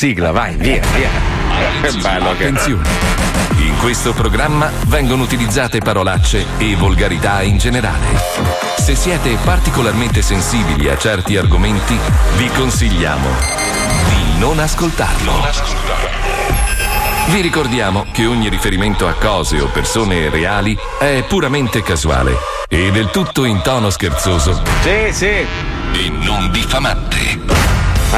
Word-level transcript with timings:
Sigla, 0.00 0.32
vai, 0.32 0.56
via, 0.56 0.80
via. 0.94 1.10
Che 1.82 1.92
bello 1.98 2.34
che 2.34 2.46
Attenzione. 2.46 2.88
In 3.58 3.76
questo 3.76 4.14
programma 4.14 4.70
vengono 4.86 5.22
utilizzate 5.22 5.80
parolacce 5.80 6.46
e 6.56 6.74
volgarità 6.74 7.42
in 7.42 7.58
generale. 7.58 8.06
Se 8.78 8.94
siete 8.94 9.36
particolarmente 9.44 10.22
sensibili 10.22 10.88
a 10.88 10.96
certi 10.96 11.36
argomenti, 11.36 11.98
vi 12.38 12.48
consigliamo 12.48 13.28
di 14.08 14.38
non 14.38 14.58
ascoltarlo. 14.58 15.32
Vi 17.26 17.40
ricordiamo 17.42 18.06
che 18.10 18.24
ogni 18.24 18.48
riferimento 18.48 19.06
a 19.06 19.12
cose 19.12 19.60
o 19.60 19.66
persone 19.66 20.30
reali 20.30 20.74
è 20.98 21.22
puramente 21.28 21.82
casuale 21.82 22.38
e 22.70 22.90
del 22.90 23.10
tutto 23.10 23.44
in 23.44 23.60
tono 23.60 23.90
scherzoso. 23.90 24.62
Sì, 24.80 25.12
sì. 25.12 25.26
E 25.26 26.08
non 26.08 26.50
diffamante. 26.50 27.49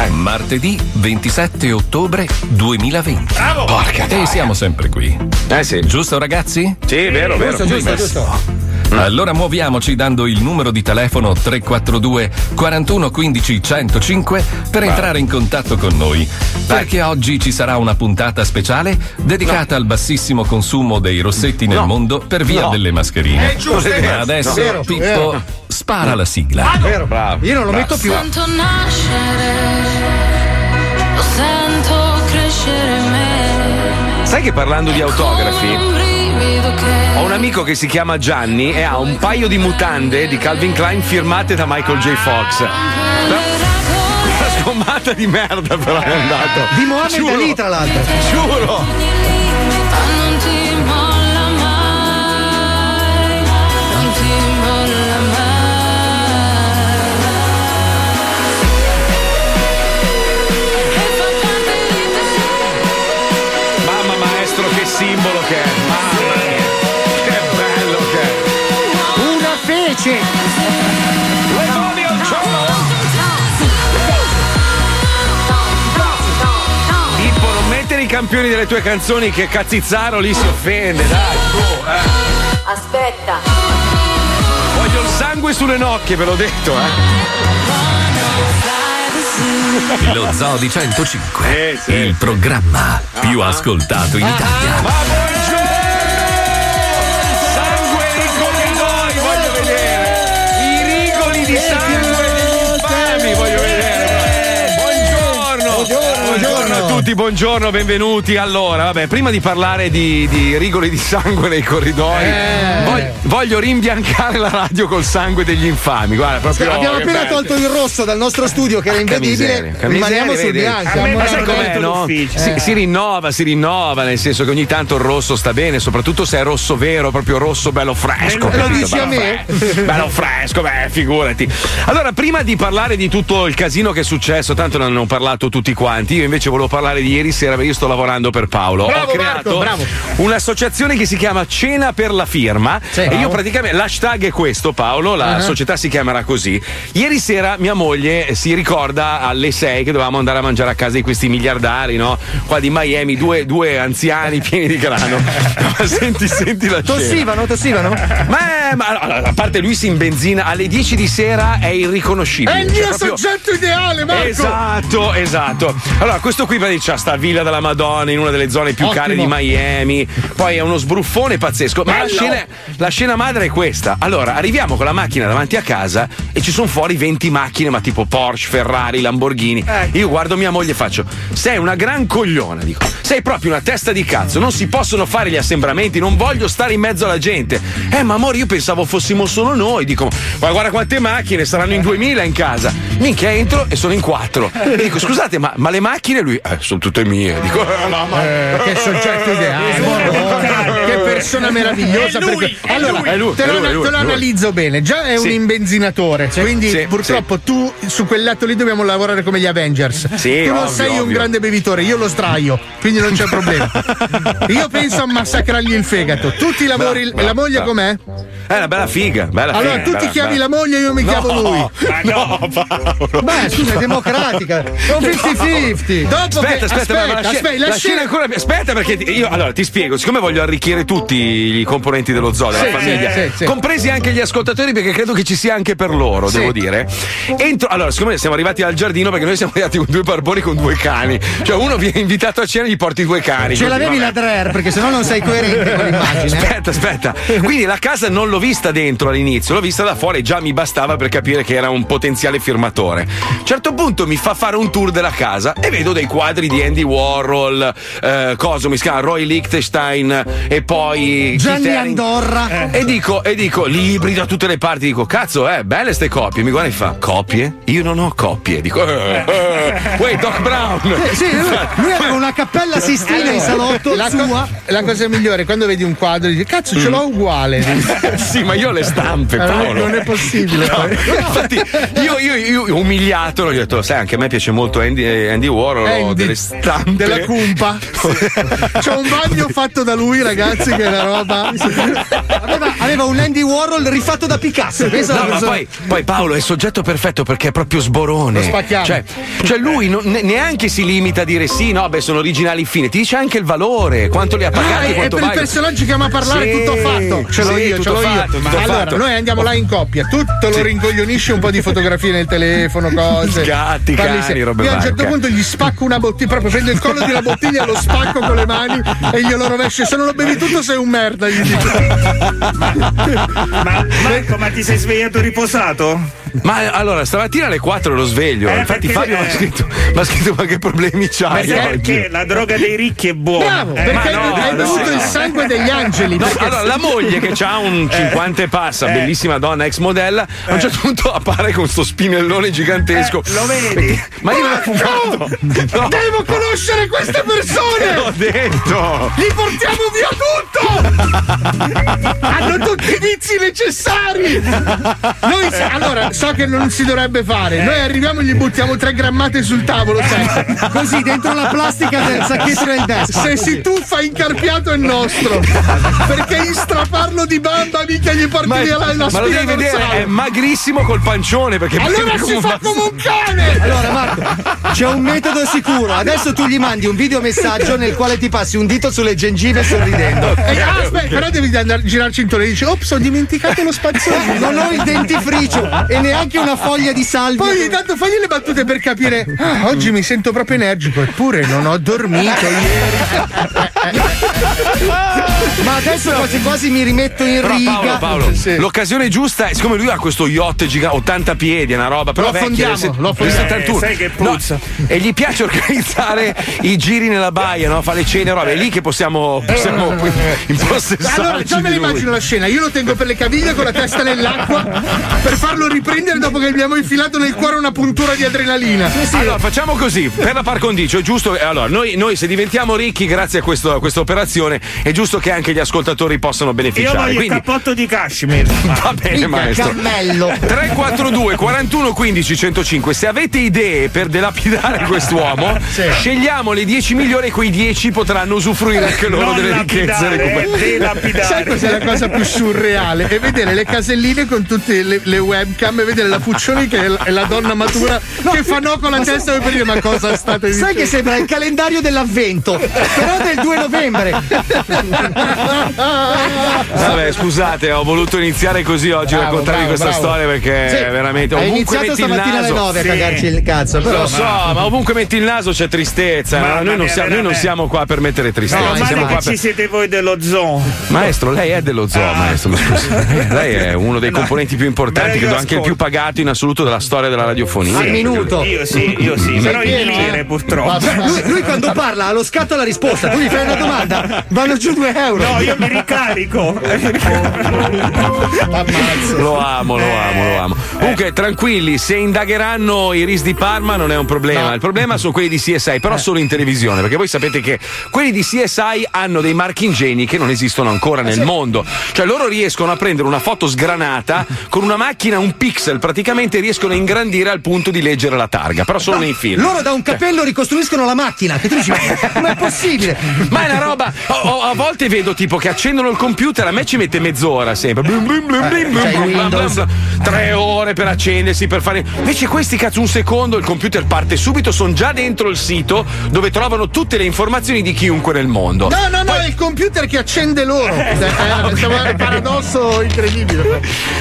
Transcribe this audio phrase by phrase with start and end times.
[0.09, 3.35] Martedì 27 ottobre 2020.
[3.35, 3.65] Bravo!
[3.67, 5.17] Porca E siamo sempre qui.
[5.49, 5.81] Eh sì.
[5.81, 6.77] Giusto ragazzi?
[6.87, 7.57] Sì, vero, vero.
[7.57, 8.62] Giusto, giusto, giusto.
[8.95, 15.77] Allora muoviamoci dando il numero di telefono 342 41 15 105 per entrare in contatto
[15.77, 16.29] con noi.
[16.67, 21.87] Perché oggi ci sarà una puntata speciale dedicata al bassissimo consumo dei rossetti nel No.
[21.87, 22.69] mondo per via No.
[22.71, 23.53] delle mascherine.
[23.53, 25.43] È giusto, è Ma adesso Vero, Pippo vero.
[25.67, 26.79] spara la sigla.
[26.81, 27.07] Vero.
[27.07, 27.45] Bravo.
[27.45, 28.13] Io non lo metto più.
[28.13, 29.53] Sento nascere,
[31.17, 34.27] lo sento crescere me.
[34.27, 35.77] Sai che parlando di autografi,
[37.17, 40.73] Ho un amico che si chiama Gianni e ha un paio di mutande di Calvin
[40.73, 42.15] Klein firmate da Michael J.
[42.15, 42.61] Fox.
[42.61, 46.75] Una sgommata di merda però è andato.
[46.75, 47.35] Di Mohammed Giuro.
[47.35, 48.03] Ali, tra l'altro.
[48.31, 48.85] Giuro.
[78.23, 81.37] Campioni delle tue canzoni che Cazzizzaro lì si offende, dai.
[81.51, 82.71] su, eh.
[82.71, 83.39] Aspetta.
[84.77, 86.85] Voglio il sangue sulle nocche, ve l'ho detto, eh.
[90.15, 91.93] Lo Zoo di 105, Eh, sì.
[91.95, 94.81] il programma più ascoltato in Italia.
[94.83, 95.42] Ma
[106.37, 108.37] Buongiorno a tutti, buongiorno, benvenuti.
[108.39, 112.25] Allora, vabbè, prima di parlare di, di rigoli di sangue nei corridoi,
[112.85, 116.17] voglio, voglio rimbiancare la radio col sangue degli infami.
[116.17, 116.71] Guarda, proprio.
[116.73, 117.35] Abbiamo che appena bello.
[117.35, 119.77] tolto il rosso dal nostro studio che era invedibile.
[119.79, 121.01] Rimaniamo sul bianco.
[121.01, 122.07] Ma sai com'è, no?
[122.07, 122.39] d'ufficio.
[122.39, 122.59] Si, Eh.
[122.59, 126.39] si rinnova, si rinnova, nel senso che ogni tanto il rosso sta bene, soprattutto se
[126.39, 128.39] è rosso vero, proprio rosso bello fresco.
[128.39, 128.79] Lo capito?
[128.79, 129.45] dici a Bello me?
[129.47, 129.83] fresco.
[129.83, 131.47] Bello fresco, beh, figurati.
[131.85, 135.51] Allora, prima di parlare di tutto il casino che è successo, tanto ne hanno parlato
[135.51, 138.87] tutti quanti, io invece volevo parlare di ieri sera, perché io sto lavorando per Paolo.
[138.87, 142.81] Bravo, Ho creato Marco, un'associazione che si chiama Cena per la firma.
[142.95, 145.41] e io praticamente l'hashtag è questo, Paolo, la Ah.
[145.41, 146.61] società si chiamerà così.
[146.93, 150.97] Ieri sera mia moglie si ricorda alle 6 che dovevamo andare a mangiare a casa
[150.97, 152.19] di questi miliardari, no?
[152.47, 155.19] Qua di Miami, due, due anziani pieni di grano.
[155.79, 156.99] Ma senti, senti la scena.
[156.99, 157.89] Tossivano, tossivano?
[158.29, 162.53] Ma, eh, ma allora, a parte lui si imbenzina alle 10 di sera è irriconoscibile.
[162.57, 164.23] È il Cioè, mio proprio- soggetto ideale, Marco!
[164.27, 165.75] Esatto, esatto.
[165.99, 169.21] Allora, questo qui c'ha sta villa della Madonna in una delle zone più care di
[169.21, 169.37] Ottimo.
[169.37, 170.07] Miami.
[170.37, 171.83] Poi è uno sbruffone pazzesco.
[171.85, 172.47] Ma la scena,
[172.77, 173.97] la scena madre è questa.
[173.99, 177.81] Allora, arriviamo con la macchina davanti a casa e ci sono fuori 20 macchine, ma
[177.81, 179.65] tipo Porsche, Ferrari, Lamborghini.
[179.93, 182.85] Io guardo mia moglie e faccio: Sei una gran cogliona, dico.
[183.01, 184.39] Sei proprio una testa di cazzo.
[184.39, 187.61] Non si possono fare gli assembramenti, non voglio stare in mezzo alla gente.
[187.91, 189.85] Eh, ma amore, io pensavo fossimo solo noi.
[189.85, 190.09] Dico,
[190.39, 192.73] ma guarda quante macchine, saranno in 2000 in casa.
[192.99, 194.51] Minchia, entro e sono in quattro.
[194.73, 196.21] E dico, scusate, ma, ma le macchine?
[196.21, 197.39] Lui, eh, sono tutte mie.
[197.41, 198.23] Dico, "Eh, no, ma.
[198.25, 200.82] Eh, che soggetto ideale, Madonna, che
[201.23, 202.19] persona meravigliosa.
[202.19, 204.11] perché- allora, è lui, te è lo, lui, è lui, te lo lui.
[204.11, 204.83] analizzo bene.
[204.83, 205.35] Già è un Sì.
[205.35, 210.15] imbenzinatore, quindi sì, purtroppo tu su quel letto lì dobbiamo lavorare come gli Avengers.
[210.15, 211.15] Sì, tu non ovvio, sei un ovvio.
[211.15, 213.71] grande bevitore, io lo sdraio, quindi non c'è problema.
[214.49, 216.33] io penso a massacrargli il fegato.
[216.33, 217.69] Tu ti lavori, Bravo, la moglie bravo.
[217.71, 217.97] com'è?
[218.47, 219.85] È una bella figa, bella Allora figa.
[219.85, 221.71] tu ti bella- chiami bella- la moglie, io mi chiamo lui.
[222.03, 223.23] No, Paolo.
[223.23, 224.63] Beh, scusa, è democratica.
[224.65, 226.03] È un 50-50.
[226.09, 228.27] Dopo Aspetta, aspetta, ma aspetta, la la scena è ancora.
[228.35, 229.97] Aspetta, perché ti- io allora ti spiego.
[229.97, 234.13] Siccome voglio arricchire tutti i componenti dello zoo, della Sì, famiglia, sì, sì, compresi anche
[234.13, 236.89] gli ascoltatori, perché credo che ci sia anche per loro, devo dire.
[237.37, 240.57] Entro, allora, siccome siamo arrivati al giardino, perché noi siamo arrivati con due barboni con
[240.57, 241.19] due cani.
[241.43, 243.57] Cioè, uno viene invitato a cena e gli porti due cani.
[243.57, 244.13] Ce Così, l'avevi vabbè.
[244.13, 246.37] la Drer perché sennò non sei coerente con l'immagine.
[246.39, 247.15] Aspetta, aspetta.
[247.43, 250.53] Quindi la casa non l'ho vista dentro all'inizio, l'ho vista da fuori e già mi
[250.53, 253.03] bastava per capire che era un potenziale firmatore.
[253.03, 256.49] A un certo punto mi fa fare un tour della casa e vedo dei quadri
[256.49, 259.01] di Andy Warhol, eh, cosa mi si chiama?
[259.01, 261.02] Roy Lichtenstein e poi
[261.37, 261.99] Gianni Keith Haring.
[261.99, 262.71] Andorra.
[262.71, 264.87] E dico, e dico, libri da tutte le parti.
[264.87, 266.43] Dico, cazzo, eh, belle ste copie.
[266.43, 267.59] Mi guarda e fa, copie?
[267.65, 268.61] Io non ho copie.
[268.61, 270.81] Dico, eh, eh, wait, Doc Brown.
[271.11, 274.49] Eh, sì, lui, lui aveva una cappella Sistina in salotto la, co- sua.
[274.67, 277.65] la cosa migliore è quando vedi un quadro dici cazzo ce l'ho uguale
[278.17, 279.81] sì, ma io ho le stampe, Eh, non è- Paolo.
[279.81, 281.61] non è possibile No, infatti,
[282.03, 282.35] io, io,
[282.67, 285.89] io umiliato, gli ho detto, sai, anche a me piace molto Andy, eh, Andy Warhol,
[285.89, 286.93] ho Andy, delle stampe.
[286.97, 287.79] della cumpa
[288.81, 291.53] c'è un bagno fatto da lui ragazzi che una roba
[292.43, 294.89] Aveva, aveva un Andy Warhol rifatto da Picasso.
[294.89, 298.39] Pensa No, ma poi, poi Paolo è il soggetto perfetto perché è proprio sborone.
[298.41, 298.85] Lo spacchiamo.
[298.85, 299.05] Cioè,
[299.45, 302.89] cioè lui non- ne- neanche si limita a dire sì, no, beh, sono originali fine,
[302.89, 305.39] ti dice anche il valore, quanto li ha Ah, pagati, e quanto per i vale.
[305.41, 308.49] personaggi che ama parlare Sì, tutto fatto ce l'ho sì, io ce l'ho fatto, io
[308.49, 308.97] allora fatto.
[308.97, 313.43] noi andiamo là in coppia tutto lo rincoglionisce un po' di fotografie nel telefono cose
[313.45, 316.51] Gatti, Parli cani, se- robe io a un certo punto gli spacco una bottiglia proprio
[316.51, 318.81] prendo il collo della bottiglia lo spacco con le mani
[319.13, 321.69] e glielo rovescio se non lo bevi tutto sei un merda gli dico
[323.51, 326.22] Ma Marco, ma ti sei svegliato riposato?
[326.43, 328.49] Ma allora, stamattina alle 4 lo sveglio.
[328.49, 331.51] Eh, Infatti, perché- Fabio mi ha scritto: Ma scritto, ma che problemi Ma c'hai?
[331.51, 333.65] oggi?" perché la droga dei ricchi è buona?
[333.65, 334.91] bravo Eh, perché no, hai no, bevuto no.
[334.95, 338.87] il sangue degli angeli No, perché- allora, la moglie che ha un 50 e passa,
[338.87, 343.23] bellissima donna, ex modella, a un certo punto appare con sto spinellone gigantesco.
[343.25, 343.75] Eh, lo vedi?
[343.75, 345.29] Perché- Ma io non ho fumato.
[345.79, 349.13] No, devo conoscere queste te persone l'ho detto.
[349.17, 350.61] Li portiamo via tutto!
[352.21, 354.41] Hanno tutti i vizi necessari!
[354.41, 357.65] Noi, allora, so che non si dovrebbe fare.
[357.65, 360.71] Noi arriviamo e gli buttiamo tre grammate sul tavolo, sai?
[360.71, 363.27] Così dentro la plastica del sacchetto del desktop.
[363.27, 365.41] Se si tuffa incarpiato è nostro.
[366.07, 369.39] Perché in straparlo di bamba mica gli porti Ma, via la, la ma lo devi
[369.39, 373.61] spina vedere, è magrissimo col pancione perché Allora si fa come un cane!
[373.61, 374.23] Allora Marco,
[374.73, 375.93] c'è un metodo sicuro.
[375.93, 380.37] Adesso tu gli mandi un videomessaggio nel quale ti passi un dito sulle gengive sorridendo.
[380.37, 384.39] E, ah, aspetta, però devi andare, girarci intorno e dici, ops, ho dimenticato lo spazzolino.
[384.39, 387.45] Non ho il dentifricio e neanche una foglia di salvia.
[387.45, 389.27] Poi intanto fagli le battute per capire.
[389.39, 393.01] "Ah, oggi mi sento proprio energico, eppure non ho dormito ieri.
[395.65, 397.71] Ma adesso quasi quasi mi rimetto in Però riga.
[397.73, 398.57] Paolo, Paolo, Sì.
[398.57, 402.27] l'occasione giusta è siccome lui ha questo yacht gigante, 80 piedi, è una roba, però
[402.29, 403.41] Lo vecchia, affondiamo, del- lo affondiamo.
[403.43, 403.77] del 71.
[403.77, 404.59] Eh, sai che No, puzza.
[404.87, 407.83] e gli piace organizzare i giri nella baia, no?
[407.83, 408.51] Fa le cene, roba.
[408.51, 409.95] È lì che possiamo, possiamo
[410.47, 411.79] impossessarci Allora, già me lui.
[411.79, 412.47] immagino la scena.
[412.47, 414.63] Io lo tengo per le caviglie con la testa nell'acqua
[415.23, 418.91] per farlo riprendere dopo che gli abbiamo infilato nel cuore una puntura di adrenalina.
[419.13, 421.37] Allora, facciamo così, per la par condicio, è giusto.
[421.37, 425.19] eh, Allora, noi, noi se diventiamo ricchi grazie a, questo- a questa operazione, è giusto
[425.19, 426.97] che anche gli ascoltatori possano Io beneficiare.
[426.97, 428.45] voglio il Quindi, cappotto di cashmere.
[428.63, 429.71] va bene, maestro.
[429.71, 430.33] Cammello.
[430.39, 435.59] 342 41 15 105 se avete idee per delapidare quest'uomo
[435.99, 440.65] scegliamo le 10 migliori e quei 10 potranno usufruire anche loro Non delle ricchezze recuperate.
[440.65, 441.25] eh, delapidare.
[441.25, 443.09] Sai cos'è la cosa più surreale?
[443.09, 446.89] È vedere le caselline con tutte le, le webcam e vedere la Puccioni che è
[446.89, 448.01] la, è la donna matura
[448.33, 450.67] che fa no con la testa per dire ma cosa state dicendo?
[450.67, 454.11] Sai che sembra il calendario dell'avvento, però del 2 novembre.
[456.75, 460.03] Vabbè, scusate, ho voluto iniziare così oggi a raccontarvi bravo, questa bravo.
[460.03, 462.55] storia perché Sì, veramente Hai ovunque iniziato metti il stamattina alle naso.
[462.65, 462.89] 9 a Sì.
[462.89, 463.99] cagarci il cazzo, però.
[464.01, 466.41] Lo so, ma ovunque metti il naso c'è tristezza.
[466.41, 468.73] Mamma noi, non siamo, noi non siamo qua per mettere tristezza.
[468.79, 469.33] No, siamo qua che per...
[469.33, 470.61] ci siete voi dello zoo.
[470.89, 472.15] Maestro, lei è dello zoo, Ah.
[472.15, 472.89] maestro, mi scusi.
[473.33, 476.65] Lei è uno dei componenti più importanti, io credo anche il più pagato in assoluto
[476.65, 477.79] della storia della radiofonia.
[477.79, 478.43] Al minuto.
[478.45, 479.85] Io sì, io sì, però eh?
[479.85, 480.79] lire purtroppo.
[481.07, 484.57] Lui, lui quando parla ha lo scatto alla risposta, tu gli fai una domanda, vanno
[484.57, 485.22] giù 2 euro.
[485.23, 486.61] No, io mi ricarico.
[489.17, 490.57] Lo amo, lo amo, lo amo.
[490.79, 494.53] Comunque, tranquilli, se indagheranno i RIS di Parma non è un problema.
[494.55, 497.59] Il problema sono quelli di CSI, però solo in televisione, perché voi sapete che
[497.91, 501.65] quelli di CSI hanno dei marchi ingegni che non esistono ancora nel mondo.
[501.93, 506.73] Cioè, loro riescono a prendere una foto sgranata con una macchina, un pixel, praticamente riescono
[506.73, 509.41] a ingrandire al punto di leggere la targa, però solo nei film.
[509.41, 511.37] Loro da un capello ricostruiscono la macchina.
[511.39, 511.79] Che tu dici, ma
[512.13, 512.97] com'è possibile?
[513.31, 513.93] Ma è una roba.
[514.09, 517.55] o- o- a volte vedo tipo che accendono il computer, a me ci mette mezz'ora
[517.55, 517.83] sempre.
[517.83, 519.69] Blum, blum, blum, blum, blum.
[520.03, 521.85] Tre ore per accendersi, per fare.
[521.99, 526.31] Invece questi cazzo un secondo, il computer parte subito, sono già dentro il sito dove
[526.31, 528.69] trovano tutte le informazioni di chiunque nel mondo.
[528.69, 530.75] No, no, no, è il computer che accende loro.
[530.75, 530.97] Eh,
[531.55, 533.61] siamo un paradosso incredibile.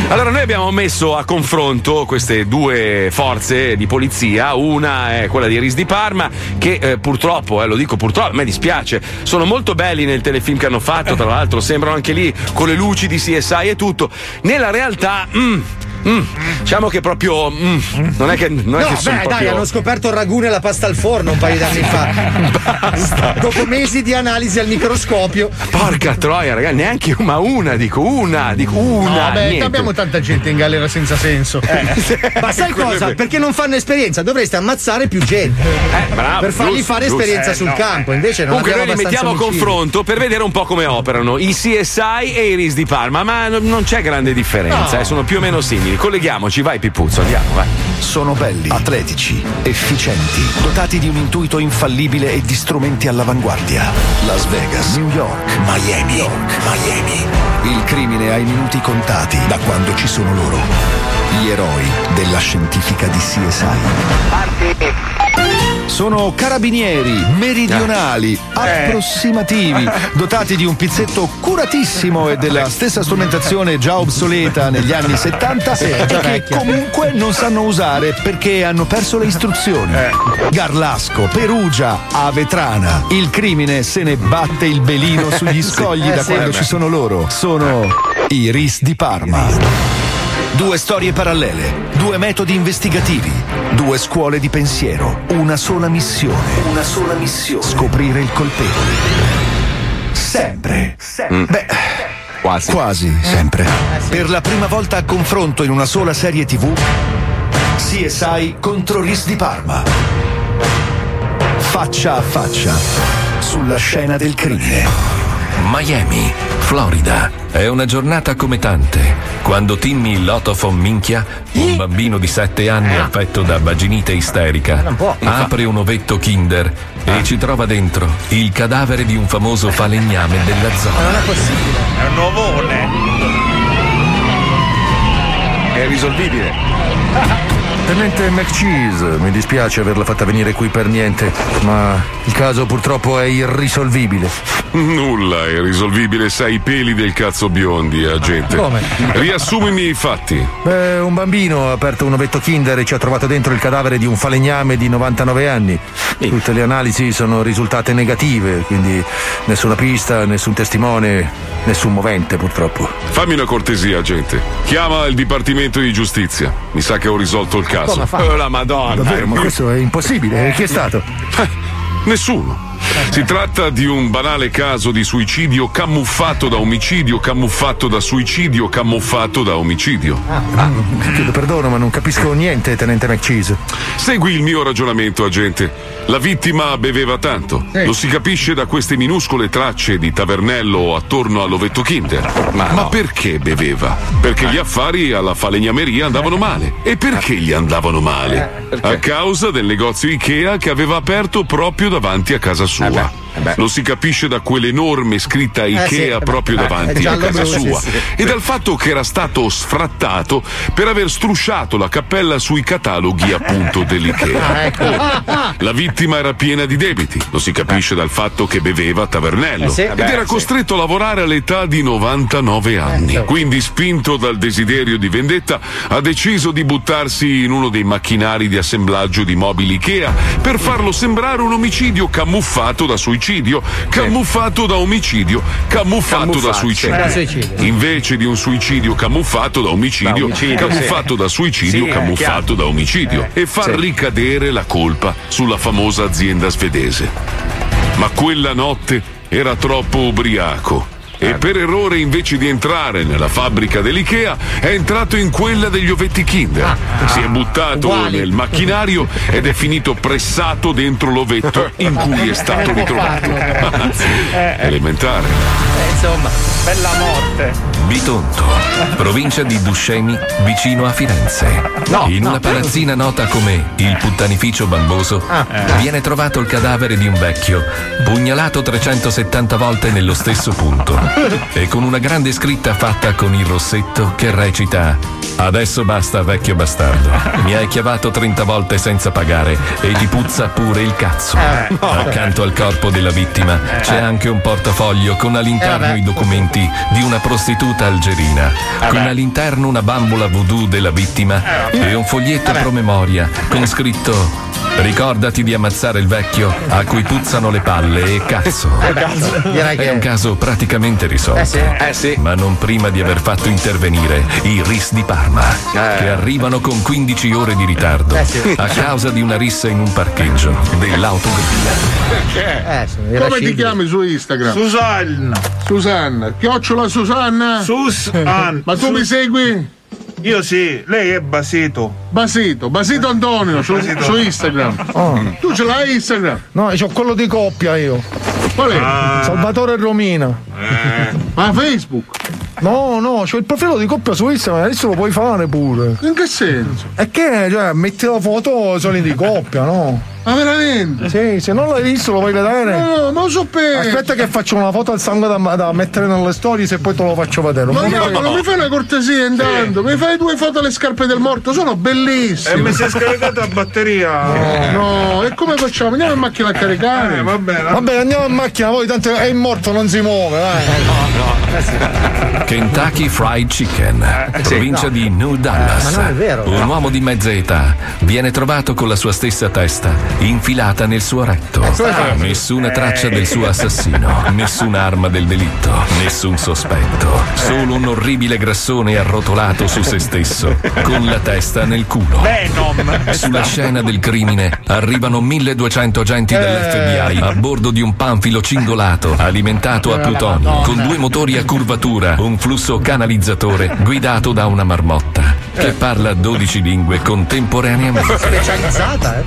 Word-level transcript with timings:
Allora, 0.10 0.30
noi 0.30 0.42
abbiamo 0.42 0.72
messo 0.72 1.16
a 1.16 1.24
confronto 1.26 2.06
queste 2.06 2.48
due 2.48 3.10
forze 3.12 3.76
di 3.76 3.88
polizia. 3.88 4.56
Una 4.56 5.22
è 5.22 5.28
quella 5.28 5.48
di 5.48 5.60
Ris 5.60 5.74
di 5.74 5.86
Parma, 5.86 6.30
che 6.58 6.80
eh, 6.82 6.98
purtroppo, 6.98 7.64
eh, 7.64 7.66
lo 7.66 7.76
dico 7.76 7.98
purtroppo, 7.98 8.32
a 8.32 8.34
me 8.34 8.46
dispiace, 8.46 9.02
sono 9.24 9.46
molto 9.46 9.74
belli 9.74 10.06
nel 10.06 10.22
telefilm 10.22 10.58
che 10.58 10.66
hanno 10.68 10.80
fatto, 10.80 11.01
tra 11.04 11.26
l'altro 11.26 11.60
sembrano 11.60 11.96
anche 11.96 12.14
lì 12.14 12.34
con 12.54 12.68
le 12.68 12.76
luci 12.76 13.08
di 13.08 13.18
CSI 13.18 13.70
e 13.70 13.76
tutto. 13.76 14.10
Nella 14.44 14.70
realtà, 14.72 15.28
mm, 15.36 15.62
mm, 16.08 16.22
diciamo 16.60 16.88
che 16.88 17.02
proprio 17.02 17.50
mm, 17.52 17.78
non 18.18 18.32
è 18.32 18.36
che, 18.38 18.50
non 18.50 18.80
è 18.80 18.84
No, 18.84 18.90
che 18.90 18.96
sono 18.98 19.16
beh, 19.18 19.22
dai, 19.22 19.28
proprio... 19.28 19.52
hanno 19.56 19.66
scoperto 19.66 20.08
il 20.10 20.14
ragù 20.14 20.42
e 20.42 20.50
la 20.50 20.60
pasta 20.60 20.88
al 20.88 20.96
forno 20.96 21.32
un 21.32 21.38
paio 21.38 21.58
di 21.58 21.64
anni 21.64 21.84
fa. 21.84 23.36
Dopo 23.40 23.66
mesi 23.66 24.02
di 24.02 24.14
analisi 24.14 24.60
al 24.60 24.68
microscopio. 24.68 25.50
Porca 25.70 26.16
troia, 26.16 26.54
ragazzi, 26.54 26.76
neanche 26.76 27.16
ma 27.20 27.38
una, 27.38 27.76
dico 27.76 28.02
una, 28.02 28.54
dico 28.54 28.78
una. 28.78 29.28
No, 29.28 29.32
beh, 29.34 29.60
abbiamo 29.62 29.94
tanta 29.94 30.20
gente 30.20 30.50
in 30.50 30.58
galera 30.58 30.88
senza 30.88 31.16
senso. 31.16 31.60
Ma 32.42 32.52
sai 32.52 32.72
è 32.72 32.74
cosa? 32.74 33.14
Perché 33.14 33.38
non 33.38 33.54
fanno 33.54 33.76
esperienza? 33.76 34.22
Dovreste 34.24 34.56
ammazzare 34.56 35.08
più 35.08 35.20
gente. 35.24 35.62
Eh, 35.62 36.14
bravo, 36.14 36.40
per 36.42 36.52
fargli 36.52 36.78
giusto, 36.78 36.94
fare 36.94 37.06
giusto. 37.06 37.20
esperienza 37.22 37.52
Eh, 37.52 37.56
sul 37.56 37.68
no, 37.68 37.74
campo. 37.76 38.12
Invece 38.14 38.46
non 38.46 38.56
Comunque 38.62 38.76
noi 38.86 38.96
li 38.96 39.04
mettiamo 39.04 39.32
a 39.32 39.36
confronto 39.36 40.04
per 40.04 40.18
vedere 40.20 40.44
un 40.44 40.52
po' 40.52 40.66
come 40.66 40.86
operano 40.86 41.38
i 41.38 41.54
CSI 41.54 42.34
e 42.34 42.52
i 42.52 42.56
RIS 42.56 42.74
di 42.74 42.86
Parma, 42.86 43.24
ma 43.24 43.48
non- 43.48 43.64
non 43.64 43.84
c'è 43.84 44.02
grande 44.02 44.34
differenza, 44.34 44.96
No. 44.96 45.02
eh, 45.02 45.06
sono 45.06 45.24
più 45.24 45.38
o 45.38 45.40
meno 45.40 45.62
simili. 45.62 45.91
Colleghiamoci, 45.98 46.62
vai 46.62 46.80
Pipuzzo, 46.80 47.22
andiamo, 47.22 47.54
vai. 47.54 47.68
Sono 48.00 48.34
belli, 48.34 48.70
atletici, 48.70 49.44
efficienti, 49.64 50.42
dotati 50.62 51.00
di 51.00 51.08
un 51.08 51.16
intuito 51.16 51.60
infallibile 51.60 52.34
e 52.34 52.42
di 52.42 52.56
strumenti 52.56 53.08
all'avanguardia. 53.08 53.92
Las 54.26 54.46
Vegas, 54.48 54.96
New 54.96 55.10
York, 55.10 55.58
Miami, 55.66 56.16
York, 56.16 56.58
Miami. 56.70 57.26
Il 57.76 57.84
crimine 57.86 58.32
ha 58.32 58.38
i 58.38 58.44
minuti 58.44 58.80
contati 58.82 59.38
da 59.48 59.58
quando 59.60 59.96
ci 59.96 60.08
sono 60.08 60.34
loro. 60.34 60.58
Gli 61.40 61.50
eroi 61.50 61.86
della 62.16 62.40
scientifica 62.40 63.08
di 63.08 63.18
CSI. 63.20 65.11
Sono 65.92 66.34
carabinieri, 66.34 67.14
meridionali, 67.38 68.40
approssimativi, 68.54 69.88
dotati 70.16 70.56
di 70.56 70.66
un 70.66 70.76
pizzetto 70.76 71.30
curatissimo 71.42 72.30
e 72.30 72.38
della 72.38 72.70
stessa 72.70 73.04
strumentazione 73.04 73.78
già 73.78 74.00
obsoleta 74.00 74.70
negli 74.70 74.94
anni 74.94 75.16
70 75.16 75.76
Sì, 75.76 75.84
e 75.92 76.06
che 76.08 76.56
comunque 76.56 77.12
non 77.12 77.34
sanno 77.34 77.64
usare 77.64 78.16
perché 78.24 78.64
hanno 78.64 78.86
perso 78.86 79.20
le 79.20 79.26
istruzioni. 79.26 79.94
Garlasco, 80.50 81.28
Perugia, 81.32 82.00
Avetrana. 82.12 83.04
Il 83.10 83.30
crimine 83.30 83.84
se 83.84 84.02
ne 84.02 84.16
batte 84.16 84.66
il 84.66 84.82
belino 84.82 85.30
sugli 85.30 85.62
scogli 85.62 86.08
Eh, 86.10 86.16
da 86.16 86.24
sì. 86.24 86.32
quando 86.32 86.50
Eh, 86.50 86.54
ci 86.54 86.64
sono 86.64 86.88
loro. 86.88 87.28
Sono 87.30 87.88
i 88.30 88.50
RIS 88.50 88.82
di 88.82 88.96
Parma. 88.96 90.11
Due 90.62 90.78
storie 90.78 91.12
parallele, 91.12 91.90
due 91.94 92.20
metodi 92.20 92.54
investigativi, 92.54 93.32
due 93.72 93.98
scuole 93.98 94.40
di 94.40 94.48
pensiero, 94.48 95.22
una 95.30 95.58
sola 95.58 95.90
missione. 95.90 96.38
Una 96.70 96.84
sola 96.84 97.16
missione. 97.16 97.64
Scoprire 97.64 98.22
il 98.22 98.32
colpevole. 98.32 98.92
Sempre. 100.12 100.96
Beh, 101.48 101.66
Quasi. 102.44 102.72
quasi 102.72 103.18
sempre. 103.24 103.66
Per 104.10 104.30
la 104.30 104.40
prima 104.42 104.68
volta 104.68 104.98
a 104.98 105.04
confronto 105.04 105.64
in 105.64 105.72
una 105.72 105.86
sola 105.86 106.14
serie 106.14 106.46
TV, 106.46 106.72
CSI 107.78 108.58
contro 108.60 109.02
RIS 109.02 109.26
di 109.26 109.36
Parma. 109.36 109.82
Faccia 111.58 112.18
a 112.18 112.22
faccia, 112.22 112.76
sulla 113.40 113.78
scena 113.78 114.16
del 114.16 114.36
crimine. 114.36 115.21
Miami, 115.64 116.34
Florida. 116.60 117.32
È 117.52 117.68
una 117.68 117.86
giornata 117.86 118.36
come 118.36 118.60
tante. 118.60 119.16
Quando 119.42 119.78
Timmy 119.78 120.18
Lotofon 120.24 120.76
minchia, 120.76 121.26
un 121.54 121.76
bambino 121.76 122.18
di 122.18 122.28
7 122.28 122.70
anni 122.70 122.96
affetto 122.96 123.42
da 123.42 123.60
vaginite 123.60 124.14
isterica, 124.14 124.84
apre 125.24 125.66
un 125.66 125.78
ovetto 125.78 126.18
Kinder 126.18 126.74
e 127.04 127.24
ci 127.24 127.38
trova 127.38 127.66
dentro 127.66 128.08
il 128.30 128.52
cadavere 128.52 129.06
di 129.06 129.16
un 129.16 129.28
famoso 129.28 129.70
falegname 129.72 130.38
della 130.46 130.76
zona. 130.76 131.02
Non 131.02 131.16
è 131.16 131.22
possibile. 131.26 131.78
È 132.00 132.08
un 132.08 132.14
nuovone. 132.16 132.90
È 135.74 135.88
risolvibile. 135.88 137.60
Tenente 137.92 138.30
McCheese, 138.30 139.18
mi 139.20 139.32
dispiace 139.32 139.82
averla 139.82 140.06
fatta 140.06 140.24
venire 140.24 140.54
qui 140.54 140.70
per 140.70 140.88
niente, 140.88 141.30
ma 141.64 142.02
il 142.24 142.32
caso 142.32 142.66
purtroppo 142.66 143.20
è 143.20 143.26
irrisolvibile. 143.26 144.30
Nulla 144.72 145.48
è 145.48 145.60
risolvibile, 145.60 146.30
sai 146.30 146.54
i 146.54 146.60
peli 146.60 146.94
del 146.94 147.12
cazzo 147.12 147.50
biondi, 147.50 148.06
agente. 148.06 148.56
Come? 148.56 148.82
Riassumimi 149.12 149.90
i 149.90 149.94
fatti. 149.94 150.42
Beh, 150.64 151.00
un 151.00 151.14
bambino 151.14 151.68
ha 151.68 151.74
aperto 151.74 152.06
un 152.06 152.14
ovetto 152.14 152.40
Kinder 152.40 152.80
e 152.80 152.86
ci 152.86 152.94
ha 152.94 152.98
trovato 152.98 153.28
dentro 153.28 153.52
il 153.52 153.60
cadavere 153.60 153.98
di 153.98 154.06
un 154.06 154.16
falegname 154.16 154.78
di 154.78 154.88
99 154.88 155.50
anni. 155.50 155.78
Tutte 156.18 156.54
le 156.54 156.62
analisi 156.62 157.12
sono 157.12 157.42
risultate 157.42 157.92
negative, 157.92 158.64
quindi 158.68 159.04
nessuna 159.46 159.76
pista, 159.76 160.26
nessun 160.26 160.54
testimone, 160.54 161.30
nessun 161.66 161.92
movente 161.92 162.38
purtroppo. 162.38 162.88
Fammi 163.10 163.34
una 163.34 163.46
cortesia, 163.46 164.00
agente. 164.00 164.40
Chiama 164.64 165.08
il 165.08 165.16
Dipartimento 165.16 165.82
di 165.82 165.92
Giustizia. 165.92 166.54
Mi 166.72 166.82
sa 166.82 166.98
che 166.98 167.10
ho 167.10 167.18
risolto 167.18 167.58
il 167.58 167.66
caso. 167.66 167.81
Oh, 168.32 168.36
la 168.36 168.50
madonna. 168.50 168.96
Davvero, 168.96 169.28
ma 169.28 169.40
questo 169.40 169.70
è 169.70 169.78
impossibile. 169.78 170.52
Chi 170.56 170.64
è 170.64 170.68
stato? 170.68 171.02
Nessuno. 172.06 172.71
Si 173.12 173.24
tratta 173.26 173.70
di 173.70 173.86
un 173.86 174.10
banale 174.10 174.50
caso 174.50 174.92
di 174.92 175.04
suicidio 175.04 175.70
camuffato 175.70 176.48
da 176.48 176.56
omicidio, 176.58 177.20
camuffato 177.20 177.88
da 177.88 178.00
suicidio, 178.00 178.70
camuffato 178.70 179.44
da 179.44 179.58
omicidio. 179.58 180.20
Chiedo 181.14 181.32
perdono, 181.32 181.70
ma 181.70 181.78
non 181.78 181.90
capisco 181.90 182.32
niente, 182.34 182.76
tenente 182.76 183.08
McCheese. 183.08 183.58
Segui 183.96 184.34
il 184.34 184.42
mio 184.42 184.64
ragionamento, 184.64 185.26
agente. 185.26 186.00
La 186.08 186.20
vittima 186.20 186.78
beveva 186.78 187.18
tanto. 187.18 187.66
Lo 187.72 187.94
si 187.94 188.08
capisce 188.08 188.54
da 188.54 188.66
queste 188.66 188.96
minuscole 188.98 189.50
tracce 189.50 189.98
di 189.98 190.12
tavernello 190.12 190.96
attorno 190.96 191.44
all'ovetto 191.44 191.82
Kinder. 191.82 192.52
Ma, 192.54 192.86
perché 192.86 193.40
beveva? 193.40 193.98
Perché 194.20 194.48
gli 194.48 194.58
affari 194.58 195.12
alla 195.12 195.34
falegnameria 195.34 196.06
andavano 196.06 196.38
male. 196.38 196.74
E 196.84 196.98
perché 196.98 197.36
gli 197.36 197.52
andavano 197.52 198.00
male? 198.00 198.70
A 198.82 198.98
causa 198.98 199.52
del 199.52 199.66
negozio 199.66 200.10
Ikea 200.10 200.58
che 200.58 200.70
aveva 200.70 200.96
aperto 200.96 201.44
proprio 201.44 201.90
davanti 201.90 202.34
a 202.34 202.40
casa 202.40 202.66
sua. 202.66 202.71
sua. 202.72 203.12
Lo 203.56 203.68
si 203.68 203.82
capisce 203.82 204.28
da 204.28 204.40
quell'enorme 204.40 205.18
scritta 205.20 205.66
Ikea 205.66 205.88
sì, 205.88 206.08
eh 206.08 206.18
beh, 206.18 206.20
proprio 206.20 206.58
eh, 206.58 206.62
davanti 206.68 207.06
a 207.08 207.18
casa 207.18 207.44
blu, 207.44 207.52
sua 207.52 207.80
sì, 207.80 207.90
sì. 207.90 208.00
e 208.18 208.26
dal 208.26 208.42
fatto 208.42 208.76
che 208.76 208.90
era 208.90 209.04
stato 209.04 209.48
sfrattato 209.50 210.44
per 210.74 210.88
aver 210.88 211.10
strusciato 211.10 211.78
la 211.78 211.90
cappella 211.90 212.40
sui 212.40 212.64
cataloghi 212.64 213.32
appunto 213.34 213.84
dell'Ikea. 213.84 215.54
La 215.60 215.72
vittima 215.72 216.18
era 216.18 216.34
piena 216.34 216.66
di 216.66 216.76
debiti, 216.76 217.22
lo 217.30 217.40
si 217.40 217.52
capisce 217.52 217.96
dal 217.96 218.10
fatto 218.10 218.48
che 218.48 218.62
beveva 218.62 219.04
a 219.04 219.08
tavernello 219.08 219.66
Eh 219.66 219.70
sì. 219.70 219.82
ed 219.82 220.00
era 220.00 220.24
costretto 220.26 220.74
a 220.74 220.78
lavorare 220.78 221.22
all'età 221.22 221.66
di 221.66 221.82
99 221.84 222.78
anni. 222.80 223.24
Quindi, 223.26 223.62
spinto 223.62 224.18
dal 224.18 224.38
desiderio 224.38 224.98
di 224.98 225.10
vendetta, 225.10 225.60
ha 225.88 226.02
deciso 226.02 226.52
di 226.52 226.64
buttarsi 226.64 227.44
in 227.44 227.52
uno 227.52 227.70
dei 227.70 227.84
macchinari 227.84 228.48
di 228.48 228.58
assemblaggio 228.58 229.24
di 229.24 229.36
mobili 229.36 229.76
Ikea 229.76 230.14
per 230.42 230.60
farlo 230.60 230.92
sembrare 230.92 231.42
un 231.42 231.54
omicidio 231.54 232.08
camuffato 232.10 232.86
da 232.86 232.98
suicidio, 232.98 233.21
camuffato 233.90 234.66
da 234.66 234.76
omicidio, 234.76 235.42
camuffato 235.68 236.40
da 236.40 236.54
suicidio. 236.54 236.98
Da 236.98 237.10
suicidio. 237.10 237.64
Invece 237.64 238.18
di 238.18 238.26
un 238.26 238.36
suicidio 238.36 238.96
camuffato 238.96 239.62
da 239.62 239.70
omicidio, 239.70 240.14
Da 240.14 240.24
omicidio, 240.26 240.56
camuffato 240.56 241.16
da 241.16 241.28
suicidio, 241.28 241.86
Sì, 241.86 241.90
è 241.90 241.94
camuffato 241.94 242.56
da 242.56 242.66
omicidio 242.66 243.30
e 243.34 243.46
far 243.46 243.76
sì. 243.76 243.82
ricadere 243.82 244.52
la 244.52 244.64
colpa 244.66 245.16
sulla 245.28 245.58
famosa 245.58 246.04
azienda 246.04 246.50
svedese. 246.50 247.10
Ma 247.96 248.10
quella 248.10 248.54
notte 248.54 249.02
era 249.30 249.56
troppo 249.56 250.00
ubriaco. 250.00 250.91
Eh. 251.22 251.30
E 251.30 251.34
per 251.36 251.56
errore, 251.56 252.00
invece 252.00 252.40
di 252.40 252.48
entrare 252.48 253.04
nella 253.04 253.28
fabbrica 253.28 253.82
dell'IKEA, 253.82 254.36
è 254.60 254.70
entrato 254.70 255.18
in 255.18 255.30
quella 255.30 255.70
degli 255.70 255.92
ovetti 255.92 256.24
Kinder. 256.24 256.76
si 257.06 257.20
è 257.20 257.28
buttato 257.28 257.90
uguali. 257.90 258.18
nel 258.18 258.32
macchinario 258.32 259.08
ed 259.30 259.46
è 259.46 259.54
finito 259.54 259.94
pressato 259.94 260.72
dentro 260.72 261.12
l'ovetto 261.12 261.70
in 261.78 261.94
cui 261.94 262.28
è 262.30 262.34
stato 262.34 262.74
ritrovato. 262.74 263.30
Elementare. 264.58 265.28
Insomma. 265.92 266.30
Bella 266.64 266.92
morte. 266.98 267.81
Bitonto, 267.88 268.44
provincia 268.96 269.44
di 269.44 269.62
Dusceni, 269.62 270.18
vicino 270.44 270.86
a 270.86 270.92
Firenze. 270.92 271.62
In 272.08 272.26
una 272.26 272.40
palazzina 272.40 272.96
nota 272.96 273.28
come 273.28 273.74
il 273.76 273.98
puttanificio 273.98 274.68
bamboso, 274.68 275.24
viene 275.78 276.02
trovato 276.02 276.40
il 276.40 276.48
cadavere 276.48 276.98
di 276.98 277.08
un 277.08 277.14
vecchio, 277.14 277.64
pugnalato 278.04 278.62
370 278.62 279.58
volte 279.58 279.92
nello 279.92 280.14
stesso 280.14 280.52
punto, 280.52 281.00
e 281.54 281.68
con 281.68 281.84
una 281.84 282.00
grande 282.00 282.32
scritta 282.32 282.74
fatta 282.74 283.14
con 283.14 283.34
il 283.34 283.46
rossetto 283.46 284.14
che 284.16 284.32
recita 284.32 285.20
Adesso 285.42 285.84
basta, 285.84 286.22
vecchio 286.22 286.54
bastardo. 286.54 287.10
Mi 287.46 287.56
hai 287.56 287.68
chiavato 287.68 288.12
30 288.12 288.44
volte 288.44 288.78
senza 288.78 289.10
pagare 289.10 289.58
e 289.82 289.92
ti 289.94 290.06
puzza 290.06 290.50
pure 290.50 290.82
il 290.82 290.96
cazzo. 290.96 291.36
Accanto 291.80 292.44
al 292.44 292.54
corpo 292.54 292.92
della 292.92 293.10
vittima 293.10 293.60
c'è 293.82 293.98
anche 293.98 294.30
un 294.30 294.40
portafoglio 294.40 295.16
con 295.16 295.36
all'interno 295.36 295.88
vabbè. 295.88 295.98
i 295.98 296.04
documenti 296.04 296.70
di 296.92 297.02
una 297.02 297.18
prostituta 297.18 297.71
algerina, 297.80 298.52
con 298.90 298.98
all'interno 299.00 299.68
una 299.68 299.82
bambola 299.82 300.28
voodoo 300.28 300.66
della 300.66 300.92
vittima 300.92 301.70
e 301.72 301.94
un 301.94 302.06
foglietto 302.06 302.52
promemoria 302.52 303.30
con 303.50 303.66
scritto 303.66 304.50
Ricordati 304.78 305.44
di 305.44 305.54
ammazzare 305.54 306.00
il 306.00 306.08
vecchio 306.08 306.54
a 306.70 306.84
cui 306.86 307.04
puzzano 307.04 307.50
le 307.50 307.60
palle 307.60 308.16
e 308.16 308.26
cazzo. 308.26 308.70
Eh, 308.82 309.76
È 309.76 309.90
un 309.92 310.00
caso 310.00 310.36
praticamente 310.36 311.08
risolto. 311.08 311.42
Eh 311.42 311.46
sì. 311.46 311.60
Eh 311.60 311.94
sì. 311.94 312.16
Ma 312.18 312.36
non 312.36 312.58
prima 312.58 312.90
di 312.90 313.02
aver 313.02 313.20
fatto 313.20 313.50
intervenire 313.50 314.24
i 314.44 314.64
RIS 314.66 314.94
di 314.94 315.04
Parma, 315.04 315.44
che 315.72 316.08
arrivano 316.10 316.62
con 316.62 316.82
15 316.82 317.34
ore 317.34 317.56
di 317.56 317.66
ritardo 317.66 318.16
Eh 318.16 318.24
sì. 318.26 318.56
a 318.58 318.66
causa 318.68 319.10
di 319.10 319.22
una 319.22 319.36
rissa 319.38 319.68
in 319.68 319.80
un 319.80 319.92
parcheggio 319.92 320.58
dell'autogrill. 320.80 321.46
Eh, 322.34 322.88
Come 323.20 323.40
ti 323.40 323.54
chiami 323.54 323.86
su 323.88 324.02
Instagram? 324.02 324.54
Susanna. 324.54 325.40
Susanna. 325.66 326.34
Chiocciola 326.38 326.88
Susanna? 326.88 327.61
Susan. 327.62 328.62
Ma 328.66 328.78
tu 328.78 328.90
mi 328.92 329.04
segui? 329.04 329.80
Io 330.22 330.42
sì, 330.44 330.84
lei 330.86 331.12
è 331.12 331.20
Basito. 331.20 331.94
Basito, 332.10 332.70
Basito 332.70 333.08
Antonio 333.08 333.64
su, 333.64 333.74
Basito. 333.74 334.04
su 334.04 334.16
Instagram. 334.16 334.86
Oh. 334.92 335.36
Tu 335.40 335.54
ce 335.54 335.64
l'hai 335.64 335.94
Instagram? 335.94 336.40
No, 336.52 336.72
c'ho 336.76 336.90
quello 336.90 337.16
di 337.16 337.26
coppia 337.28 337.76
io. 337.78 338.02
Qual 338.56 338.70
è? 338.72 338.78
Ah. 338.78 339.22
Salvatore 339.24 339.76
Romina. 339.78 340.28
Ma 341.34 341.54
Facebook? 341.54 342.06
No, 342.60 343.00
no, 343.00 343.24
c'ho 343.30 343.38
il 343.38 343.44
profilo 343.46 343.78
di 343.78 343.86
coppia 343.88 344.14
su 344.14 344.30
Instagram, 344.30 344.66
adesso 344.66 344.88
lo 344.90 344.94
puoi 344.94 345.10
fare 345.10 345.48
pure. 345.48 345.96
In 346.02 346.14
che 346.14 346.28
senso? 346.28 346.86
E 346.96 347.10
che, 347.10 347.48
cioè, 347.50 347.72
metti 347.74 348.06
la 348.06 348.20
foto 348.20 348.78
solo 348.78 349.00
di 349.00 349.16
coppia, 349.16 349.64
no? 349.64 350.10
Ma 350.24 350.36
veramente? 350.36 351.10
Sì, 351.10 351.40
se 351.40 351.52
non 351.52 351.68
l'hai 351.70 351.82
visto 351.82 352.12
lo 352.12 352.20
vuoi 352.20 352.32
vedere? 352.32 352.78
No, 352.78 353.12
ma 353.12 353.22
lo 353.22 353.30
so 353.30 353.46
per. 353.46 353.78
Aspetta 353.78 354.14
che 354.14 354.28
faccio 354.28 354.56
una 354.56 354.72
foto 354.72 354.92
al 354.92 355.00
sangue 355.00 355.28
da, 355.28 355.56
da 355.56 355.74
mettere 355.74 356.06
nelle 356.06 356.32
storie 356.32 356.68
e 356.70 356.78
poi 356.78 356.94
te 356.94 357.02
lo 357.02 357.16
faccio 357.16 357.42
vedere. 357.42 357.72
Ma 357.72 357.82
Non 357.82 357.90
no, 357.90 358.06
mi- 358.06 358.12
non 358.22 358.34
mi 358.36 358.44
fai 358.44 358.54
una 358.54 358.68
cortesia 358.68 359.26
intanto? 359.26 359.82
Mi 359.82 359.98
fai 359.98 360.18
due 360.18 360.38
foto 360.38 360.60
alle 360.60 360.70
scarpe 360.70 361.08
del 361.08 361.18
morto? 361.18 361.54
Sono 361.54 361.72
E 361.72 361.76
bellissime. 361.78 362.62
mi 362.62 362.72
si 362.72 362.84
è 362.84 362.90
scaricata 362.90 363.40
la 363.40 363.48
batteria. 363.48 364.72
No, 364.74 365.24
e 365.24 365.34
come 365.34 365.56
facciamo? 365.56 365.90
Andiamo 365.90 366.14
in 366.14 366.20
macchina 366.20 366.50
a 366.50 366.54
caricare. 366.54 367.18
Eh, 367.18 367.24
va 367.24 367.40
bene. 367.40 367.64
Vabbè, 367.72 367.96
andiamo 367.96 368.26
in 368.28 368.34
macchina, 368.36 368.41
poi 368.50 368.88
tanto 368.88 369.14
è 369.16 369.32
morto, 369.34 369.72
non 369.72 369.88
si 369.88 370.02
muove, 370.02 370.40
dai. 370.40 370.64
Kentucky 372.46 373.08
Fried 373.08 373.48
Chicken, 373.48 374.32
provincia 374.44 374.90
di 374.90 375.10
New 375.10 375.36
Dallas. 375.36 375.84
ma 375.84 375.90
non 375.92 376.08
è 376.08 376.14
vero. 376.14 376.44
Un 376.50 376.64
uomo 376.64 376.90
di 376.90 377.00
mezza 377.00 377.32
età 377.32 377.76
viene 378.00 378.32
trovato 378.32 378.74
con 378.74 378.88
la 378.88 378.96
sua 378.96 379.12
stessa 379.12 379.50
testa 379.50 379.94
infilata 380.20 380.88
nel 380.88 381.02
suo 381.02 381.24
retto. 381.24 381.64
Nessuna 382.16 382.72
traccia 382.72 383.10
del 383.10 383.28
suo 383.28 383.48
assassino, 383.48 384.24
nessuna 384.32 384.82
arma 384.82 385.08
del 385.08 385.28
delitto, 385.28 385.72
nessun 386.02 386.38
sospetto. 386.38 387.22
Solo 387.36 387.76
un 387.76 387.86
orribile 387.86 388.38
grassone 388.38 388.98
arrotolato 388.98 389.68
su 389.68 389.82
se 389.82 390.00
stesso, 390.00 390.58
con 390.84 391.06
la 391.06 391.20
testa 391.20 391.66
nel 391.66 391.86
culo. 391.86 392.22
Venom. 392.22 393.12
Sulla 393.12 393.44
scena 393.44 393.82
del 393.82 394.00
crimine 394.00 394.60
arrivano 394.68 395.22
1200 395.22 396.02
agenti 396.02 396.34
dell'FBI 396.34 397.22
a 397.22 397.34
bordo 397.34 397.72
di 397.72 397.82
un 397.82 397.96
panfilo 397.96 398.31
cingolato 398.40 399.16
alimentato 399.18 399.94
a 399.94 400.00
plutonio 400.00 400.62
con 400.62 400.82
due 400.82 400.98
motori 400.98 401.38
a 401.38 401.44
curvatura, 401.44 402.16
un 402.20 402.38
flusso 402.38 402.78
canalizzatore 402.80 403.78
guidato 403.84 404.32
da 404.32 404.46
una 404.46 404.64
marmotta 404.64 405.51
che 405.54 405.72
parla 405.72 406.14
12 406.14 406.62
lingue 406.62 407.00
contemporaneamente. 407.02 408.18
Specializzata, 408.18 409.20
eh? 409.20 409.24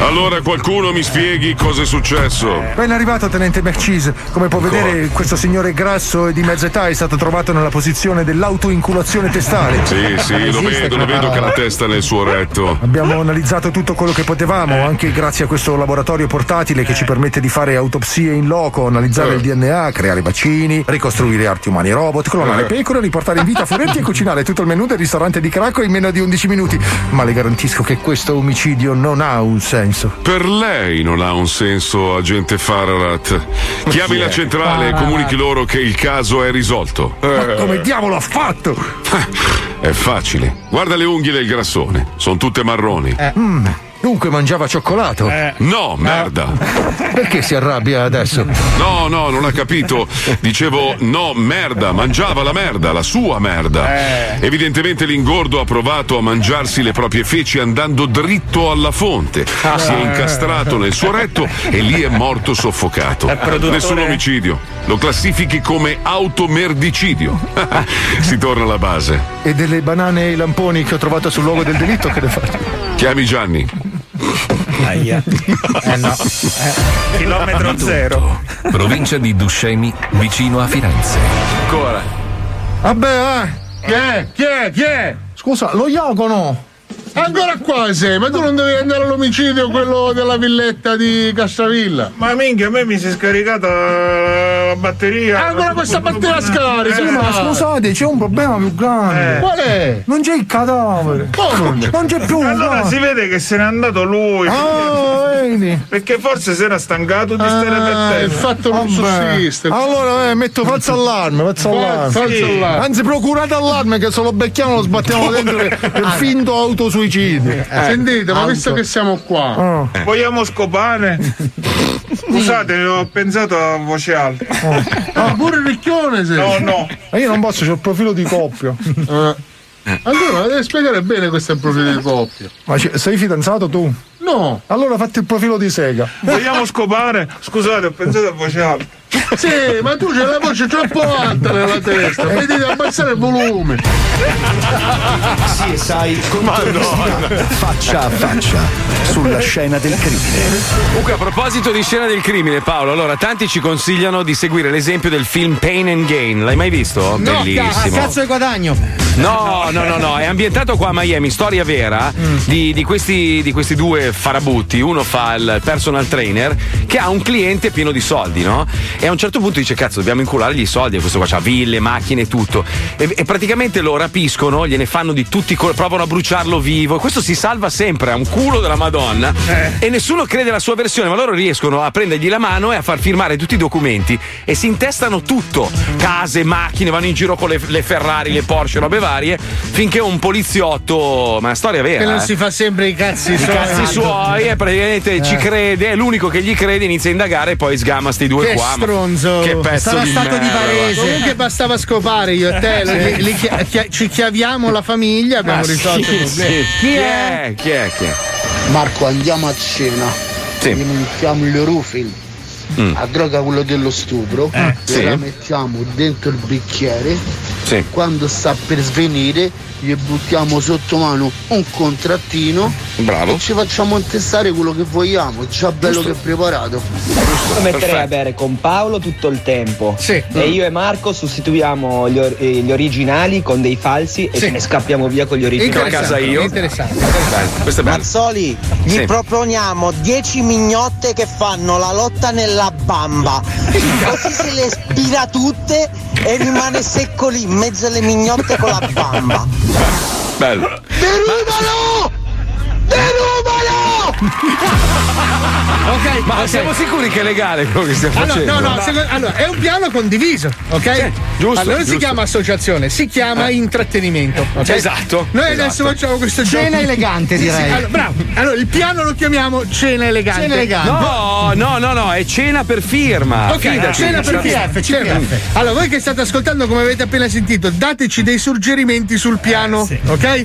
Allora 0.00 0.40
qualcuno 0.40 0.92
mi 0.92 1.02
spieghi 1.02 1.54
cosa 1.54 1.82
è 1.82 1.86
successo. 1.86 2.62
Ben 2.74 2.90
arrivato, 2.90 3.28
tenente 3.28 3.62
McCheese. 3.62 4.14
Come 4.32 4.48
può 4.48 4.58
vedere, 4.60 5.08
questo 5.08 5.36
signore 5.36 5.72
grasso 5.72 6.28
e 6.28 6.32
di 6.32 6.42
mezza 6.42 6.66
età 6.66 6.88
è 6.88 6.94
stato 6.94 7.16
trovato 7.16 7.52
nella 7.52 7.68
posizione 7.68 8.24
dell'autoinculazione 8.24 9.30
testale. 9.30 9.80
Sì, 9.84 10.16
sì, 10.18 10.50
lo 10.50 10.60
vedo, 10.62 10.96
lo 10.96 11.06
vedo 11.06 11.30
che 11.30 11.38
ha 11.38 11.40
la 11.40 11.52
testa 11.52 11.86
nel 11.86 12.02
suo 12.02 12.24
retto. 12.24 12.78
Abbiamo 12.80 13.20
analizzato 13.20 13.70
tutto 13.70 13.94
quello 13.94 14.12
che 14.12 14.24
potevamo, 14.24 14.86
anche 14.86 15.12
grazie 15.12 15.44
a 15.44 15.48
questo 15.48 15.76
laboratorio 15.76 16.26
portatile 16.26 16.84
che 16.84 16.94
ci 16.94 17.04
permette 17.04 17.40
di 17.40 17.48
fare 17.48 17.76
autopsie 17.76 18.32
in 18.32 18.46
loco, 18.46 18.86
analizzare 18.86 19.34
il 19.34 19.40
DNA, 19.40 19.90
creare 19.92 20.22
vaccini, 20.22 20.84
ricostruire 20.86 21.46
arti 21.46 21.68
umani 21.68 21.90
e 21.90 21.92
robot, 21.92 22.28
clonare 22.28 22.64
pecore, 22.64 23.00
riportare 23.00 23.40
in 23.40 23.44
vita 23.44 23.66
furetti 23.66 23.98
e 23.98 24.02
cucinare 24.02 24.44
tutto 24.44 24.62
il 24.62 24.68
menù 24.68 24.86
del 24.86 24.98
ristorante 24.98 25.27
di 25.36 25.50
Cracco 25.50 25.82
in 25.82 25.90
meno 25.90 26.10
di 26.10 26.20
11 26.20 26.48
minuti. 26.48 26.80
Ma 27.10 27.24
le 27.24 27.34
garantisco 27.34 27.82
che 27.82 27.98
questo 27.98 28.34
omicidio 28.36 28.94
non 28.94 29.20
ha 29.20 29.42
un 29.42 29.60
senso. 29.60 30.10
Per 30.22 30.48
lei 30.48 31.02
non 31.02 31.20
ha 31.20 31.34
un 31.34 31.46
senso, 31.46 32.16
agente 32.16 32.56
Fararat. 32.56 33.46
Chiami 33.88 34.16
la 34.16 34.30
centrale 34.30 34.88
e 34.88 34.92
comunichi 34.92 35.36
loro 35.36 35.64
che 35.64 35.78
il 35.78 35.94
caso 35.94 36.42
è 36.42 36.50
risolto. 36.50 37.16
Ma 37.20 37.54
come 37.54 37.80
diavolo 37.82 38.16
ha 38.16 38.20
fatto? 38.20 38.76
È 39.80 39.90
facile. 39.90 40.54
Guarda 40.70 40.96
le 40.96 41.04
unghie 41.04 41.30
del 41.30 41.46
grassone. 41.46 42.06
Sono 42.16 42.36
tutte 42.36 42.64
marroni. 42.64 43.14
Mm, 43.38 43.66
dunque 44.08 44.30
mangiava 44.30 44.66
cioccolato. 44.66 45.30
No, 45.58 45.94
merda. 45.96 46.46
Perché 47.12 47.42
si 47.42 47.54
arrabbia 47.54 48.04
adesso? 48.04 48.46
No, 48.78 49.06
no, 49.06 49.28
non 49.28 49.44
ha 49.44 49.52
capito. 49.52 50.08
Dicevo, 50.40 50.94
no, 51.00 51.34
merda, 51.34 51.92
mangiava 51.92 52.42
la 52.42 52.52
merda, 52.52 52.92
la 52.92 53.02
sua 53.02 53.38
merda. 53.38 54.40
Evidentemente 54.40 55.04
l'ingordo 55.04 55.60
ha 55.60 55.64
provato 55.64 56.16
a 56.16 56.22
mangiarsi 56.22 56.82
le 56.82 56.92
proprie 56.92 57.22
feci 57.22 57.58
andando 57.58 58.06
dritto 58.06 58.70
alla 58.70 58.92
fonte. 58.92 59.44
Si 59.46 59.92
è 59.92 60.00
incastrato 60.00 60.78
nel 60.78 60.94
suo 60.94 61.10
retto 61.10 61.46
e 61.68 61.80
lì 61.80 62.00
è 62.00 62.08
morto 62.08 62.54
soffocato. 62.54 63.26
Nessun 63.70 63.98
omicidio. 63.98 64.58
Lo 64.86 64.96
classifichi 64.96 65.60
come 65.60 65.98
automerdicidio. 66.00 67.38
si 68.20 68.38
torna 68.38 68.62
alla 68.62 68.78
base. 68.78 69.20
E 69.42 69.54
delle 69.54 69.82
banane 69.82 70.28
e 70.28 70.30
i 70.32 70.36
lamponi 70.36 70.82
che 70.82 70.94
ho 70.94 70.98
trovato 70.98 71.28
sul 71.28 71.44
luogo 71.44 71.62
del 71.62 71.76
delitto 71.76 72.08
che 72.08 72.20
ne 72.20 72.28
faccio? 72.28 72.58
Chiami 72.96 73.24
Gianni. 73.26 73.97
Chilometro 77.16 77.78
zero. 77.78 78.40
Provincia 78.70 79.18
di 79.18 79.34
Duscemi, 79.36 79.92
vicino 80.10 80.60
a 80.60 80.66
Firenze. 80.66 81.18
Ancora. 81.64 82.00
Vabbè, 82.82 83.42
eh. 83.42 83.86
Chi 83.86 83.92
è? 83.92 84.28
Chi 84.32 84.42
è? 84.42 84.70
Chi 84.72 84.82
è? 84.82 85.16
Scusa, 85.34 85.74
lo 85.74 85.88
Iacono. 85.88 86.66
Ancora 87.24 87.56
qua 87.62 87.92
sei, 87.92 88.18
ma 88.18 88.30
tu 88.30 88.40
non 88.40 88.54
devi 88.54 88.74
andare 88.74 89.04
all'omicidio, 89.04 89.70
quello 89.70 90.12
della 90.12 90.36
villetta 90.36 90.96
di 90.96 91.32
Castravilla. 91.34 92.10
Ma 92.16 92.34
minchia, 92.34 92.68
a 92.68 92.70
me 92.70 92.84
mi 92.84 92.98
si 92.98 93.08
è 93.08 93.10
scaricata 93.12 93.68
la 93.68 94.76
batteria. 94.76 95.46
Ancora 95.48 95.72
questa 95.72 96.00
batteria 96.00 96.40
scarica. 96.40 96.94
Sì, 96.94 97.02
ma 97.02 97.32
scusate, 97.32 97.90
c'è 97.92 98.04
un 98.04 98.18
problema 98.18 98.56
più 98.56 98.74
grande. 98.74 99.38
Qual 99.40 99.58
è? 99.58 100.02
Non 100.06 100.20
c'è 100.22 100.34
il 100.34 100.46
cadavere. 100.46 101.30
Come? 101.34 101.88
Non 101.92 102.06
c'è 102.06 102.24
più. 102.24 102.38
Allora 102.40 102.80
no. 102.82 102.86
si 102.88 102.98
vede 102.98 103.28
che 103.28 103.38
se 103.38 103.56
n'è 103.56 103.62
andato 103.62 104.04
lui. 104.04 104.48
Ah, 104.48 105.30
vedi. 105.40 105.78
Perché 105.88 106.18
forse 106.18 106.54
si 106.54 106.62
era 106.62 106.78
stancato 106.78 107.36
di 107.36 107.44
stare 107.46 107.68
Ah, 107.68 107.78
il 108.20 108.28
mettendo. 108.28 108.34
fatto 108.34 108.72
non 108.72 108.86
Vabbè. 108.94 109.32
sussiste. 109.34 109.68
Allora, 109.68 110.30
eh, 110.30 110.34
metto 110.34 110.64
falso 110.64 110.92
allarme, 110.92 111.42
falso 111.44 111.70
allarme. 111.70 112.10
Falso 112.10 112.44
allarme. 112.44 112.84
Anzi, 112.84 113.02
procurate 113.02 113.54
allarme 113.54 113.98
che 113.98 114.10
se 114.10 114.22
lo 114.22 114.32
becchiamo 114.32 114.74
lo 114.76 114.82
sbattiamo 114.82 115.30
dentro 115.30 115.56
per 115.56 115.76
per 115.90 116.06
finto 116.16 116.54
autosuicidio. 116.56 117.06
Sentite, 117.10 118.32
ma 118.32 118.46
visto 118.46 118.72
che 118.72 118.84
siamo 118.84 119.16
qua, 119.16 119.56
Oh. 119.58 119.90
Vogliamo 120.04 120.44
scopare? 120.44 121.18
Scusate, 122.14 122.82
ho 122.84 123.06
pensato 123.06 123.56
a 123.58 123.76
voce 123.78 124.14
alta. 124.14 124.44
ah, 125.14 125.34
pure 125.36 125.58
il 125.58 125.66
ricchione 125.66 126.24
sei. 126.24 126.36
No, 126.36 126.58
no. 126.58 126.88
Ma 127.10 127.18
io 127.18 127.28
non 127.28 127.40
posso, 127.40 127.64
c'ho 127.64 127.72
il 127.72 127.78
profilo 127.78 128.12
di 128.12 128.22
coppia. 128.24 128.74
Eh. 128.96 129.34
Allora, 130.02 130.46
devi 130.48 130.62
spiegare 130.62 131.00
bene 131.02 131.28
questo 131.28 131.52
è 131.52 131.54
il 131.54 131.60
profilo 131.60 131.90
di 131.92 132.02
coppia. 132.02 132.48
Ma 132.64 132.76
sei 132.78 133.16
fidanzato 133.16 133.68
tu? 133.68 133.90
No, 134.18 134.60
Allora 134.66 134.98
fatti 134.98 135.20
il 135.20 135.24
profilo 135.24 135.56
di 135.56 135.70
sega. 135.70 136.06
Vogliamo 136.20 136.66
scopare? 136.66 137.26
Scusate, 137.40 137.86
ho 137.86 137.90
pensato 137.92 138.26
a 138.28 138.32
voce 138.32 138.60
alta. 138.60 138.84
Sì, 139.36 139.48
ma 139.82 139.96
tu 139.96 140.08
c'hai 140.08 140.26
la 140.26 140.38
voce 140.40 140.66
troppo 140.66 141.00
alta 141.00 141.52
nella 141.52 141.80
testa, 141.80 142.24
vedi 142.24 142.56
di 142.56 142.62
abbassare 142.62 143.12
il 143.12 143.18
volume. 143.18 143.76
Sì, 145.46 145.76
sai, 145.76 146.14
faccia 147.48 148.00
a 148.00 148.10
faccia 148.10 148.60
sulla 149.10 149.38
scena 149.38 149.78
del 149.78 149.96
crimine. 149.98 150.56
Comunque, 150.88 151.12
a 151.12 151.16
proposito 151.16 151.70
di 151.70 151.82
scena 151.82 152.06
del 152.06 152.20
crimine, 152.20 152.60
Paolo, 152.60 152.92
allora 152.92 153.16
tanti 153.16 153.48
ci 153.48 153.60
consigliano 153.60 154.22
di 154.22 154.34
seguire 154.34 154.70
l'esempio 154.70 155.10
del 155.10 155.24
film 155.24 155.54
Pain 155.54 155.88
and 155.88 156.06
Gain. 156.06 156.44
L'hai 156.44 156.56
mai 156.56 156.70
visto? 156.70 157.14
A 157.14 157.18
Bellissimo. 157.18 157.96
cazzo 157.96 158.22
e 158.22 158.26
guadagno. 158.26 158.76
No, 159.16 159.68
no, 159.70 159.84
no, 159.84 159.96
no, 159.96 160.16
è 160.16 160.26
ambientato 160.26 160.76
qua 160.76 160.88
a 160.88 160.92
Miami, 160.92 161.30
storia 161.30 161.64
vera 161.64 162.12
di, 162.44 162.72
di 162.72 162.84
questi, 162.84 163.40
di 163.42 163.52
questi 163.52 163.74
due 163.74 164.12
farabutti. 164.12 164.80
Uno 164.80 165.02
fa 165.02 165.34
il 165.34 165.60
personal 165.64 166.06
trainer 166.06 166.56
che 166.86 166.98
ha 166.98 167.08
un 167.08 167.20
cliente 167.22 167.70
pieno 167.70 167.90
di 167.90 168.00
soldi, 168.00 168.42
no? 168.42 168.66
E 168.98 169.06
a 169.06 169.10
un 169.12 169.18
certo 169.18 169.38
punto 169.38 169.60
dice: 169.60 169.74
Cazzo, 169.74 169.98
dobbiamo 169.98 170.20
inculargli 170.20 170.60
i 170.60 170.66
soldi. 170.66 170.96
E 170.96 171.00
questo 171.00 171.18
qua 171.18 171.28
ha 171.30 171.40
ville, 171.40 171.78
macchine 171.78 172.26
tutto. 172.26 172.64
E, 172.96 173.12
e 173.16 173.24
praticamente 173.24 173.80
lo, 173.80 173.96
ra- 173.96 174.06
rapiscono, 174.08 174.66
gliene 174.66 174.86
fanno 174.86 175.12
di 175.12 175.28
tutti, 175.28 175.52
i 175.52 175.56
provano 175.56 176.02
a 176.02 176.06
bruciarlo 176.06 176.58
vivo. 176.58 176.96
E 176.96 176.98
questo 176.98 177.20
si 177.20 177.34
salva 177.34 177.68
sempre, 177.68 178.10
ha 178.10 178.16
un 178.16 178.26
culo 178.26 178.60
della 178.60 178.74
Madonna. 178.74 179.32
E 179.78 179.90
nessuno 179.90 180.24
crede 180.24 180.48
alla 180.48 180.58
sua 180.58 180.74
versione, 180.74 181.10
ma 181.10 181.14
loro 181.14 181.32
riescono 181.32 181.82
a 181.82 181.90
prendergli 181.90 182.28
la 182.28 182.38
mano 182.38 182.72
e 182.72 182.76
a 182.76 182.82
far 182.82 182.98
firmare 182.98 183.36
tutti 183.36 183.54
i 183.54 183.58
documenti 183.58 184.18
e 184.44 184.54
si 184.54 184.66
intestano 184.66 185.20
tutto: 185.22 185.70
case, 185.98 186.42
macchine, 186.42 186.90
vanno 186.90 187.06
in 187.06 187.14
giro 187.14 187.36
con 187.36 187.50
le, 187.50 187.60
le 187.66 187.82
Ferrari, 187.82 188.32
le 188.32 188.42
Porsche, 188.42 188.78
robe 188.78 188.98
varie. 188.98 189.38
Finché 189.38 190.00
un 190.00 190.18
poliziotto, 190.18 191.38
ma 191.40 191.50
è 191.50 191.54
storia 191.54 191.82
vera. 191.82 191.98
Che 192.00 192.04
non 192.10 192.16
eh. 192.16 192.20
si 192.24 192.34
fa 192.34 192.50
sempre 192.50 192.88
i 192.88 192.94
cazzi 192.94 193.34
I 193.34 193.38
suoi. 193.38 193.54
cazzi 193.54 193.86
suoi 193.86 194.48
e 194.48 194.56
praticamente 194.56 195.22
ci 195.22 195.36
crede, 195.36 195.90
è 195.90 195.94
l'unico 195.94 196.28
che 196.28 196.42
gli 196.42 196.54
crede, 196.54 196.84
inizia 196.84 197.10
a 197.10 197.12
indagare 197.12 197.52
e 197.52 197.56
poi 197.56 197.76
sgama 197.76 198.10
sti 198.10 198.26
due 198.26 198.46
Che 198.46 198.54
qua. 198.54 198.74
ma- 198.76 198.86
stronzo. 198.92 199.40
Che 199.40 199.56
pezzo 199.56 199.90
Sarà 199.90 200.02
di 200.02 200.10
stato 200.10 200.30
merda, 200.30 200.46
di 200.46 200.50
Varese. 200.52 201.00
Comunque 201.00 201.34
bastava 201.34 201.76
scopare 201.76 202.34
io 202.34 202.48
e 202.48 202.58
te. 202.58 202.82
li- 202.84 203.22
li 203.22 203.34
chia- 203.34 203.62
chia- 203.68 203.86
ci 203.88 204.08
chiaviamo 204.08 204.70
la 204.70 204.80
famiglia, 204.82 205.40
abbiamo 205.40 205.60
Ah, 205.62 205.66
risolto 205.66 206.04
sì, 206.04 206.14
il 206.14 206.20
problema. 206.24 206.50
sì. 206.50 206.64
Chi 206.80 206.94
è? 206.94 207.52
Chi 207.56 207.70
è? 207.70 207.90
Chi 207.98 208.04
è? 208.04 208.14
Marco, 208.70 209.06
andiamo 209.06 209.46
a 209.48 209.54
cena. 209.54 210.06
Sì. 210.60 210.72
Mettiamo 210.72 211.44
il 211.44 211.60
rufil. 211.62 212.10
Mm. 212.80 212.92
A 212.96 213.06
droga 213.06 213.40
quello 213.40 213.62
dello 213.62 213.90
stupro. 213.90 214.50
Eh, 214.52 214.74
sì. 214.84 215.02
la 215.02 215.16
mettiamo 215.16 215.84
dentro 215.94 216.30
il 216.30 216.36
bicchiere. 216.36 217.16
Sì. 217.68 217.84
Quando 217.90 218.28
sta 218.28 218.56
per 218.66 218.80
svenire, 218.80 219.50
gli 219.80 219.94
buttiamo 219.94 220.58
sotto 220.58 220.96
mano 220.96 221.30
un 221.48 221.64
contrattino. 221.70 222.72
Bravo. 222.96 223.34
E 223.34 223.38
ci 223.38 223.52
facciamo 223.52 223.98
intestare 223.98 224.50
quello 224.52 224.74
che 224.74 224.84
vogliamo. 224.84 225.46
Già 225.46 225.70
bello 225.70 226.00
che 226.02 226.12
preparato. 226.14 226.80
Lo 227.54 227.60
metterei 227.60 228.00
a 228.00 228.06
bere 228.06 228.32
con 228.32 228.58
Paolo 228.58 228.98
tutto 228.98 229.28
il 229.28 229.42
tempo. 229.42 229.94
E 230.32 230.48
io 230.48 230.64
e 230.64 230.70
Marco 230.70 231.12
sostituiamo 231.12 232.08
gli, 232.08 232.18
or- 232.18 232.36
eh, 232.38 232.46
gli 232.62 232.72
originali 232.72 233.42
con 233.42 233.60
dei 233.60 233.76
falsi 233.76 234.24
e 234.32 234.38
ce 234.38 234.48
ne 234.50 234.60
scappiamo 234.60 235.06
via 235.06 235.26
con 235.26 235.36
gli 235.36 235.44
originali. 235.44 235.68
Interessante. 236.44 237.04
Questo 237.62 237.82
è 237.82 237.84
bello. 237.84 237.96
Mazzoli, 237.98 238.56
gli 238.84 238.90
Sì. 238.92 239.04
proponiamo 239.04 239.92
10 240.00 240.40
mignotte 240.40 241.12
che 241.12 241.26
fanno 241.26 241.76
la 241.76 241.92
lotta 241.92 242.30
nella 242.30 242.70
bamba. 242.70 243.42
Così 243.44 244.32
se 244.32 244.52
le 244.52 244.70
spira 244.70 245.26
tutte 245.26 245.90
e 246.24 246.36
rimane 246.36 246.82
secco 246.82 247.28
lì 247.28 247.46
mezzo 247.58 247.86
alle 247.86 248.00
mignotte 248.00 248.56
con 248.56 248.70
la 248.70 248.88
bamba. 248.92 249.46
Bello. 250.38 250.80
Derubalo! 250.88 252.27
Ok, 255.88 256.26
Ma 256.26 256.40
ok. 256.42 256.48
siamo 256.48 256.72
sicuri 256.74 257.08
che 257.08 257.20
è 257.20 257.22
legale 257.22 257.64
quello 257.66 257.86
che 257.86 257.94
stiamo 257.94 258.14
Allora, 258.18 258.32
facendo? 258.34 258.60
no, 258.60 258.74
no, 258.74 258.80
secondo- 258.82 259.06
allora, 259.08 259.34
è 259.36 259.46
un 259.48 259.58
piano 259.58 259.90
condiviso, 259.90 260.50
ok? 260.68 260.82
Sì, 260.94 261.12
giusto, 261.38 261.60
Allora 261.60 261.76
non 261.76 261.84
si 261.84 261.92
giusto. 261.92 261.98
chiama 261.98 262.22
associazione, 262.22 262.88
si 262.90 263.06
chiama 263.06 263.48
Eh. 263.48 263.54
intrattenimento. 263.54 264.44
ok? 264.54 264.68
Esatto, 264.68 265.28
Noi 265.30 265.44
esatto. 265.52 265.62
adesso 265.62 265.84
facciamo 265.86 266.16
questo 266.18 266.42
gioco. 266.42 266.62
Cena 266.64 266.78
elegante, 266.80 267.38
Sì, 267.38 267.44
sì, 267.44 267.50
direi. 267.50 267.70
allora, 267.72 267.88
bravo. 267.88 268.14
Allora, 268.34 268.56
il 268.56 268.66
piano 268.66 269.02
lo 269.02 269.14
chiamiamo 269.14 269.68
cena 269.70 270.06
elegante. 270.06 270.42
Cena 270.42 270.54
elegante. 270.54 270.90
No, 270.90 271.52
no, 271.54 271.78
no, 271.78 271.92
no, 271.94 272.12
è 272.12 272.24
cena 272.26 272.64
per 272.64 272.82
firma. 272.82 273.52
Ok, 273.54 273.60
Fidaci. 273.70 274.02
cena 274.02 274.20
per 274.20 274.40
CPF, 274.40 274.80
Cena. 274.82 275.14
CPF. 275.18 275.56
Allora, 275.56 275.72
voi 275.72 275.88
che 275.88 276.00
state 276.00 276.20
ascoltando, 276.20 276.66
come 276.68 276.82
avete 276.82 277.04
appena 277.04 277.28
sentito, 277.28 277.70
dateci 277.70 278.22
dei 278.22 278.38
suggerimenti 278.38 279.16
sul 279.16 279.38
piano, 279.38 279.88
ok? 280.06 280.44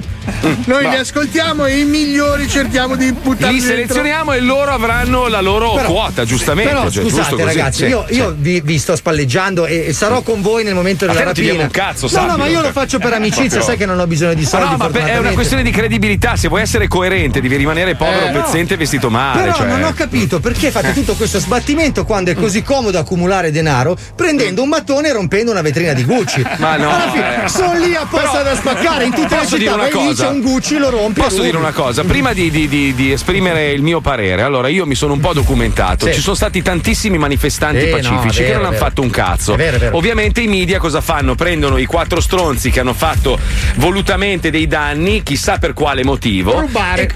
Noi 0.66 0.84
Va. 0.84 0.90
li 0.90 0.96
ascoltiamo 0.96 1.66
e 1.66 1.80
i 1.80 1.84
migliori 1.84 2.33
cerchiamo 2.48 2.96
di 2.96 3.12
buttarli 3.12 3.56
Li 3.56 3.60
dentro. 3.66 3.76
selezioniamo 3.96 4.34
e 4.34 4.40
loro 4.42 4.72
avranno 4.72 5.28
la 5.28 5.42
loro 5.42 5.74
Però- 5.74 5.90
quota, 5.92 6.26
giustamente. 6.26 6.72
Però 6.72 6.90
cioè, 6.90 7.04
scusate 7.04 7.44
ragazzi, 7.44 7.84
Sì, 7.84 7.86
io, 7.90 8.06
sì. 8.08 8.16
io 8.16 8.36
vi, 8.38 8.62
vi 8.62 8.78
sto 8.78 8.96
spalleggiando 8.96 9.66
e, 9.66 9.86
e 9.88 9.94
sarò 9.94 10.22
con 10.22 10.42
voi 10.42 10.64
nel 10.64 10.74
momento 10.76 11.06
della 11.06 11.18
te 11.20 11.24
non 11.26 11.34
ti 11.34 11.46
rapina. 11.46 11.64
un 11.64 11.70
cazzo, 11.72 12.08
no, 12.12 12.26
no, 12.26 12.38
ma 12.38 12.48
io 12.48 12.62
lo 12.62 12.72
faccio 12.72 12.98
per 13.00 13.14
amicizia, 13.14 13.44
Proprio. 13.46 13.64
sai 13.64 13.78
che 13.78 13.86
non 13.86 14.00
ho 14.00 14.08
bisogno 14.08 14.34
di 14.34 14.42
Ma 14.44 14.48
soldi. 14.48 14.66
no, 14.78 14.78
ma 14.78 15.06
è 15.06 15.18
una 15.18 15.32
questione 15.32 15.64
di 15.64 15.72
credibilità. 15.72 16.36
Se 16.36 16.48
vuoi 16.48 16.62
essere 16.62 16.88
coerente, 16.88 17.42
devi 17.42 17.56
rimanere 17.56 17.96
povero, 17.96 18.26
Eh, 18.28 18.32
no. 18.32 18.42
pezzente 18.42 18.74
e 18.74 18.78
vestito 18.78 19.10
male. 19.10 19.42
Però 19.42 19.56
cioè. 19.56 19.68
non 19.68 19.84
ho 19.84 19.94
capito 19.94 20.40
perché 20.40 20.72
fate 20.72 20.90
Eh. 20.90 20.94
tutto 20.94 21.14
questo 21.14 21.40
sbattimento 21.40 22.06
quando 22.06 22.32
è 22.32 22.34
così 22.36 22.62
comodo 22.64 22.98
accumulare 23.00 23.52
denaro 23.52 23.96
prendendo 24.16 24.62
un 24.64 24.70
mattone 24.70 25.10
e 25.10 25.14
rompendo 25.14 25.52
una 25.52 25.62
vetrina 25.62 25.94
di 25.94 26.04
Gucci. 26.04 26.42
Ma 26.58 26.76
no, 26.78 26.92
eh. 27.14 27.48
sono 27.50 27.78
lì 27.78 27.96
apposta 27.96 28.42
da 28.44 28.56
spaccare 28.56 29.06
in 29.06 29.14
tutte 29.14 29.36
le 29.36 29.42
Posso 29.42 29.58
dire 29.58 29.72
città. 29.72 29.90
Vai 29.90 30.08
lì, 30.08 30.14
c'è 30.14 30.28
un 30.28 30.42
Gucci, 30.42 30.78
lo 30.78 30.90
rompi. 30.90 31.22
Posso 31.22 31.42
dire 31.42 31.58
una 31.58 31.72
cosa? 31.72 32.04
Prima 32.04 32.23
di, 32.32 32.50
di- 32.50 32.70
di- 32.70 32.94
di 32.94 33.12
esprimere 33.12 33.72
il 33.72 33.82
mio 33.82 34.00
parere, 34.00 34.44
allora 34.44 34.70
io 34.70 34.86
mi 34.86 34.96
sono 34.96 35.14
un 35.14 35.20
po' 35.20 35.34
documentato. 35.34 36.06
Sì. 36.06 36.14
Ci 36.14 36.22
sono 36.22 36.36
stati 36.36 36.62
tantissimi 36.62 37.18
manifestanti 37.18 37.90
no, 37.90 37.98
pacifici 37.98 38.44
è 38.44 38.46
vero, 38.46 38.52
che 38.54 38.64
non 38.64 38.66
hanno 38.68 38.78
fatto 38.78 39.02
un 39.02 39.10
cazzo. 39.10 39.56
Vero. 39.56 39.98
Ovviamente 39.98 40.40
i 40.42 40.48
media 40.48 40.80
cosa 40.80 41.02
fanno? 41.02 41.36
Prendono 41.36 41.78
i 41.78 41.86
quattro 41.86 42.22
stronzi 42.22 42.70
che 42.70 42.80
hanno 42.80 42.94
fatto 42.94 43.38
volutamente 43.76 44.50
dei 44.50 44.68
danni, 44.68 45.24
chissà 45.24 45.58
per 45.58 45.74
quale 45.74 46.04
motivo. 46.06 46.60
Rubare. 46.62 47.12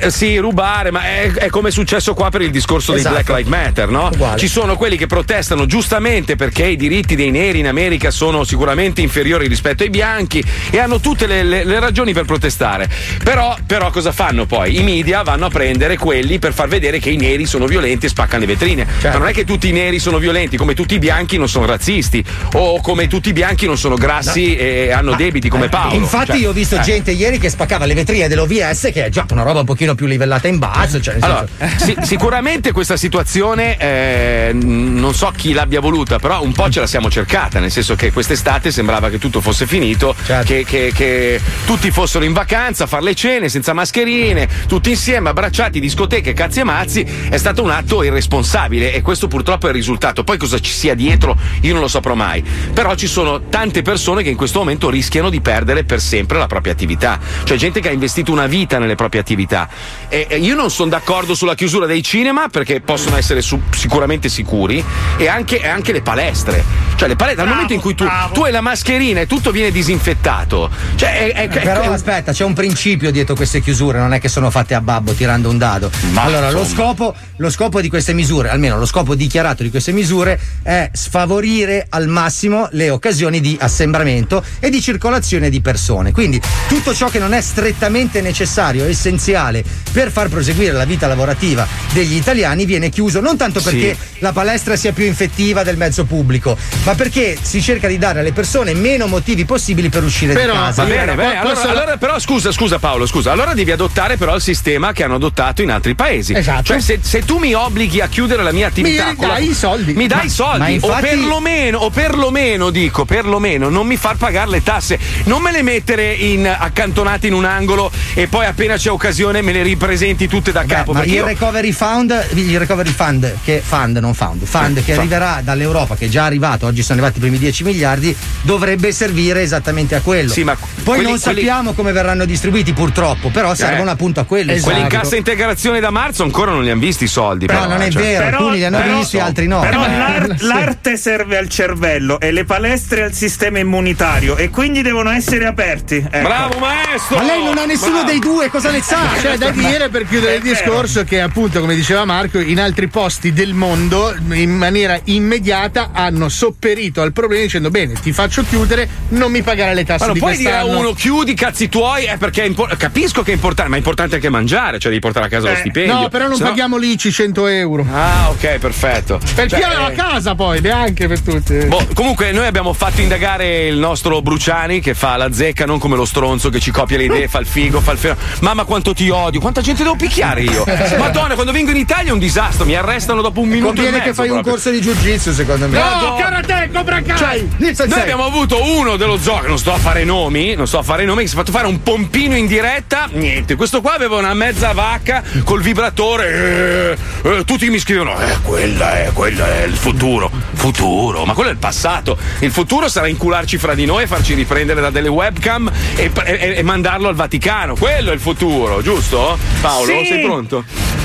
Eh, 0.00 0.10
sì, 0.10 0.36
rubare, 0.38 0.90
ma 0.90 1.04
è, 1.04 1.30
è 1.32 1.48
come 1.48 1.68
è 1.68 1.72
successo 1.72 2.14
qua 2.14 2.30
per 2.30 2.42
il 2.42 2.50
discorso 2.50 2.94
Esatto. 2.94 3.14
dei 3.14 3.24
Black 3.24 3.38
Lives 3.46 3.60
Matter, 3.62 3.88
no? 3.88 4.10
Uguale. 4.12 4.38
Ci 4.38 4.48
sono 4.48 4.76
quelli 4.76 4.96
che 4.96 5.06
protestano 5.06 5.66
giustamente 5.66 6.36
perché 6.36 6.66
i 6.66 6.76
diritti 6.76 7.14
dei 7.14 7.30
neri 7.30 7.58
in 7.58 7.66
America 7.66 8.10
sono 8.10 8.44
sicuramente 8.44 9.00
inferiori 9.00 9.46
rispetto 9.48 9.82
ai 9.82 9.90
bianchi 9.90 10.42
e 10.70 10.78
hanno 10.78 11.00
tutte 11.00 11.26
le, 11.26 11.42
le- 11.42 11.64
le 11.64 11.80
ragioni 11.80 12.12
per 12.12 12.24
protestare. 12.24 12.88
Però, 13.22 13.56
però 13.66 13.90
cosa 13.90 14.12
fanno 14.12 14.46
poi? 14.46 14.78
I 14.78 14.82
media 14.82 15.22
vanno 15.22 15.46
a 15.46 15.50
prendere 15.50 15.96
quelli 15.96 16.38
per 16.38 16.52
far 16.52 16.68
vedere 16.68 16.98
che 16.98 17.10
i 17.10 17.16
neri 17.16 17.46
sono 17.46 17.66
violenti 17.66 18.06
e 18.06 18.08
spaccano 18.08 18.40
le 18.40 18.46
vetrine. 18.46 18.86
Certo. 18.86 19.08
Ma 19.08 19.18
non 19.18 19.28
è 19.28 19.32
che 19.32 19.44
tutti 19.44 19.68
i 19.68 19.72
neri 19.72 19.98
sono 19.98 20.18
violenti, 20.18 20.56
come 20.56 20.74
tutti 20.74 20.94
i 20.94 20.98
bianchi 20.98 21.36
non 21.36 21.48
sono 21.48 21.66
razzisti 21.66 22.24
o 22.54 22.80
come 22.80 23.06
tutti 23.08 23.28
i 23.30 23.32
bianchi 23.32 23.66
non 23.66 23.76
sono 23.76 23.96
grassi 23.96 24.56
e 24.56 24.90
hanno 24.92 25.14
debiti 25.14 25.48
come 25.48 25.68
Paolo. 25.68 25.94
Infatti, 25.94 26.32
Cioè, 26.32 26.36
io 26.40 26.50
ho 26.50 26.52
visto 26.52 26.76
eh. 26.76 26.80
gente 26.80 27.10
ieri 27.10 27.38
che 27.38 27.48
spaccava 27.48 27.84
le 27.86 27.94
vetrine 27.94 28.28
dell'OVS, 28.28 28.90
che 28.92 29.04
è 29.06 29.08
già 29.08 29.26
una 29.30 29.42
roba 29.42 29.60
un 29.60 29.66
pochino 29.66 29.81
più 29.94 30.06
livellata 30.06 30.48
in 30.48 30.58
basso. 30.58 31.00
Cioè, 31.00 31.16
Allora, 31.20 31.46
senso- 31.56 31.84
sì, 31.84 31.96
sicuramente 32.02 32.72
questa 32.72 32.96
situazione 32.96 33.76
eh, 33.78 34.50
non 34.52 35.14
so 35.14 35.32
chi 35.36 35.52
l'abbia 35.52 35.80
voluta, 35.80 36.18
però 36.18 36.42
un 36.42 36.52
po' 36.52 36.68
ce 36.70 36.80
la 36.80 36.86
siamo 36.86 37.10
cercata, 37.10 37.58
nel 37.58 37.70
senso 37.70 37.94
che 37.94 38.12
quest'estate 38.12 38.70
sembrava 38.70 39.08
che 39.10 39.18
tutto 39.18 39.40
fosse 39.40 39.66
finito, 39.66 40.14
Certo. 40.24 40.46
che, 40.52 40.64
che- 40.64 40.92
che 40.94 41.40
tutti 41.66 41.90
fossero 41.90 42.24
in 42.24 42.32
vacanza 42.32 42.84
a 42.84 42.86
fare 42.86 43.02
le 43.04 43.14
cene 43.14 43.48
senza 43.48 43.72
mascherine, 43.72 44.48
tutti 44.66 44.90
insieme, 44.90 45.28
abbracciati, 45.30 45.80
discoteche, 45.80 46.32
cazzi 46.32 46.60
e 46.60 46.64
mazzi, 46.64 47.06
è 47.28 47.36
stato 47.36 47.62
un 47.62 47.70
atto 47.70 48.02
irresponsabile 48.02 48.92
e 48.92 49.02
questo 49.02 49.28
purtroppo 49.28 49.66
è 49.66 49.70
il 49.70 49.74
risultato. 49.76 50.24
Poi 50.24 50.38
cosa 50.38 50.58
ci 50.60 50.72
sia 50.72 50.94
dietro 50.94 51.36
io 51.62 51.72
non 51.72 51.82
lo 51.82 51.88
saprò 51.88 52.14
mai, 52.14 52.42
però 52.72 52.94
ci 52.94 53.06
sono 53.06 53.48
tante 53.48 53.82
persone 53.82 54.22
che 54.22 54.30
in 54.30 54.36
questo 54.36 54.58
momento 54.60 54.90
rischiano 54.90 55.30
di 55.30 55.40
perdere 55.40 55.84
per 55.84 56.00
sempre 56.00 56.38
la 56.38 56.46
propria 56.46 56.72
attività, 56.72 57.18
cioè 57.44 57.56
gente 57.56 57.80
che 57.80 57.88
ha 57.88 57.92
investito 57.92 58.32
una 58.32 58.46
vita 58.46 58.78
nelle 58.78 58.94
proprie 58.94 59.20
attività. 59.20 59.61
E, 60.08 60.26
e 60.28 60.36
io 60.38 60.54
non 60.54 60.70
sono 60.70 60.90
d'accordo 60.90 61.34
sulla 61.34 61.54
chiusura 61.54 61.86
dei 61.86 62.02
cinema 62.02 62.48
perché 62.48 62.80
possono 62.80 63.16
essere 63.16 63.40
su- 63.42 63.60
sicuramente 63.70 64.28
sicuri 64.28 64.84
e 65.16 65.28
anche, 65.28 65.60
e 65.60 65.68
anche 65.68 65.92
le 65.92 66.02
palestre. 66.02 66.64
Cioè 66.96 67.08
le 67.08 67.16
palestre, 67.16 67.42
dal 67.44 67.52
momento 67.52 67.72
in 67.72 67.80
cui 67.80 67.94
tu, 67.94 68.06
tu 68.32 68.42
hai 68.44 68.52
la 68.52 68.60
mascherina 68.60 69.20
e 69.20 69.26
tutto 69.26 69.50
viene 69.50 69.70
disinfettato, 69.70 70.70
cioè 70.96 71.32
è, 71.32 71.48
è- 71.48 71.60
Però 71.60 71.82
è- 71.82 71.86
aspetta, 71.86 72.32
c'è 72.32 72.44
un 72.44 72.52
principio 72.54 73.10
dietro 73.10 73.34
queste 73.34 73.60
chiusure, 73.60 73.98
non 73.98 74.12
è 74.12 74.20
che 74.20 74.28
sono 74.28 74.50
fatte 74.50 74.74
a 74.74 74.80
babbo 74.80 75.12
tirando 75.12 75.48
un 75.48 75.58
dado. 75.58 75.90
Ma, 76.12 76.22
allora, 76.22 76.50
lo 76.50 76.64
scopo, 76.64 77.14
lo 77.36 77.50
scopo 77.50 77.80
di 77.80 77.88
queste 77.88 78.12
misure, 78.12 78.48
almeno 78.50 78.78
lo 78.78 78.86
scopo 78.86 79.14
dichiarato 79.14 79.62
di 79.62 79.70
queste 79.70 79.92
misure, 79.92 80.38
è 80.62 80.90
sfavorire 80.92 81.86
al 81.88 82.08
massimo 82.08 82.68
le 82.72 82.90
occasioni 82.90 83.40
di 83.40 83.56
assembramento 83.60 84.42
e 84.60 84.70
di 84.70 84.80
circolazione 84.80 85.50
di 85.50 85.60
persone. 85.60 86.12
Quindi 86.12 86.40
tutto 86.68 86.94
ciò 86.94 87.08
che 87.08 87.18
non 87.18 87.32
è 87.32 87.40
strettamente 87.40 88.20
necessario, 88.20 88.84
essenziale 88.86 89.51
per 89.92 90.10
far 90.10 90.28
proseguire 90.28 90.72
la 90.72 90.84
vita 90.84 91.06
lavorativa 91.06 91.66
degli 91.92 92.14
italiani 92.14 92.64
viene 92.64 92.88
chiuso, 92.88 93.20
non 93.20 93.36
tanto 93.36 93.60
perché 93.60 93.96
la 94.18 94.32
palestra 94.32 94.76
sia 94.76 94.92
più 94.92 95.04
infettiva 95.04 95.62
del 95.62 95.76
mezzo 95.76 96.04
pubblico, 96.04 96.56
ma 96.84 96.94
perché 96.94 97.36
si 97.40 97.60
cerca 97.60 97.88
di 97.88 97.98
dare 97.98 98.20
alle 98.20 98.32
persone 98.32 98.72
meno 98.74 99.06
motivi 99.06 99.44
possibili 99.44 99.88
per 99.88 100.02
uscire 100.04 100.32
Però, 100.32 100.52
di 100.52 100.58
casa. 100.58 100.82
Va 100.84 100.88
bene, 100.88 101.14
bene. 101.14 101.36
Allora, 101.38 101.54
Posso- 101.54 101.68
allora, 101.68 101.96
però 101.96 102.18
scusa, 102.18 102.52
scusa 102.52 102.78
Paolo, 102.78 103.06
scusa. 103.06 103.32
Allora 103.32 103.52
devi 103.54 103.70
adottare 103.70 104.16
però 104.16 104.34
il 104.34 104.40
sistema 104.42 104.92
che 104.92 105.04
hanno 105.04 105.16
adottato 105.16 105.62
in 105.62 105.70
altri 105.70 105.94
paesi. 105.94 106.32
Esatto. 106.34 106.62
Cioè 106.64 106.80
se, 106.80 106.98
se 107.02 107.24
tu 107.24 107.38
mi 107.38 107.52
obblighi 107.54 108.00
a 108.00 108.06
chiudere 108.08 108.42
la 108.42 108.52
mia 108.52 108.68
attività... 108.68 109.08
Mi 109.10 109.16
con 109.16 109.26
la- 109.28 109.34
dai 109.34 109.50
i 109.50 109.54
soldi. 109.54 109.92
Mi 109.94 110.06
dai 110.06 110.18
Ma- 110.18 110.24
i 110.24 110.28
soldi. 110.30 110.72
infatti- 110.74 110.92
O 111.06 111.08
perlomeno, 111.08 111.78
o 111.78 111.90
perlomeno 111.90 112.70
dico, 112.70 113.04
perlomeno 113.04 113.68
non 113.68 113.86
mi 113.86 113.96
far 113.96 114.16
pagare 114.16 114.50
le 114.50 114.62
tasse. 114.62 114.98
Non 115.24 115.42
me 115.42 115.52
le 115.52 115.62
mettere 115.62 116.12
in, 116.12 116.46
accantonate 116.46 117.26
in 117.26 117.34
un 117.34 117.44
angolo 117.44 117.90
e 118.14 118.26
poi 118.28 118.46
appena 118.46 118.76
c'è 118.76 118.90
occasione 118.90 119.41
me 119.42 119.52
le 119.52 119.62
ripresenti 119.62 120.28
tutte 120.28 120.52
da 120.52 120.64
capo. 120.64 120.92
Ma 120.92 121.04
il 121.04 121.12
io- 121.12 121.24
recovery 121.24 121.72
fund, 121.72 122.26
il 122.34 122.58
recovery 122.58 122.90
fund, 122.90 123.34
che 123.44 123.62
fund, 123.64 123.96
non 123.98 124.14
found, 124.14 124.44
fund 124.44 124.82
che 124.84 124.92
fa- 124.94 125.00
arriverà 125.00 125.40
dall'Europa, 125.42 125.96
che 125.96 126.06
è 126.06 126.08
già 126.08 126.24
arrivato, 126.24 126.66
oggi 126.66 126.82
sono 126.82 126.98
arrivati 127.00 127.18
i 127.18 127.20
primi 127.20 127.38
10 127.38 127.64
miliardi, 127.64 128.14
dovrebbe 128.42 128.92
servire 128.92 129.42
esattamente 129.42 129.94
a 129.94 130.00
quello. 130.00 130.30
Sì, 130.32 130.44
ma 130.44 130.54
Poi 130.54 130.68
quelli- 130.84 131.02
non 131.10 131.18
quelli- 131.20 131.38
sappiamo 131.38 131.72
come 131.72 131.92
verranno 131.92 132.24
distribuiti, 132.24 132.72
purtroppo, 132.72 133.30
però 133.30 133.54
servono 133.54 133.90
Eh. 133.90 133.92
appunto 133.92 134.20
a 134.20 134.24
quello. 134.24 134.52
Quelli 134.52 134.80
in 134.80 134.86
Esatto. 134.86 135.02
cassa 135.02 135.16
integrazione 135.16 135.80
da 135.80 135.90
marzo 135.90 136.22
ancora 136.22 136.50
non 136.52 136.62
li 136.62 136.70
hanno 136.70 136.80
visti 136.80 137.04
i 137.04 137.08
soldi. 137.08 137.46
Però 137.46 137.60
però, 137.62 137.72
non 137.72 137.82
è 137.82 137.90
cioè. 137.90 138.02
vero, 138.02 138.26
alcuni 138.26 138.56
li 138.56 138.64
hanno 138.64 138.80
però- 138.80 138.98
visti, 138.98 139.18
altri 139.18 139.46
no. 139.46 139.60
Però 139.60 139.84
Eh, 139.84 139.96
l'ar- 139.96 140.36
sì. 140.38 140.46
l'arte 140.46 140.96
serve 140.96 141.36
al 141.38 141.48
cervello 141.48 142.18
e 142.20 142.30
le 142.32 142.44
palestre 142.44 143.02
al 143.02 143.12
sistema 143.12 143.58
immunitario 143.58 144.36
e 144.36 144.50
quindi 144.50 144.82
devono 144.82 145.10
essere 145.10 145.46
aperti. 145.46 145.96
Ecco. 145.96 146.26
Bravo 146.28 146.58
maestro! 146.58 147.16
Ma 147.16 147.22
lei 147.24 147.44
non 147.44 147.58
ha 147.58 147.64
nessuno 147.64 148.02
dei 148.04 148.18
due, 148.18 148.48
cosa 148.50 148.70
ne 148.70 148.80
sa? 148.82 149.00
C'è 149.32 149.38
da 149.38 149.50
dire 149.50 149.88
per 149.88 150.06
chiudere 150.06 150.36
il 150.36 150.42
discorso 150.42 151.04
che 151.04 151.20
appunto 151.20 151.60
come 151.60 151.74
diceva 151.74 152.04
Marco 152.04 152.38
in 152.38 152.60
altri 152.60 152.88
posti 152.88 153.32
del 153.32 153.54
mondo 153.54 154.14
in 154.32 154.50
maniera 154.50 154.98
immediata 155.04 155.90
hanno 155.92 156.28
sopperito 156.28 157.00
al 157.00 157.12
problema 157.12 157.42
dicendo 157.42 157.70
bene 157.70 157.94
ti 157.94 158.12
faccio 158.12 158.44
chiudere 158.44 158.88
non 159.10 159.30
mi 159.30 159.42
pagare 159.42 159.74
le 159.74 159.84
tasse 159.84 160.00
Ma 160.00 160.04
non 160.06 160.14
di 160.14 160.20
puoi 160.20 160.36
dire 160.36 160.50
a 160.50 160.60
quest'anno 160.60 160.78
uno 160.80 160.92
chiudi 160.92 161.34
cazzi 161.34 161.68
tuoi 161.68 162.04
è 162.04 162.16
perché 162.18 162.42
è 162.42 162.46
impo- 162.46 162.68
capisco 162.76 163.22
che 163.22 163.30
è 163.30 163.34
importante, 163.34 163.70
ma 163.70 163.76
è 163.76 163.78
importante 163.78 164.16
anche 164.16 164.28
mangiare, 164.28 164.78
cioè 164.78 164.90
devi 164.90 165.00
portare 165.00 165.26
a 165.26 165.28
casa 165.28 165.48
lo 165.48 165.54
Eh, 165.54 165.58
stipendio. 165.58 165.94
no 165.94 166.08
però 166.08 166.26
non 166.26 166.36
Se 166.36 166.42
no- 166.42 166.48
paghiamo 166.50 166.76
l'ICI 166.76 167.10
100 167.12 167.46
euro 167.46 167.86
Ah, 167.90 168.28
ok, 168.30 168.58
perfetto. 168.58 169.18
per 169.34 169.48
Cioè, 169.48 169.60
chi 169.60 169.92
eh, 169.92 169.94
casa 169.94 170.34
poi 170.34 170.60
neanche 170.60 171.08
per 171.08 171.20
tutti 171.20 171.54
Boh, 171.66 171.86
comunque 171.94 172.32
noi 172.32 172.46
abbiamo 172.46 172.72
fatto 172.72 173.00
indagare 173.00 173.66
il 173.66 173.76
nostro 173.78 174.20
Bruciani 174.22 174.80
che 174.80 174.94
fa 174.94 175.16
la 175.16 175.32
zecca, 175.32 175.64
non 175.64 175.78
come 175.78 175.96
lo 175.96 176.04
stronzo 176.04 176.48
che 176.50 176.60
ci 176.60 176.70
copia 176.70 176.96
le 176.98 177.04
idee, 177.04 177.28
fa 177.28 177.38
il 177.38 177.46
figo, 177.46 177.80
fa 177.80 177.92
il 177.92 177.98
fenomeno. 177.98 178.26
Mamma 178.40 178.64
quanto 178.64 178.92
ti 178.94 179.08
odio, 179.08 179.21
quanta 179.30 179.60
gente 179.60 179.82
devo 179.82 179.96
picchiare 179.96 180.42
io. 180.42 180.64
Madonna, 180.98 181.34
quando 181.34 181.52
vengo 181.52 181.70
in 181.70 181.76
Italia 181.76 182.10
è 182.10 182.12
un 182.12 182.18
disastro, 182.18 182.64
mi 182.64 182.74
arrestano 182.74 183.20
dopo 183.22 183.40
un 183.40 183.48
minuto 183.48 183.66
Conviene 183.74 183.88
e 183.88 183.92
mezzo. 184.00 184.08
che 184.10 184.14
fai 184.14 184.26
un 184.28 184.42
proprio. 184.42 184.52
corso 184.54 184.70
di 184.70 184.80
jiu-jitsu, 184.80 185.32
secondo 185.32 185.68
me. 185.68 185.78
no 185.78 186.14
karate 186.16 186.70
Cobra 186.72 187.02
Kai 187.02 187.16
Cioè, 187.18 187.86
Noi 187.86 188.00
abbiamo 188.00 188.24
avuto 188.24 188.62
uno 188.62 188.96
dello 188.96 189.18
zoo, 189.18 189.40
che 189.40 189.48
non 189.48 189.58
sto 189.58 189.72
a 189.72 189.78
fare 189.78 190.04
nomi, 190.04 190.54
non 190.54 190.66
sto 190.66 190.78
a 190.78 190.82
fare 190.82 191.04
nomi, 191.04 191.22
che 191.22 191.28
si 191.28 191.34
è 191.34 191.38
fatto 191.38 191.52
fare 191.52 191.66
un 191.66 191.82
pompino 191.82 192.36
in 192.36 192.46
diretta. 192.46 193.08
Niente, 193.12 193.56
questo 193.56 193.80
qua 193.80 193.94
aveva 193.94 194.16
una 194.16 194.34
mezza 194.34 194.72
vacca 194.72 195.22
col 195.44 195.60
vibratore. 195.60 196.96
eh, 197.22 197.28
eh, 197.38 197.44
tutti 197.44 197.68
mi 197.70 197.78
scrivono: 197.78 198.18
Eh, 198.20 198.38
quella 198.42 199.02
è, 199.02 199.10
quella 199.12 199.46
è 199.60 199.64
il 199.64 199.74
futuro. 199.76 200.30
Futuro, 200.54 201.24
ma 201.24 201.32
quello 201.34 201.50
è 201.50 201.52
il 201.52 201.58
passato. 201.58 202.16
Il 202.40 202.52
futuro 202.52 202.88
sarà 202.88 203.08
incularci 203.08 203.58
fra 203.58 203.74
di 203.74 203.84
noi 203.84 204.04
e 204.04 204.06
farci 204.06 204.34
riprendere 204.34 204.80
da 204.80 204.90
delle 204.90 205.08
webcam 205.08 205.70
e, 205.96 206.10
e- 206.24 206.54
e 206.58 206.62
mandarlo 206.62 207.08
al 207.08 207.14
Vaticano. 207.14 207.74
Quello 207.76 208.10
è 208.10 208.14
il 208.14 208.20
futuro, 208.20 208.80
giusto? 208.82 209.11
Paolo, 209.16 209.84
Sì. 209.92 210.06
sei 210.06 210.24
pronto? 210.24 210.64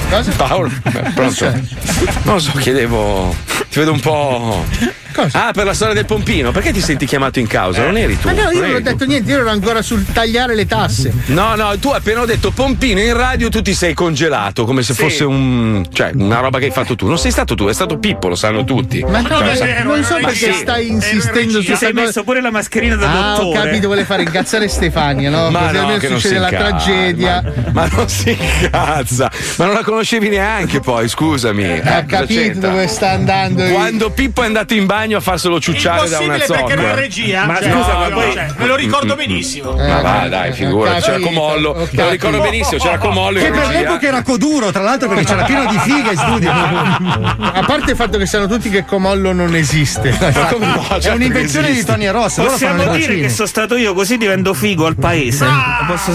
Cosa? 0.10 0.32
Paolo, 0.38 0.72
Beh, 0.82 1.12
pronto? 1.14 1.46
Non 2.24 2.36
lo 2.36 2.40
so, 2.40 2.52
chiedevo. 2.58 3.36
Ti 3.70 3.80
vedo 3.80 3.92
un 3.92 4.00
po'. 4.00 4.64
Ah, 5.32 5.50
per 5.52 5.66
la 5.66 5.74
storia 5.74 5.96
del 5.96 6.06
pompino, 6.06 6.52
perché 6.52 6.72
ti 6.72 6.80
senti 6.80 7.08
chiamato 7.08 7.40
in 7.40 7.48
causa? 7.48 7.84
Non 7.84 7.98
eri 7.98 8.20
tu. 8.20 8.28
ma 8.28 8.34
no 8.44 8.52
io 8.52 8.62
non 8.62 8.76
ho 8.76 8.80
detto 8.80 9.04
niente 9.06 9.32
io 9.32 9.40
ero 9.40 9.50
ancora 9.50 9.82
sul 9.82 10.06
tagliare 10.06 10.54
le 10.54 10.68
tasse 10.68 11.12
No, 11.28 11.56
no, 11.56 11.76
tu 11.80 11.90
appena 11.90 12.22
ho 12.22 12.26
detto 12.26 12.52
pompino 12.52 13.00
in 13.00 13.18
radio 13.18 13.50
tu 13.50 13.64
ti 13.64 13.74
sei 13.74 13.96
congelato 13.96 14.64
come 14.66 14.84
se 14.84 14.94
Sì. 14.94 15.02
fosse 15.02 15.24
un. 15.24 15.84
cioè 15.92 16.12
una 16.14 16.38
roba 16.40 16.60
che 16.60 16.66
hai 16.66 16.72
fatto 16.72 16.96
tu. 16.96 17.08
Non 17.08 17.18
sei 17.18 17.32
stato 17.32 17.56
tu, 17.56 17.66
è 17.66 17.74
stato 17.74 17.98
Pippo, 17.98 18.28
lo 18.28 18.36
sanno 18.36 18.64
tutti. 18.64 19.04
ma 19.04 19.22
no 19.22 19.28
Cioè, 19.40 19.56
sai- 19.56 19.84
non 19.84 20.04
so 20.04 20.16
perché 20.18 20.34
sì. 20.36 20.54
stai 20.54 20.88
insistendo 20.88 21.62
su 21.64 21.72
Ti 21.72 21.76
sei 21.76 21.92
cosa 21.94 22.06
messo 22.06 22.24
pure 22.24 22.40
la 22.42 22.52
mascherina 22.52 22.96
da 22.96 23.10
Ah, 23.12 23.34
ho 23.34 23.44
dottore. 23.46 23.64
capito, 23.70 23.88
vuole 23.88 24.06
fare 24.06 24.22
incazzare 24.22 24.68
Stefania, 24.68 25.32
no? 25.32 25.50
Ma 25.50 25.60
Così 25.62 25.74
no, 25.74 25.80
almeno 25.88 26.20
succede 26.20 26.38
la 26.40 26.50
tragedia. 26.50 27.44
Ma, 27.72 27.88
ma 27.92 27.97
non 27.98 28.08
si 28.10 28.30
incazza. 28.30 29.32
Ma 29.58 29.66
non 29.66 29.74
la 29.74 29.84
conoscevi 29.84 30.30
neanche 30.30 30.80
poi, 30.80 31.08
scusami. 31.08 31.64
Ha 31.66 31.76
Eh, 31.76 31.82
cosa 31.82 32.06
capito 32.06 32.60
dove 32.60 32.88
sta 32.88 33.12
andando. 33.12 33.66
Quando 33.68 34.10
Pippo 34.12 34.44
è 34.44 34.46
andato 34.46 34.74
in 34.74 34.86
bagno 34.86 35.18
a 35.18 35.20
farselo 35.22 35.60
ciucciare 35.60 36.08
da 36.10 36.20
una 36.20 36.36
Impossibile 36.36 36.66
perché 36.66 36.76
non 36.82 36.86
è 36.92 36.96
regia. 36.96 37.46
Ma 37.46 37.56
Cioè, 37.62 37.72
scusa, 37.72 37.92
no, 37.94 38.00
ma 38.00 38.08
no, 38.08 38.16
poi- 38.16 38.32
cioè, 38.34 38.48
me 38.58 38.66
lo 38.68 38.76
ricordo 38.76 39.16
benissimo. 39.16 39.72
Ma 39.74 40.02
va, 40.02 40.28
dai, 40.28 40.54
figura, 40.54 40.94
c'era 41.00 41.20
Comollo. 41.20 41.70
ho 41.72 41.88
Me 41.92 42.04
lo 42.04 42.10
ricordo 42.10 42.40
benissimo, 42.42 42.80
c'era 42.80 42.98
Comollo 42.98 43.40
Che 43.40 43.50
per 43.52 43.68
l'epoca 43.70 44.08
era 44.08 44.22
coduro, 44.22 44.72
tra 44.72 44.82
l'altro, 44.84 45.08
perché 45.10 45.24
c'era 45.26 45.44
pieno 45.44 45.66
di 45.66 45.78
figa 45.80 46.12
in 46.12 46.18
studio. 46.18 46.52
A 46.52 47.64
parte 47.66 47.92
il 47.92 47.98
fatto 47.98 48.18
che 48.18 48.26
sanno 48.26 48.48
tutti 48.48 48.70
che 48.70 48.86
Comollo 48.86 49.32
non 49.34 49.56
esiste. 49.56 50.16
No, 50.58 50.84
È 50.88 51.00
certo 51.00 51.16
un'invenzione 51.16 51.72
di. 51.72 51.84
Tony 51.84 52.08
Ross. 52.10 52.38
Loro 52.38 52.50
fanno 52.58 52.74
Possiamo 52.84 52.96
dire 52.98 53.16
che 53.22 53.30
sono 53.30 53.48
stato 53.48 53.76
io, 53.76 53.94
così 53.94 54.18
divento 54.18 54.54
figo 54.54 54.86
al 54.86 54.96
paese. 54.96 55.46
Posso- 55.88 56.12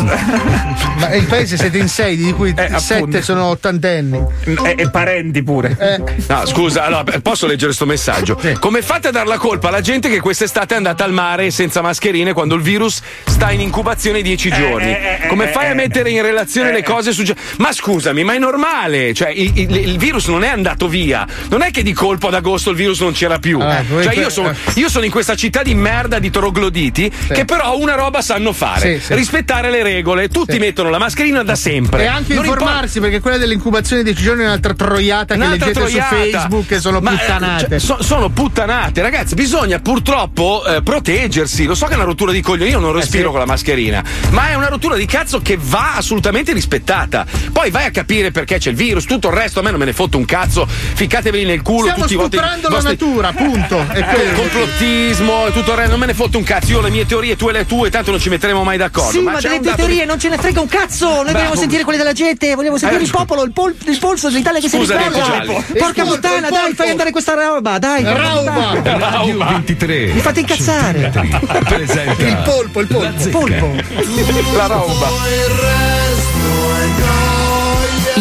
Ma 0.98 1.14
il 1.14 1.24
paese 1.26 1.56
siete 1.72 1.78
in 1.78 1.88
sei, 1.88 2.16
di 2.16 2.32
cui 2.32 2.52
Eh, 2.56 2.68
sette 2.78 2.94
appunto. 2.94 3.22
sono 3.22 3.44
ottantenni. 3.46 4.22
e, 4.44 4.74
e 4.76 4.90
parenti 4.90 5.42
pure. 5.42 5.76
Eh, 5.78 6.00
No, 6.28 6.46
scusa, 6.46 6.84
allora, 6.84 7.04
posso 7.22 7.46
leggere 7.46 7.72
sto 7.72 7.86
messaggio? 7.86 8.38
Come 8.58 8.82
fate 8.82 9.08
a 9.08 9.10
dar 9.10 9.26
la 9.26 9.38
colpa 9.38 9.68
alla 9.68 9.80
gente 9.80 10.08
che 10.08 10.20
quest'estate 10.20 10.74
è 10.74 10.76
andata 10.76 11.04
al 11.04 11.12
mare 11.12 11.50
senza 11.50 11.80
mascherine 11.80 12.32
quando 12.32 12.54
il 12.54 12.62
virus 12.62 13.00
sta 13.24 13.50
in 13.50 13.60
incubazione 13.60 14.22
10 14.22 14.50
giorni? 14.50 14.90
eh, 14.90 15.18
eh, 15.22 15.26
Come 15.28 15.48
eh, 15.48 15.52
fai 15.52 15.66
a 15.66 15.70
eh, 15.70 15.74
mettere 15.74 16.10
in 16.10 16.22
relazione 16.22 16.70
eh. 16.70 16.72
le 16.72 16.82
cose 16.82 17.12
su. 17.12 17.22
Ma 17.58 17.72
scusami, 17.72 18.22
ma 18.24 18.34
è 18.34 18.38
normale? 18.38 19.14
Cioè, 19.14 19.30
il, 19.30 19.50
il- 19.54 19.70
il 19.92 19.98
virus 19.98 20.26
non 20.28 20.44
è 20.44 20.48
andato 20.48 20.88
via. 20.88 21.26
Non 21.48 21.62
è 21.62 21.70
che 21.70 21.82
di 21.82 21.92
colpo 21.92 22.28
ad 22.28 22.34
agosto 22.34 22.70
il 22.70 22.76
virus 22.76 23.00
non 23.00 23.12
c'era 23.12 23.38
più. 23.38 23.58
Ah, 23.60 23.82
come 23.88 24.02
cioè, 24.02 24.14
io 24.14 24.28
sono, 24.30 24.50
eh. 24.50 24.54
io 24.74 24.88
sono 24.88 25.04
in 25.04 25.10
questa 25.10 25.34
città 25.34 25.62
di 25.62 25.74
merda 25.74 26.18
di 26.18 26.30
trogloditi 26.30 27.10
che 27.28 27.44
però 27.44 27.76
una 27.78 27.94
roba 27.94 28.20
sanno 28.22 28.52
fare: 28.52 28.98
Sì, 28.98 29.04
sì. 29.06 29.14
rispettare 29.14 29.70
le 29.70 29.82
regole. 29.82 30.28
Tutti 30.28 30.58
mettono 30.58 30.90
la 30.90 30.98
mascherina 30.98 31.42
da 31.42 31.51
sempre. 31.54 32.02
E 32.04 32.06
anche 32.06 32.34
Non 32.34 32.44
informarsi, 32.44 33.00
perché 33.00 33.20
quella 33.20 33.36
dell'incubazione 33.38 34.02
di 34.02 34.12
giorni 34.14 34.42
è 34.42 34.46
un'altra 34.46 34.74
troiata 34.74 35.34
che 35.34 35.40
Un'altra 35.40 35.66
leggete 35.66 35.86
troiata. 35.86 36.08
su 36.08 36.22
Facebook 36.22 36.66
che 36.66 36.80
sono 36.80 37.00
Ma, 37.00 37.12
eh, 37.12 37.16
puttanate. 37.16 37.66
cioè, 37.68 37.78
so- 37.78 38.02
sono 38.02 38.28
puttanate, 38.30 39.00
ragazzi. 39.02 39.34
Bisogna 39.34 39.78
purtroppo 39.78 40.64
eh, 40.66 40.82
proteggersi. 40.82 41.64
Lo 41.64 41.74
so 41.74 41.86
che 41.86 41.92
è 41.92 41.96
una 41.96 42.04
rottura 42.04 42.32
di 42.32 42.40
coglioni, 42.42 42.70
io 42.70 42.78
non 42.78 42.92
respiro 42.92 43.24
sì. 43.26 43.30
con 43.30 43.38
la 43.40 43.46
mascherina, 43.46 44.02
ma 44.30 44.48
è 44.50 44.54
una 44.54 44.68
rottura 44.68 44.96
di 44.96 45.06
cazzo 45.06 45.40
che 45.40 45.58
va 45.60 45.94
assolutamente 45.96 46.52
rispettata. 46.52 47.24
Poi 47.52 47.70
vai 47.70 47.86
a 47.86 47.90
capire 47.90 48.30
perché 48.30 48.58
c'è 48.58 48.70
il 48.70 48.76
virus, 48.76 49.04
tutto 49.04 49.28
il 49.28 49.34
resto 49.34 49.60
a 49.60 49.62
me 49.62 49.70
non 49.70 49.78
me 49.78 49.84
ne 49.86 49.92
fotte 49.92 50.16
un 50.16 50.24
cazzo. 50.24 50.66
Ficcatevi 50.66 51.44
nel 51.44 51.62
culo 51.62 51.82
Stiamo 51.88 52.00
tutti 52.02 52.12
i 52.14 52.16
vostri- 52.16 52.38
la 52.38 52.58
vostri- 52.68 52.88
natura, 52.90 53.32
punto. 53.32 53.78
È 53.92 54.04
quello. 54.04 54.32
complottismo 54.40 55.46
e 55.46 55.52
tutto 55.52 55.70
il 55.72 55.76
resto, 55.76 55.90
non 55.90 56.00
me 56.00 56.06
ne 56.06 56.14
fotte 56.14 56.36
un 56.36 56.42
cazzo. 56.44 56.70
Io 56.72 56.78
ho 56.78 56.82
le 56.82 56.90
mie 56.90 57.06
teorie, 57.06 57.36
tu 57.36 57.48
e 57.48 57.52
le 57.52 57.66
tue, 57.66 57.90
tanto 57.90 58.10
non 58.10 58.20
ci 58.20 58.28
metteremo 58.28 58.62
mai 58.62 58.76
d'accordo. 58.78 59.10
Sì, 59.10 59.20
ma, 59.20 59.34
c'è 59.34 59.48
delle 59.48 59.56
tue 59.56 59.64
dato 59.70 59.76
di- 59.82 59.86
teorie 59.88 60.04
non 60.04 60.18
ce 60.18 60.28
ne 60.28 60.38
frega 60.38 60.60
un 60.60 60.68
cazzo. 60.68 61.06
Noi 61.22 61.32
Bravo. 61.32 61.41
Vogliamo 61.42 61.60
sentire 61.60 61.82
quelle 61.84 61.98
della 61.98 62.12
gente, 62.12 62.54
vogliamo 62.54 62.78
sentire 62.78 63.00
Eh, 63.00 63.04
il 63.04 63.10
popolo, 63.10 63.42
il, 63.44 63.52
pol- 63.52 63.74
il 63.86 63.98
polso 63.98 64.28
dell'Italia 64.28 64.60
che 64.60 64.68
Scusa, 64.68 64.98
si. 65.00 65.10
Gialli. 65.12 65.64
Porca 65.78 66.04
puttana, 66.04 66.48
dai, 66.48 66.60
polpo. 66.60 66.74
fai 66.74 66.90
andare 66.90 67.10
questa 67.10 67.34
roba, 67.34 67.78
dai. 67.78 68.02
Rauba! 68.04 68.80
Radio 68.82 69.36
23. 69.44 70.06
Mi 70.12 70.20
fate 70.20 70.40
incazzare. 70.40 71.12
Presenta 71.64 72.22
Il 72.22 72.42
polpo, 72.44 72.80
il 72.80 72.86
polpo. 72.86 73.02
La 73.02 73.30
Polpo. 73.30 74.56
La 74.56 74.66
roba. 74.66 76.01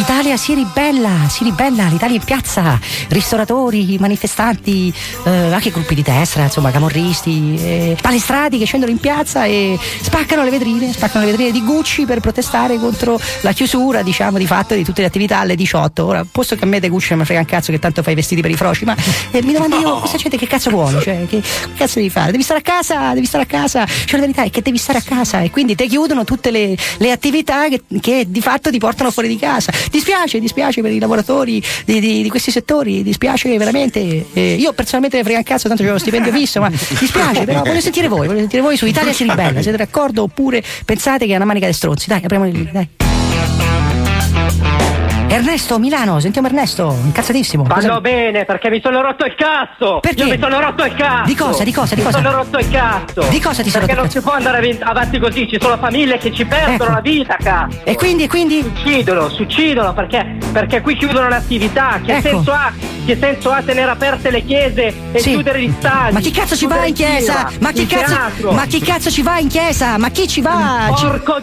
Italia 0.01 0.35
si 0.35 0.55
ribella, 0.55 1.27
si 1.29 1.43
ribella, 1.43 1.85
l'Italia 1.85 2.15
in 2.15 2.23
piazza, 2.23 2.79
ristoratori, 3.09 3.97
manifestanti, 3.99 4.91
eh, 5.25 5.29
anche 5.29 5.69
gruppi 5.69 5.93
di 5.93 6.01
destra, 6.01 6.41
insomma, 6.41 6.71
camorristi, 6.71 7.55
eh, 7.55 7.97
palestrati 8.01 8.57
che 8.57 8.65
scendono 8.65 8.91
in 8.91 8.97
piazza 8.97 9.45
e 9.45 9.77
spaccano 10.01 10.43
le 10.43 10.49
vetrine, 10.49 10.91
spaccano 10.91 11.23
le 11.23 11.29
vetrine 11.29 11.51
di 11.51 11.63
Gucci 11.63 12.05
per 12.05 12.19
protestare 12.19 12.79
contro 12.79 13.19
la 13.41 13.51
chiusura, 13.51 14.01
diciamo, 14.01 14.39
di 14.39 14.47
fatto 14.47 14.73
di 14.73 14.83
tutte 14.83 15.01
le 15.01 15.07
attività 15.07 15.37
alle 15.37 15.53
18. 15.53 16.03
Ora, 16.03 16.25
posto 16.29 16.55
che 16.55 16.63
a 16.63 16.67
me 16.67 16.79
te 16.79 16.89
Gucci 16.89 17.09
non 17.11 17.19
mi 17.19 17.25
frega 17.25 17.41
un 17.41 17.45
cazzo 17.45 17.71
che 17.71 17.77
tanto 17.77 18.01
fai 18.01 18.13
i 18.13 18.15
vestiti 18.15 18.41
per 18.41 18.49
i 18.49 18.55
froci, 18.55 18.85
ma 18.85 18.95
eh, 19.29 19.43
mi 19.43 19.53
domando 19.53 19.77
io, 19.77 19.99
questa 19.99 20.17
gente 20.17 20.35
che 20.35 20.47
cazzo 20.47 20.71
vuole? 20.71 20.99
Cioè, 20.99 21.27
che, 21.27 21.41
che 21.41 21.73
cazzo 21.75 21.99
devi 21.99 22.09
fare? 22.09 22.31
Devi 22.31 22.43
stare 22.43 22.61
a 22.61 22.63
casa, 22.63 23.13
devi 23.13 23.27
stare 23.27 23.43
a 23.43 23.47
casa. 23.47 23.85
Cioè, 23.85 24.19
la 24.19 24.21
verità 24.21 24.41
è 24.41 24.49
che 24.49 24.63
devi 24.63 24.79
stare 24.79 24.97
a 24.97 25.03
casa 25.03 25.41
e 25.41 25.51
quindi 25.51 25.75
te 25.75 25.85
chiudono 25.85 26.23
tutte 26.23 26.49
le, 26.49 26.75
le 26.97 27.11
attività 27.11 27.67
che, 27.69 27.83
che 28.01 28.25
di 28.27 28.41
fatto 28.41 28.71
ti 28.71 28.79
portano 28.79 29.11
fuori 29.11 29.27
di 29.27 29.37
casa. 29.37 29.71
Dispiace, 29.91 30.39
dispiace 30.39 30.81
per 30.81 30.91
i 30.91 30.99
lavoratori 30.99 31.61
di, 31.85 31.99
di- 31.99 32.23
di 32.23 32.29
questi 32.29 32.49
settori, 32.49 33.03
dispiace 33.03 33.55
veramente. 33.57 34.25
Eh, 34.33 34.55
io 34.55 34.71
personalmente 34.73 35.17
ne 35.17 35.23
frega 35.23 35.39
un 35.39 35.43
cazzo, 35.43 35.67
tanto 35.67 35.83
c'ho 35.83 35.91
lo 35.91 35.97
stipendio 35.99 36.31
fisso, 36.31 36.59
ma 36.61 36.69
dispiace, 36.69 37.43
però 37.43 37.61
voglio 37.61 37.81
sentire 37.81 38.07
voi, 38.07 38.25
voglio 38.27 38.39
sentire 38.39 38.61
voi 38.61 38.77
su 38.77 38.85
Italia 38.85 39.13
si 39.13 39.23
ribella. 39.23 39.61
Siete 39.61 39.77
d'accordo 39.77 40.23
oppure 40.23 40.63
pensate 40.85 41.25
che 41.27 41.33
è 41.33 41.35
una 41.35 41.45
manica 41.45 41.67
di 41.67 41.73
stronzi? 41.73 42.07
Dai, 42.07 42.21
apriamo 42.23 42.47
il 42.47 42.69
dai. 42.71 43.10
Ernesto, 45.31 45.79
Milano, 45.79 46.19
sentiamo 46.19 46.47
Ernesto, 46.47 46.93
incazzatissimo. 47.05 47.63
Vanno 47.63 47.81
Cosa- 47.87 48.01
bene 48.01 48.43
perché 48.43 48.69
mi 48.69 48.81
sono 48.83 49.01
rotto 49.01 49.23
il 49.23 49.33
cazzo! 49.35 49.99
Perché? 50.01 50.23
Io 50.23 50.29
mi 50.29 50.37
sono 50.37 50.59
rotto 50.59 50.83
il 50.83 50.93
cazzo! 50.93 51.23
Di 51.25 51.35
cosa, 51.35 51.63
di 51.63 51.71
cosa, 51.71 51.95
di 51.95 52.01
mi 52.01 52.07
cosa? 52.07 52.17
sono 52.21 52.31
rotto 52.35 52.57
il 52.57 52.69
cazzo! 52.69 53.21
Di 53.29 53.39
cosa 53.39 53.63
ti 53.63 53.69
sei 53.69 53.79
Perché 53.79 53.95
rotto 53.95 53.95
non 53.95 54.05
il 54.07 54.11
si 54.11 54.19
può 54.21 54.33
andare 54.33 54.77
avanti 54.81 55.19
così, 55.19 55.47
ci 55.47 55.57
sono 55.61 55.77
famiglie 55.77 56.17
che 56.17 56.33
ci 56.33 56.43
perdono 56.43 56.73
Ecco. 56.83 56.91
la 56.91 56.99
vita, 56.99 57.37
cazzo! 57.41 57.77
E 57.85 57.95
quindi, 57.95 58.23
e 58.23 58.27
quindi? 58.27 58.61
Si 58.61 58.67
uccidono, 58.67 59.29
si 59.29 59.41
uccidono 59.43 59.93
perché, 59.93 60.35
perché 60.51 60.81
qui 60.81 60.97
chiudono 60.97 61.29
le 61.29 61.35
attività. 61.35 62.01
Che, 62.03 62.11
Ecco. 62.17 62.27
senso 62.27 62.51
ha, 62.51 62.73
che 63.05 63.17
senso 63.17 63.51
ha 63.51 63.61
tenere 63.61 63.89
aperte 63.89 64.31
le 64.31 64.43
chiese 64.43 64.93
e 65.13 65.19
Sì. 65.19 65.29
chiudere 65.31 65.61
gli 65.61 65.73
stadi? 65.79 66.13
Ma 66.13 66.19
chi 66.19 66.31
cazzo 66.31 66.57
ci 66.57 66.67
va 66.67 66.85
in 66.85 66.93
chiesa? 66.93 67.49
Ma 67.61 67.71
chi 67.71 67.85
cazzo, 67.87 68.05
teatro? 68.13 68.51
ma 68.51 68.65
chi 68.65 68.81
cazzo 68.81 69.09
ci 69.09 69.21
va 69.21 69.39
in 69.39 69.47
chiesa? 69.47 69.97
Ma 69.97 70.09
chi 70.09 70.27
ci 70.27 70.41
va? 70.41 70.93
Porco 70.93 71.39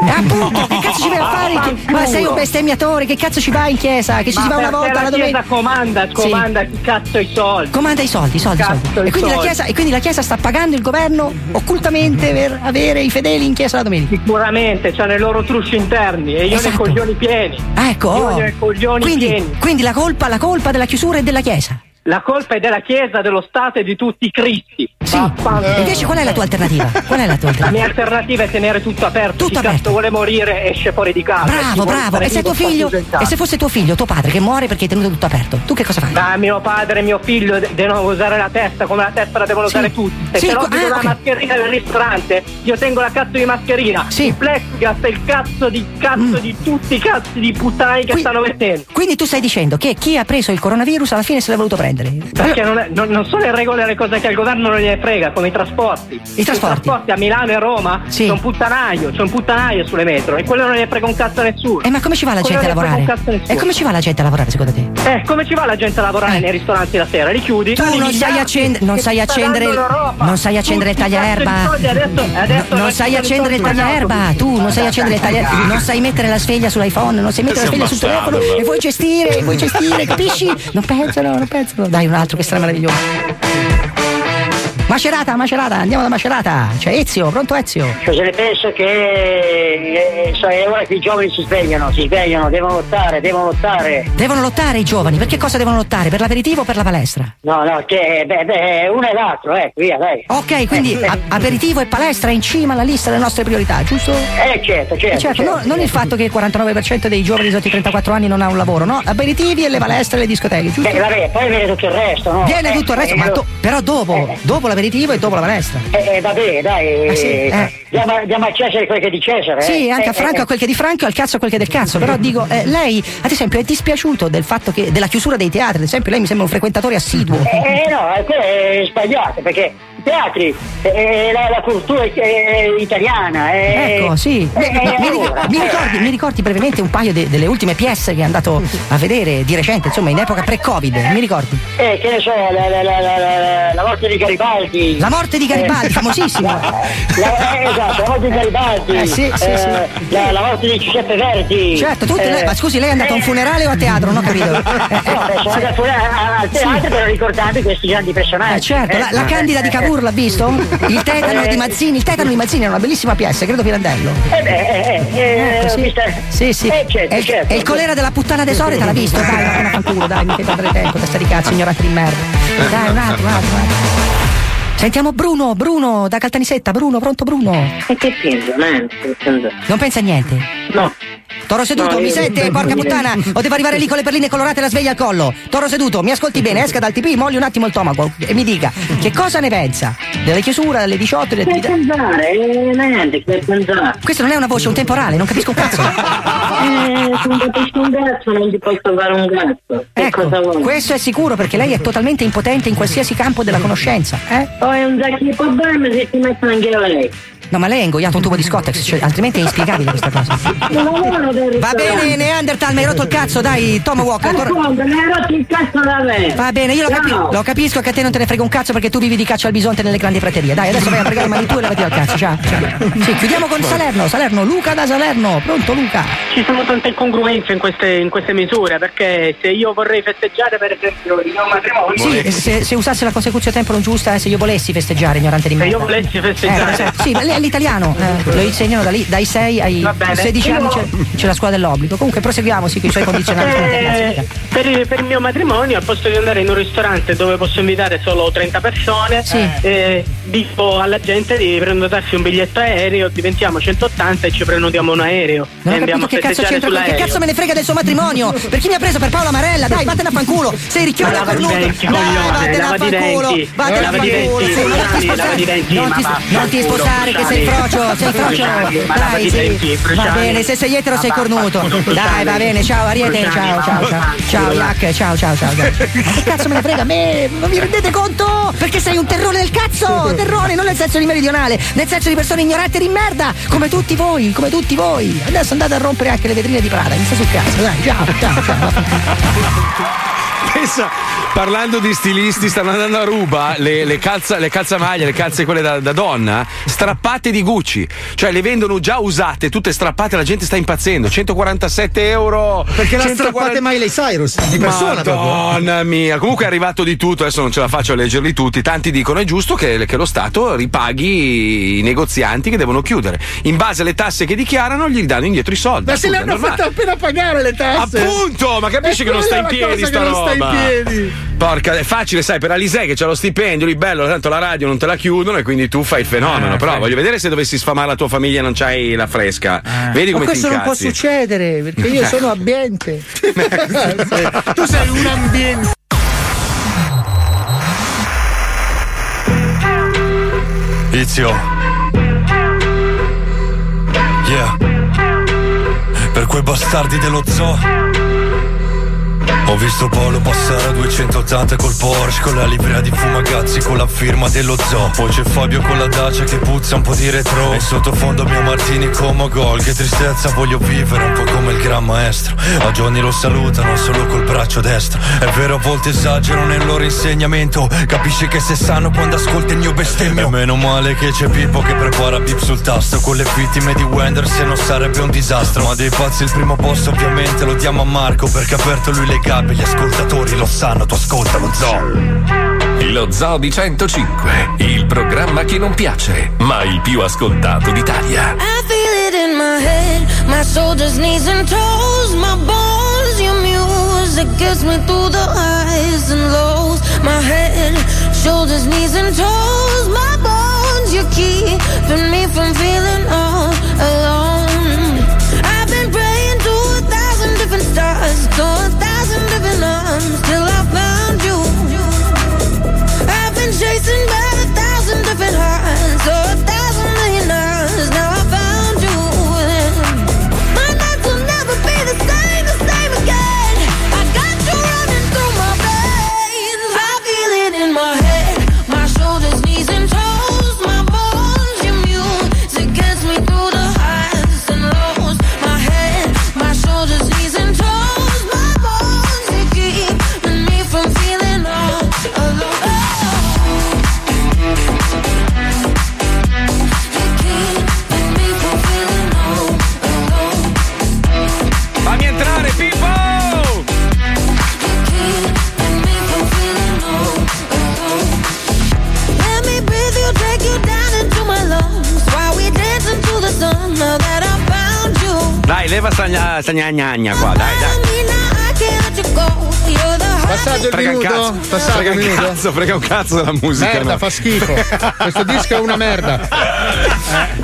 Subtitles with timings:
[0.00, 1.74] E appunto, che cazzo ci vai a fare?
[1.84, 4.18] Che- Ma sei un bestemmiatore, che cazzo ci vai in chiesa?
[4.22, 5.40] Che ci Ma Ah, si va una volta la domenica?
[5.40, 7.70] chiesa comanda, comanda chi cazzo i soldi.
[7.70, 8.88] Comanda i soldi, i soldi, soldi.
[8.88, 9.40] I E quindi, la soldi.
[9.46, 13.54] chiesa, e quindi la chiesa sta pagando il governo occultamente per avere i fedeli in
[13.54, 14.14] chiesa la domenica.
[14.14, 16.70] Sicuramente, c'hanno i loro trusci interni e io Esatto.
[16.70, 17.56] ne coglioni pieni.
[17.74, 18.16] Ah, ecco.
[18.16, 18.36] Io oh.
[18.38, 19.56] ne coglioni Quindi, pieni.
[19.58, 21.80] quindi la colpa, la colpa della chiusura è della chiesa.
[22.08, 24.90] La colpa è della Chiesa, dello Stato e di tutti i cristi.
[25.04, 25.16] Sì.
[25.16, 26.84] E invece qual è la tua alternativa?
[27.06, 27.70] Qual è la tua La alternativa?
[27.70, 29.36] mia alternativa è tenere tutto aperto.
[29.44, 29.76] Tutto Chi aperto.
[29.76, 31.44] cazzo vuole morire esce fuori di casa.
[31.44, 32.18] Bravo, bravo.
[32.20, 35.08] E se figlio, e se fosse tuo figlio, tuo padre, che muore perché hai tenuto
[35.10, 36.12] tutto aperto, tu che cosa fai?
[36.12, 39.44] Ma mio padre e mio figlio de- devono usare la testa come la testa la
[39.46, 40.28] devono usare tutti.
[40.32, 41.04] Se Sì, co- vedo ah, la ok.
[41.04, 44.06] mascherina del ristorante, io tengo la cazzo di mascherina.
[44.16, 46.34] Il plexiglass è il cazzo di cazzo Mm.
[46.36, 48.84] di tutti i cazzi di puttani che stanno mettendo.
[48.92, 51.76] Quindi tu stai dicendo che chi ha preso il coronavirus alla fine se l'ha voluto
[51.76, 51.96] prendere.
[52.32, 55.00] Perché non, è- non- non sono in regola le cose che al governo non gliene
[55.00, 56.20] frega, come i trasporti.
[56.36, 56.88] I trasporti?
[57.10, 60.74] a Milano e Roma c'è un puttanaio, c'è un puttanaio sulle metro e quello non
[60.74, 61.80] gliene frega un cazzo a nessuno.
[61.82, 63.42] E ma come ci va la Quello gente a lavorare?
[63.46, 64.86] E come ci va la gente a lavorare secondo te?
[65.12, 67.30] Eh, come ci va la gente a lavorare nei ristoranti la sera?
[67.30, 67.74] Li chiudi?
[67.74, 69.80] Tu non sai, accend- non sai accendere il,
[70.18, 71.52] non sai accendere il tagliaerba.
[72.68, 74.16] No, non sai accendere il tagliaerba.
[74.36, 75.64] Tu non sai accendere il tagliaerba.
[75.66, 77.20] Non sai mettere la sveglia sull'iPhone.
[77.20, 78.38] Non sai mettere la sveglia sul telefono.
[78.38, 80.46] E vuoi gestire, vuoi gestire, capisci?
[80.72, 81.87] Non pensano, non pensano.
[81.88, 83.87] Dai, un altro che sarà meraviglioso.
[84.88, 86.68] Macerata, Macerata, andiamo da Macerata.
[86.78, 87.86] C'è Ezio, pronto Ezio?
[88.06, 92.48] Cosa ne penso che eh, so, è ora che i giovani si svegliano, si svegliano,
[92.48, 94.06] devono lottare, devono lottare.
[94.14, 95.18] Devono lottare i giovani.
[95.18, 96.08] Per che cosa devono lottare?
[96.08, 97.30] Per l'aperitivo o per la palestra?
[97.42, 100.24] No, no, che beh, beh, uno e l'altro, eh, via, dai.
[100.28, 104.12] Ok, quindi Eh, a- aperitivo e palestra in cima alla lista delle nostre priorità, giusto?
[104.12, 105.16] Eh, certo, certo.
[105.16, 108.14] Eh, certo, certo, no- non il fatto che il 49% dei giovani sotto i 34
[108.14, 109.02] anni non ha un lavoro, no?
[109.04, 110.90] Aperitivi e le palestre e le discoteche, giusto?
[110.90, 112.44] Beh, vabbè, poi viene tutto il resto, no?
[112.44, 115.34] Viene Eh, tutto il resto, eh, ma lo- do- però dopo, dopo l'aperitivo e dopo
[115.34, 115.80] la palestra.
[115.90, 117.26] Eh, eh, vabbè, dai, Ah, sì?
[117.26, 117.72] Eh.
[117.88, 119.60] diamo, diamo a Cesare quel che è di Cesare.
[119.62, 119.90] Sì, eh.
[119.90, 121.38] anche Eh, a Franco eh, a quel che è di Franco e al cazzo a
[121.38, 121.98] quel che è del cazzo.
[121.98, 125.78] Però dico, eh, lei, ad esempio, è dispiaciuto del fatto che della chiusura dei teatri,
[125.78, 127.38] ad esempio, lei mi sembra un frequentatore assiduo.
[127.44, 133.52] Eh, eh, no, eh, quello è sbagliato perché teatri, eh, la, la cultura eh, italiana.
[133.52, 134.48] eh, Ecco, sì.
[134.54, 137.28] eh, Mi- mi, eh, mi- allora, mi eh, ricordi, mi ricordi brevemente un paio de-
[137.28, 141.20] delle ultime pièce che è andato a vedere di recente, insomma, in epoca pre-Covid, mi
[141.20, 141.58] ricordi?
[141.76, 144.98] Eh, che ne so, la, la, la, morte di Garibaldi.
[144.98, 148.96] La morte di Garibaldi, Eh, eh, esatto, la morte di Garibaldi.
[148.96, 150.12] Eh, sì, sì, eh, sì.
[150.32, 151.76] La, morte di Giuseppe Verdi.
[151.76, 154.10] Certo, tutti, Eh, lei- ma scusi, lei è andato a un funerale o a teatro?
[154.10, 154.50] Non ho capito.
[154.50, 158.56] No, beh, sono andato a- al teatro però ricordando questi grandi personaggi.
[158.56, 160.48] Eh, certo, la, Eh, Candida di eh, Cavour l'ha visto?
[160.88, 164.10] Il tetano di Mazzini, il tetano di Mazzini è una bellissima pièce, credo Pirandello.
[164.30, 165.94] Eh beh, eh, eh, eh, Ecco, sì.
[166.28, 166.66] Sì, sì.
[166.68, 167.54] Eh, certo, e, il- certo.
[167.54, 169.18] e il colera della puttana tesore te l'ha visto?
[169.18, 172.16] Dai, ma una fanculo, dai, mi fai perdere tempo, testa di cazzo, ignorante di merda.
[172.68, 173.76] Dai, un altro, un altro, un altro.
[174.74, 177.52] Sentiamo Bruno, Bruno, da Caltanissetta, Bruno, pronto Bruno?
[177.86, 178.86] E che penso, man?
[179.66, 180.36] Non pensa a niente?
[180.72, 180.92] No.
[181.46, 183.14] Toro seduto, No, mi sente, porca puttana?
[183.32, 185.32] O devo arrivare lì con le perline colorate e la sveglia al collo?
[185.48, 188.44] Toro seduto, mi ascolti bene, esca dal TP, molli un attimo il tomaco e mi
[188.44, 191.72] dica che cosa ne pensa delle chiusure alle 18 delle Che attività.
[191.94, 193.98] pensare, eh, niente, che pensare.
[194.02, 195.82] Questo non è una voce, è un temporale, non capisco un cazzo.
[196.58, 199.86] Eh, se non capisco un cazzo non ti posso fare un cazzo.
[199.92, 200.60] Che Ecco, cosa vuoi?
[200.62, 204.48] questo è sicuro perché lei è totalmente impotente in qualsiasi campo della conoscenza, eh?
[204.58, 207.10] Poi è un sacco di problemi se ti mettono anche lei.
[207.50, 210.36] No, ma lei ha ingoiato un tubo di Scottex, cioè, altrimenti è inspiegabile questa cosa.
[211.58, 214.20] Va bene, Neanderthal, mi hai rotto il cazzo, dai, Tomahawk.
[214.34, 216.34] tor- Appunto, mi hai rotto il cazzo da me.
[216.34, 218.48] Va bene, io lo, capi- lo capisco che a te non te ne frega un
[218.48, 220.52] cazzo perché tu vivi di caccia al bisonte nelle grandi praterie.
[220.54, 222.38] Dai, adesso vai a pregare mani tu e levati al cazzo, ciao.
[222.42, 222.88] ciao.
[223.02, 226.04] Sì, chiudiamo con Salerno, Salerno, Luca da Salerno, pronto Luca?
[226.34, 230.72] Ci sono tante incongruenze in queste, in queste misure perché se io vorrei festeggiare per
[230.72, 234.28] esempio il mio matrimonio Sì, se, se usasse la consecuzione tempo non giusta, eh, se
[234.28, 235.62] io volessi festeggiare, ignorante di me.
[235.64, 236.84] Se io volessi festeggiare.
[236.84, 239.92] Eh, sì, ma lì è l'italiano, eh, lo insegnano da lì, dai 6 ai Va
[239.92, 240.14] bene.
[240.14, 240.84] 16 anni c'è,
[241.16, 241.96] c'è la scuola dell'obbligo.
[241.96, 243.50] Comunque proseguiamo sì, con i suoi condizionali.
[243.50, 247.36] Eh, per, il, per il mio matrimonio, al posto di andare in un ristorante dove
[247.36, 249.24] posso invitare solo 30 persone,
[249.62, 255.00] eh, dico alla gente di prenotarsi un biglietto aereo, diventiamo 180 e ci prenotiamo un
[255.00, 255.46] aereo.
[255.62, 257.74] Non e andiamo capito che a cazzo c'entra, che cazzo me ne frega del suo
[257.74, 258.32] matrimonio?
[258.32, 259.68] Per chi mi ha preso per Paola Marella?
[259.68, 260.54] Dai, vattene a fanculo!
[260.66, 261.54] Sei ricchione i cornuto!
[261.54, 263.46] Dai, vattene a fanculo!
[263.54, 264.40] Vattene a fanculo!
[264.40, 265.18] Sì,
[266.28, 268.44] non ti spostare che sei frocio, sei frocio!
[268.86, 269.78] Dai, sì.
[269.94, 271.60] Va bene, se sei etero sei cornuto!
[271.92, 274.02] Dai, va bene, ciao Ariete, ciao, ciao, ciao!
[274.28, 274.52] Ciao.
[274.52, 275.52] Iac, ciao, ciao, ciao!
[275.54, 275.70] Ma
[276.12, 277.28] che cazzo me ne frega a me?
[277.38, 278.52] Ma vi rendete conto?
[278.56, 280.12] Perché sei un terrone del cazzo!
[280.14, 283.32] Terrone, non nel senso di meridionale, nel senso di persone ignoranti e di merda!
[283.48, 285.20] Come tutti voi, come tutti voi!
[285.26, 288.04] Adesso andate a rompere anche le vetrine di Prada, mi sta sul cazzo, dai, ciao,
[288.18, 290.17] ciao, ciao!
[290.52, 290.88] Pensa,
[291.34, 295.60] parlando di stilisti, stanno andando a ruba le, le, calza, le calzamaglie, le calze quelle
[295.60, 297.86] da, da donna, strappate di Gucci.
[298.14, 301.08] Cioè le vendono già usate, tutte strappate, la gente sta impazzendo.
[301.08, 302.64] 147 euro.
[302.64, 305.02] Perché la 140 strappate Miley Cyrus di persona.
[305.04, 308.62] Madonna mia, comunque è arrivato di tutto, adesso non ce la faccio a leggerli tutti.
[308.62, 313.18] Tanti dicono è giusto che, che lo Stato ripaghi i negozianti che devono chiudere.
[313.42, 315.90] In base alle tasse che dichiarano, gli danno indietro i soldi.
[315.90, 318.00] Ma se le hanno fatte appena pagare le tasse.
[318.00, 321.12] Appunto, ma capisci che non sta in piedi sta sta in piedi.
[321.36, 324.66] Porca, è facile, sai, per Alisei che c'ha lo stipendio, lì bello, tanto la radio
[324.66, 326.54] non te la chiudono e quindi tu fai il fenomeno.
[326.54, 326.80] Eh, Però fai.
[326.80, 329.62] voglio vedere se dovessi sfamare la tua famiglia e non c'hai la fresca.
[329.92, 332.06] Vedi Ma come ti questo non può succedere perché io Eh.
[332.08, 333.02] sono ambiente.
[334.54, 335.72] tu sei un ambiente.
[340.92, 341.30] Izio.
[344.28, 344.56] Yeah.
[346.12, 347.56] Per quei bastardi dello zoo.
[349.48, 353.86] Ho visto Paolo passare a 280 col Porsche Con la livrea di Fumagazzi con la
[353.86, 354.90] firma dello zoo.
[354.94, 357.54] Poi c'è Fabio con la Dacia che puzza un po' di retro.
[357.54, 359.62] E sottofondo mio Martini come gol.
[359.62, 362.36] Che tristezza voglio vivere un po' come il gran maestro.
[362.58, 365.00] A Johnny lo salutano solo col braccio destro.
[365.18, 367.70] È vero a volte esagero nel loro insegnamento.
[367.86, 370.26] Capisci che se sanno quando ascolti il mio bestemmio.
[370.26, 373.00] E meno male che c'è Pippo che prepara bip sul tasto.
[373.00, 375.64] Con le vittime di Wender se no sarebbe un disastro.
[375.64, 379.06] Ma dei pazzi il primo posto ovviamente lo diamo a Marco Perché ha aperto lui
[379.06, 382.26] le gabbie, gli ascoltatori lo sanno, tu ascolta lo zoo
[382.90, 388.34] Lo Zoo di 105, il programma che non piace, ma il più ascoltato d'Italia.
[388.34, 393.20] I feel it in my head, my shoulders, knees, and toes, my bones.
[393.20, 396.80] Your music gets me through the highs and lows.
[397.02, 397.76] My head,
[398.14, 400.94] shoulders, knees, and toes, my bones.
[400.94, 405.02] You're keeping me from feeling all alone.
[405.42, 408.87] I've been praying to a thousand different stars, to a thousand
[409.98, 411.38] arms, till I found you.
[413.08, 416.37] I've been chasing by a thousand different hearts, so
[465.98, 467.97] Dai, leva sta gna- sta gna- gnagna qua, dai,
[470.38, 471.14] Passaggio il Frega un minuto?
[471.14, 472.22] cazzo, Passaggio frega il un minuto?
[472.22, 473.70] cazzo, frega un cazzo della musica.
[473.72, 473.98] Merda, no.
[473.98, 474.54] fa schifo.
[474.98, 476.28] Questo disco è una merda.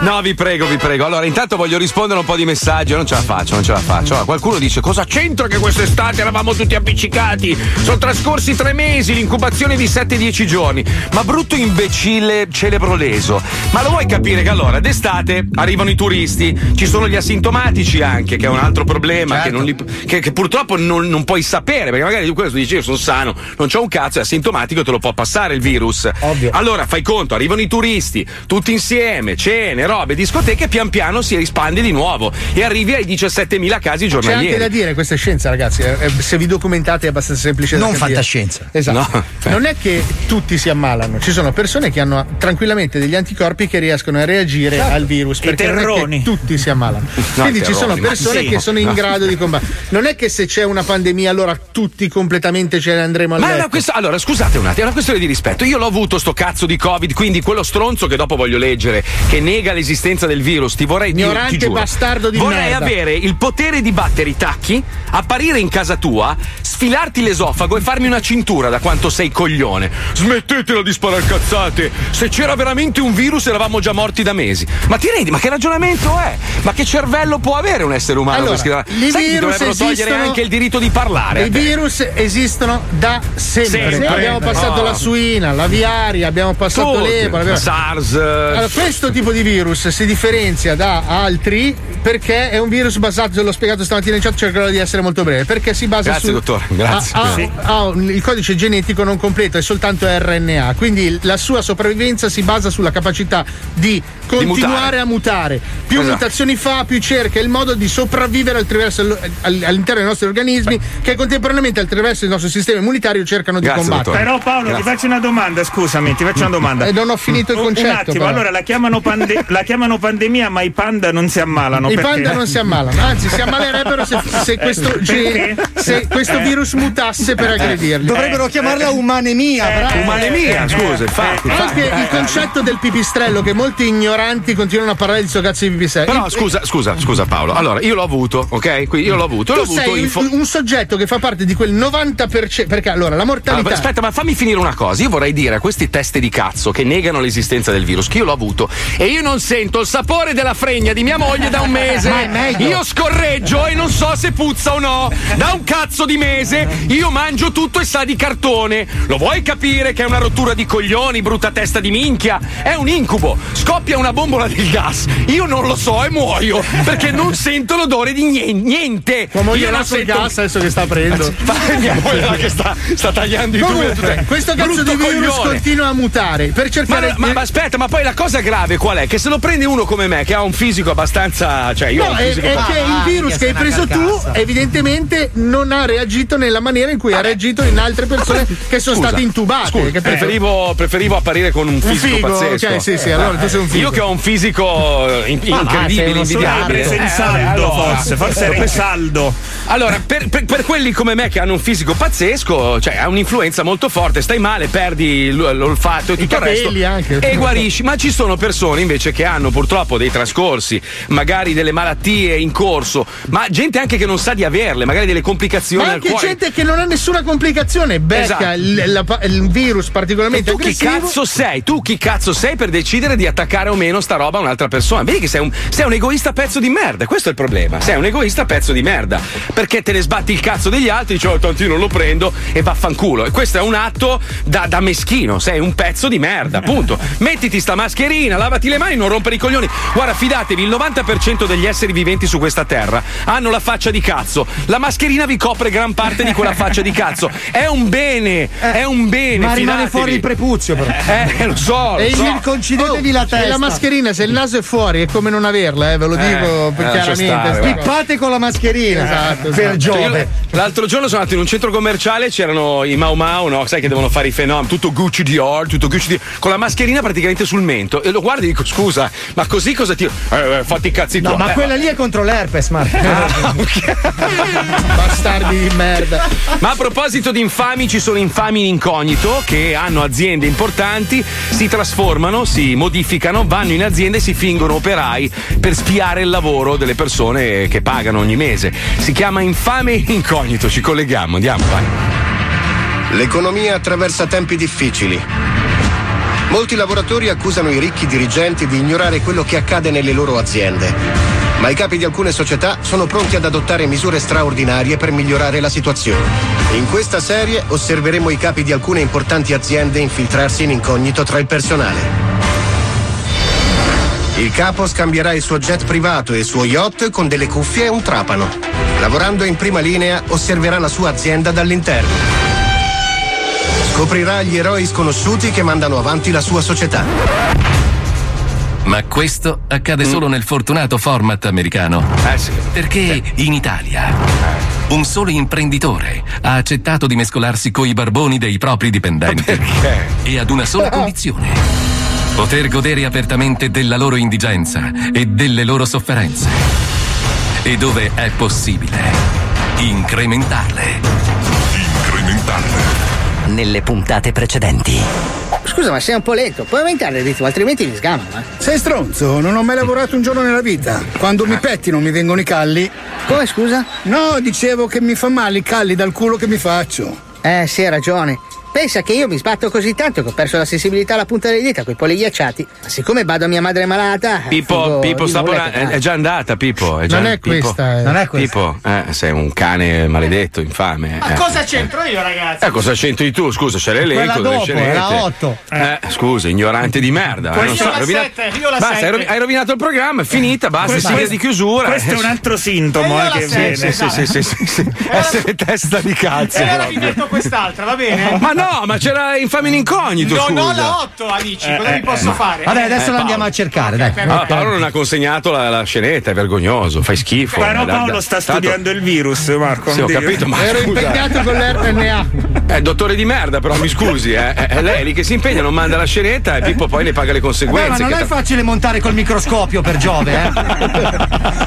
[0.01, 1.05] No, vi prego, vi prego.
[1.05, 2.93] Allora, intanto voglio rispondere a un po' di messaggi.
[2.95, 4.11] Non ce la faccio, non ce la faccio.
[4.13, 7.57] Allora, qualcuno dice: Cosa c'entra che quest'estate eravamo tutti appiccicati?
[7.83, 10.85] Sono trascorsi tre mesi, l'incubazione di 7-10 giorni.
[11.13, 13.43] Ma brutto imbecille celebro leso.
[13.71, 18.37] Ma lo vuoi capire che allora d'estate arrivano i turisti, ci sono gli asintomatici anche,
[18.37, 19.75] che è un altro problema che, non li-
[20.07, 23.69] che- che purtroppo non, non puoi sapere, perché magari questo dici io sono sano, non
[23.69, 26.09] c'ho un cazzo, è asintomatico, te lo può passare il virus.
[26.51, 31.81] Allora fai conto, arrivano i turisti, tutti insieme, cene, robe, discoteche, pian piano si rispande
[31.83, 34.59] di nuovo e arrivi ai 17.000 casi C'è anche giornalieri.
[34.59, 35.83] da dire, questa è scienza, ragazzi.
[35.83, 38.07] eh, eh, se vi documentate è abbastanza semplice Non capire.
[38.07, 38.69] fantascienza.
[38.73, 39.25] Esatto.
[39.45, 39.51] No.
[39.51, 43.79] Non è che tutti si ammalano, ci sono persone che hanno tranquillamente degli anticorpi che
[43.79, 44.95] riescono a reagire Esatto.
[44.95, 45.39] al virus.
[45.39, 46.23] I Perché non è che terroni.
[46.23, 47.07] tutti si ammalano.
[47.35, 48.49] No, Quindi ci terroni, sono ma persone sì.
[48.49, 48.93] che sono in No.
[48.95, 49.73] grado di combattere.
[49.89, 53.47] Non è che se c'è una pandemia allora tutti completamente ce ne andremo a Ma
[53.47, 53.59] letto.
[53.59, 55.65] una questa- allora, scusate un attimo, è una questione di rispetto.
[55.65, 59.41] Io l'ho avuto sto cazzo di Covid, quindi quello stronzo che dopo voglio leggere, che
[59.41, 61.29] nega l'esistenza del virus, ti vorrei dire.
[61.29, 62.77] Ignorante ti bastardo di Vorrei merda.
[62.85, 68.07] avere il potere di battere i tacchi, apparire in casa tua, sfilarti l'esofago e farmi
[68.07, 69.91] una cintura da quanto sei coglione.
[70.15, 71.91] Smettetela di sparare cazzate!
[72.11, 74.67] Se c'era veramente un virus eravamo già morti da mesi.
[74.89, 75.31] Ma ti rendi?
[75.31, 76.37] Ma che ragionamento è?
[76.63, 78.37] Ma che cervello può avere un essere umano?
[78.39, 81.45] Allora, per scrivere- Sai che dovrebbero togliere esistono- anche il diritto di parlare.
[81.47, 83.91] I virus esistono da sempre.
[83.91, 84.07] Sempre.
[84.07, 84.85] Abbiamo passato Oh.
[84.85, 87.09] la suina, la viaria, abbiamo passato Tutti.
[87.09, 87.41] l'Ebola.
[87.43, 88.13] abbiamo- SARS.
[88.15, 93.53] Allora, questo tipo di virus si differenzia da altri perché è un virus basato, l'ho
[93.53, 96.65] spiegato stamattina in chat, cercherò di essere molto breve, perché si basa Grazie, su dottore,
[96.69, 97.13] grazie.
[97.15, 97.51] ha- Sì.
[98.13, 102.91] il codice genetico non completo, è soltanto RNA, quindi la sua sopravvivenza si basa sulla
[102.91, 104.99] capacità di continuare mutare.
[105.01, 105.61] a mutare.
[105.87, 106.13] Più Esatto.
[106.15, 109.01] mutazioni fa, più cerca il modo di sopravvivere attraverso
[109.43, 114.19] all'interno dei nostri organismi che contemporaneamente attraverso il nostro nostro sistema immunitario cercano di combattere.
[114.19, 116.85] Però Paolo ti faccio una domanda, scusami, ti faccio una domanda.
[116.87, 118.29] E non ho finito il concetto, Un attimo, però.
[118.29, 121.91] allora la chiamano, pande- la chiamano pandemia, ma i panda non si ammalano.
[121.91, 122.11] I perché?
[122.11, 125.57] panda non si ammalano, anzi si ammalerebbero se, se questo, Perché?
[125.75, 126.43] se questo Eh.
[126.43, 128.07] virus mutasse per aggredirli.
[128.07, 129.67] Dovrebbero chiamarla umanemia.
[129.69, 129.99] bravo.
[130.01, 131.49] Umanemia, scusa, infatti.
[131.49, 135.71] Anche il concetto del pipistrello che molti ignoranti continuano a parlare di sto cazzo di
[135.71, 136.11] pipistrello.
[136.13, 137.55] Però scusa, scusa, scusa Paolo.
[137.55, 138.87] Allora, io l'ho avuto, ok?
[138.89, 141.19] Quindi io l'ho avuto, l'ho tu avuto sei in fo- un, un soggetto che fa
[141.19, 142.34] parte di quel 90%
[142.67, 145.03] perché allora la mortalità Allora, aspetta, ma fammi finire una cosa.
[145.03, 148.25] Io vorrei dire a questi teste di cazzo che negano l'esistenza del virus che io
[148.25, 151.71] l'ho avuto e io non sento il sapore della fregna di mia moglie da un
[151.73, 152.09] mese.
[152.09, 152.69] Ma è meglio.
[152.69, 155.13] Io scorreggio e non so se puzza o no.
[155.37, 158.87] Da un cazzo di mese io mangio tutto e sa di cartone.
[159.07, 162.41] Lo vuoi capire che è una rottura di coglioni, brutta testa di minchia?
[162.63, 163.37] È un incubo.
[163.53, 165.07] Scoppia una bombola del gas.
[165.27, 169.29] Io non lo so e muoio perché non sento l'odore di nien- niente.
[169.31, 171.33] tua moglie io non sento gas adesso che sta aprendo.
[171.45, 175.35] Ma mia moglie che sta, sta tagliando i tubi tutte- questo cazzo Brutto di virus
[175.37, 175.51] coglione.
[175.51, 178.99] continua a mutare per Ma, cercare ma- ma aspetta, ma poi la cosa grave qual
[178.99, 179.07] è?
[179.07, 181.73] Che se lo prende uno come me, che ha un fisico abbastanza.
[181.75, 184.21] Cioè, io ho No, un è, fisico è che il virus che hai preso tu
[184.33, 188.97] evidentemente non ha reagito nella maniera in cui ha reagito in altre persone che sono
[188.97, 189.69] Scusa, state intubate.
[189.69, 192.75] scusa, preferivo, preferivo apparire con un fisico figo, pazzesco.
[192.75, 193.83] ok, sì, sì, allora tu sei un figo.
[193.83, 196.83] Io che ho un fisico eh, in- Ma sei incredibile, invidiabile.
[196.95, 197.95] In Eh, saldo, allora.
[197.97, 199.35] forse, forse era in saldo.
[199.67, 202.14] Allora, per, per- per quelli come me che hanno un fisico pazzesco,
[202.81, 206.69] cioè ha un'influenza molto forte, stai male, perdi l'olfatto e tutto il resto.
[206.85, 207.19] anche.
[207.19, 207.83] E guarisci.
[207.83, 213.05] Ma ci sono persone invece che hanno purtroppo dei trascorsi, magari delle malattie in corso,
[213.31, 216.27] ma gente anche che non sa di averle, magari delle complicazioni Ma al anche cuore.
[216.29, 218.23] gente che non ha nessuna complicazione, becca
[218.55, 218.59] Esatto.
[218.59, 220.91] il, la- il virus E particolarmente tu chi aggressivo.
[221.01, 221.63] cazzo sei?
[221.65, 225.03] Tu chi cazzo sei per decidere di attaccare o meno sta roba a un'altra persona?
[225.03, 227.81] Vedi che sei un, sei un egoista pezzo di merda, questo è il problema.
[227.81, 229.21] Sei un egoista pezzo di merda.
[229.53, 232.03] Perché te ne sbatti il cazzo degli altri, dici, oh, non lo prendo
[232.53, 233.25] e vaffanculo.
[233.25, 236.99] E questo è un atto da, da meschino, sei un pezzo di merda, appunto.
[237.19, 239.69] Mettiti sta mascherina, lavati le mani, non rompere i coglioni.
[239.93, 244.47] Guarda, fidatevi, il 90% degli esseri viventi su questa terra hanno la faccia di cazzo.
[244.67, 247.31] La mascherina vi copre gran parte di quella faccia di cazzo.
[247.51, 249.47] È un bene, è un bene.
[249.47, 249.91] Ma rimane fidatevi.
[249.91, 250.93] fuori il prepuzio, però.
[251.07, 251.99] Eh, lo so.
[251.99, 252.25] E lo so.
[252.25, 253.49] il- concidetevi la E testa.
[253.49, 256.27] la mascherina, se il naso è fuori, è come non averla, eh, ve lo Eh,
[256.29, 257.25] dico eh, chiaramente.
[257.25, 257.61] stare.
[257.75, 259.05] Pippate con la mascherina.
[259.05, 259.77] Esatto, Per esatto.
[259.77, 260.19] Giove.
[260.21, 263.67] Io l'altro giorno sono andato in un centro commerciale, c'erano i Mau Mau, no?
[263.67, 267.01] Sai che devono fare i fenomeni, tutto Gucci Dior, tutto Gucci Dior, con la mascherina
[267.01, 268.03] praticamente sul mento.
[268.03, 270.05] E lo guardi e dico, scusa, ma così cosa ti.
[270.05, 270.11] Eh,
[270.59, 271.39] eh, fatti i cazzi No, tuoi.
[271.41, 272.97] ma Eh, quella lì è contro l'herpes, Marco.
[274.97, 276.27] Bastardi di merda.
[276.59, 281.69] Ma a proposito di infami, ci sono infami in incognito che hanno aziende importanti, si
[281.69, 285.31] trasformano, si modificano, vanno in azienda e si fingono operai
[285.61, 288.73] per spiare il lavoro delle persone che pagano ogni mese.
[288.99, 291.84] Si chiama infame in incognito, ci colleghiamo, andiamo, vai.
[293.13, 295.21] L'economia attraversa tempi difficili.
[296.49, 300.93] Molti lavoratori accusano i ricchi dirigenti di ignorare quello che accade nelle loro aziende.
[301.61, 305.69] Ma i capi di alcune società sono pronti ad adottare misure straordinarie per migliorare la
[305.69, 306.27] situazione.
[306.75, 311.47] In questa serie osserveremo i capi di alcune importanti aziende infiltrarsi in incognito tra il
[311.47, 312.24] personale.
[314.37, 317.89] Il capo scambierà il suo jet privato e il suo yacht con delle cuffie e
[317.89, 318.49] un trapano.
[318.99, 322.09] Lavorando in prima linea, osserverà la sua azienda dall'interno.
[323.93, 327.05] Scoprirà gli eroi sconosciuti che mandano avanti la sua società.
[328.85, 332.05] Ma questo accade solo nel fortunato format americano.
[332.27, 332.39] Eh.
[332.73, 334.13] Perché in Italia
[334.89, 339.59] un solo imprenditore ha accettato di mescolarsi coi barboni dei propri dipendenti.
[340.25, 341.94] E ad una sola condizione.
[342.35, 346.49] Poter godere apertamente della loro indigenza e delle loro sofferenze.
[347.63, 348.99] E dove è possibile,
[349.79, 350.83] incrementarle.
[351.75, 352.83] Incrementarle.
[353.47, 355.01] Nelle puntate precedenti.
[355.63, 356.65] Scusa, ma sei un po' lento.
[356.65, 358.29] Puoi aumentare il ritmo, altrimenti mi sgamano.
[358.37, 358.43] Eh.
[358.59, 361.01] Sei stronzo, non ho mai lavorato un giorno nella vita.
[361.19, 362.91] Quando mi pettino mi vengono i calli.
[363.29, 363.85] Come scusa?
[364.03, 367.17] No, dicevo che mi fa male i calli dal culo che mi faccio.
[367.41, 368.39] Eh, sì, hai ragione.
[368.75, 371.63] Pensa che io mi sbatto così tanto che ho perso la sensibilità alla punta delle
[371.63, 372.67] dita con i polli ghiacciati.
[372.83, 374.43] Ma siccome vado a mia madre malata.
[374.49, 376.99] Pippo, Pippo sta che è, già andata, Pippo.
[376.99, 377.73] È già, Non è Pippo.
[377.73, 378.03] questa, eh.
[378.03, 378.49] Non è questa.
[378.59, 381.19] Pippo, eh, sei un cane maledetto, infame.
[381.21, 381.35] Ma eh.
[381.35, 382.65] cosa c'entro io, ragazzi?
[382.65, 383.53] Eh, cosa c'entri tu?
[383.53, 385.57] Scusa, c'è l'elenco Quella dopo, era otto.
[385.71, 387.53] Eh, scusa, ignorante di merda.
[387.53, 389.05] eh, Io non so, la rovinato- sette, io la Basta, sette.
[389.07, 391.91] hai, rovi- hai rovinato il programma, è finita, basta, sigla di chiusura.
[391.91, 393.77] Questo è un altro sintomo io eh, la che viene.
[393.77, 394.93] Sì, sì, sì, sì, sì, sì.
[395.11, 396.59] Essere testa di cazzo.
[396.59, 398.37] E allora vi metto quest'altra, va bene?
[398.41, 400.35] Ma no, no, ma c'era infame in incognito.
[400.35, 400.81] Non ho scusa.
[400.81, 402.63] la 8, amici, cosa Eh, vi posso eh, fare?
[402.65, 404.13] Vabbè, adesso Eh, la andiamo a cercare, dai.
[404.27, 407.61] Ah, Paolo non ha consegnato la, la scenetta, è vergognoso, fai schifo.
[407.61, 409.93] Però Paolo da- sta studiando il virus, Marco.
[409.93, 411.01] Sì, ho capito, ma Ero scusa.
[411.01, 412.27] impegnato con l'RNA.
[412.67, 414.53] È dottore di merda, però mi scusi, eh.
[414.55, 417.33] È lei lì che si impegna, non manda la scenetta e Pippo poi ne paga
[417.33, 418.03] le Vabbè, conseguenze.
[418.03, 420.51] ma non è facile montare col microscopio per Giove, eh?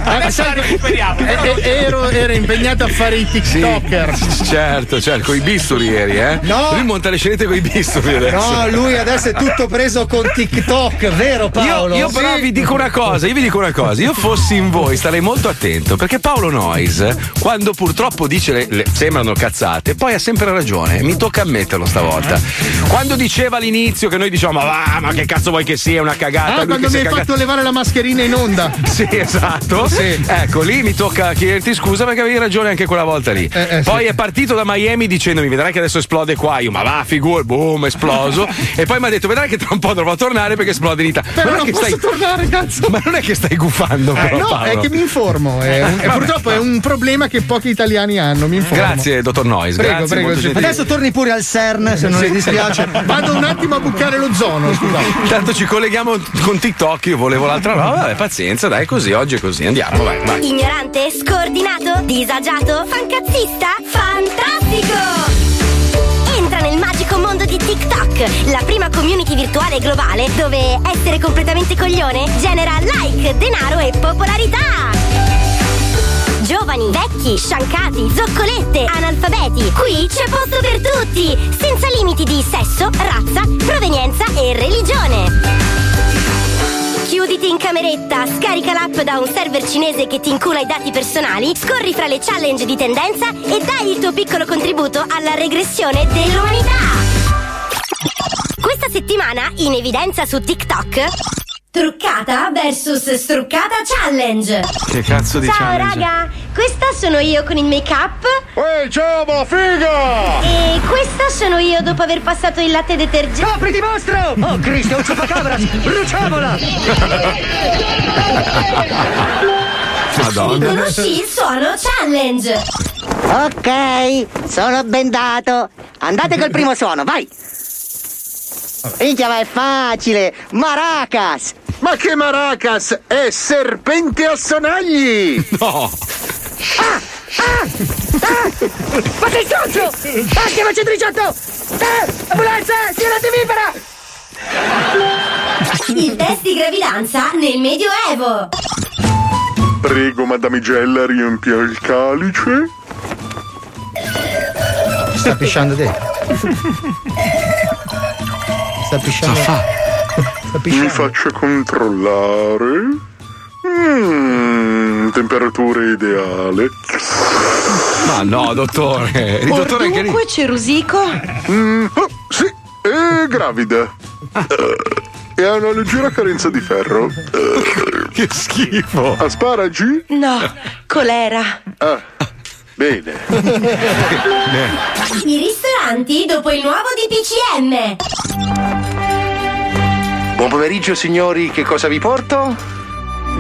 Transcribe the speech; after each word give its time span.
Adesso 0.08 0.44
la 0.44 0.54
recuperiamo. 0.54 1.20
Eh, 1.20 1.54
eh, 1.62 1.70
ero, 1.86 2.10
ero 2.10 2.34
impegnato 2.34 2.84
a 2.86 2.88
fare 2.88 3.18
i 3.18 3.28
TikToker. 3.30 4.18
Certo, 4.44 5.00
certo, 5.02 5.26
con 5.26 5.36
i 5.36 5.42
bisturi 5.42 5.86
ieri, 5.86 6.18
eh? 6.20 6.40
No. 6.44 6.72
Monta 6.88 7.10
le 7.10 7.18
scenette 7.18 7.46
con 7.46 7.56
i 7.56 7.60
bisturi 7.62 8.16
adesso. 8.16 8.52
No, 8.52 8.70
lui 8.70 8.98
adesso 8.98 9.30
è 9.30 9.34
tutto 9.34 9.68
preso 9.68 10.08
con 10.08 10.30
TikTok, 10.34 11.10
vero 11.10 11.50
Paolo? 11.50 11.96
Io, 11.96 12.06
io 12.08 12.10
però 12.12 12.36
Sì. 12.36 12.42
vi 12.42 12.52
dico 12.54 12.74
una 12.74 12.90
cosa, 12.90 13.28
io 13.28 13.34
vi 13.34 13.42
dico 13.42 13.58
una 13.58 13.72
cosa, 13.74 14.02
io 14.02 14.14
fossi 14.14 14.56
in 14.56 14.70
voi 14.70 14.96
starei 14.96 15.20
molto 15.20 15.50
attento 15.50 15.98
perché 15.98 16.20
Paolo 16.20 16.50
Noyes, 16.50 17.06
quando 17.40 17.74
purtroppo 17.74 18.26
dice 18.28 18.54
le, 18.54 18.68
le- 18.70 18.86
sembrano 18.92 19.34
cazzate, 19.34 19.96
poi 19.96 20.14
ha 20.14 20.20
sempre 20.20 20.50
ragione, 20.52 21.04
mi 21.04 21.18
tocca 21.18 21.42
ammetterlo 21.42 21.86
stavolta. 21.86 22.40
Quando 22.88 23.16
diceva 23.16 23.58
all'inizio 23.58 24.08
che 24.10 24.18
noi 24.18 24.30
diciamo 24.30 24.54
ma 24.60 24.64
va, 24.64 25.00
ma 25.02 25.12
che 25.14 25.26
cazzo 25.26 25.50
vuoi 25.50 25.64
che 25.66 25.76
sia 25.78 26.02
una 26.02 26.16
cagata? 26.16 26.62
Ah, 26.62 26.66
quando 26.66 26.88
mi 26.90 26.96
hai 26.96 27.04
cagato- 27.04 27.16
fatto 27.18 27.36
levare 27.36 27.62
la 27.64 27.72
mascherina 27.72 28.24
in 28.24 28.34
onda. 28.34 28.72
Sì, 28.98 29.08
esatto. 29.12 29.88
Sì. 29.88 30.24
Ecco, 30.26 30.62
lì 30.62 30.82
mi 30.82 30.94
tocca 30.96 31.34
chiederti 31.34 31.74
scusa 31.76 32.06
perché 32.06 32.22
avevi 32.22 32.38
ragione 32.40 32.70
anche 32.70 32.86
quella 32.86 33.04
volta 33.04 33.32
lì. 33.32 33.48
Eh, 33.52 33.68
eh, 33.78 33.82
poi 33.84 34.02
sì. 34.04 34.06
è 34.08 34.14
partito 34.14 34.56
da 34.56 34.64
Miami 34.66 35.06
dicendomi: 35.08 35.48
vedrai 35.50 35.72
che 35.72 35.78
adesso 35.80 36.00
esplode 36.00 36.36
qua. 36.36 36.60
Io, 36.60 36.72
ma 36.84 36.84
va, 36.98 37.04
figur, 37.06 37.44
boom, 37.44 37.86
esploso. 37.86 38.48
e 38.76 38.86
poi 38.86 39.00
mi 39.00 39.08
ha 39.08 39.10
detto: 39.10 39.28
vedrai 39.28 39.48
che 39.50 39.58
tra 39.58 39.70
un 39.72 39.80
po' 39.80 39.94
dovrò 39.94 40.16
tornare 40.16 40.56
perché 40.56 40.72
esplode 40.72 41.02
in 41.04 41.10
Italia. 41.10 41.32
Però 41.34 41.50
Ma 41.52 41.56
non 41.58 41.66
che 41.66 41.72
posso 41.72 41.86
stai... 41.86 42.00
tornare, 42.00 42.48
cazzo. 42.50 42.88
Ma 42.90 43.02
non 43.04 43.16
è 43.16 43.22
che 43.22 43.36
stai 43.36 43.56
gufando, 43.56 44.12
Eh, 44.16 44.20
però, 44.22 44.38
no, 44.38 44.48
Paolo. 44.48 44.66
è 44.72 44.78
che 44.80 44.90
mi 44.90 45.00
informo. 45.00 45.62
è 45.62 45.84
un- 45.84 46.00
e 46.00 46.06
Vabbè. 46.08 46.18
purtroppo 46.18 46.52
è 46.52 46.58
un 46.58 46.80
problema 46.80 47.28
che 47.28 47.42
pochi 47.42 47.70
italiani 47.70 48.20
hanno. 48.20 48.48
Mi 48.48 48.58
informo. 48.58 48.84
Grazie, 48.84 49.22
dottor 49.22 49.46
Noyes. 49.46 49.76
Prego, 49.76 49.94
grazie, 49.98 50.16
prego, 50.16 50.40
sì. 50.40 50.52
Adesso 50.54 50.86
torni 50.86 51.12
pure 51.12 51.32
al 51.32 51.44
CERN 51.44 51.96
se 51.98 52.08
non 52.08 52.20
le 52.20 52.30
dispiace. 52.32 52.88
Vado 53.06 53.36
un 53.36 53.44
attimo 53.44 53.76
a 53.76 53.80
bucare 53.80 54.18
lo 54.18 54.34
zono. 54.34 54.74
Scusa. 54.74 55.00
Intanto 55.24 55.54
ci 55.54 55.66
colleghiamo 55.66 56.16
con 56.44 56.60
TikTok. 56.60 57.06
Io 57.08 57.18
volevo 57.18 57.46
l'altra 57.46 57.74
roba. 57.74 57.96
Vabbè, 57.96 58.16
pazienza, 58.16 58.68
dai, 58.68 58.86
così 58.86 59.12
oggi 59.14 59.36
è 59.36 59.40
così. 59.40 59.66
Andiamo, 59.66 60.04
vai, 60.04 60.20
vai. 60.26 60.46
Ignorante, 60.48 61.10
scordinato, 61.12 62.02
disagiato, 62.06 62.86
fancazzista, 62.88 63.68
fantastico! 63.86 65.47
TikTok, 68.18 68.50
la 68.52 68.62
prima 68.66 68.90
community 68.90 69.36
virtuale 69.36 69.78
globale 69.80 70.28
dove 70.36 70.80
essere 70.92 71.20
completamente 71.20 71.76
coglione 71.76 72.26
genera 72.40 72.80
like, 72.80 73.38
denaro 73.38 73.78
e 73.78 73.92
popolarità! 73.92 74.90
Giovani, 76.42 76.90
vecchi, 76.90 77.38
sciancati, 77.38 78.12
zoccolette, 78.16 78.86
analfabeti. 78.86 79.72
Qui 79.72 80.08
c'è 80.08 80.24
posto 80.30 80.58
per 80.60 80.82
tutti, 80.82 81.38
senza 81.60 81.88
limiti 81.96 82.24
di 82.24 82.42
sesso, 82.42 82.90
razza, 82.92 83.42
provenienza 83.64 84.26
e 84.36 84.54
religione. 84.54 85.76
Chiuditi 87.08 87.50
in 87.50 87.58
cameretta, 87.58 88.26
scarica 88.26 88.74
l'app 88.74 89.00
da 89.02 89.20
un 89.20 89.30
server 89.32 89.64
cinese 89.68 90.08
che 90.08 90.20
ti 90.20 90.30
incula 90.30 90.60
i 90.60 90.66
dati 90.66 90.90
personali, 90.92 91.56
scorri 91.56 91.94
fra 91.94 92.08
le 92.08 92.20
challenge 92.20 92.66
di 92.66 92.76
tendenza 92.76 93.30
e 93.30 93.64
dai 93.64 93.92
il 93.92 94.00
tuo 94.00 94.12
piccolo 94.12 94.46
contributo 94.46 95.06
alla 95.08 95.36
regressione 95.36 96.08
dell'umanità. 96.08 97.07
Questa 98.88 99.06
settimana 99.06 99.52
in 99.58 99.74
evidenza 99.74 100.26
su 100.26 100.40
TikTok. 100.42 101.08
Truccata 101.70 102.52
versus 102.54 103.14
struccata 103.16 103.76
challenge. 103.84 104.62
Che 104.86 105.02
cazzo 105.02 105.40
di 105.40 105.48
Ciao 105.48 105.58
challenge? 105.58 106.00
raga, 106.00 106.32
questa 106.54 106.86
sono 106.98 107.20
io 107.20 107.44
con 107.44 107.58
il 107.58 107.66
make 107.66 107.92
up. 107.92 108.26
Ehi, 108.54 108.90
ciao, 108.90 109.26
ma 109.26 109.44
figa! 109.44 110.40
E 110.40 110.80
questa 110.88 111.28
sono 111.28 111.58
io 111.58 111.82
dopo 111.82 112.02
aver 112.02 112.22
passato 112.22 112.62
il 112.62 112.72
latte 112.72 112.96
detergente. 112.96 113.52
Copriti 113.52 113.82
mostro! 113.82 114.36
Oh 114.40 114.58
Cristo, 114.60 114.96
un 114.96 115.04
ciupacabra! 115.04 115.58
Bruciamola! 115.58 116.58
Madonna. 120.16 120.66
Conosci 120.66 121.20
il 121.20 121.26
suono 121.28 121.74
challenge. 121.76 122.64
Ok, 123.34 124.48
sono 124.48 124.82
bendato. 124.86 125.70
Andate 126.00 126.38
col 126.38 126.52
primo 126.52 126.74
suono, 126.74 127.04
vai. 127.04 127.28
Minchia, 129.00 129.28
ma 129.28 129.40
è 129.40 129.46
facile. 129.46 130.34
Maracas. 130.52 131.54
Ma 131.80 131.96
che 131.96 132.16
maracas! 132.16 133.02
È 133.06 133.30
serpente 133.30 134.26
a 134.26 134.36
sonagli! 134.36 135.46
No! 135.60 135.92
Ma 139.20 139.28
che 139.30 139.46
cazzo? 139.48 139.84
Ah, 139.84 140.48
chiamaci 140.48 140.80
il 140.80 140.86
18! 140.86 141.36
Eh, 141.78 142.14
ambulanza, 142.30 142.74
sigaretta 142.96 143.28
vivera! 143.40 143.74
Il 145.88 146.16
test 146.16 146.42
di 146.42 146.56
gravidanza 146.56 147.32
nel 147.34 147.60
Medioevo. 147.60 148.50
Prego, 149.82 150.26
madamigella, 150.26 151.06
riempia 151.06 151.56
il 151.56 151.78
calice. 151.80 152.70
Sta 155.16 155.36
pisciando 155.36 155.76
dentro. 155.76 156.06
Sta 158.88 158.98
pisciando. 159.00 159.36
Sta 159.44 159.62
Mi 160.54 160.60
pisciando. 160.62 160.90
faccia 160.90 161.32
controllare. 161.32 163.06
Mmm, 163.68 165.10
temperatura 165.12 165.84
ideale. 165.84 166.70
Ma 168.08 168.24
no, 168.24 168.54
dottore. 168.54 169.40
Il 169.42 169.50
dottore 169.54 169.86
anche 169.86 170.02
lì. 170.04 170.14
c'è 170.26 170.46
Rosico? 170.46 171.00
Mm, 171.52 171.86
oh, 171.94 172.08
sì, 172.30 172.46
è 172.82 173.28
gravida. 173.28 173.94
Eh, 174.34 175.42
e 175.42 175.44
ha 175.44 175.56
una 175.56 175.72
leggera 175.72 176.10
carenza 176.10 176.50
di 176.50 176.60
ferro. 176.60 177.10
Che 178.18 178.28
schifo. 178.32 179.16
Asparagi? 179.20 180.06
No, 180.08 180.40
colera. 180.88 181.62
Ah, 181.78 182.02
bene. 182.78 183.14
I 185.26 185.38
ristoranti 185.38 186.26
dopo 186.28 186.52
il 186.52 186.62
nuovo 186.62 186.88
DPCM. 186.96 187.96
Buon 190.36 190.50
pomeriggio 190.50 190.94
signori, 190.94 191.50
che 191.50 191.64
cosa 191.64 191.88
vi 191.88 191.98
porto? 192.00 192.56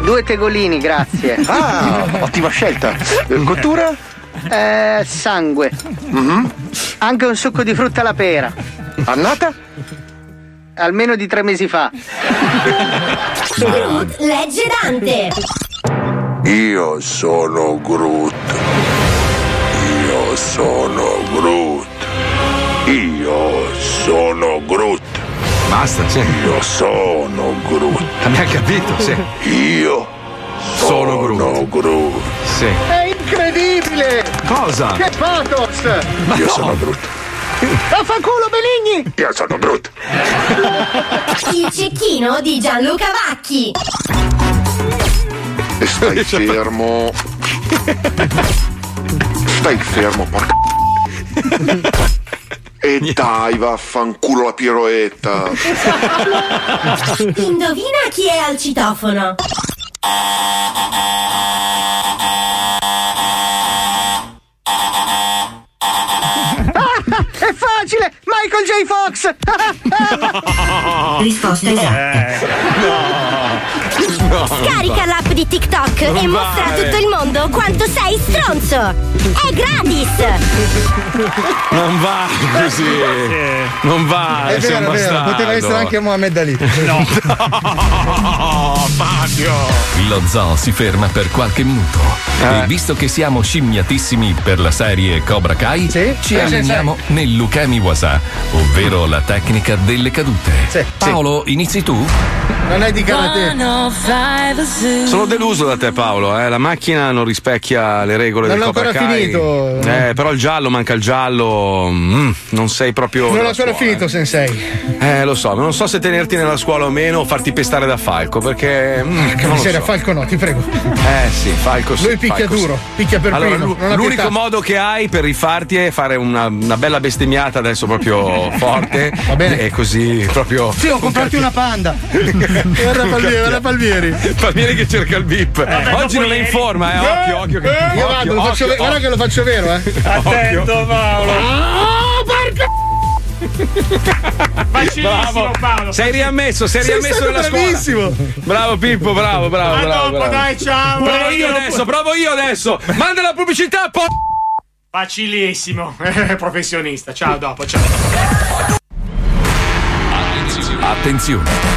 Due 0.04 0.24
tegolini, 0.24 0.80
grazie. 0.80 1.38
Ah, 1.48 2.06
ottima 2.22 2.50
scelta. 2.50 2.96
Eh, 3.28 3.44
Cottura? 3.44 3.96
Eh, 4.50 5.04
sangue. 5.06 5.70
Mhm. 6.08 6.52
Anche 7.00 7.26
un 7.26 7.36
succo 7.36 7.62
di 7.64 7.76
frutta 7.76 8.02
alla 8.02 8.14
pera. 8.16 8.52
Annata? 9.06 9.54
Almeno 10.76 11.16
di 11.16 11.28
tre 11.28 11.44
mesi 11.44 11.68
fa. 11.68 11.92
Groot 13.58 14.18
legge 14.20 14.64
Dante. 14.82 15.30
Io 16.50 17.00
sono 17.00 17.80
Groot. 17.82 18.87
Sono 20.38 21.18
Groot. 21.34 21.88
Io 22.86 23.74
sono 23.74 24.62
Groot. 24.68 25.02
Basta, 25.68 26.08
sì. 26.08 26.20
Io 26.44 26.62
sono 26.62 27.56
Groot. 27.68 28.04
Abbiamo 28.24 28.52
capito, 28.52 28.94
sì. 29.00 29.16
Io 29.50 30.08
Sono 30.76 31.18
Groot. 31.22 31.68
Groot. 31.70 32.22
Sì. 32.56 32.68
È 32.88 33.16
incredibile! 33.18 34.24
Cosa? 34.46 34.92
Che 34.92 35.10
pathos! 35.18 35.82
Io 36.36 36.48
sono 36.48 36.78
Groot. 36.78 37.00
Vaffanculo, 37.90 38.48
Benigni! 38.52 39.12
Io 39.16 39.34
sono 39.34 39.58
Groot. 39.58 39.90
Il 41.52 41.68
cecchino 41.72 42.42
di 42.42 42.60
Gianluca 42.60 43.08
Vacchi. 43.28 43.72
Stai 45.84 46.24
fermo. 46.24 47.12
Stai 49.68 49.78
fermo, 49.80 50.24
porca. 50.24 50.54
E 52.80 53.12
dai, 53.14 53.58
vaffanculo 53.58 54.46
la 54.46 54.54
piroetta. 54.54 55.50
Indovina 57.36 58.08
chi 58.10 58.28
è 58.28 58.38
al 58.38 58.58
citofono. 58.58 59.36
È 67.40 67.54
facile! 67.54 68.14
Michael 68.26 68.66
J. 68.66 68.86
Fox! 68.86 69.36
Risposta 71.20 71.70
esatta. 71.70 72.46
No, 72.80 73.60
non 74.30 74.48
Scarica 74.48 75.06
l'app 75.06 75.28
di 75.32 75.48
TikTok 75.48 76.02
Non 76.02 76.18
e 76.18 76.28
mostra 76.28 76.66
a 76.66 76.70
vale. 76.70 76.84
tutto 76.84 76.98
il 76.98 77.08
mondo 77.08 77.50
quanto 77.50 77.86
sei 77.86 78.20
stronzo. 78.20 78.76
È 78.78 79.54
gratis. 79.54 80.08
Non 81.72 82.00
va 82.00 82.28
così. 82.62 82.84
Non 83.82 84.08
va. 84.08 84.48
È 84.50 84.60
vero, 84.60 84.92
è 84.92 84.98
vero, 84.98 85.24
poteva 85.24 85.54
essere 85.54 85.76
anche 85.76 86.00
Mohamed 86.00 86.38
Ali. 86.38 86.58
No. 86.86 87.06
Fabio. 88.98 89.54
Lo 90.08 90.22
zoo 90.28 90.56
si 90.56 90.72
ferma 90.72 91.08
per 91.08 91.30
qualche 91.32 91.64
minuto. 91.64 92.00
Eh. 92.42 92.64
E 92.64 92.68
visto 92.68 92.94
che 92.96 93.08
siamo 93.08 93.42
scimmiatissimi 93.42 94.36
per 94.44 94.60
la 94.60 94.72
serie 94.72 95.24
Cobra 95.24 95.56
Kai, 95.56 95.90
ci 95.90 96.16
sì, 96.20 96.36
alleniamo 96.40 96.98
nel 97.08 97.34
Lukemi 97.36 97.80
Wasa, 97.80 98.20
ovvero 98.54 99.06
la 99.06 99.22
tecnica 99.22 99.76
delle 99.76 100.12
cadute. 100.12 100.86
Paolo, 100.98 101.44
inizi 101.46 101.84
tu? 101.84 102.06
Non 102.70 102.84
è 102.84 102.92
di 102.92 103.02
karate. 103.04 103.56
Sono 105.08 105.26
deluso 105.26 105.66
da 105.66 105.78
te, 105.78 105.92
Paolo. 105.92 106.38
eh. 106.38 106.50
La 106.50 106.58
macchina 106.58 107.12
non 107.12 107.24
rispecchia 107.24 108.04
le 108.04 108.18
regole 108.18 108.48
Non 108.48 108.58
del 108.58 108.66
l'ho 108.68 108.74
Cobra 108.74 108.90
ancora 108.90 109.06
Kai. 109.08 109.20
finito. 109.22 109.80
Eh, 109.82 110.14
però 110.14 110.32
il 110.32 110.38
giallo, 110.40 110.70
manca 110.70 110.94
il 110.94 111.02
giallo. 111.02 111.90
Mm, 111.90 112.32
non 112.50 112.70
sei 112.70 112.92
proprio. 112.94 113.28
Non 113.32 113.42
l'ho 113.44 113.48
ancora 113.50 113.74
finito, 113.74 114.08
Sensei. 114.08 114.62
Eh, 115.00 115.24
lo 115.24 115.34
so, 115.34 115.56
ma 115.56 115.62
non 115.62 115.74
so 115.74 115.88
se 115.88 116.00
tenerti 116.00 116.36
nella 116.36 116.58
scuola 116.58 116.86
o 116.86 116.90
meno 116.90 117.20
o 117.20 117.26
farti 117.26 117.54
pestare 117.54 117.86
da 117.88 117.98
Falco, 117.98 118.40
perché. 118.40 119.02
mm, 119.04 119.28
Che 119.30 119.42
non 119.42 119.48
lo 119.50 119.54
miseria, 119.56 119.80
so. 119.80 119.86
Falco 119.86 120.12
no, 120.14 120.26
ti 120.26 120.36
prego. 120.36 120.62
Eh 120.94 121.30
sì, 121.32 121.50
Falco 121.50 121.96
sì. 121.96 122.04
Lui 122.06 122.18
picchia 122.18 122.46
Falco 122.48 122.56
sì. 122.56 122.62
duro, 122.62 122.80
picchia 122.96 123.20
per 123.20 123.34
Allora, 123.34 123.56
primo. 123.56 123.76
non 123.80 123.92
ha 123.92 123.96
l'unico 123.96 124.14
pietà. 124.16 124.30
modo 124.30 124.60
che 124.60 124.78
hai 124.78 125.08
per 125.08 125.24
rifarti 125.24 125.76
è 125.78 125.92
fare 125.92 126.16
una, 126.18 126.46
una 126.48 126.78
bella 126.78 127.00
bestemmiata 127.00 127.60
adesso 127.60 127.86
proprio 127.88 128.52
forte. 128.60 129.12
Va 129.28 129.36
bene. 129.36 129.60
E 129.62 129.72
così 129.72 130.28
proprio. 130.32 130.72
Sì, 130.74 130.90
ho 130.90 131.00
comprato 131.00 131.38
una 131.38 131.52
panda. 131.52 131.96
Guarda 132.64 133.06
Palmieri, 133.06 133.38
guarda 133.38 133.62
Palmieri. 133.62 134.16
Palmieri 134.40 134.76
che 134.76 134.88
cerca 134.88 135.18
il 135.18 135.24
bip. 135.24 135.66
Oggi 135.94 136.20
non 136.20 136.32
è 136.32 136.38
in 136.38 136.48
forma, 136.48 136.94
eh. 136.94 137.00
Occhio, 137.00 137.38
occhio. 137.40 137.60
Che... 137.62 137.68
Io 137.68 137.74
occhio, 138.06 138.08
vado, 138.08 138.34
lo 138.34 138.42
faccio 138.42 138.52
occhio, 138.52 138.68
ve- 138.68 138.76
guarda 138.76 139.00
che 139.00 139.10
lo 139.10 139.18
faccio 139.18 139.44
vero, 139.44 139.74
eh. 139.74 139.82
Attento, 140.04 140.86
Paolo. 140.86 141.32
Oh, 141.32 142.24
porca! 142.26 142.66
Bravo. 145.02 145.52
Paolo. 145.60 145.92
Sei 145.92 146.12
riammesso, 146.12 146.66
sei 146.68 146.82
Sei 146.84 146.94
riammesso 147.00 147.26
nella 147.26 147.48
bravissimo. 147.50 148.12
scuola. 148.14 148.32
Bravo 148.36 148.78
Pippo, 148.78 149.14
bravo, 149.14 149.50
bravo. 149.50 149.76
A 149.76 149.80
bravo, 149.80 150.04
dopo, 150.06 150.18
bravo. 150.18 150.32
dai, 150.32 150.58
ciao. 150.60 151.04
Provo 151.04 151.28
Eh, 151.28 151.34
io 151.36 151.48
adesso, 151.56 151.86
provo 151.86 152.14
io 152.16 152.32
adesso. 152.32 152.80
Manda 152.96 153.22
la 153.22 153.34
pubblicità, 153.36 153.90
po- 153.92 154.06
Facilissimo. 154.90 155.96
Eh, 156.02 156.36
Professionista. 156.38 157.14
Ciao, 157.14 157.38
dopo, 157.38 157.66
ciao. 157.66 157.82
Attenzione! 160.80 161.50
In 161.50 161.77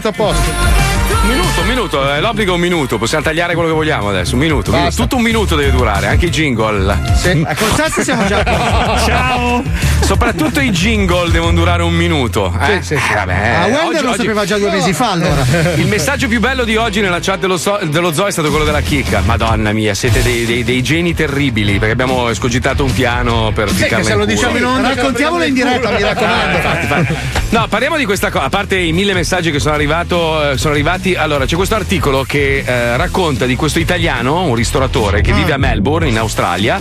passato, 0.00 0.08
è 0.08 0.08
passato 0.08 0.08
un 0.08 0.08
minuto 0.08 0.08
apposta. 0.08 0.86
Minuto, 1.26 1.62
minuto, 1.62 2.14
eh, 2.14 2.20
l'obbligo 2.20 2.52
è 2.52 2.54
un 2.54 2.60
minuto, 2.60 2.98
possiamo 2.98 3.24
tagliare 3.24 3.54
quello 3.54 3.68
che 3.68 3.74
vogliamo 3.74 4.08
adesso, 4.08 4.34
un 4.34 4.40
minuto. 4.40 4.70
un 4.70 4.78
minuto. 4.78 4.96
Tutto 4.96 5.16
un 5.16 5.22
minuto 5.22 5.56
deve 5.56 5.70
durare, 5.70 6.06
anche 6.06 6.26
i 6.26 6.30
jingle. 6.30 6.98
Sì. 7.14 7.28
Eh, 7.46 7.56
Sassi 7.74 8.02
siamo 8.02 8.26
già 8.26 8.38
a 8.38 8.44
posto. 8.44 9.06
Ciao! 9.06 9.87
Soprattutto 10.00 10.60
i 10.60 10.70
jingle 10.70 11.30
devono 11.30 11.52
durare 11.52 11.82
un 11.82 11.92
minuto. 11.92 12.52
Eh? 12.60 12.80
Sì, 12.80 12.94
sì, 12.94 12.96
sì. 12.96 13.12
Eh, 13.12 13.14
vabbè, 13.14 13.32
Ah, 13.32 13.64
Wender 13.66 13.84
oggi- 13.84 14.02
lo 14.02 14.08
oggi- 14.10 14.18
sapeva 14.20 14.44
già 14.46 14.56
due 14.56 14.70
mesi 14.70 14.92
fa 14.94 15.10
allora. 15.10 15.44
Il 15.76 15.86
messaggio 15.86 16.28
più 16.28 16.40
bello 16.40 16.64
di 16.64 16.76
oggi 16.76 17.00
nella 17.02 17.18
chat 17.20 17.38
dello, 17.40 17.58
so- 17.58 17.78
dello 17.82 18.12
zoo 18.14 18.26
è 18.26 18.30
stato 18.30 18.48
quello 18.48 18.64
della 18.64 18.80
chicca. 18.80 19.20
Madonna 19.24 19.72
mia, 19.72 19.92
siete 19.92 20.22
dei, 20.22 20.46
dei- 20.46 20.64
dei 20.64 20.82
geni 20.82 21.14
terribili 21.14 21.72
perché 21.78 21.92
abbiamo 21.92 22.30
escogitato 22.30 22.84
un 22.84 22.92
piano 22.94 23.50
per 23.54 23.68
Sì, 23.68 23.74
che 23.76 23.82
ficcarla 23.84 24.04
se 24.04 24.14
lo 24.14 24.24
diciamo 24.24 24.56
in 24.56 24.64
onda, 24.64 24.88
Raccontiamolo 24.94 25.44
in 25.44 25.52
diretta, 25.54 25.90
mi 25.90 26.00
raccomando. 26.02 26.56
Infatti, 26.56 26.82
infatti. 26.82 27.14
No, 27.50 27.66
parliamo 27.68 27.96
di 27.98 28.04
questa 28.06 28.30
cosa. 28.30 28.44
A 28.44 28.48
parte 28.48 28.78
i 28.78 28.92
mille 28.92 29.12
messaggi 29.12 29.50
che 29.50 29.58
sono, 29.58 29.74
arrivato, 29.74 30.52
eh, 30.52 30.56
sono 30.58 30.72
arrivati, 30.72 31.14
allora 31.16 31.44
c'è 31.44 31.56
questo 31.56 31.74
articolo 31.74 32.22
che 32.22 32.62
eh, 32.66 32.96
racconta 32.96 33.44
di 33.44 33.56
questo 33.56 33.78
italiano, 33.78 34.42
un 34.44 34.54
ristoratore 34.54 35.20
che 35.20 35.32
vive 35.34 35.52
a 35.52 35.58
Melbourne, 35.58 36.08
in 36.08 36.18
Australia, 36.18 36.80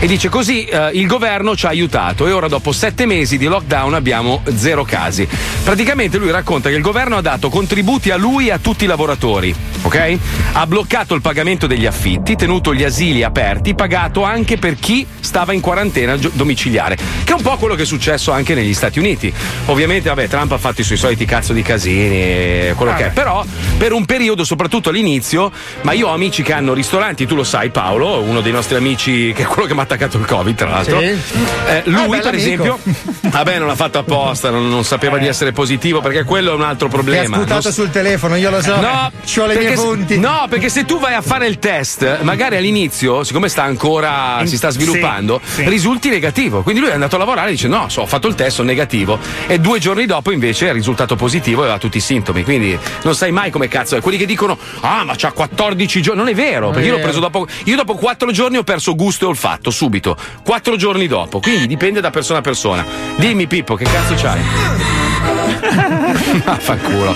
e 0.00 0.06
dice 0.06 0.28
così: 0.28 0.64
eh, 0.64 0.90
il 0.94 1.06
governo 1.06 1.56
ci 1.56 1.66
ha 1.66 1.70
aiutato 1.70 2.26
e 2.26 2.32
ora, 2.32 2.48
dopo 2.48 2.72
sette 2.72 3.06
mesi 3.06 3.36
di 3.36 3.46
lockdown, 3.46 3.94
abbiamo 3.94 4.42
zero 4.54 4.84
casi. 4.84 5.28
Praticamente 5.64 6.18
lui 6.18 6.30
racconta 6.30 6.68
che 6.68 6.76
il 6.76 6.82
governo 6.82 7.16
ha 7.16 7.20
dato 7.20 7.48
contributi 7.48 8.10
a 8.10 8.16
lui 8.16 8.48
e 8.48 8.52
a 8.52 8.58
tutti 8.58 8.84
i 8.84 8.86
lavoratori, 8.86 9.54
ok? 9.82 10.18
Ha 10.52 10.66
bloccato 10.66 11.14
il 11.14 11.20
pagamento 11.20 11.66
degli 11.66 11.86
affitti, 11.86 12.36
tenuto 12.36 12.74
gli 12.74 12.84
asili 12.84 13.22
aperti, 13.22 13.74
pagato 13.74 14.22
anche 14.22 14.56
per 14.56 14.76
chi 14.76 15.06
stava 15.20 15.52
in 15.52 15.60
quarantena 15.60 16.16
domiciliare, 16.16 16.96
un 17.38 17.44
po' 17.44 17.56
quello 17.56 17.74
che 17.76 17.82
è 17.82 17.86
successo 17.86 18.32
anche 18.32 18.54
negli 18.54 18.74
Stati 18.74 18.98
Uniti. 18.98 19.32
Ovviamente, 19.66 20.08
vabbè, 20.08 20.26
Trump 20.28 20.52
ha 20.52 20.58
fatto 20.58 20.80
i 20.80 20.84
suoi 20.84 20.98
soliti 20.98 21.24
cazzo 21.24 21.52
di 21.52 21.62
casini, 21.62 22.72
quello 22.74 22.94
che 22.94 23.06
è, 23.06 23.10
però 23.10 23.44
per 23.76 23.92
un 23.92 24.04
periodo, 24.04 24.44
soprattutto 24.44 24.88
all'inizio, 24.90 25.50
ma 25.82 25.92
io 25.92 26.08
ho 26.08 26.12
amici 26.12 26.42
che 26.42 26.52
hanno 26.52 26.74
ristoranti, 26.74 27.26
tu 27.26 27.34
lo 27.36 27.44
sai 27.44 27.70
Paolo, 27.70 28.20
uno 28.20 28.40
dei 28.40 28.52
nostri 28.52 28.76
amici 28.76 29.32
che 29.34 29.42
è 29.42 29.46
quello 29.46 29.66
che 29.68 29.74
mi 29.74 29.80
ha 29.80 29.82
attaccato 29.84 30.18
il 30.18 30.24
Covid, 30.26 30.56
tra 30.56 30.68
l'altro. 30.68 30.98
Sì. 31.00 31.04
Eh, 31.06 31.82
lui, 31.84 32.18
Ah, 32.18 32.22
per 32.22 32.34
esempio, 32.34 32.78
vabbè, 33.22 33.58
non 33.58 33.68
l'ha 33.68 33.76
fatto 33.76 33.98
apposta, 33.98 34.50
non, 34.50 34.68
non 34.68 34.82
sapeva 34.84 35.18
di 35.18 35.26
essere 35.28 35.52
positivo, 35.52 36.00
perché 36.00 36.24
quello 36.24 36.50
è 36.50 36.54
un 36.54 36.62
altro 36.62 36.88
Che 36.88 36.94
ha 36.94 36.98
problema. 36.98 37.36
sputato 37.36 37.62
Non- 37.64 37.72
sul 37.72 37.90
telefono, 37.90 38.34
io 38.36 38.50
lo 38.50 38.60
so. 38.60 38.80
No, 38.80 39.10
C'ho 39.24 39.46
le 39.46 39.56
mie 39.58 39.74
fonti. 39.76 40.18
No, 40.18 40.46
perché 40.48 40.68
se 40.68 40.84
tu 40.84 40.98
vai 40.98 41.14
a 41.14 41.22
fare 41.22 41.46
il 41.46 41.58
test, 41.60 42.22
magari 42.22 42.56
all'inizio, 42.56 43.22
siccome 43.22 43.48
sta 43.48 43.62
ancora, 43.62 44.40
si 44.44 44.56
sta 44.56 44.70
sviluppando, 44.70 45.40
sì, 45.44 45.62
sì. 45.62 45.68
risulti 45.68 46.08
negativo. 46.08 46.62
Quindi 46.62 46.80
lui 46.80 46.90
è 46.90 46.94
andato 46.94 47.14
a 47.14 47.18
lavorare 47.18 47.27
e 47.36 47.50
dice: 47.50 47.68
No, 47.68 47.88
so, 47.88 48.02
ho 48.02 48.06
fatto 48.06 48.28
il 48.28 48.34
test, 48.34 48.56
sono 48.56 48.68
negativo. 48.68 49.18
E 49.46 49.58
due 49.58 49.78
giorni 49.78 50.06
dopo, 50.06 50.30
invece, 50.30 50.68
è 50.68 50.72
risultato 50.72 51.16
positivo 51.16 51.60
e 51.60 51.64
aveva 51.64 51.78
tutti 51.78 51.98
i 51.98 52.00
sintomi. 52.00 52.44
Quindi 52.44 52.78
non 53.02 53.14
sai 53.14 53.30
mai 53.32 53.50
come 53.50 53.68
cazzo 53.68 53.96
è. 53.96 54.00
Quelli 54.00 54.18
che 54.18 54.26
dicono: 54.26 54.58
Ah, 54.80 55.04
ma 55.04 55.14
c'ha 55.16 55.32
14 55.32 56.02
giorni. 56.02 56.20
Non 56.20 56.28
è 56.28 56.34
vero, 56.34 56.70
perché 56.70 56.88
io 56.88 56.96
l'ho 56.96 57.02
preso 57.02 57.20
dopo. 57.20 57.46
Io 57.64 57.76
dopo 57.76 57.94
4 57.94 58.30
giorni 58.30 58.56
ho 58.56 58.64
perso 58.64 58.94
gusto 58.94 59.26
e 59.26 59.28
olfatto, 59.28 59.70
subito. 59.70 60.16
4 60.44 60.76
giorni 60.76 61.06
dopo. 61.06 61.40
Quindi 61.40 61.66
dipende 61.66 62.00
da 62.00 62.10
persona 62.10 62.38
a 62.38 62.42
persona. 62.42 62.84
Dimmi, 63.16 63.46
Pippo, 63.46 63.74
che 63.74 63.84
cazzo 63.84 64.14
c'hai? 64.14 65.07
Affanculo. 66.44 67.14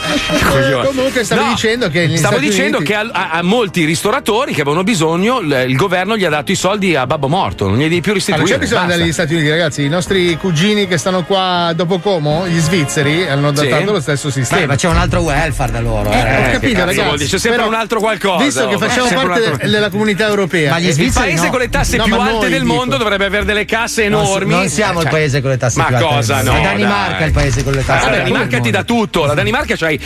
Coglione. 0.50 0.86
Comunque 0.86 1.24
stavi 1.24 1.42
No, 1.44 1.50
dicendo 1.50 1.88
che 1.88 2.04
Stavo 2.16 2.34
Stati 2.34 2.40
dicendo 2.48 2.76
Uniti- 2.78 2.92
che 2.92 2.98
a, 2.98 3.08
a- 3.12 3.30
a 3.32 3.42
molti 3.42 3.84
ristoratori 3.84 4.52
che 4.54 4.60
avevano 4.62 4.82
bisogno, 4.84 5.40
l- 5.40 5.64
il 5.68 5.76
governo 5.76 6.16
gli 6.16 6.24
ha 6.24 6.28
dato 6.30 6.52
i 6.52 6.54
soldi 6.54 6.94
a 6.94 7.06
babbo 7.06 7.28
morto, 7.28 7.68
non 7.68 7.76
gli 7.76 7.82
devi 7.82 8.00
più 8.00 8.12
non 8.12 8.14
restituire. 8.14 8.52
c'è 8.52 8.58
bisogno 8.58 8.80
basta. 8.86 8.96
dagli 8.98 9.12
Stati 9.12 9.34
Uniti, 9.34 9.48
ragazzi. 9.50 9.82
I 9.82 9.88
nostri 9.88 10.36
cugini 10.36 10.86
che 10.86 10.98
stanno 10.98 11.24
qua 11.24 11.72
dopo 11.74 11.98
Como, 11.98 12.46
gli 12.46 12.58
svizzeri, 12.58 13.28
hanno 13.28 13.48
adottato 13.48 13.92
lo 13.92 14.00
stesso 14.00 14.30
sistema. 14.30 14.60
Beh, 14.62 14.66
ma 14.66 14.76
c'è 14.76 14.88
un 14.88 14.96
altro 14.96 15.20
welfare 15.20 15.72
da 15.72 15.80
loro. 15.80 16.10
Eh, 16.10 16.16
Eh, 16.18 16.48
ho 16.48 16.50
capito, 16.52 16.84
cazzo 16.84 17.02
ragazzi. 17.02 17.24
C'è 17.26 17.38
sempre 17.38 17.50
Però, 17.60 17.66
un 17.68 17.74
altro 17.74 18.00
qualcosa, 18.00 18.44
Visto 18.44 18.68
che 18.68 18.78
facciamo 18.78 19.08
un 19.08 19.26
parte 19.28 19.46
altro- 19.46 19.68
della 19.68 19.90
comunità 19.90 20.26
europea, 20.28 20.70
Ma 20.72 20.78
gli 20.78 20.84
e- 20.86 20.88
Il 20.88 20.94
svizzeri 20.94 21.26
paese 21.30 21.44
no. 21.44 21.50
con 21.50 21.60
le 21.60 21.68
tasse 21.68 21.96
No, 21.96 22.04
più 22.04 22.16
ma 22.16 22.24
alte 22.24 22.48
del 22.48 22.62
dico. 22.62 22.74
mondo 22.74 22.96
dovrebbe 22.96 23.24
avere 23.24 23.44
delle 23.44 23.64
casse 23.64 24.08
Non, 24.08 24.22
enormi. 24.24 24.50
non 24.54 24.68
siamo 24.68 24.92
Eh, 24.92 24.96
il 24.96 25.02
cioè, 25.02 25.10
paese 25.10 25.40
con 25.40 25.50
le 25.50 25.56
tasse 25.56 25.78
Ma 25.78 25.84
più 25.86 25.96
alte. 25.96 26.08
cosa 26.08 26.34
del 26.36 26.44
no? 26.44 26.52
La 26.52 26.60
Danimarca 26.60 27.18
è 27.18 27.24
il 27.26 27.32
paese 27.32 27.62
con 27.64 27.72
le 27.72 27.84
tasse 27.84 28.01
La. 28.10 28.16
Danimarca 28.18 28.60
ti 28.60 28.70
dà 28.70 28.82
tutto. 28.84 29.24
La 29.24 29.34
Danimarca 29.34 29.74
c'hai. 29.76 29.98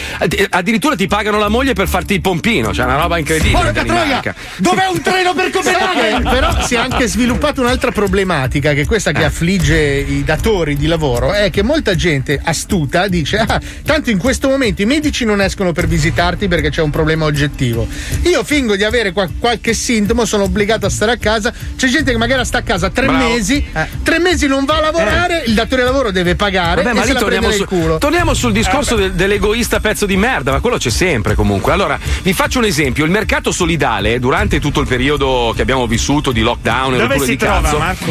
Addirittura 0.50 0.94
ti 0.96 1.06
pagano 1.06 1.38
la 1.38 1.48
moglie 1.48 1.72
per 1.72 1.88
farti 1.88 2.14
il 2.14 2.20
pompino. 2.20 2.70
C'è 2.70 2.84
una 2.84 2.96
roba 3.00 3.18
incredibile. 3.18 3.56
in 3.58 3.64
Porca 3.64 3.84
troia! 3.84 4.34
Dov'è 4.58 4.86
un 4.86 5.00
treno 5.02 5.34
per 5.34 5.50
Copenaghen? 5.52 6.22
Però 6.22 6.60
si 6.64 6.74
è 6.74 6.78
anche 6.78 7.06
sviluppata 7.06 7.60
un'altra 7.60 7.90
problematica, 7.90 8.72
che 8.72 8.82
è 8.82 8.86
questa 8.86 9.10
Eh. 9.10 9.12
che 9.14 9.24
affligge 9.24 9.76
i 9.76 10.24
datori 10.24 10.76
di 10.76 10.86
lavoro, 10.86 11.32
è 11.32 11.50
che 11.50 11.62
molta 11.62 11.94
gente 11.94 12.40
astuta 12.42 13.08
dice: 13.08 13.38
Ah, 13.38 13.60
tanto 13.84 14.10
in 14.10 14.18
questo 14.18 14.48
momento 14.48 14.82
i 14.82 14.86
medici 14.86 15.24
non 15.24 15.40
escono 15.40 15.72
per 15.72 15.86
visitarti 15.86 16.48
perché 16.48 16.70
c'è 16.70 16.82
un 16.82 16.90
problema 16.90 17.24
oggettivo. 17.24 17.86
Io 18.24 18.42
fingo 18.44 18.76
di 18.76 18.84
avere 18.84 19.12
qua- 19.12 19.28
qualche 19.38 19.74
sintomo, 19.74 20.24
sono 20.24 20.44
obbligato 20.44 20.86
a 20.86 20.90
stare 20.90 21.12
a 21.12 21.16
casa. 21.16 21.52
C'è 21.76 21.88
gente 21.88 22.10
che 22.12 22.18
magari 22.18 22.44
sta 22.44 22.58
a 22.58 22.62
casa 22.62 22.90
tre 22.90 23.06
Bravo. 23.06 23.28
mesi, 23.28 23.64
tre 24.02 24.18
mesi 24.18 24.46
non 24.46 24.64
va 24.64 24.76
a 24.76 24.80
lavorare, 24.80 25.44
il 25.46 25.54
datore 25.54 25.82
di 25.82 25.88
lavoro 25.88 26.10
deve 26.10 26.34
pagare 26.34 26.82
Vabbè, 26.82 26.94
e 26.94 26.98
ma 26.98 27.00
se 27.02 27.06
lì 27.08 27.12
la 27.14 27.20
torniamo, 27.20 27.46
prende 27.48 27.64
su- 27.64 27.68
culo. 27.86 27.98
torniamo 27.98 28.34
sul 28.34 28.52
discorso 28.52 28.94
del- 28.96 29.12
dell'egoista 29.12 29.80
pezzo 29.80 30.06
di 30.06 30.16
merda, 30.16 30.52
ma 30.52 30.60
quello 30.60 30.76
c'è 30.78 30.90
sempre 30.90 31.34
comunque. 31.34 31.72
Allora, 31.72 31.98
vi 32.22 32.32
faccio 32.32 32.58
un 32.58 32.64
esempio: 32.64 33.04
il 33.04 33.10
mercato 33.10 33.50
solidale, 33.52 34.18
durante 34.18 34.60
tutto 34.60 34.80
il 34.80 34.86
periodo 34.86 35.52
che 35.54 35.62
abbiamo 35.62 35.86
vissuto 35.86 36.32
di 36.32 36.40
lockdown 36.40 36.94
e 36.94 36.96
Dove 36.98 37.08
rotture 37.08 37.24
si 37.24 37.30
di 37.32 37.36
trova, 37.36 37.60
cazzo. 37.60 37.78
Marco? 37.78 38.04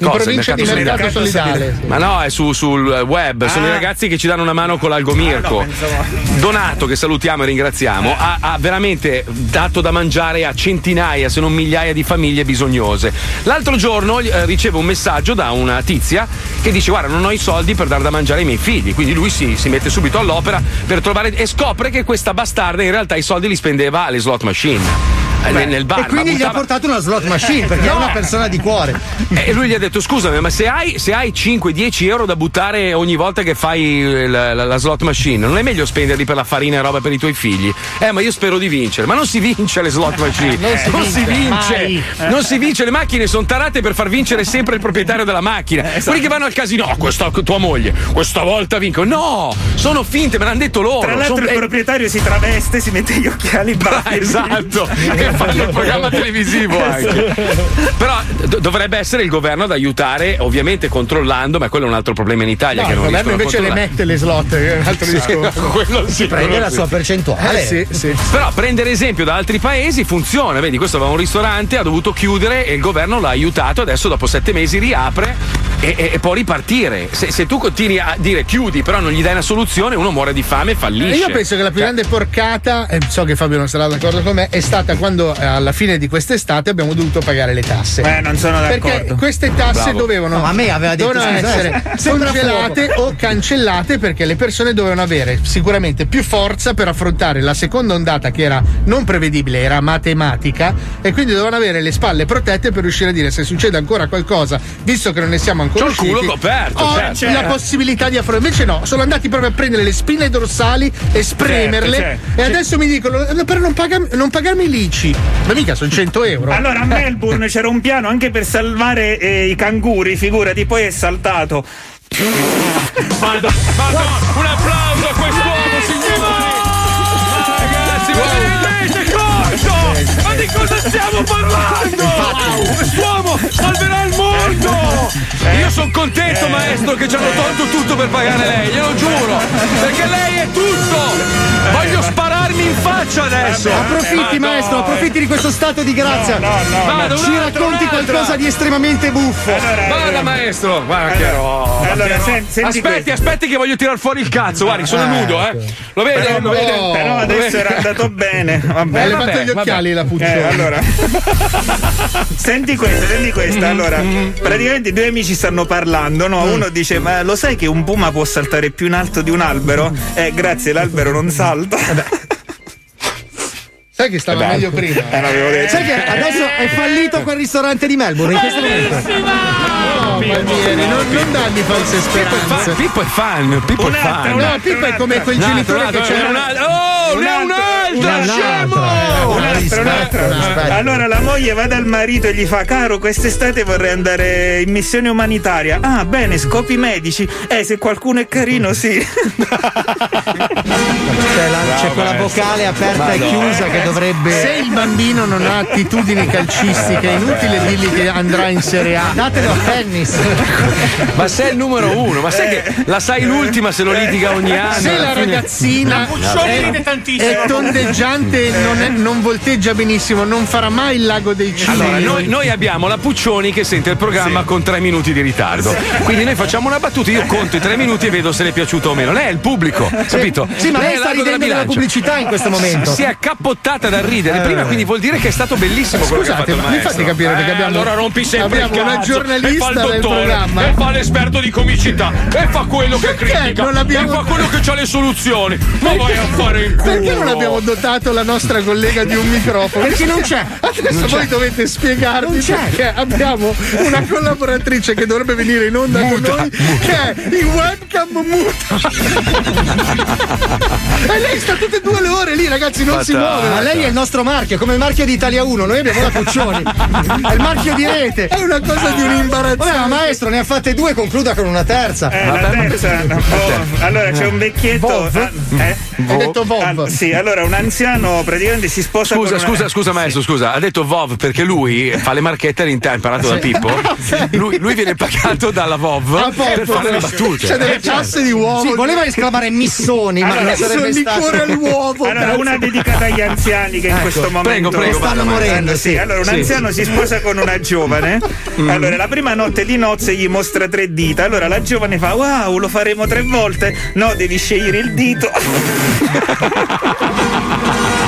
In 0.00 0.06
Cosa, 0.06 0.16
il 0.16 0.22
provincia 0.22 0.54
di 0.54 0.62
mercato 0.62 0.84
mercato 1.02 1.10
solidale. 1.26 1.76
sì. 1.80 1.86
Ma 1.86 1.98
no, 1.98 2.22
è 2.22 2.30
su- 2.30 2.52
sul 2.52 2.88
web, 3.06 3.46
sono 3.46 3.66
Ah. 3.66 3.68
i 3.68 3.72
ragazzi 3.72 4.08
che 4.08 4.16
ci 4.16 4.26
danno 4.26 4.42
una 4.42 4.52
mano 4.54 4.78
con 4.78 4.88
l'algomirco. 4.90 5.60
Ah, 5.60 5.64
no, 5.66 6.38
Donato, 6.38 6.86
che 6.86 6.96
salutiamo 6.96 7.42
e 7.42 7.46
ringraziamo, 7.46 8.14
ha, 8.16 8.38
ha 8.40 8.56
veramente 8.58 9.24
dato 9.26 9.80
da 9.82 9.90
mangiare 9.90 10.44
a 10.46 10.54
centinaia, 10.54 11.28
se 11.28 11.40
non 11.40 11.52
migliaia 11.52 11.92
di 11.92 12.02
famiglie 12.02 12.44
bisognose. 12.44 13.12
L'altro 13.42 13.76
giorno 13.76 14.20
eh, 14.20 14.46
ricevo 14.46 14.78
un 14.78 14.86
messaggio 14.86 15.34
da 15.34 15.50
una 15.50 15.82
tizia 15.82 16.26
che 16.62 16.72
dice: 16.72 16.90
Guarda, 16.90 17.08
non 17.08 17.24
ho 17.24 17.30
i 17.30 17.36
soldi 17.38 17.74
per 17.74 17.86
dare 17.86 18.02
da 18.02 18.10
mangiare 18.10 18.40
ai 18.40 18.46
miei 18.46 18.58
figli. 18.58 18.94
Quindi 18.94 19.09
lui 19.14 19.30
si, 19.30 19.56
si 19.56 19.68
mette 19.68 19.90
subito 19.90 20.18
all'opera 20.18 20.62
per 20.86 21.00
trovare. 21.00 21.34
e 21.34 21.46
scopre 21.46 21.90
che 21.90 22.04
questa 22.04 22.34
bastarda 22.34 22.82
in 22.82 22.90
realtà 22.90 23.16
i 23.16 23.22
soldi 23.22 23.48
li 23.48 23.56
spendeva 23.56 24.04
alle 24.04 24.18
slot 24.18 24.42
machine. 24.42 24.82
Eh, 25.44 25.50
nel, 25.52 25.68
nel 25.68 25.84
bar. 25.84 26.00
E 26.00 26.06
quindi 26.06 26.30
ma 26.32 26.36
gli 26.36 26.42
ha 26.42 26.46
buttava- 26.48 26.58
portato 26.58 26.86
una 26.86 26.98
slot 26.98 27.24
machine 27.24 27.66
perché 27.66 27.86
è 27.86 27.90
No. 27.90 27.96
una 27.96 28.08
persona 28.10 28.48
di 28.48 28.58
cuore. 28.58 28.98
e 29.34 29.52
lui 29.52 29.68
gli 29.68 29.74
ha 29.74 29.78
detto: 29.78 30.00
Scusami, 30.00 30.40
ma 30.40 30.50
se 30.50 30.66
hai, 30.68 30.98
se 30.98 31.12
hai 31.12 31.32
5-10 31.34 32.06
euro 32.08 32.26
da 32.26 32.36
buttare 32.36 32.92
ogni 32.94 33.16
volta 33.16 33.42
che 33.42 33.54
fai 33.54 34.26
la, 34.28 34.54
la- 34.54 34.64
la 34.64 34.76
slot 34.76 35.02
machine, 35.02 35.46
non 35.46 35.56
è 35.58 35.62
meglio 35.62 35.86
spenderli 35.86 36.24
per 36.24 36.36
la 36.36 36.44
farina 36.44 36.76
e 36.78 36.80
roba 36.82 37.00
per 37.00 37.12
i 37.12 37.18
tuoi 37.18 37.34
figli? 37.34 37.72
Eh, 37.98 38.12
ma 38.12 38.20
io 38.20 38.30
spero 38.32 38.58
di 38.58 38.68
vincere. 38.68 39.06
Ma 39.06 39.14
non 39.14 39.26
si 39.26 39.38
vince 39.40 39.82
le 39.82 39.90
slot 39.90 40.18
machine. 40.18 40.56
Non 40.90 41.04
si 41.04 41.24
vince, 41.24 41.48
mai. 41.48 42.02
Non 42.30 42.42
si 42.44 42.58
vince. 42.58 42.84
Le 42.84 42.90
macchine 42.90 43.26
sono 43.26 43.44
tarate 43.46 43.80
per 43.80 43.94
far 43.94 44.08
vincere 44.08 44.44
sempre 44.44 44.74
il 44.74 44.80
proprietario 44.80 45.24
della 45.24 45.40
macchina. 45.40 45.82
Quelli 46.04 46.20
che 46.20 46.28
vanno 46.28 46.44
al 46.46 46.52
casino, 46.52 46.84
"Oh, 46.84 46.96
questa 46.96 47.30
tua 47.44 47.58
moglie, 47.58 47.94
questa 48.12 48.42
volta 48.42 48.78
vinco. 48.78 49.04
No, 49.04 49.54
sono 49.74 50.02
finte, 50.02 50.38
me 50.38 50.44
l'hanno 50.44 50.58
detto 50.58 50.80
loro. 50.80 51.00
Tra 51.00 51.14
l'altro 51.14 51.34
Sono- 51.36 51.46
il 51.46 51.52
eh, 51.52 51.56
proprietario 51.58 52.08
si 52.08 52.22
traveste, 52.22 52.80
si 52.80 52.90
mette 52.90 53.14
gli 53.14 53.26
occhiali 53.26 53.74
baffi. 53.74 54.18
esatto, 54.18 54.88
fanno 55.32 55.62
il 55.62 55.68
programma 55.70 56.08
televisivo 56.10 56.82
anche. 56.82 57.34
Però 57.96 58.20
do- 58.46 58.58
dovrebbe 58.58 58.98
essere 58.98 59.22
il 59.22 59.28
governo 59.28 59.64
ad 59.64 59.72
aiutare, 59.72 60.36
ovviamente 60.40 60.88
controllando, 60.88 61.58
ma 61.58 61.68
quello 61.68 61.86
è 61.86 61.88
un 61.88 61.94
altro 61.94 62.12
problema 62.14 62.42
in 62.42 62.48
Italia 62.48 62.82
No, 62.82 62.88
che 62.88 62.94
il 62.94 62.98
non 62.98 63.06
governo 63.08 63.36
riescono 63.36 63.64
a 63.64 63.68
invece 63.68 63.80
le 63.80 63.88
mette 63.88 64.04
le 64.04 64.16
slot, 64.16 64.54
è 64.54 64.76
un 64.76 64.86
altro 64.86 65.10
discorso. 65.10 65.60
quello 65.70 66.08
sì, 66.08 66.26
Prende 66.26 66.46
quello 66.48 66.62
la 66.62 66.68
sì. 66.68 66.74
sua 66.74 66.86
percentuale. 66.86 67.62
Eh, 67.62 67.66
sì, 67.66 67.86
sì. 67.90 68.16
Però 68.30 68.50
prendere 68.52 68.90
esempio 68.90 69.24
da 69.24 69.34
altri 69.34 69.58
paesi 69.58 70.04
funziona. 70.04 70.60
Vedi, 70.60 70.76
questo 70.78 70.96
aveva 70.96 71.12
un 71.12 71.18
ristorante, 71.18 71.76
ha 71.76 71.82
dovuto 71.82 72.12
chiudere 72.12 72.66
e 72.66 72.74
il 72.74 72.80
governo 72.80 73.20
l'ha 73.20 73.28
aiutato. 73.28 73.82
Adesso, 73.82 74.08
dopo 74.08 74.26
sette 74.26 74.52
mesi, 74.52 74.78
riapre 74.78 75.69
e, 75.80 75.94
e- 75.96 76.10
e 76.14 76.18
può 76.18 76.32
ripartire. 76.34 77.08
Se, 77.10 77.30
se 77.32 77.46
tu 77.46 77.58
continui 77.58 77.98
a 77.98 78.14
dire 78.18 78.44
chiudi, 78.44 78.82
però 78.82 79.00
non 79.00 79.10
gli 79.12 79.22
dai 79.22 79.32
una 79.32 79.42
soluzione, 79.42 79.96
uno 79.96 80.10
muore 80.10 80.32
di 80.32 80.42
fame 80.42 80.72
e 80.72 80.74
fallisce. 80.74 81.16
Io 81.16 81.30
penso 81.30 81.56
che 81.56 81.62
la 81.62 81.70
più 81.70 81.80
Cioè, 81.80 81.92
grande 81.92 82.08
porcata, 82.08 82.86
e 82.88 82.98
so 83.08 83.24
che 83.24 83.36
Fabio 83.36 83.58
non 83.58 83.68
sarà 83.68 83.86
d'accordo 83.86 84.22
con 84.22 84.34
me, 84.34 84.48
è 84.50 84.60
stata 84.60 84.96
quando 84.96 85.34
eh, 85.34 85.44
alla 85.44 85.72
fine 85.72 85.98
di 85.98 86.08
quest'estate 86.08 86.70
abbiamo 86.70 86.92
dovuto 86.94 87.20
pagare 87.20 87.54
le 87.54 87.62
tasse. 87.62 88.02
Eh, 88.02 88.20
non 88.20 88.36
sono 88.36 88.60
Perché 88.60 88.78
d'accordo. 88.90 89.14
queste 89.16 89.54
tasse 89.54 89.82
Bravo. 89.84 89.98
dovevano, 89.98 90.36
No, 90.36 90.42
ma 90.42 90.48
a 90.48 90.52
me 90.52 90.70
aveva 90.70 90.94
detto, 90.94 91.12
dovevano 91.12 91.38
essere 91.48 91.82
congelate 92.02 92.92
o 92.96 93.14
cancellate 93.16 93.98
perché 93.98 94.24
le 94.24 94.36
persone 94.36 94.74
dovevano 94.74 95.02
avere 95.02 95.38
sicuramente 95.42 96.06
più 96.06 96.22
forza 96.22 96.74
per 96.74 96.88
affrontare 96.88 97.40
la 97.40 97.54
seconda 97.54 97.94
ondata 97.94 98.30
che 98.30 98.42
era 98.42 98.62
non 98.84 99.04
prevedibile, 99.04 99.60
era 99.62 99.80
matematica 99.80 100.74
e 101.00 101.12
quindi 101.12 101.32
dovevano 101.32 101.56
avere 101.56 101.80
le 101.80 101.92
spalle 101.92 102.26
protette 102.26 102.70
per 102.70 102.82
riuscire 102.82 103.10
a 103.10 103.12
dire 103.12 103.30
se 103.30 103.44
succede 103.44 103.76
ancora 103.76 104.06
qualcosa, 104.08 104.60
visto 104.82 105.12
che 105.12 105.20
non 105.20 105.28
ne 105.30 105.38
siamo 105.38 105.62
ancora 105.62 105.68
C'ho 105.72 105.86
il 105.86 105.94
culo 105.94 106.22
coperto, 106.24 106.82
ho 106.82 106.94
certo. 106.96 107.30
la 107.30 107.42
possibilità 107.48 108.08
di 108.08 108.16
affrontare. 108.16 108.44
Invece 108.48 108.64
no, 108.64 108.84
sono 108.84 109.02
andati 109.02 109.28
proprio 109.28 109.50
a 109.50 109.52
prendere 109.52 109.82
le 109.82 109.92
spine 109.92 110.28
dorsali 110.28 110.90
e 111.12 111.22
spremerle 111.22 111.96
Certo, 111.96 112.20
certo. 112.26 112.40
e 112.40 112.44
adesso 112.44 112.76
mi 112.78 112.86
dicono 112.86 113.24
"Eh, 113.26 113.44
per 113.44 113.60
non, 113.60 113.72
pagarmi, 113.72 114.08
non 114.12 114.30
pagarmi 114.30 114.68
l'ICI. 114.68 115.14
Ma 115.46 115.52
mica 115.54 115.74
sono 115.74 115.90
100 115.90 116.24
euro. 116.24 116.50
Allora 116.52 116.80
a 116.80 116.84
Melbourne 116.84 117.46
c'era 117.46 117.68
un 117.68 117.80
piano 117.80 118.08
anche 118.08 118.30
per 118.30 118.44
salvare 118.44 119.18
eh, 119.18 119.46
i 119.48 119.54
canguri, 119.54 120.16
figurati, 120.16 120.66
poi 120.66 120.84
è 120.84 120.90
saltato. 120.90 121.64
Madonna, 123.20 123.54
Madonna, 123.76 124.18
un 124.36 124.44
applauso 124.46 125.08
a 125.08 125.12
quest'uomo, 125.14 125.39
cosa 130.54 130.78
stiamo 130.78 131.22
parlando? 131.22 132.04
Quest'uomo 132.76 133.38
salverà 133.50 134.04
il 134.04 134.14
mondo! 134.16 135.10
Io 135.58 135.70
sono 135.70 135.90
contento, 135.92 136.48
maestro, 136.48 136.94
che 136.94 137.08
ci 137.08 137.16
hanno 137.16 137.30
tolto 137.30 137.64
tutto 137.70 137.96
per 137.96 138.08
pagare 138.08 138.46
lei, 138.46 138.68
glielo 138.68 138.94
giuro! 138.94 139.38
Perché 139.80 140.06
lei 140.06 140.36
è 140.36 140.46
tutto! 140.52 141.48
Voglio 141.72 142.02
spararmi 142.02 142.62
in 142.64 142.74
faccia 142.74 143.24
adesso! 143.24 143.70
Approfitti, 143.72 144.38
Ma 144.38 144.48
maestro, 144.48 144.76
no. 144.76 144.82
approfitti 144.82 145.18
di 145.20 145.26
questo 145.26 145.50
stato 145.50 145.82
di 145.82 145.92
grazia. 145.94 146.38
No, 146.38 146.48
no, 146.68 147.06
no. 147.06 147.16
Ci 147.16 147.36
racconti 147.36 147.86
qualcosa 147.86 148.36
di 148.36 148.46
estremamente 148.46 149.10
buffo. 149.10 149.52
Vada 149.88 150.22
maestro, 150.22 150.84
guarda 150.84 151.12
che 151.16 151.30
roba. 151.30 151.90
allora, 151.90 152.18
senti 152.20 152.60
aspetti, 152.60 152.80
questo. 152.80 153.12
aspetti 153.12 153.48
che 153.48 153.56
voglio 153.56 153.76
tirar 153.76 153.98
fuori 153.98 154.20
il 154.20 154.28
cazzo, 154.28 154.64
guardi, 154.64 154.86
sono 154.86 155.06
nudo, 155.06 155.40
eh. 155.46 155.56
Lo 155.94 156.02
vede? 156.02 156.20
Però, 156.20 156.38
Lo 156.40 156.50
vede? 156.50 156.72
però 156.92 157.16
adesso 157.18 157.56
era 157.56 157.76
andato 157.76 158.08
bene. 158.10 158.60
Vabbè, 158.64 159.00
Ha 159.00 159.06
levato 159.06 159.38
gli 159.40 159.50
occhiali 159.50 159.92
la 159.92 160.04
Puccioni. 160.04 160.39
Eh, 160.40 160.52
allora. 160.52 160.80
senti 162.36 162.76
questa, 162.76 163.06
senti 163.06 163.32
questa. 163.32 163.68
Allora, 163.68 164.02
praticamente 164.40 164.92
due 164.92 165.06
amici 165.06 165.34
stanno 165.34 165.64
parlando, 165.66 166.28
no? 166.28 166.42
Uno 166.44 166.68
dice: 166.68 166.98
Ma 166.98 167.22
lo 167.22 167.36
sai 167.36 167.56
che 167.56 167.66
un 167.66 167.84
puma 167.84 168.10
può 168.10 168.24
saltare 168.24 168.70
più 168.70 168.86
in 168.86 168.94
alto 168.94 169.22
di 169.22 169.30
un 169.30 169.40
albero? 169.40 169.92
Eh, 170.14 170.32
grazie, 170.34 170.72
l'albero 170.72 171.10
non 171.12 171.30
salta. 171.30 171.76
Sai 173.90 174.08
che 174.08 174.18
stava 174.18 174.44
Eh 174.44 174.48
meglio 174.48 174.70
prima. 174.70 175.02
Eh. 175.10 175.68
Sai 175.68 175.84
che 175.84 175.92
adesso 175.92 176.46
è 176.46 176.68
fallito 176.68 177.22
quel 177.22 177.36
ristorante 177.36 177.86
di 177.86 177.96
Melbourne 177.96 178.32
in 178.32 178.40
questo 178.40 178.60
momento. 178.60 179.99
Palmieri, 180.26 180.86
non, 180.86 181.06
non 181.10 181.32
dargli 181.32 181.60
false 181.60 182.00
speranze. 182.00 182.72
Pippo 182.72 183.00
è 183.00 183.04
fan, 183.04 183.62
Pippo 183.66 183.88
è 183.88 183.92
fan. 183.92 184.36
No, 184.36 184.58
Pippo 184.62 184.84
è 184.86 184.94
come 184.96 185.20
quel 185.22 185.36
Un 185.36 185.42
altro, 185.42 185.54
genitore 185.76 185.84
un 185.84 185.90
che 185.90 185.96
altro, 185.98 186.14
c'era. 186.14 186.28
un 186.28 186.36
altro. 186.36 186.64
Oh, 186.64 187.18
ne 187.18 187.26
è 187.26 187.36
un'altra, 187.42 188.22
scemo! 188.22 189.34
Un'altra, 189.34 189.80
un'altra. 190.26 190.74
Allora 190.76 191.06
la 191.06 191.20
moglie 191.20 191.52
va 191.54 191.66
dal 191.66 191.84
marito 191.86 192.26
e 192.28 192.34
gli 192.34 192.46
fa: 192.46 192.64
Caro, 192.64 192.98
quest'estate 192.98 193.64
vorrei 193.64 193.90
andare 193.92 194.60
in 194.60 194.70
missione 194.70 195.08
umanitaria. 195.08 195.78
Ah, 195.80 196.04
bene, 196.04 196.38
scopi 196.38 196.76
medici. 196.76 197.28
Eh, 197.48 197.64
se 197.64 197.78
qualcuno 197.78 198.20
è 198.20 198.28
carino, 198.28 198.72
sì. 198.72 199.04
C'è, 200.20 201.48
la- 201.48 201.74
c'è 201.80 201.92
quella 201.92 202.14
vocale 202.14 202.66
aperta 202.66 203.12
e 203.12 203.18
chiusa 203.18 203.64
che 203.66 203.82
dovrebbe. 203.82 204.30
Se 204.32 204.52
il 204.64 204.70
bambino 204.70 205.24
non 205.24 205.44
ha 205.46 205.58
attitudini 205.58 206.26
calcistiche, 206.26 207.08
è 207.08 207.12
inutile 207.16 207.60
dirgli 207.66 207.92
che 207.92 208.08
andrà 208.08 208.48
in 208.48 208.60
Serie 208.62 208.96
A. 208.96 209.10
Datelo 209.12 209.52
a 209.52 209.56
tennis. 209.64 210.09
Ma 211.14 211.28
sei 211.28 211.50
il 211.52 211.56
numero 211.56 211.96
uno, 211.98 212.20
ma 212.20 212.30
sai 212.30 212.48
che 212.48 212.74
la 212.86 213.00
sai 213.00 213.22
l'ultima 213.24 213.72
se 213.72 213.82
lo 213.82 213.92
litiga 213.92 214.32
ogni 214.34 214.56
anno. 214.56 214.72
Se 214.72 214.96
la 214.96 215.12
ragazzina 215.12 216.06
Puccioni 216.06 216.82
è, 216.82 216.82
è 217.42 217.44
tondeggiante 217.46 218.50
non, 218.62 218.80
è- 218.82 218.88
non 218.88 219.20
volteggia 219.22 219.74
benissimo, 219.74 220.24
non 220.24 220.46
farà 220.46 220.68
mai 220.68 220.96
il 220.96 221.06
lago 221.06 221.32
dei 221.34 221.54
cigni. 221.56 221.72
Allora, 221.80 221.98
noi, 221.98 222.26
noi 222.26 222.48
abbiamo 222.50 222.88
la 222.88 222.98
Puccioni 222.98 223.52
che 223.52 223.64
sente 223.64 223.90
il 223.90 223.96
programma 223.96 224.42
con 224.44 224.62
tre 224.62 224.80
minuti 224.80 225.12
di 225.12 225.20
ritardo. 225.20 225.74
Quindi 226.04 226.24
noi 226.24 226.34
facciamo 226.34 226.68
una 226.68 226.78
battuta, 226.78 227.10
io 227.10 227.24
conto 227.26 227.56
i 227.56 227.60
tre 227.60 227.76
minuti 227.76 228.06
e 228.06 228.10
vedo 228.10 228.32
se 228.32 228.42
le 228.42 228.48
è 228.50 228.52
piaciuto 228.52 228.90
o 228.90 228.94
meno. 228.94 229.12
Lei 229.12 229.26
è 229.26 229.30
il 229.30 229.38
pubblico, 229.38 229.90
capito? 230.08 230.48
Sì, 230.56 230.70
ma 230.70 230.80
lei 230.80 230.94
è 230.94 230.96
sta 230.96 231.10
ridendo 231.10 231.24
della 231.24 231.38
bilancia. 231.38 231.64
pubblicità 231.66 232.18
in 232.18 232.26
questo 232.26 232.50
momento. 232.50 232.92
Si 232.92 233.02
è 233.02 233.06
accappottata 233.06 233.88
da 233.88 234.00
ridere 234.00 234.38
Eh. 234.38 234.40
prima, 234.40 234.62
quindi 234.64 234.84
vuol 234.84 235.00
dire 235.00 235.18
che 235.18 235.28
è 235.28 235.32
stato 235.32 235.56
bellissimo 235.56 236.04
quello 236.04 236.22
che 236.22 236.30
ha 236.30 236.34
Scusate, 236.36 236.52
fatto 236.52 236.58
il 236.58 236.64
ma 236.64 236.76
mi 236.76 236.82
fate 236.82 237.02
maestro. 237.02 237.04
capire 237.06 237.32
perché 237.34 237.50
Eh, 237.50 237.54
abbiamo- 237.54 237.70
allora 237.78 237.94
rompi 237.94 238.24
sempre 238.24 238.62
abbiamo 238.62 238.74
il 238.74 238.80
una 238.88 238.98
cazzo, 238.98 239.12
giornalista 239.12 239.72
e 240.08 240.14
programma. 240.14 240.68
e 240.68 240.72
fa 240.74 240.90
l'esperto 240.90 241.40
di 241.40 241.50
comicità 241.50 242.12
e 242.32 242.46
fa 242.50 242.64
quello 242.64 242.98
che 242.98 243.06
Perché 243.14 243.24
critica 243.32 243.62
non 243.64 243.76
abbiamo- 243.76 244.12
e 244.12 244.16
fa 244.16 244.22
quello 244.24 244.48
che 244.48 244.70
ha 244.70 244.74
le 244.74 244.86
soluzioni. 244.86 245.58
Ma 245.80 245.94
vai 245.96 246.16
a 246.16 246.22
fare 246.36 246.64
in 246.64 246.76
culo. 246.76 246.92
Perché 246.92 247.14
non 247.14 247.28
abbiamo 247.28 247.60
dotato 247.60 248.12
la 248.12 248.22
nostra 248.22 248.60
collega 248.62 249.04
di 249.04 249.14
un 249.14 249.28
microfono? 249.28 249.84
Perché 249.86 250.04
non 250.06 250.20
c'è. 250.20 250.44
Adesso 250.60 250.98
Non 251.00 251.08
voi 251.08 251.20
c'è. 251.20 251.26
dovete 251.26 251.66
spiegarmi 251.66 252.30
Non 252.30 252.40
c'è. 252.40 252.54
perché 252.56 252.92
abbiamo 252.94 253.54
una 253.78 254.04
collaboratrice 254.08 254.94
che 254.94 255.06
dovrebbe 255.06 255.34
venire 255.34 255.66
in 255.66 255.76
onda 255.76 256.00
con 256.00 256.20
noi 256.20 256.50
che 256.50 256.92
è 256.92 257.14
in 257.40 257.46
webcam 257.52 258.08
muta. 258.10 258.88
e 261.08 261.18
lei 261.18 261.38
sta 261.40 261.54
tutte 261.54 261.76
e 261.76 261.80
due 261.80 262.00
le 262.00 262.08
ore 262.08 262.34
lì, 262.36 262.46
ragazzi, 262.48 262.84
non 262.84 263.02
si 263.04 263.14
muove. 263.14 263.48
Ma 263.48 263.60
lei 263.60 263.82
è 263.82 263.86
il 263.86 263.92
nostro 263.92 264.22
marchio, 264.22 264.58
come 264.58 264.72
il 264.74 264.78
marchio 264.78 265.04
di 265.04 265.12
Italia 265.12 265.42
1, 265.44 265.66
noi 265.66 265.78
abbiamo 265.78 266.00
la 266.02 266.10
Puccioni. 266.10 266.62
È 267.30 267.32
il 267.34 267.40
marchio 267.40 267.74
di 267.74 267.86
rete. 267.86 268.28
È 268.28 268.40
una 268.42 268.60
cosa 268.60 268.90
di 268.90 269.02
un 269.02 269.10
imbarazzo. 269.12 269.62
Ma 269.90 269.96
maestro, 269.96 270.28
ne 270.28 270.38
ha 270.38 270.44
fatte 270.44 270.72
due, 270.72 270.94
concluda 270.94 271.34
con 271.34 271.46
una 271.46 271.64
terza. 271.64 272.10
Eh, 272.10 272.26
la 272.26 272.48
terza. 272.50 273.02
Oh, 273.08 273.84
allora 273.84 274.10
c'è 274.12 274.26
un 274.26 274.38
vecchietto. 274.38 274.86
Vov? 274.86 275.16
ah, 275.16 275.62
eh? 275.64 275.76
Hai 276.06 276.16
detto 276.16 276.44
Vov? 276.44 276.78
Ah, 276.84 276.88
sì, 276.88 277.12
allora 277.12 277.42
un 277.42 277.52
anziano 277.52 278.22
praticamente 278.24 278.68
si 278.68 278.82
sposa 278.82 279.16
Scusa, 279.16 279.30
con 279.34 279.38
una- 279.38 279.46
scusa, 279.48 279.68
scusa, 279.68 279.92
maestro, 279.92 280.22
scusa. 280.22 280.52
Ha 280.52 280.60
detto 280.60 280.84
Vov 280.84 281.16
perché 281.16 281.42
lui 281.42 281.90
fa 281.98 282.12
le 282.12 282.20
marchette 282.20 282.62
all'interno, 282.62 282.92
ha 282.92 282.96
imparato 282.96 283.28
da 283.30 283.38
Pippo. 283.38 283.68
Lui, 284.38 284.58
lui 284.58 284.74
viene 284.74 284.94
pagato 284.94 285.50
dalla 285.50 285.76
Vov 285.76 286.14
Ah, 286.14 286.30
per 286.34 286.64
Vov. 286.64 286.76
fare 286.76 286.92
le 286.92 286.98
battute. 287.00 287.46
C'è 287.48 287.56
delle 287.56 287.74
Eh, 287.76 287.80
certo. 287.80 287.90
casse 287.98 288.22
di 288.22 288.30
uovo. 288.32 288.60
Sì, 288.62 288.74
voleva 288.74 289.04
esclamare 289.04 289.50
missoni, 289.50 290.20
ma 290.20 290.28
Allora, 290.28 290.42
non 290.42 290.56
sarebbe 290.56 290.88
il 290.88 290.94
stato. 290.94 291.18
liquore 291.18 291.42
all'uovo. 291.42 292.04
Allora, 292.04 292.34
una 292.36 292.56
dedicata 292.58 293.06
agli 293.06 293.20
anziani 293.20 293.80
che 293.80 293.88
in 293.88 293.92
Ecco, 293.94 294.02
questo 294.02 294.30
momento 294.30 294.68
prego, 294.68 294.70
prego, 294.70 294.98
stanno 294.98 295.24
morendo, 295.24 295.76
sì. 295.76 295.96
Allora, 295.96 296.18
un 296.20 296.24
Sì. 296.24 296.30
anziano 296.34 296.70
si 296.70 296.84
sposa 296.84 297.20
con 297.20 297.38
una 297.38 297.58
giovane. 297.60 298.18
Allora, 298.68 298.96
la 298.96 299.08
prima 299.08 299.34
notte 299.34 299.64
di 299.64 299.76
nozze 299.80 300.14
gli 300.14 300.28
mostra 300.28 300.68
tre 300.68 300.92
dita. 300.92 301.24
Allora 301.24 301.48
la 301.48 301.62
giovane 301.62 301.98
fa: 301.98 302.14
Wow, 302.14 302.58
lo 302.58 302.68
faremo 302.68 303.06
tre 303.06 303.22
volte. 303.22 303.74
No, 303.94 304.14
devi 304.14 304.36
scegliere 304.36 304.78
il 304.78 304.94
dito. 304.94 305.28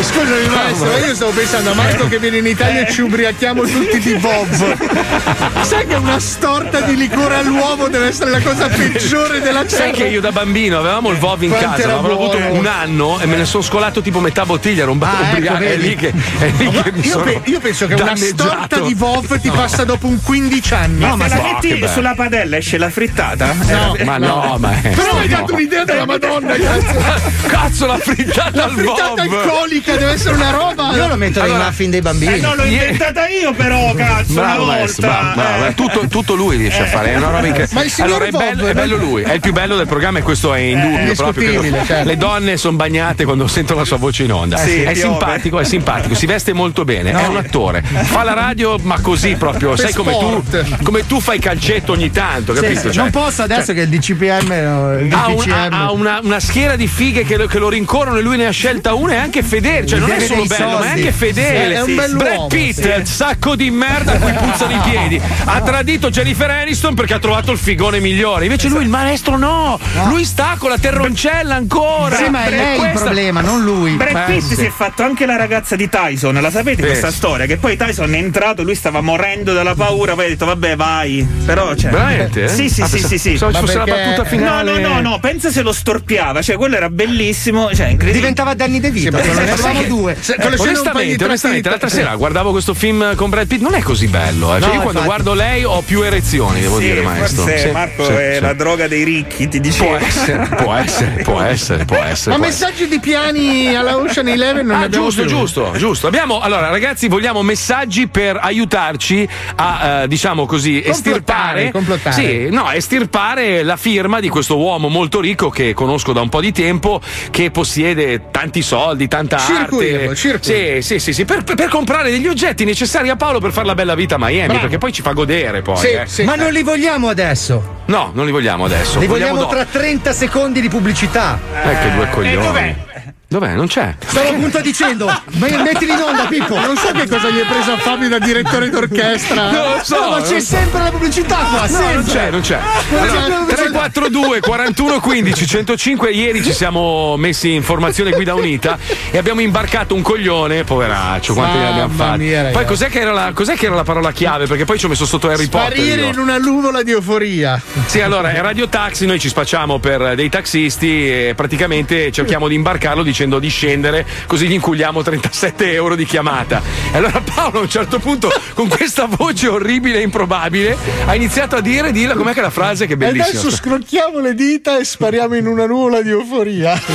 Scusami 0.00 0.48
maestro, 0.48 0.90
ma 0.90 0.98
io 0.98 1.14
stavo 1.14 1.30
pensando 1.32 1.70
a 1.70 1.74
Marco 1.74 2.08
che 2.08 2.18
viene 2.18 2.38
in 2.38 2.46
Italia 2.46 2.86
e 2.86 2.92
ci 2.92 3.00
ubriachiamo 3.02 3.62
tutti 3.62 3.98
di 3.98 4.14
Vov. 4.14 5.62
Sai 5.62 5.86
che 5.86 5.94
una 5.94 6.18
storta 6.20 6.80
di 6.80 6.96
liquore 6.96 7.34
all'uovo 7.36 7.88
deve 7.88 8.06
essere 8.06 8.30
la 8.30 8.40
cosa 8.40 8.68
peggiore 8.68 9.40
della 9.40 9.64
terra. 9.64 9.76
Sai 9.84 9.92
che 9.92 10.04
io 10.04 10.20
da 10.20 10.30
bambino 10.30 10.78
avevamo 10.78 11.10
il 11.10 11.16
Vov 11.18 11.42
in 11.42 11.50
Quanto 11.50 11.68
casa, 11.82 11.88
ma 11.88 11.94
avrò 11.98 12.12
avuto 12.12 12.36
un 12.52 12.66
anno 12.66 13.18
e 13.20 13.26
me 13.26 13.36
ne 13.36 13.44
sono 13.44 13.62
scolato 13.62 14.00
tipo 14.02 14.20
metà 14.20 14.44
bottiglia, 14.46 14.82
ero 14.82 14.92
un 14.92 15.02
Ah, 15.02 15.36
ecco, 15.36 15.54
è 15.56 15.76
lì 15.76 15.94
che, 15.96 16.12
è 16.38 16.50
lì 16.56 16.68
che 16.70 16.92
mi 16.92 17.00
Io, 17.04 17.10
sono 17.10 17.24
pe- 17.24 17.40
io 17.44 17.60
penso 17.60 17.86
che 17.86 17.94
una 17.94 18.04
danneggiato. 18.04 18.42
storta 18.50 18.78
di 18.80 18.94
Vov 18.94 19.40
ti 19.40 19.50
passa 19.50 19.84
dopo 19.84 20.06
un 20.06 20.22
15 20.22 20.74
anni. 20.74 20.98
Ma 21.16 21.28
se 21.28 21.28
la 21.28 21.34
no, 21.36 21.42
che 21.42 21.52
metti 21.54 21.68
bello. 21.74 21.92
sulla 21.92 22.14
padella 22.14 22.56
esce 22.58 22.78
la 22.78 22.90
frittata? 22.90 23.52
No, 23.52 23.94
Eh, 23.96 24.04
Ma 24.04 24.18
no, 24.18 24.56
ma 24.58 24.80
è- 24.80 24.90
Però 24.90 25.14
mi 25.14 25.20
hai 25.20 25.28
no. 25.28 25.36
dato 25.38 25.54
un'idea 25.54 25.84
della 25.84 26.06
Madonna, 26.06 26.54
cazzo. 26.58 27.46
Cazzo, 27.48 27.86
la 27.86 27.98
frittata 27.98 28.50
La 28.56 28.64
al 28.64 28.70
frittata 28.72 29.07
Vov! 29.14 29.32
alcolica 29.32 29.96
deve 29.96 30.12
essere 30.12 30.34
una 30.34 30.50
roba. 30.50 30.90
Io 30.94 31.06
lo 31.06 31.16
metto 31.16 31.40
nei 31.40 31.50
Allora- 31.50 31.66
muffin 31.66 31.90
dei 31.90 31.98
Eh 31.98 32.02
bambini. 32.02 32.40
no, 32.40 32.54
l'ho 32.54 32.64
inventata 32.64 33.28
io 33.28 33.52
però, 33.52 33.94
cazzo, 33.94 34.32
Bravo 34.34 34.64
una 34.64 34.76
volta. 34.78 35.06
bravo, 35.06 35.34
bravo. 35.34 35.64
Eh. 35.66 35.74
Tutto, 35.74 36.06
tutto 36.08 36.34
lui 36.34 36.56
riesce 36.56 36.82
a 36.82 36.86
fare, 36.86 37.12
è 37.12 37.16
una 37.16 37.26
roba 37.30 37.46
incredibile. 37.46 37.68
Ma 37.78 37.84
il 37.84 37.90
signor 37.90 38.10
allora 38.10 38.24
è 38.26 38.30
bello, 38.30 38.66
è 38.66 38.74
bello 38.74 38.96
lui, 38.96 39.22
è 39.22 39.32
il 39.32 39.40
più 39.40 39.52
bello 39.52 39.76
del 39.76 39.86
programma 39.86 40.18
e 40.18 40.22
questo 40.22 40.54
è 40.54 40.60
indubbio 40.60 41.14
proprio. 41.14 41.48
indiscutibile, 41.50 41.80
che- 41.80 41.86
certo. 41.86 42.08
Le 42.08 42.16
donne 42.16 42.56
sono 42.56 42.76
bagnate 42.76 43.24
quando 43.24 43.46
sentono 43.46 43.80
la 43.80 43.84
sua 43.86 43.96
voce 43.96 44.22
in 44.24 44.32
onda. 44.32 44.56
Sì, 44.56 44.80
è 44.82 44.92
piove. 44.92 44.94
simpatico, 44.94 45.58
è 45.60 45.64
simpatico, 45.64 46.14
si 46.14 46.26
veste 46.26 46.52
molto 46.52 46.84
bene, 46.84 47.12
è 47.12 47.26
un 47.26 47.36
attore. 47.36 47.82
Fa 47.82 48.22
la 48.22 48.34
radio, 48.34 48.76
ma 48.82 49.00
così 49.00 49.34
proprio, 49.36 49.70
Per 49.70 49.78
sai 49.80 49.92
come 49.92 50.12
tu, 50.18 50.42
come 50.82 51.06
tu 51.06 51.20
fai 51.20 51.38
calcetto 51.38 51.92
ogni 51.92 52.10
tanto, 52.10 52.54
Sì, 52.54 52.60
capito? 52.60 52.80
sì, 52.80 52.86
Cioè, 52.92 53.02
non 53.02 53.10
posso 53.10 53.42
adesso 53.42 53.72
che 53.72 53.80
il 53.82 53.88
DCPM 53.88 54.46
no, 54.48 54.98
il 54.98 55.12
ha, 55.12 55.26
DPCM. 55.28 55.52
ha- 55.72 55.84
ha 55.84 55.92
una, 55.92 56.20
una 56.22 56.40
schiera 56.40 56.76
di 56.76 56.86
fighe 56.86 57.24
che 57.24 57.36
lo, 57.36 57.46
che 57.46 57.58
lo 57.58 57.68
rincorrono 57.68 58.18
e 58.18 58.22
lui 58.22 58.36
ne 58.36 58.46
ha 58.46 58.50
scelta 58.50 58.94
una 58.94 58.97
e 59.06 59.16
anche 59.16 59.42
fedele. 59.42 59.86
Cioè, 59.86 59.98
non 59.98 60.10
è 60.10 60.20
solo 60.20 60.44
bello, 60.44 60.64
ma 60.66 60.72
è 60.72 60.82
soldi. 60.86 60.88
anche 61.00 61.12
fedele. 61.12 61.66
Sì, 61.68 61.72
è 61.72 61.82
un 61.82 61.94
Brad 61.94 62.10
bell'uomo, 62.16 62.46
Pitt, 62.48 63.02
sacco 63.02 63.54
di 63.56 63.70
merda 63.70 64.12
a 64.12 64.18
cui 64.18 64.32
puzzano 64.32 64.72
i 64.74 64.78
piedi. 64.90 65.20
Ha 65.44 65.60
tradito 65.60 66.10
Jennifer 66.10 66.50
Aniston 66.50 66.94
perché 66.94 67.14
ha 67.14 67.18
trovato 67.18 67.52
il 67.52 67.58
figone 67.58 68.00
migliore. 68.00 68.44
Invece 68.44 68.68
lui, 68.68 68.82
il 68.82 68.88
maestro, 68.88 69.36
no. 69.36 69.78
Lui 70.08 70.24
sta 70.24 70.56
con 70.58 70.70
la 70.70 70.78
terroncella 70.78 71.54
ancora. 71.54 72.16
Sì, 72.16 72.28
ma 72.28 72.44
è 72.44 72.50
lei 72.50 72.74
il 72.74 72.80
Questa- 72.80 73.00
problema, 73.00 73.40
non 73.40 73.62
lui. 73.62 73.92
Brad 73.96 74.24
Pitt 74.26 74.42
sì. 74.46 74.54
si 74.54 74.64
è 74.64 74.70
fatto 74.70 75.02
anche 75.02 75.26
la 75.26 75.36
ragazza 75.36 75.76
di 75.76 75.88
Tyson, 75.88 76.34
la 76.34 76.50
sapete 76.50 76.82
Sì. 76.82 76.88
questa 76.88 77.10
storia? 77.10 77.46
Che 77.46 77.56
poi 77.56 77.76
Tyson 77.76 78.12
è 78.14 78.18
entrato, 78.18 78.62
lui 78.62 78.74
stava 78.74 79.00
morendo 79.00 79.52
dalla 79.52 79.74
paura, 79.74 80.14
poi 80.14 80.26
ha 80.26 80.28
detto 80.28 80.46
vabbè 80.46 80.76
vai. 80.76 81.26
Però 81.44 81.74
cioè. 81.74 81.90
Veramente? 81.90 82.44
eh? 82.44 82.48
Sì, 82.48 82.68
sì, 82.68 82.82
Ah, 82.82 82.86
sì, 82.86 82.98
sì, 82.98 83.18
sì. 83.18 83.28
pensavo 83.30 83.52
ci 83.52 83.60
Ma 83.60 83.66
fosse 83.66 83.78
la 83.78 83.84
battuta 83.84 84.22
No, 84.22 84.28
finale. 84.28 84.78
no, 84.80 84.88
no, 84.94 85.00
no, 85.00 85.18
pensa 85.20 85.50
se 85.50 85.62
lo 85.62 85.72
storpiava, 85.72 86.42
cioè 86.42 86.56
quello 86.56 86.76
era 86.76 86.88
bellissimo, 86.90 87.66
cioè 87.74 87.86
incredibile. 87.86 88.12
Diventava 88.12 88.54
Danny 88.54 88.80
DeVito, 88.90 89.10
perché 89.10 89.32
non 89.32 89.36
ne 89.44 89.46
sai 89.48 89.54
avevamo 89.54 89.80
che- 89.80 89.86
due. 89.88 90.16
se- 90.20 90.34
Eh, 90.38 90.46
onestamente, 90.58 91.24
onestamente, 91.24 91.68
l'altra 91.68 91.88
sera 91.88 92.14
guardavo 92.16 92.50
questo 92.50 92.74
film 92.74 93.14
con 93.14 93.30
Brad 93.30 93.46
Pitt, 93.46 93.60
non 93.60 93.74
è 93.74 93.80
così 93.82 94.06
bello. 94.08 94.54
eh. 94.56 94.60
Cioè, 94.60 94.68
No, 94.68 94.74
io 94.74 94.80
quando 94.82 95.00
infatti. 95.00 95.04
guardo 95.06 95.34
lei 95.34 95.64
ho 95.64 95.80
più 95.82 96.02
erezioni, 96.02 96.60
devo 96.60 96.78
Sì, 96.78 96.84
dire, 96.84 97.00
maestro. 97.02 97.42
forse 97.42 97.58
Sì, 97.58 97.70
Marco 97.70 98.04
sì, 98.04 98.12
è 98.12 98.34
sì. 98.36 98.40
la 98.40 98.52
droga 98.54 98.88
dei 98.88 99.04
ricchi, 99.04 99.48
ti 99.48 99.60
dicevo. 99.60 99.86
Può 99.88 99.96
essere, 100.06 100.46
può 100.56 100.72
essere, 100.74 101.22
può 101.22 101.40
essere, 101.42 101.84
può 101.84 101.96
essere. 101.96 102.30
Ma 102.30 102.36
può 102.36 102.46
essere. 102.46 102.70
messaggi 102.70 102.88
di 102.88 103.00
piani 103.00 103.74
alla 103.74 103.96
Ocean 103.96 104.28
Eleven 104.28 104.66
non 104.66 104.76
ne 104.76 104.82
Ah, 104.82 104.86
abbiamo 104.86 105.04
giusto, 105.06 105.22
più. 105.22 105.30
giusto, 105.30 105.72
giusto. 105.76 106.06
Abbiamo, 106.06 106.40
allora, 106.40 106.68
ragazzi, 106.70 107.08
vogliamo 107.08 107.42
messaggi 107.42 108.08
per 108.08 108.38
aiutarci 108.40 109.28
a, 109.56 110.02
eh, 110.02 110.08
diciamo 110.08 110.46
così, 110.46 110.82
estirpare. 110.84 111.70
complottare. 111.70 112.14
Sì, 112.14 112.48
no, 112.50 112.70
estirpare 112.70 113.62
la 113.62 113.76
firma 113.76 114.20
di 114.20 114.28
questo 114.28 114.56
uomo 114.58 114.88
molto 114.88 115.20
ricco 115.20 115.50
che 115.50 115.74
conosco 115.74 116.12
da 116.12 116.20
un 116.20 116.28
po' 116.28 116.40
di 116.40 116.52
tempo, 116.52 117.00
che 117.30 117.50
possiede 117.50 118.30
tanti 118.30 118.62
soldi 118.62 118.76
soldi, 118.78 119.08
tanta 119.08 119.38
Circuiamo, 119.38 120.10
arte. 120.10 120.80
Sì, 120.82 120.82
sì, 120.82 120.98
sì, 120.98 121.12
sì, 121.12 121.24
per, 121.24 121.42
per- 121.42 121.68
comprare 121.68 122.10
degli 122.10 122.26
oggetti 122.26 122.64
necessari 122.64 123.08
a 123.08 123.16
Paolo 123.16 123.40
per 123.40 123.52
fare 123.52 123.66
la 123.66 123.74
bella 123.74 123.94
vita 123.94 124.14
a 124.14 124.18
Miami, 124.18 124.46
Bravo. 124.46 124.60
perché 124.60 124.78
poi 124.78 124.92
ci 124.92 125.02
fa 125.02 125.12
godere 125.12 125.62
poi. 125.62 125.84
eh. 125.86 126.24
Ma 126.24 126.34
non 126.36 126.52
li 126.52 126.62
vogliamo 126.62 127.08
adesso. 127.08 127.76
No, 127.86 128.10
non 128.14 128.24
li 128.24 128.30
vogliamo 128.30 128.64
adesso. 128.64 128.98
Li 128.98 129.06
vogliamo 129.06 129.36
dopo. 129.38 129.54
tra 129.54 129.64
30 129.64 130.12
secondi 130.12 130.60
di 130.60 130.68
pubblicità. 130.68 131.38
Eh, 131.64 131.78
che 131.82 131.94
due 131.94 132.08
coglioni. 132.10 132.46
dov'è? 132.46 132.76
Dov'è? 133.30 133.52
Non 133.52 133.66
c'è. 133.66 133.94
Stavo 134.06 134.30
appunto 134.30 134.58
dicendo, 134.62 135.04
ma 135.36 135.46
mettili 135.62 135.92
in 135.92 136.00
onda, 136.00 136.24
Pippo. 136.24 136.58
Non 136.58 136.74
so 136.78 136.92
che 136.92 137.06
cosa 137.06 137.28
gli 137.28 137.38
hai 137.38 137.44
preso 137.44 137.72
a 137.72 137.76
Fabio 137.76 138.08
da 138.08 138.18
direttore 138.18 138.70
d'orchestra. 138.70 139.50
Non 139.50 139.72
lo 139.76 139.80
so. 139.84 140.00
No, 140.00 140.10
ma 140.12 140.22
c'è 140.22 140.40
sempre 140.40 140.78
la 140.82 140.90
pubblicità 140.90 141.36
qua, 141.36 141.60
No, 141.60 141.66
sempre. 141.66 141.92
non 141.94 142.04
c'è, 142.04 142.30
non 142.30 142.40
c'è. 142.40 142.58
Allora, 142.98 143.28
non 143.28 143.46
c'è. 143.46 143.54
342 143.54 144.40
41 144.40 145.00
15 145.00 145.46
105 145.46 146.10
ieri 146.10 146.42
ci 146.42 146.54
siamo 146.54 147.18
messi 147.18 147.52
in 147.52 147.62
formazione 147.62 148.12
guida 148.12 148.34
unita 148.34 148.78
e 149.10 149.18
abbiamo 149.18 149.42
imbarcato 149.42 149.94
un 149.94 150.00
coglione, 150.00 150.64
poveraccio, 150.64 151.34
quanti 151.34 151.58
ne 151.58 151.68
abbiamo 151.68 151.92
fatti. 151.94 152.18
mia, 152.20 152.44
Poi 152.44 152.64
cos'è 152.64 152.88
che, 152.88 153.00
era 153.00 153.12
la, 153.12 153.32
cos'è 153.34 153.56
che 153.56 153.66
era 153.66 153.74
la 153.74 153.84
parola 153.84 154.10
chiave? 154.10 154.46
Perché 154.46 154.64
poi 154.64 154.78
ci 154.78 154.86
ho 154.86 154.88
messo 154.88 155.04
sotto 155.04 155.28
Harry 155.28 155.48
Potter. 155.48 155.72
Sparire 155.76 156.06
in 156.06 156.18
una 156.18 156.38
nuvola 156.38 156.82
di 156.82 156.92
euforia. 156.92 157.60
Sì, 157.84 158.00
allora 158.00 158.30
è 158.32 158.40
Radio 158.40 158.68
Taxi, 158.70 159.04
noi 159.04 159.20
ci 159.20 159.28
spacciamo 159.28 159.78
per 159.80 160.14
dei 160.14 160.30
taxisti 160.30 161.06
e 161.10 161.34
praticamente 161.36 162.10
cerchiamo 162.10 162.48
di 162.48 162.54
imbarcarlo 162.54 163.02
dicendo 163.02 163.16
di 163.26 163.48
scendere, 163.48 164.06
così 164.26 164.46
gli 164.46 164.52
inculiamo 164.52 165.02
37 165.02 165.72
euro 165.72 165.94
di 165.96 166.04
chiamata. 166.04 166.62
E 166.92 166.96
allora 166.98 167.20
Paolo 167.34 167.58
a 167.58 167.62
un 167.62 167.68
certo 167.68 167.98
punto, 167.98 168.30
con 168.54 168.68
questa 168.68 169.06
voce 169.06 169.48
orribile 169.48 169.98
e 169.98 170.02
improbabile, 170.02 170.76
ha 171.06 171.14
iniziato 171.14 171.56
a 171.56 171.60
dire, 171.60 171.90
dilla 171.90 172.14
com'è 172.14 172.32
che 172.32 172.38
è 172.38 172.42
la 172.42 172.50
frase 172.50 172.86
che 172.86 172.92
è 172.92 172.96
E 172.96 172.98
bellissima. 172.98 173.26
adesso 173.40 173.50
scrocchiamo 173.50 174.20
le 174.20 174.34
dita 174.34 174.78
e 174.78 174.84
spariamo 174.84 175.34
in 175.34 175.46
una 175.48 175.66
nuvola 175.66 176.00
di 176.02 176.10
euforia. 176.10 176.80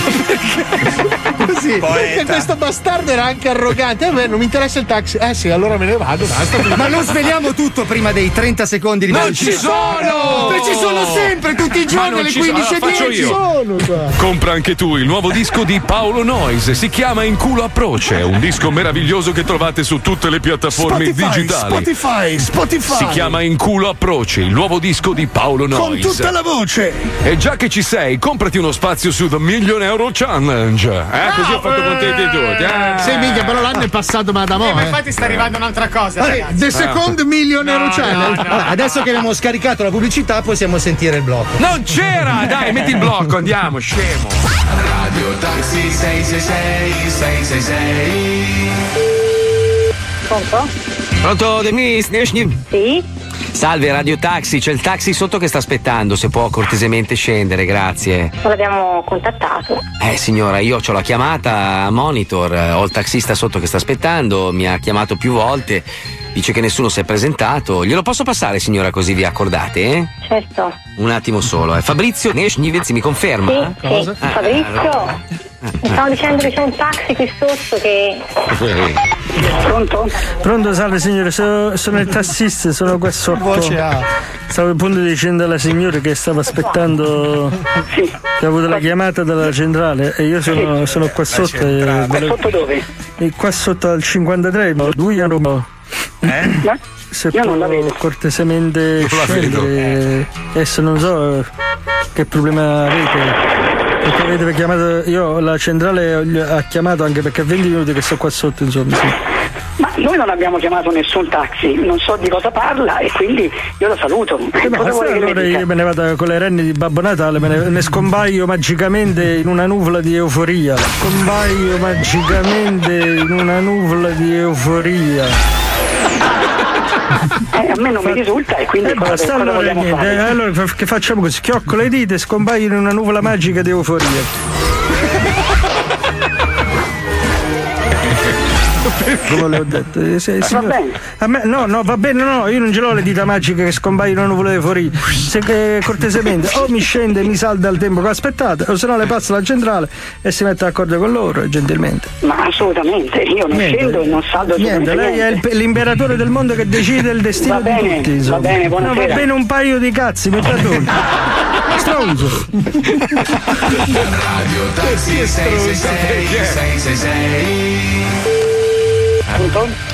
Così. 1.46 1.78
Perché 1.80 2.26
questo 2.26 2.56
bastardo 2.56 3.12
era 3.12 3.26
anche 3.26 3.50
arrogante. 3.50 4.06
A 4.06 4.12
me 4.12 4.28
non 4.28 4.40
mi 4.40 4.46
interessa 4.46 4.80
il 4.80 4.86
taxi. 4.86 5.18
Eh 5.18 5.34
sì, 5.34 5.50
allora 5.50 5.78
me 5.78 5.86
ne 5.86 5.98
vado, 5.98 6.26
basta. 6.26 6.58
Ma 6.76 6.88
non 6.88 7.04
sveliamo 7.04 7.54
tutto 7.54 7.84
prima 7.84 8.12
dei 8.12 8.32
30 8.32 8.66
secondi 8.66 9.06
di 9.08 9.12
Non 9.12 9.34
ci 9.34 9.52
sono! 9.52 10.48
Ma 10.50 10.56
ci 10.64 10.74
sono 10.80 11.06
sempre, 11.06 11.56
tutti 11.56 11.80
i 11.80 11.86
giorni 11.86 12.20
alle 12.20 12.30
ci 12.30 12.42
sono. 12.42 12.54
15 12.54 12.76
Allora, 12.76 12.92
faccio 12.92 13.06
e 13.06 13.10
10. 13.10 13.22
io. 13.22 13.28
Sono 13.28 13.76
qua. 13.86 14.12
Compra 14.18 14.52
anche 14.54 14.76
tu 14.76 14.96
il 14.98 15.06
nuovo 15.06 15.32
disco 15.32 15.64
di 15.64 15.80
Paolo 15.80 16.13
Noise, 16.22 16.76
si 16.76 16.90
chiama 16.90 17.24
In 17.24 17.38
culo 17.38 17.62
è 17.64 18.22
un 18.22 18.40
disco 18.40 18.70
meraviglioso 18.70 19.32
che 19.32 19.44
trovate 19.44 19.84
su 19.84 20.00
tutte 20.02 20.30
le 20.30 20.40
piattaforme 20.40 21.06
Spotify, 21.06 21.42
digitali. 21.42 21.74
Spotify, 21.74 22.40
Spotify. 22.40 22.96
Si 22.98 23.08
chiama 23.08 23.42
In 23.42 23.58
culo 23.58 23.90
approach, 23.90 24.38
il 24.38 24.52
nuovo 24.52 24.80
disco 24.80 25.14
di 25.14 25.26
Paolo 25.26 25.68
Con 25.68 25.78
Noise. 25.78 26.08
tutta 26.08 26.30
la 26.30 26.42
voce. 26.42 26.94
E 27.24 27.38
già 27.38 27.56
che 27.56 27.70
ci 27.70 27.82
sei, 27.82 28.20
comprati 28.20 28.58
uno 28.58 28.72
spazio 28.72 29.12
su 29.12 29.28
The 29.28 29.40
Million 29.40 29.82
Euro 29.82 30.10
Challenge. 30.12 30.90
Eh, 30.90 31.36
così 31.36 31.54
ho 31.54 31.62
fatto 31.62 31.82
contenti 31.82 32.24
tutti. 32.30 32.64
Eh. 32.64 33.00
Sì, 33.00 33.18
minchia, 33.18 33.44
però 33.44 33.62
l'anno 33.62 33.82
è 33.82 33.88
passato 33.88 34.32
ma 34.32 34.44
da 34.44 34.58
mo'. 34.58 34.68
Eh, 34.70 34.74
ma 34.74 34.82
eh. 34.82 34.86
infatti 34.86 35.12
sta 35.12 35.26
arrivando 35.26 35.58
un'altra 35.58 35.88
cosa. 35.88 36.28
Ragazzi. 36.28 36.56
The 36.56 36.72
Second 36.72 37.22
Millionaire 37.22 37.90
Channel. 37.90 38.38
Allora, 38.38 38.68
adesso 38.68 39.02
che 39.02 39.10
abbiamo 39.10 39.34
scaricato 39.34 39.84
la 39.84 39.90
pubblicità 39.90 40.42
possiamo 40.42 40.78
sentire 40.78 41.18
il 41.18 41.24
blocco. 41.24 41.58
Non 41.58 41.82
c'era! 41.84 42.46
Dai, 42.48 42.72
metti 42.72 42.92
il 42.92 42.98
blocco, 42.98 43.38
andiamo, 43.38 43.80
scemo. 43.80 44.28
Radio 45.04 45.38
Taxi 45.38 45.92
666 46.04 47.10
666 47.10 48.72
Pronto? 50.28 50.68
Pronto, 51.22 51.62
Demis? 51.62 52.10
Sì? 52.10 53.02
Salve, 53.52 53.90
Radio 53.90 54.18
Taxi, 54.18 54.60
c'è 54.60 54.74
il 54.74 54.82
taxi 54.82 55.14
sotto 55.14 55.38
che 55.38 55.48
sta 55.48 55.60
aspettando, 55.60 56.18
se 56.18 56.28
può 56.28 56.50
cortesemente 56.50 57.16
scendere, 57.16 57.64
grazie. 57.64 58.30
L'abbiamo 58.42 59.02
contattato. 59.06 59.80
Eh 60.02 60.18
signora, 60.18 60.60
io 60.60 60.80
ho 60.86 60.92
la 60.92 61.02
chiamata 61.02 61.86
a 61.86 61.90
monitor, 61.90 62.54
eh, 62.54 62.72
ho 62.72 62.84
il 62.84 62.92
taxista 62.92 63.34
sotto 63.34 63.60
che 63.60 63.68
sta 63.68 63.78
aspettando, 63.78 64.52
mi 64.52 64.68
ha 64.68 64.80
chiamato 64.80 65.16
più 65.16 65.32
volte, 65.32 65.84
dice 66.34 66.52
che 66.52 66.62
nessuno 66.62 66.90
si 66.90 67.00
è 67.00 67.04
presentato. 67.04 67.86
Glielo 67.86 68.02
posso 68.02 68.24
passare 68.24 68.60
signora 68.60 68.90
così 68.92 69.14
vi 69.14 69.24
accordate? 69.24 69.80
Eh? 69.82 70.08
Certo. 70.28 70.74
Un 70.98 71.10
attimo 71.12 71.42
solo. 71.42 71.76
Eh. 71.76 71.82
Fabrizio 71.82 72.34
Neschnivez 72.34 72.90
mi 72.90 73.00
conferma? 73.02 73.74
Sì, 73.80 73.88
sì. 74.04 74.10
Ah, 74.20 74.28
Fabrizio? 74.30 75.42
Mi 75.64 75.90
stavo 75.90 76.10
dicendo 76.10 76.38
che 76.44 76.52
c'è 76.52 76.62
un 76.62 76.76
taxi 76.76 77.16
qui 77.16 77.32
sotto 77.40 77.82
che. 77.82 78.22
Pronto? 79.64 80.10
Pronto, 80.42 80.74
salve 80.74 81.00
signore, 81.00 81.32
sono, 81.32 81.76
sono 81.78 82.00
il 82.00 82.08
tassista, 82.08 82.72
sono 82.74 82.98
qua 82.98 83.12
sotto. 83.12 83.44
Voce 83.44 83.80
ha. 83.80 84.02
Stavo 84.48 84.72
appunto 84.72 85.00
dicendo 85.00 85.46
alla 85.46 85.58
signora 85.58 86.00
che 86.00 86.14
stava 86.16 86.42
aspettando 86.42 87.50
che 87.96 88.46
ha 88.46 88.48
avuto 88.48 88.68
la 88.68 88.78
chiamata 88.80 89.24
dalla 89.24 89.52
centrale 89.52 90.14
e 90.18 90.26
io 90.26 90.42
sono, 90.42 90.86
sono 90.86 91.08
qua 91.08 91.24
sotto. 91.24 91.66
E 91.66 92.06
volevo- 92.08 92.36
Sotto 92.36 92.50
dove? 92.50 92.84
e 93.18 93.32
qua 93.36 93.50
sotto 93.52 93.90
al 93.90 94.04
53, 94.04 94.76
ma 94.76 94.90
due 94.94 95.22
anni. 95.22 95.64
Eh? 96.20 96.80
Se 97.10 97.30
Io 97.32 97.44
non 97.44 97.60
la 97.60 97.68
vedo. 97.68 97.94
cortesemente 97.98 99.06
Non 99.10 99.20
la 99.28 99.34
vedo. 99.34 99.60
scendere. 99.60 100.28
Adesso 100.52 100.82
non 100.82 101.00
so 101.00 101.40
eh, 101.40 101.44
che 102.14 102.26
problema 102.26 102.86
avete. 102.86 103.52
Perché 104.04 104.22
avete 104.24 104.54
chiamato. 104.54 105.04
Io 105.10 105.40
la 105.40 105.58
centrale 105.58 106.14
ha 106.50 106.62
chiamato 106.64 107.04
anche 107.04 107.22
perché 107.22 107.42
a 107.42 107.44
20 107.46 107.68
minuti 107.68 107.94
che 107.94 108.02
sto 108.02 108.18
qua 108.18 108.30
sotto, 108.30 108.64
insomma. 108.64 108.96
Sì. 108.96 109.08
Ma 109.78 109.92
noi 109.96 110.18
non 110.18 110.30
abbiamo 110.30 110.58
chiamato 110.58 110.92
nessun 110.92 111.28
taxi, 111.30 111.74
non 111.76 111.98
so 111.98 112.16
di 112.18 112.30
cosa 112.30 112.52
parla 112.52 113.00
e 113.00 113.12
quindi 113.12 113.52
io 113.78 113.88
lo 113.88 113.96
saluto. 113.98 114.40
Eh, 114.54 114.70
ma 114.70 114.78
allora 114.78 115.42
io 115.44 115.66
me 115.66 115.74
ne 115.76 115.84
vado 115.84 116.16
con 116.16 116.28
le 116.28 116.38
renne 116.38 116.62
di 116.64 116.72
Babbo 116.74 117.02
Natale, 117.02 117.40
me 117.40 117.48
ne, 117.48 117.70
ne 117.70 117.82
scompaio 117.82 118.46
magicamente 118.46 119.24
in 119.36 119.48
una 119.48 119.66
nuvola 119.66 120.00
di 120.00 120.16
euforia. 120.16 120.76
Scompaio 120.78 121.78
magicamente 121.80 122.94
in 122.94 123.32
una 123.32 123.60
nuvola 123.60 124.10
di 124.10 124.36
euforia. 124.36 125.26
Eh, 127.54 127.72
a 127.72 127.82
me 127.82 127.92
non 127.92 128.04
mi 128.04 128.14
risulta 128.14 128.56
e 128.56 128.66
quindi 128.66 128.92
Eh, 128.92 128.96
cosa, 128.96 129.10
basta, 129.12 129.34
cosa 129.34 129.42
allora, 129.52 130.04
eh, 130.04 130.18
allora 130.18 130.54
fa- 130.54 130.74
che 130.76 130.86
facciamo 130.86 131.22
così? 131.22 131.36
Schiocco 131.38 131.76
le 131.76 131.90
dita 131.90 132.14
e 132.16 132.18
scompaio 132.18 132.66
in 132.66 132.74
una 132.74 132.92
nuvola 132.92 133.22
magica 133.22 133.62
di 133.62 133.70
euforia. 133.70 134.08
Come 139.30 139.48
le 139.50 139.60
ho 139.60 139.64
detto, 139.64 140.02
eh, 140.02 140.20
se- 140.20 140.40
Va 140.40 140.46
signor- 140.46 140.66
bene. 140.68 140.92
a 141.20 141.28
me, 141.28 141.42
no, 141.46 141.66
no, 141.66 141.82
va 141.84 141.98
bene, 141.98 142.24
no, 142.24 142.48
io 142.48 142.60
non 142.60 142.72
ce 142.74 142.80
l'ho 142.82 142.94
le 142.94 143.02
dita 143.02 143.26
magiche 143.26 143.66
che 143.66 143.72
scompaiono 143.72 144.42
di 144.44 144.50
euforia. 144.54 144.90
Se 145.12 145.40
che, 145.40 145.80
cortesemente 145.84 146.50
o 146.56 146.66
mi 146.68 146.80
scende 146.80 147.22
e 147.22 147.24
mi 147.24 147.36
salda 147.36 147.70
il 147.70 147.78
tempo 147.78 148.02
che 148.02 148.10
aspettate, 148.10 148.66
o 148.68 148.76
se 148.76 148.88
no 148.88 148.98
le 148.98 149.06
passa 149.06 149.34
alla 149.34 149.44
centrale 149.44 149.90
e 150.22 150.32
si 150.32 150.44
mette 150.44 150.66
d'accordo 150.66 150.98
con 150.98 151.12
loro, 151.12 151.48
gentilmente. 151.50 152.08
Ma 152.22 152.46
assolutamente, 152.46 153.20
io 153.22 153.48
non 153.48 153.58
Niente. 153.58 153.78
scendo 153.78 154.02
e 154.02 154.08
non 154.08 154.24
saldo 154.30 154.58
Niente, 154.58 154.96
lei 154.96 155.20
è 155.20 155.26
il- 155.28 155.32
niente. 155.34 155.54
l'imperatore 155.56 156.16
del 156.16 156.30
mondo 156.30 156.54
che 156.56 156.68
decide 156.68 157.12
il 157.12 157.22
destino 157.22 157.56
Va 157.56 157.62
bene, 157.62 158.02
di 158.02 158.18
tutti. 158.18 158.30
va 158.30 158.40
bene, 158.40 158.68
no, 158.68 158.94
va 158.94 159.06
bene 159.06 159.32
un 159.32 159.46
paio 159.46 159.80
di 159.80 159.92
cazzi, 159.92 160.30
perdoni. 160.30 160.86
Stronzo. 161.78 162.48
Radio 162.52 162.72
Taxi 164.76 165.26
666 165.26 166.28
666 166.28 168.43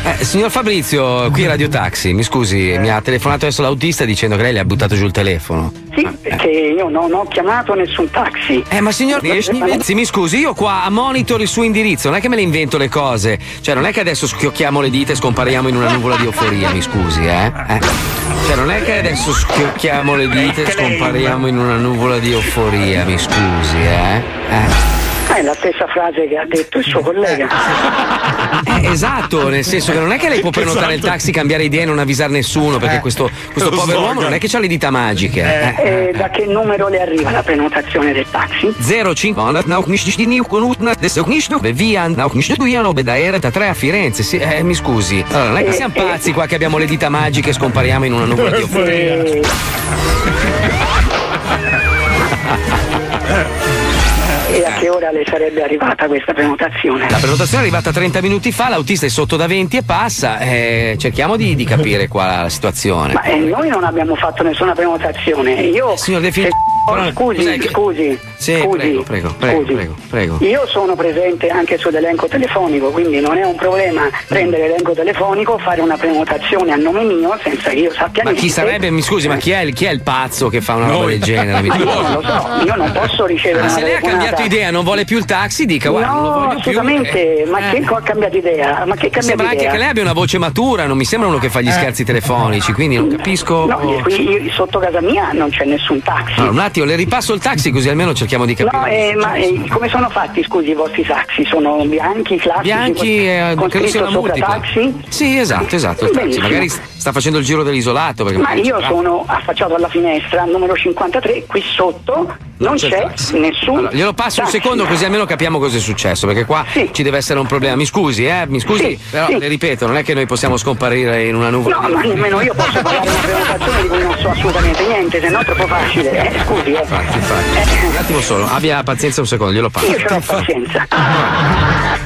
Eh, 0.03 0.23
signor 0.25 0.51
Fabrizio, 0.51 1.31
qui 1.31 1.45
Radio 1.45 1.69
Taxi, 1.69 2.13
mi 2.13 2.23
scusi, 2.23 2.75
mi 2.77 2.89
ha 2.89 2.99
telefonato 3.01 3.45
adesso 3.45 3.61
l'autista 3.61 4.03
dicendo 4.03 4.35
che 4.35 4.41
lei 4.41 4.53
le 4.53 4.59
ha 4.59 4.65
buttato 4.65 4.95
giù 4.95 5.05
il 5.05 5.11
telefono. 5.11 5.71
Sì, 5.95 6.05
perché 6.21 6.49
io 6.49 6.89
non 6.89 7.13
ho 7.13 7.25
chiamato 7.25 7.73
nessun 7.73 8.09
taxi. 8.09 8.61
Eh, 8.67 8.81
ma 8.81 8.91
signor 8.91 9.21
Sì, 9.81 9.93
mi 9.93 10.05
scusi, 10.05 10.39
io 10.39 10.53
qua 10.53 10.83
a 10.83 10.89
monitor 10.89 11.39
il 11.39 11.47
suo 11.47 11.63
indirizzo, 11.63 12.09
non 12.09 12.17
è 12.17 12.21
che 12.21 12.27
me 12.27 12.35
le 12.35 12.41
invento 12.41 12.77
le 12.77 12.89
cose. 12.89 13.39
Cioè, 13.61 13.75
non 13.75 13.85
è 13.85 13.93
che 13.93 14.01
adesso 14.01 14.27
schiocchiamo 14.27 14.81
le 14.81 14.89
dita 14.89 15.13
e 15.13 15.15
scompariamo 15.15 15.69
in 15.69 15.75
una 15.77 15.91
nuvola 15.91 16.17
di 16.17 16.25
euforia, 16.25 16.71
mi 16.71 16.81
scusi, 16.81 17.25
eh? 17.25 17.45
Eh. 17.45 17.79
Cioè, 18.45 18.55
non 18.55 18.71
è 18.71 18.83
che 18.83 18.99
adesso 18.99 19.31
schiocchiamo 19.31 20.15
le 20.15 20.27
dita 20.27 20.61
e 20.63 20.71
scompariamo 20.71 21.47
in 21.47 21.57
una 21.57 21.77
nuvola 21.77 22.19
di 22.19 22.31
euforia, 22.33 23.05
mi 23.05 23.17
scusi, 23.17 23.77
eh? 23.77 24.21
Eh. 24.49 24.98
È 25.39 25.41
la 25.41 25.53
stessa 25.53 25.87
frase 25.87 26.27
che 26.27 26.35
ha 26.35 26.45
detto 26.45 26.79
il 26.79 26.83
suo 26.83 26.99
collega. 26.99 27.47
Eh, 28.65 28.91
esatto, 28.91 29.47
nel 29.47 29.63
senso 29.63 29.93
che 29.93 29.99
non 29.99 30.11
è 30.11 30.17
che 30.17 30.27
lei 30.27 30.41
può 30.41 30.49
prenotare 30.49 30.95
il 30.95 30.99
taxi, 30.99 31.31
cambiare 31.31 31.63
idea 31.63 31.83
e 31.83 31.85
non 31.85 31.97
avvisare 31.97 32.29
nessuno, 32.31 32.77
perché 32.77 32.99
questo, 32.99 33.29
questo 33.53 33.69
Lo 33.69 33.77
povero 33.77 33.99
uomo 33.99 34.11
slogan. 34.11 34.29
non 34.29 34.33
è 34.33 34.37
che 34.37 34.53
ha 34.53 34.59
le 34.59 34.67
dita 34.67 34.89
magiche. 34.89 35.75
Eh. 35.77 36.09
E 36.09 36.11
da 36.11 36.29
che 36.29 36.45
numero 36.45 36.89
le 36.89 36.99
arriva 37.01 37.31
la 37.31 37.41
prenotazione 37.41 38.11
del 38.11 38.25
taxi? 38.29 38.73
05 39.15 39.63
nou 39.65 39.83
nicht 39.87 40.17
die 40.17 40.27
nieuw 40.27 40.45
genoeg 40.45 40.75
adesso 40.87 41.23
nicht 41.27 41.49
via 41.73 42.07
da 43.03 43.17
era 43.17 43.37
da 43.37 43.51
3 43.51 43.69
a 43.69 43.73
Firenze 43.73 44.23
sì, 44.23 44.37
eh, 44.37 44.63
mi 44.63 44.73
scusi 44.73 45.23
allora 45.29 45.49
non 45.49 45.57
è 45.57 45.63
che 45.63 45.71
siamo 45.71 45.93
pazzi 45.93 46.33
qua 46.33 46.45
che 46.47 46.55
abbiamo 46.55 46.77
le 46.77 46.85
dita 46.85 47.09
magiche 47.09 47.51
e 47.51 47.53
scompariamo 47.53 48.05
in 48.05 48.13
una 48.13 48.25
nuvola 48.25 48.49
di 48.49 48.61
euforia 48.61 50.08
E 54.51 54.65
a 54.65 54.73
che 54.79 54.89
ora 54.89 55.11
le 55.11 55.23
sarebbe 55.27 55.61
arrivata 55.61 56.07
questa 56.07 56.33
prenotazione? 56.33 57.07
la 57.09 57.17
prenotazione 57.17 57.63
è 57.63 57.67
arrivata 57.67 57.91
30 57.91 58.21
minuti 58.21 58.51
fa 58.51 58.67
l'autista 58.69 59.05
è 59.05 59.09
sotto 59.09 59.35
da 59.35 59.45
20 59.45 59.77
e 59.77 59.83
passa 59.83 60.39
eh, 60.39 60.95
cerchiamo 60.97 61.35
di, 61.35 61.55
di 61.55 61.65
capire 61.65 62.07
qua 62.07 62.41
la 62.41 62.49
situazione 62.49 63.13
Ma 63.13 63.21
eh, 63.23 63.37
noi 63.37 63.69
non 63.69 63.83
abbiamo 63.83 64.15
fatto 64.15 64.41
nessuna 64.43 64.73
prenotazione. 64.73 65.53
Io. 65.61 65.95
Signor 65.97 66.21
De 66.21 66.31
Filippo, 66.31 66.55
se- 66.55 66.68
oh, 66.89 66.93
però- 66.93 67.11
scusi, 67.11 67.57
che- 67.57 67.69
scusi. 67.69 68.19
Sì, 68.39 68.57
Scusi, 68.61 68.77
prego, 68.77 69.03
prego, 69.03 69.33
prego, 69.37 69.59
scusi. 69.61 69.73
prego, 69.73 69.95
prego. 70.09 70.37
Io 70.41 70.65
sono 70.67 70.95
presente 70.95 71.47
anche 71.49 71.77
sull'elenco 71.77 72.27
telefonico, 72.27 72.89
quindi 72.91 73.19
non 73.19 73.37
è 73.37 73.43
un 73.45 73.55
problema 73.55 74.03
prendere 74.27 74.63
l'elenco 74.69 74.93
telefonico, 74.93 75.57
fare 75.57 75.81
una 75.81 75.97
prenotazione 75.97 76.71
a 76.71 76.75
nome 76.77 77.03
mio 77.03 77.37
senza 77.43 77.69
che 77.71 77.75
io 77.79 77.91
sappia 77.91 78.23
Ma 78.23 78.29
niente. 78.31 78.47
chi 78.47 78.49
sarebbe, 78.53 78.89
mi 78.91 79.01
scusi, 79.01 79.27
ma 79.27 79.35
chi 79.35 79.51
è, 79.51 79.59
il- 79.61 79.73
chi 79.73 79.85
è 79.85 79.91
il 79.91 80.01
pazzo 80.01 80.47
che 80.49 80.61
fa 80.61 80.75
una 80.75 80.87
roba 80.89 81.05
del 81.07 81.21
genere? 81.21 81.61
Mi 81.61 81.67
Ma 81.67 81.75
io 81.75 81.83
non 81.85 82.13
lo 82.13 82.21
so, 82.21 82.65
io 82.65 82.75
non 82.75 82.91
posso 82.93 83.25
ricevere 83.25 83.59
Ma 83.59 83.65
una 83.65 83.73
se 83.75 83.81
lei 83.81 83.95
ha 83.95 83.99
cambiato 84.01 84.41
idea, 84.41 84.71
non 84.71 84.83
vuole 84.85 85.03
più 85.03 85.17
il 85.17 85.25
taxi, 85.25 85.65
dica 85.65 85.89
guarda, 85.89 86.09
non 86.11 86.21
lo 86.23 86.29
No, 86.29 86.33
voglio 86.35 86.47
più. 86.49 86.57
assolutamente, 86.59 87.45
ma 87.49 87.57
Eh. 87.71 87.79
che 87.81 87.85
ha 87.93 88.01
cambiato 88.01 88.37
idea? 88.37 88.67
Ma 88.85 88.95
che 88.95 89.05
Mi 89.05 89.11
cambiato 89.11 89.21
sembra 89.21 89.49
anche 89.49 89.67
che 89.67 89.77
lei 89.77 89.87
abbia 89.89 90.03
una 90.03 90.13
voce 90.13 90.37
matura, 90.37 90.85
non 90.85 90.95
mi 90.97 91.05
sembra 91.05 91.27
uno 91.27 91.37
che 91.39 91.49
fa 91.49 91.59
gli 91.61 91.71
scherzi 91.71 92.03
telefonici, 92.05 92.71
quindi 92.73 92.95
non 92.95 93.09
capisco. 93.09 93.65
No, 93.65 93.77
qui 94.03 94.29
io- 94.29 94.51
sotto 94.51 94.79
casa 94.79 95.01
mia 95.01 95.31
non 95.33 95.49
c'è 95.49 95.65
nessun 95.65 96.01
taxi. 96.01 96.39
Allora, 96.39 96.51
un 96.53 96.59
attimo, 96.59 96.78
le 96.85 96.95
ripasso 96.95 97.33
il 97.33 97.39
taxi 97.39 97.71
così 97.71 97.89
almeno 97.89 98.13
cerchiamo 98.13 98.45
di 98.45 98.53
capire. 98.55 98.77
No, 98.77 98.85
eh, 98.87 99.15
ma 99.15 99.33
eh, 99.35 99.63
come 99.69 99.89
sono 99.89 100.09
fatti, 100.09 100.43
scusi, 100.43 100.69
i 100.71 100.73
vostri 100.73 101.03
taxi? 101.05 101.45
Sono 101.45 101.83
bianchi, 101.85 102.37
classici? 102.37 102.63
Bianchi, 102.63 103.27
eh, 103.27 103.53
con 103.55 103.69
credo 103.69 103.87
sia 103.87 103.99
scritto 104.03 104.03
una 104.03 104.11
sopra 104.11 104.33
multipla. 104.33 104.47
taxi? 104.47 105.01
Sì, 105.09 105.37
esatto, 105.37 105.75
esatto. 105.75 106.05
il 106.05 106.11
taxi. 106.11 106.39
Magari 106.39 106.69
sta 106.69 107.11
facendo 107.11 107.37
il 107.39 107.45
giro 107.45 107.63
dell'isolato. 107.63 108.23
Ma 108.25 108.53
io 108.53 108.77
c'è- 108.77 108.87
sono 108.87 109.23
affacciato 109.25 109.75
alla 109.75 109.89
finestra, 109.89 110.43
numero 110.45 110.75
53, 110.75 111.45
qui 111.47 111.61
sotto 111.75 112.35
non 112.57 112.75
c'è 112.75 112.89
c'è, 112.89 113.01
taxi. 113.03 113.39
nessun 113.39 113.77
Allora, 113.77 113.93
glielo 113.93 114.13
passo 114.13 114.41
un 114.41 114.45
taxi. 114.47 114.59
secondo 114.61 114.85
così 114.85 115.05
almeno 115.05 115.25
capiamo 115.25 115.59
cosa 115.59 115.77
è 115.77 115.79
successo, 115.79 116.27
perché 116.27 116.43
qua 116.45 116.65
ci 116.91 117.03
deve 117.03 117.17
essere 117.17 117.39
un 117.39 117.45
problema. 117.47 117.75
Mi 117.75 117.85
scusi, 117.85 118.25
eh, 118.25 118.43
mi 118.47 118.59
scusi, 118.59 118.83
Sì, 118.83 118.99
però 119.09 119.27
sì. 119.27 119.37
le 119.37 119.47
ripeto, 119.47 119.87
non 119.87 119.95
è 119.97 120.03
che 120.03 120.13
noi 120.13 120.25
possiamo 120.25 120.57
scomparire 120.57 121.23
in 121.25 121.35
una 121.35 121.49
nuvola. 121.49 121.77
No, 121.79 121.89
ma 121.89 122.01
nemmeno 122.01 122.41
io 122.41 122.53
posso 122.53 122.81
pagare 122.81 123.07
una 123.09 123.19
prenotazione 123.19 123.81
di 123.81 123.87
cui 123.87 124.01
non 124.03 124.17
so 124.19 124.29
assolutamente 124.29 124.85
niente, 124.87 125.21
se 125.21 125.29
no 125.29 125.39
è 125.39 125.45
troppo 125.45 125.67
facile. 125.67 126.11
Eh, 126.33 126.39
scusi, 126.45 126.68
eh. 126.75 126.81
Infatti, 126.81 127.17
infatti. 127.17 127.85
Un 127.85 127.95
attimo 127.95 128.19
solo, 128.21 128.47
abbia 128.47 128.83
pazienza 128.83 129.21
un 129.21 129.27
secondo, 129.27 129.53
glielo 129.53 129.69
passo. 129.69 129.85
Io 129.87 129.97
ce 129.97 130.09
l'ho 130.09 130.21
pazienza. 130.25 130.87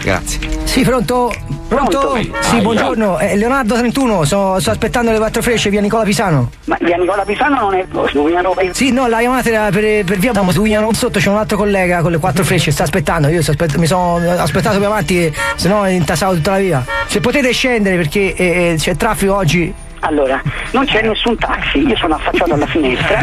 Grazie. 0.02 0.40
Sì, 0.64 0.82
pronto? 0.84 1.34
Pronto? 1.68 2.20
Sì, 2.42 2.62
buongiorno. 2.62 3.20
Eh, 3.20 3.36
Leonardo 3.36 3.76
31, 3.76 4.26
sto, 4.26 4.60
sto 4.60 4.72
aspettando 4.72 5.12
le 5.12 5.18
quattro 5.18 5.42
frecce 5.42 5.70
via 5.70 5.82
Nicola 5.82 6.04
Pisano. 6.04 6.52
Ma 6.66 6.78
via 6.82 6.98
Nicola 6.98 7.24
Pisano 7.24 7.60
non 7.62 7.76
è 7.76 7.86
Dugnano 8.12 8.54
Sì, 8.72 8.92
no, 8.92 9.08
la 9.08 9.20
chiamata 9.20 9.50
era 9.50 9.70
per, 9.70 10.04
per 10.04 10.18
via 10.20 10.32
Dugnano. 10.32 10.94
Sotto 10.94 11.20
c'è 11.20 11.30
un 11.30 11.38
altro 11.38 11.58
collega 11.58 12.02
con 12.02 12.12
le 12.12 12.20
quattro 12.20 12.44
frecce, 12.44 12.72
sta 12.72 12.84
aspettando. 12.84 13.28
Io 13.30 13.40
aspett- 13.40 13.76
mi 13.78 13.88
sono 13.88 14.18
aspettato 14.38 14.78
più 14.78 14.86
avanti, 14.86 15.34
se 15.56 15.68
no 15.68 15.88
intasavo 15.88 16.36
tutta 16.36 16.52
la 16.52 16.58
via. 16.58 16.86
Se 17.08 17.20
potete 17.20 17.52
scendere 17.52 17.96
perché 17.96 18.36
eh, 18.36 18.46
eh, 18.46 18.76
c'è 18.78 18.96
traffico 18.96 19.36
oggi. 19.36 19.74
Allora, 20.06 20.42
non 20.72 20.86
c'è 20.86 21.02
nessun 21.02 21.38
taxi, 21.38 21.80
io 21.88 21.96
sono 21.96 22.16
affacciato 22.16 22.54
alla 22.56 22.66
finestra 22.66 23.20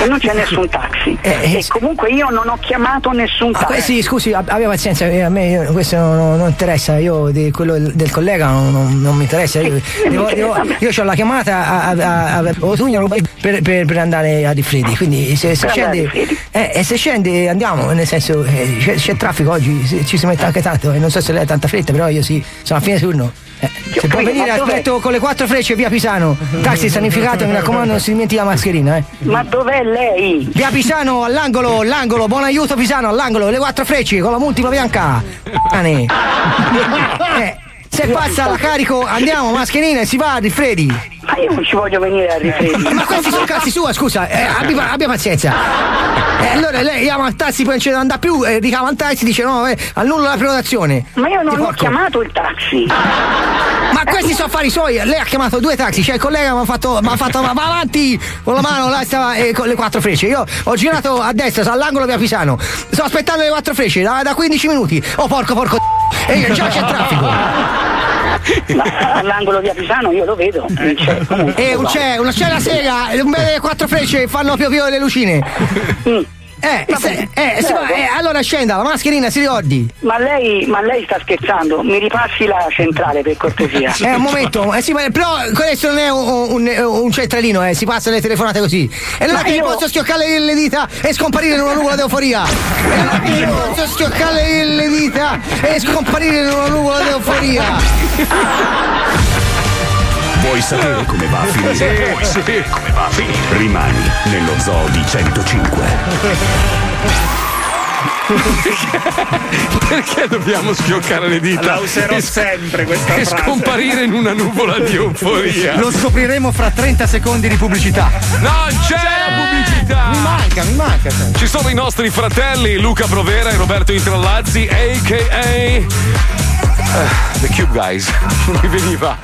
e 0.00 0.06
non 0.06 0.18
c'è 0.18 0.32
nessun 0.32 0.68
taxi. 0.68 1.18
e 1.20 1.64
comunque 1.66 2.08
io 2.10 2.28
non 2.30 2.48
ho 2.48 2.56
chiamato 2.60 3.10
nessun 3.10 3.50
Ah, 3.54 3.64
taxi. 3.64 3.80
sì, 3.80 4.02
scusi, 4.02 4.32
ab- 4.32 4.48
abbia 4.48 4.68
pazienza, 4.68 5.06
eh, 5.06 5.22
a 5.22 5.28
me 5.28 5.48
io- 5.48 5.72
questo 5.72 5.96
non, 5.96 6.36
non- 6.38 6.48
interessa, 6.48 6.98
io 6.98 7.30
di 7.30 7.50
quello 7.50 7.76
del, 7.78 8.10
collega 8.12 8.46
non, 8.46 8.70
non- 8.70 9.00
non 9.00 9.16
mi 9.16 9.22
interessa. 9.24 9.60
Io, 9.60 9.80
devo- 10.08 10.30
devo- 10.32 10.54
io 10.78 10.90
ho 10.96 11.02
la 11.02 11.14
chiamata 11.14 11.66
a, 11.66 11.88
a, 11.90 12.36
a, 12.38 12.42
Otugnano 12.60 13.08
per, 13.08 13.60
per- 13.60 13.84
per 13.84 13.98
andare 13.98 14.46
a 14.46 14.52
Rifredi, 14.52 14.96
quindi 14.96 15.34
se, 15.34 15.56
se 15.56 15.68
scende, 15.68 16.08
eh, 16.52 16.70
e 16.74 16.84
se 16.84 16.96
scende 16.96 17.48
andiamo, 17.48 17.90
nel 17.90 18.06
senso 18.06 18.44
eh, 18.44 18.76
c'è, 18.78 18.94
c'è 18.94 19.16
traffico 19.16 19.50
oggi, 19.50 20.04
ci 20.06 20.16
si 20.16 20.26
mette 20.26 20.44
anche 20.44 20.62
tanto, 20.62 20.92
e 20.92 20.98
non 21.00 21.10
so 21.10 21.20
se 21.20 21.32
lei 21.32 21.42
ha 21.42 21.46
tanta 21.46 21.66
fretta, 21.66 21.90
però 21.92 22.08
io 22.08 22.22
sì, 22.22 22.42
sono 22.62 22.78
a 22.78 22.82
fine 22.82 23.00
turno. 23.00 23.32
Eh, 23.62 23.70
se 24.00 24.08
può 24.08 24.20
venire 24.20 24.50
aspetto 24.50 24.98
con 24.98 25.12
le 25.12 25.20
quattro 25.20 25.46
frecce 25.46 25.76
via 25.76 25.88
Pisano, 25.88 26.36
taxi 26.62 26.88
sanificato, 26.88 27.46
mi 27.46 27.52
raccomando 27.52 27.92
non 27.92 28.00
si 28.00 28.10
dimentichi 28.10 28.40
la 28.40 28.46
mascherina. 28.46 28.96
Eh. 28.96 29.04
Ma 29.20 29.44
dov'è 29.44 29.84
lei? 29.84 30.50
Via 30.52 30.70
Pisano 30.70 31.22
all'angolo, 31.22 31.82
l'angolo, 31.82 32.26
buon 32.26 32.42
aiuto 32.42 32.74
Pisano 32.74 33.08
all'angolo, 33.08 33.50
le 33.50 33.58
quattro 33.58 33.84
frecce 33.84 34.18
con 34.18 34.32
la 34.32 34.38
multipla 34.38 34.70
bianca. 34.70 35.22
Ane. 35.70 36.06
Eh, 37.32 37.56
se 37.92 38.06
passa 38.06 38.48
la 38.48 38.56
carico, 38.56 39.04
andiamo, 39.04 39.52
mascherina 39.52 40.00
e 40.00 40.06
si 40.06 40.16
va 40.16 40.34
a 40.34 40.36
Rifredi. 40.38 40.86
Ma 40.86 41.36
io 41.36 41.52
non 41.52 41.62
ci 41.62 41.76
voglio 41.76 42.00
venire 42.00 42.26
a 42.28 42.38
Rifredi. 42.38 42.82
Ma 42.94 43.04
questi 43.04 43.30
sono 43.30 43.44
cazzi 43.44 43.70
sua, 43.70 43.92
scusa, 43.92 44.26
eh, 44.28 44.44
abbia, 44.44 44.92
abbia 44.92 45.06
pazienza. 45.08 45.52
E 46.40 46.46
allora 46.48 46.80
lei 46.80 47.02
chiama 47.02 47.28
il 47.28 47.36
taxi, 47.36 47.64
poi 47.64 47.72
non 47.72 47.80
ce 47.80 47.90
ne 47.90 47.96
anda 47.96 48.16
più, 48.16 48.46
e 48.46 48.60
richiama 48.60 48.88
il 48.90 48.96
taxi 48.96 49.26
dice 49.26 49.42
no, 49.44 49.66
eh, 49.66 49.76
annulla 49.92 50.30
la 50.30 50.36
prenotazione. 50.36 51.04
Ma 51.14 51.28
io 51.28 51.42
non 51.42 51.52
ho 51.52 51.64
porco. 51.64 51.74
chiamato 51.74 52.22
il 52.22 52.32
taxi. 52.32 52.86
Ma 52.86 54.04
questi 54.04 54.32
sono 54.32 54.46
affari 54.46 54.70
suoi, 54.70 54.94
lei 54.94 55.20
ha 55.20 55.24
chiamato 55.24 55.60
due 55.60 55.76
taxi, 55.76 56.02
cioè 56.02 56.14
il 56.14 56.20
collega 56.20 56.54
mi 56.54 56.60
ha 56.60 56.64
fatto, 56.64 56.98
m'ha 57.02 57.16
fatto 57.16 57.42
va 57.42 57.52
va 57.52 57.64
avanti 57.66 58.18
con 58.42 58.54
la 58.54 58.62
mano, 58.62 58.88
là 58.88 59.02
stava 59.04 59.34
eh, 59.34 59.52
con 59.52 59.68
le 59.68 59.74
quattro 59.74 60.00
frecce. 60.00 60.28
Io 60.28 60.46
ho 60.64 60.74
girato 60.76 61.20
a 61.20 61.32
destra, 61.34 61.70
all'angolo 61.70 62.06
via 62.06 62.16
Pisano. 62.16 62.58
Sto 62.58 63.02
aspettando 63.02 63.42
le 63.42 63.50
quattro 63.50 63.74
frecce 63.74 64.00
da, 64.00 64.22
da 64.24 64.34
15 64.34 64.66
minuti. 64.66 65.04
Oh 65.16 65.26
porco 65.28 65.54
porco 65.54 65.76
e 66.28 66.38
io 66.38 66.52
già 66.52 66.68
c'è 66.68 66.78
traffico. 66.80 67.24
Ma 68.74 68.84
all'angolo 69.14 69.60
via 69.60 69.74
Pisano 69.74 70.10
io 70.12 70.24
lo 70.24 70.34
vedo. 70.34 70.66
non 70.68 70.94
c'è. 70.94 71.26
Comunque, 71.26 71.64
E 71.70 71.74
un 71.74 71.84
c'è, 71.84 72.16
una 72.16 72.32
c'è 72.32 72.48
la 72.48 72.60
sega, 72.60 72.94
un 73.22 73.30
bel 73.30 73.60
quattro 73.60 73.86
frecce 73.86 74.26
fanno 74.26 74.56
più 74.56 74.68
più 74.68 74.82
le 74.88 74.98
lucine. 74.98 75.40
Eh, 76.64 76.86
se- 76.96 77.28
eh, 77.34 77.60
si 77.60 77.72
va- 77.72 77.88
eh, 77.88 78.06
allora 78.16 78.40
scenda, 78.40 78.76
la 78.76 78.84
mascherina 78.84 79.30
si 79.30 79.40
ricordi. 79.40 79.84
Ma 80.00 80.16
lei, 80.18 80.64
ma 80.66 80.80
lei 80.80 81.02
sta 81.04 81.18
scherzando? 81.20 81.82
Mi 81.82 81.98
ripassi 81.98 82.46
la 82.46 82.64
centrale 82.70 83.20
per 83.22 83.36
cortesia. 83.36 83.92
Eh, 84.00 84.14
un 84.14 84.22
momento, 84.22 84.72
eh, 84.72 84.80
sì, 84.80 84.92
ma- 84.92 85.04
però 85.12 85.26
questo 85.54 85.88
non 85.88 85.98
è 85.98 86.08
un, 86.08 86.50
un- 86.50 86.84
un 86.86 87.10
centralino, 87.10 87.66
eh, 87.66 87.74
si 87.74 87.84
passa 87.84 88.10
le 88.10 88.20
telefonate 88.20 88.60
così. 88.60 88.88
E 89.18 89.24
è 89.26 89.32
Ma 89.32 89.42
che 89.42 89.54
io- 89.54 89.64
posso 89.64 89.88
schioccare 89.88 90.38
le 90.38 90.54
dita 90.54 90.88
e 91.02 91.12
scomparire 91.12 91.54
in 91.56 91.62
una 91.62 91.74
nuvola 91.74 91.96
di 91.96 92.00
euforia. 92.02 92.44
E 92.46 92.96
non 92.96 93.08
è 93.08 93.20
che 93.22 93.46
posso 93.46 93.86
schioccare 93.88 94.64
le 94.64 94.88
dita 94.88 95.40
e 95.62 95.80
scomparire 95.80 96.42
in 96.42 96.46
una 96.52 96.68
nuvola 96.68 97.02
di 97.02 97.08
euforia. 97.08 97.64
Vuoi 100.42 100.60
sapere 100.60 101.04
come 101.06 101.26
va 101.26 101.40
a 101.40 101.46
finire? 101.46 101.74
Sì, 101.74 101.84
Vuoi 102.10 102.24
sapere 102.24 102.64
come 102.68 102.90
va 102.92 103.06
a 103.06 103.10
finire? 103.10 103.38
Rimani 103.56 104.10
nello 104.26 104.52
zoo 104.58 104.88
di 104.90 105.02
105. 105.06 105.82
Perché 109.88 110.26
dobbiamo 110.28 110.72
schioccare 110.72 111.28
le 111.28 111.40
dita? 111.40 111.62
La 111.74 111.78
userò 111.78 112.14
E- 112.14 112.20
sempre 112.22 112.84
questa 112.84 113.14
E 113.14 113.24
frase. 113.24 113.42
scomparire 113.44 114.04
in 114.04 114.12
una 114.14 114.32
nuvola 114.32 114.78
di 114.78 114.94
euforia. 114.94 115.76
Lo 115.76 115.90
scopriremo 115.92 116.50
fra 116.52 116.70
30 116.70 117.06
secondi 117.06 117.48
di 117.48 117.56
pubblicità. 117.56 118.10
Non 118.40 118.68
c'è 118.86 118.94
la 118.96 119.34
pubblicità! 119.36 120.08
Mi 120.12 120.18
manca, 120.20 120.62
mi 120.64 120.74
manca. 120.74 121.10
sai. 121.10 121.34
Ci 121.36 121.46
sono 121.46 121.68
i 121.68 121.74
nostri 121.74 122.08
fratelli 122.10 122.78
Luca 122.78 123.06
Provera 123.06 123.50
e 123.50 123.56
Roberto 123.56 123.92
Intrallazzi, 123.92 124.68
a.k.a. 124.70 126.41
eh, 126.94 127.40
The 127.40 127.48
Cube 127.48 127.72
Guys. 127.72 128.10
Mi 128.62 128.68
veniva. 128.68 129.16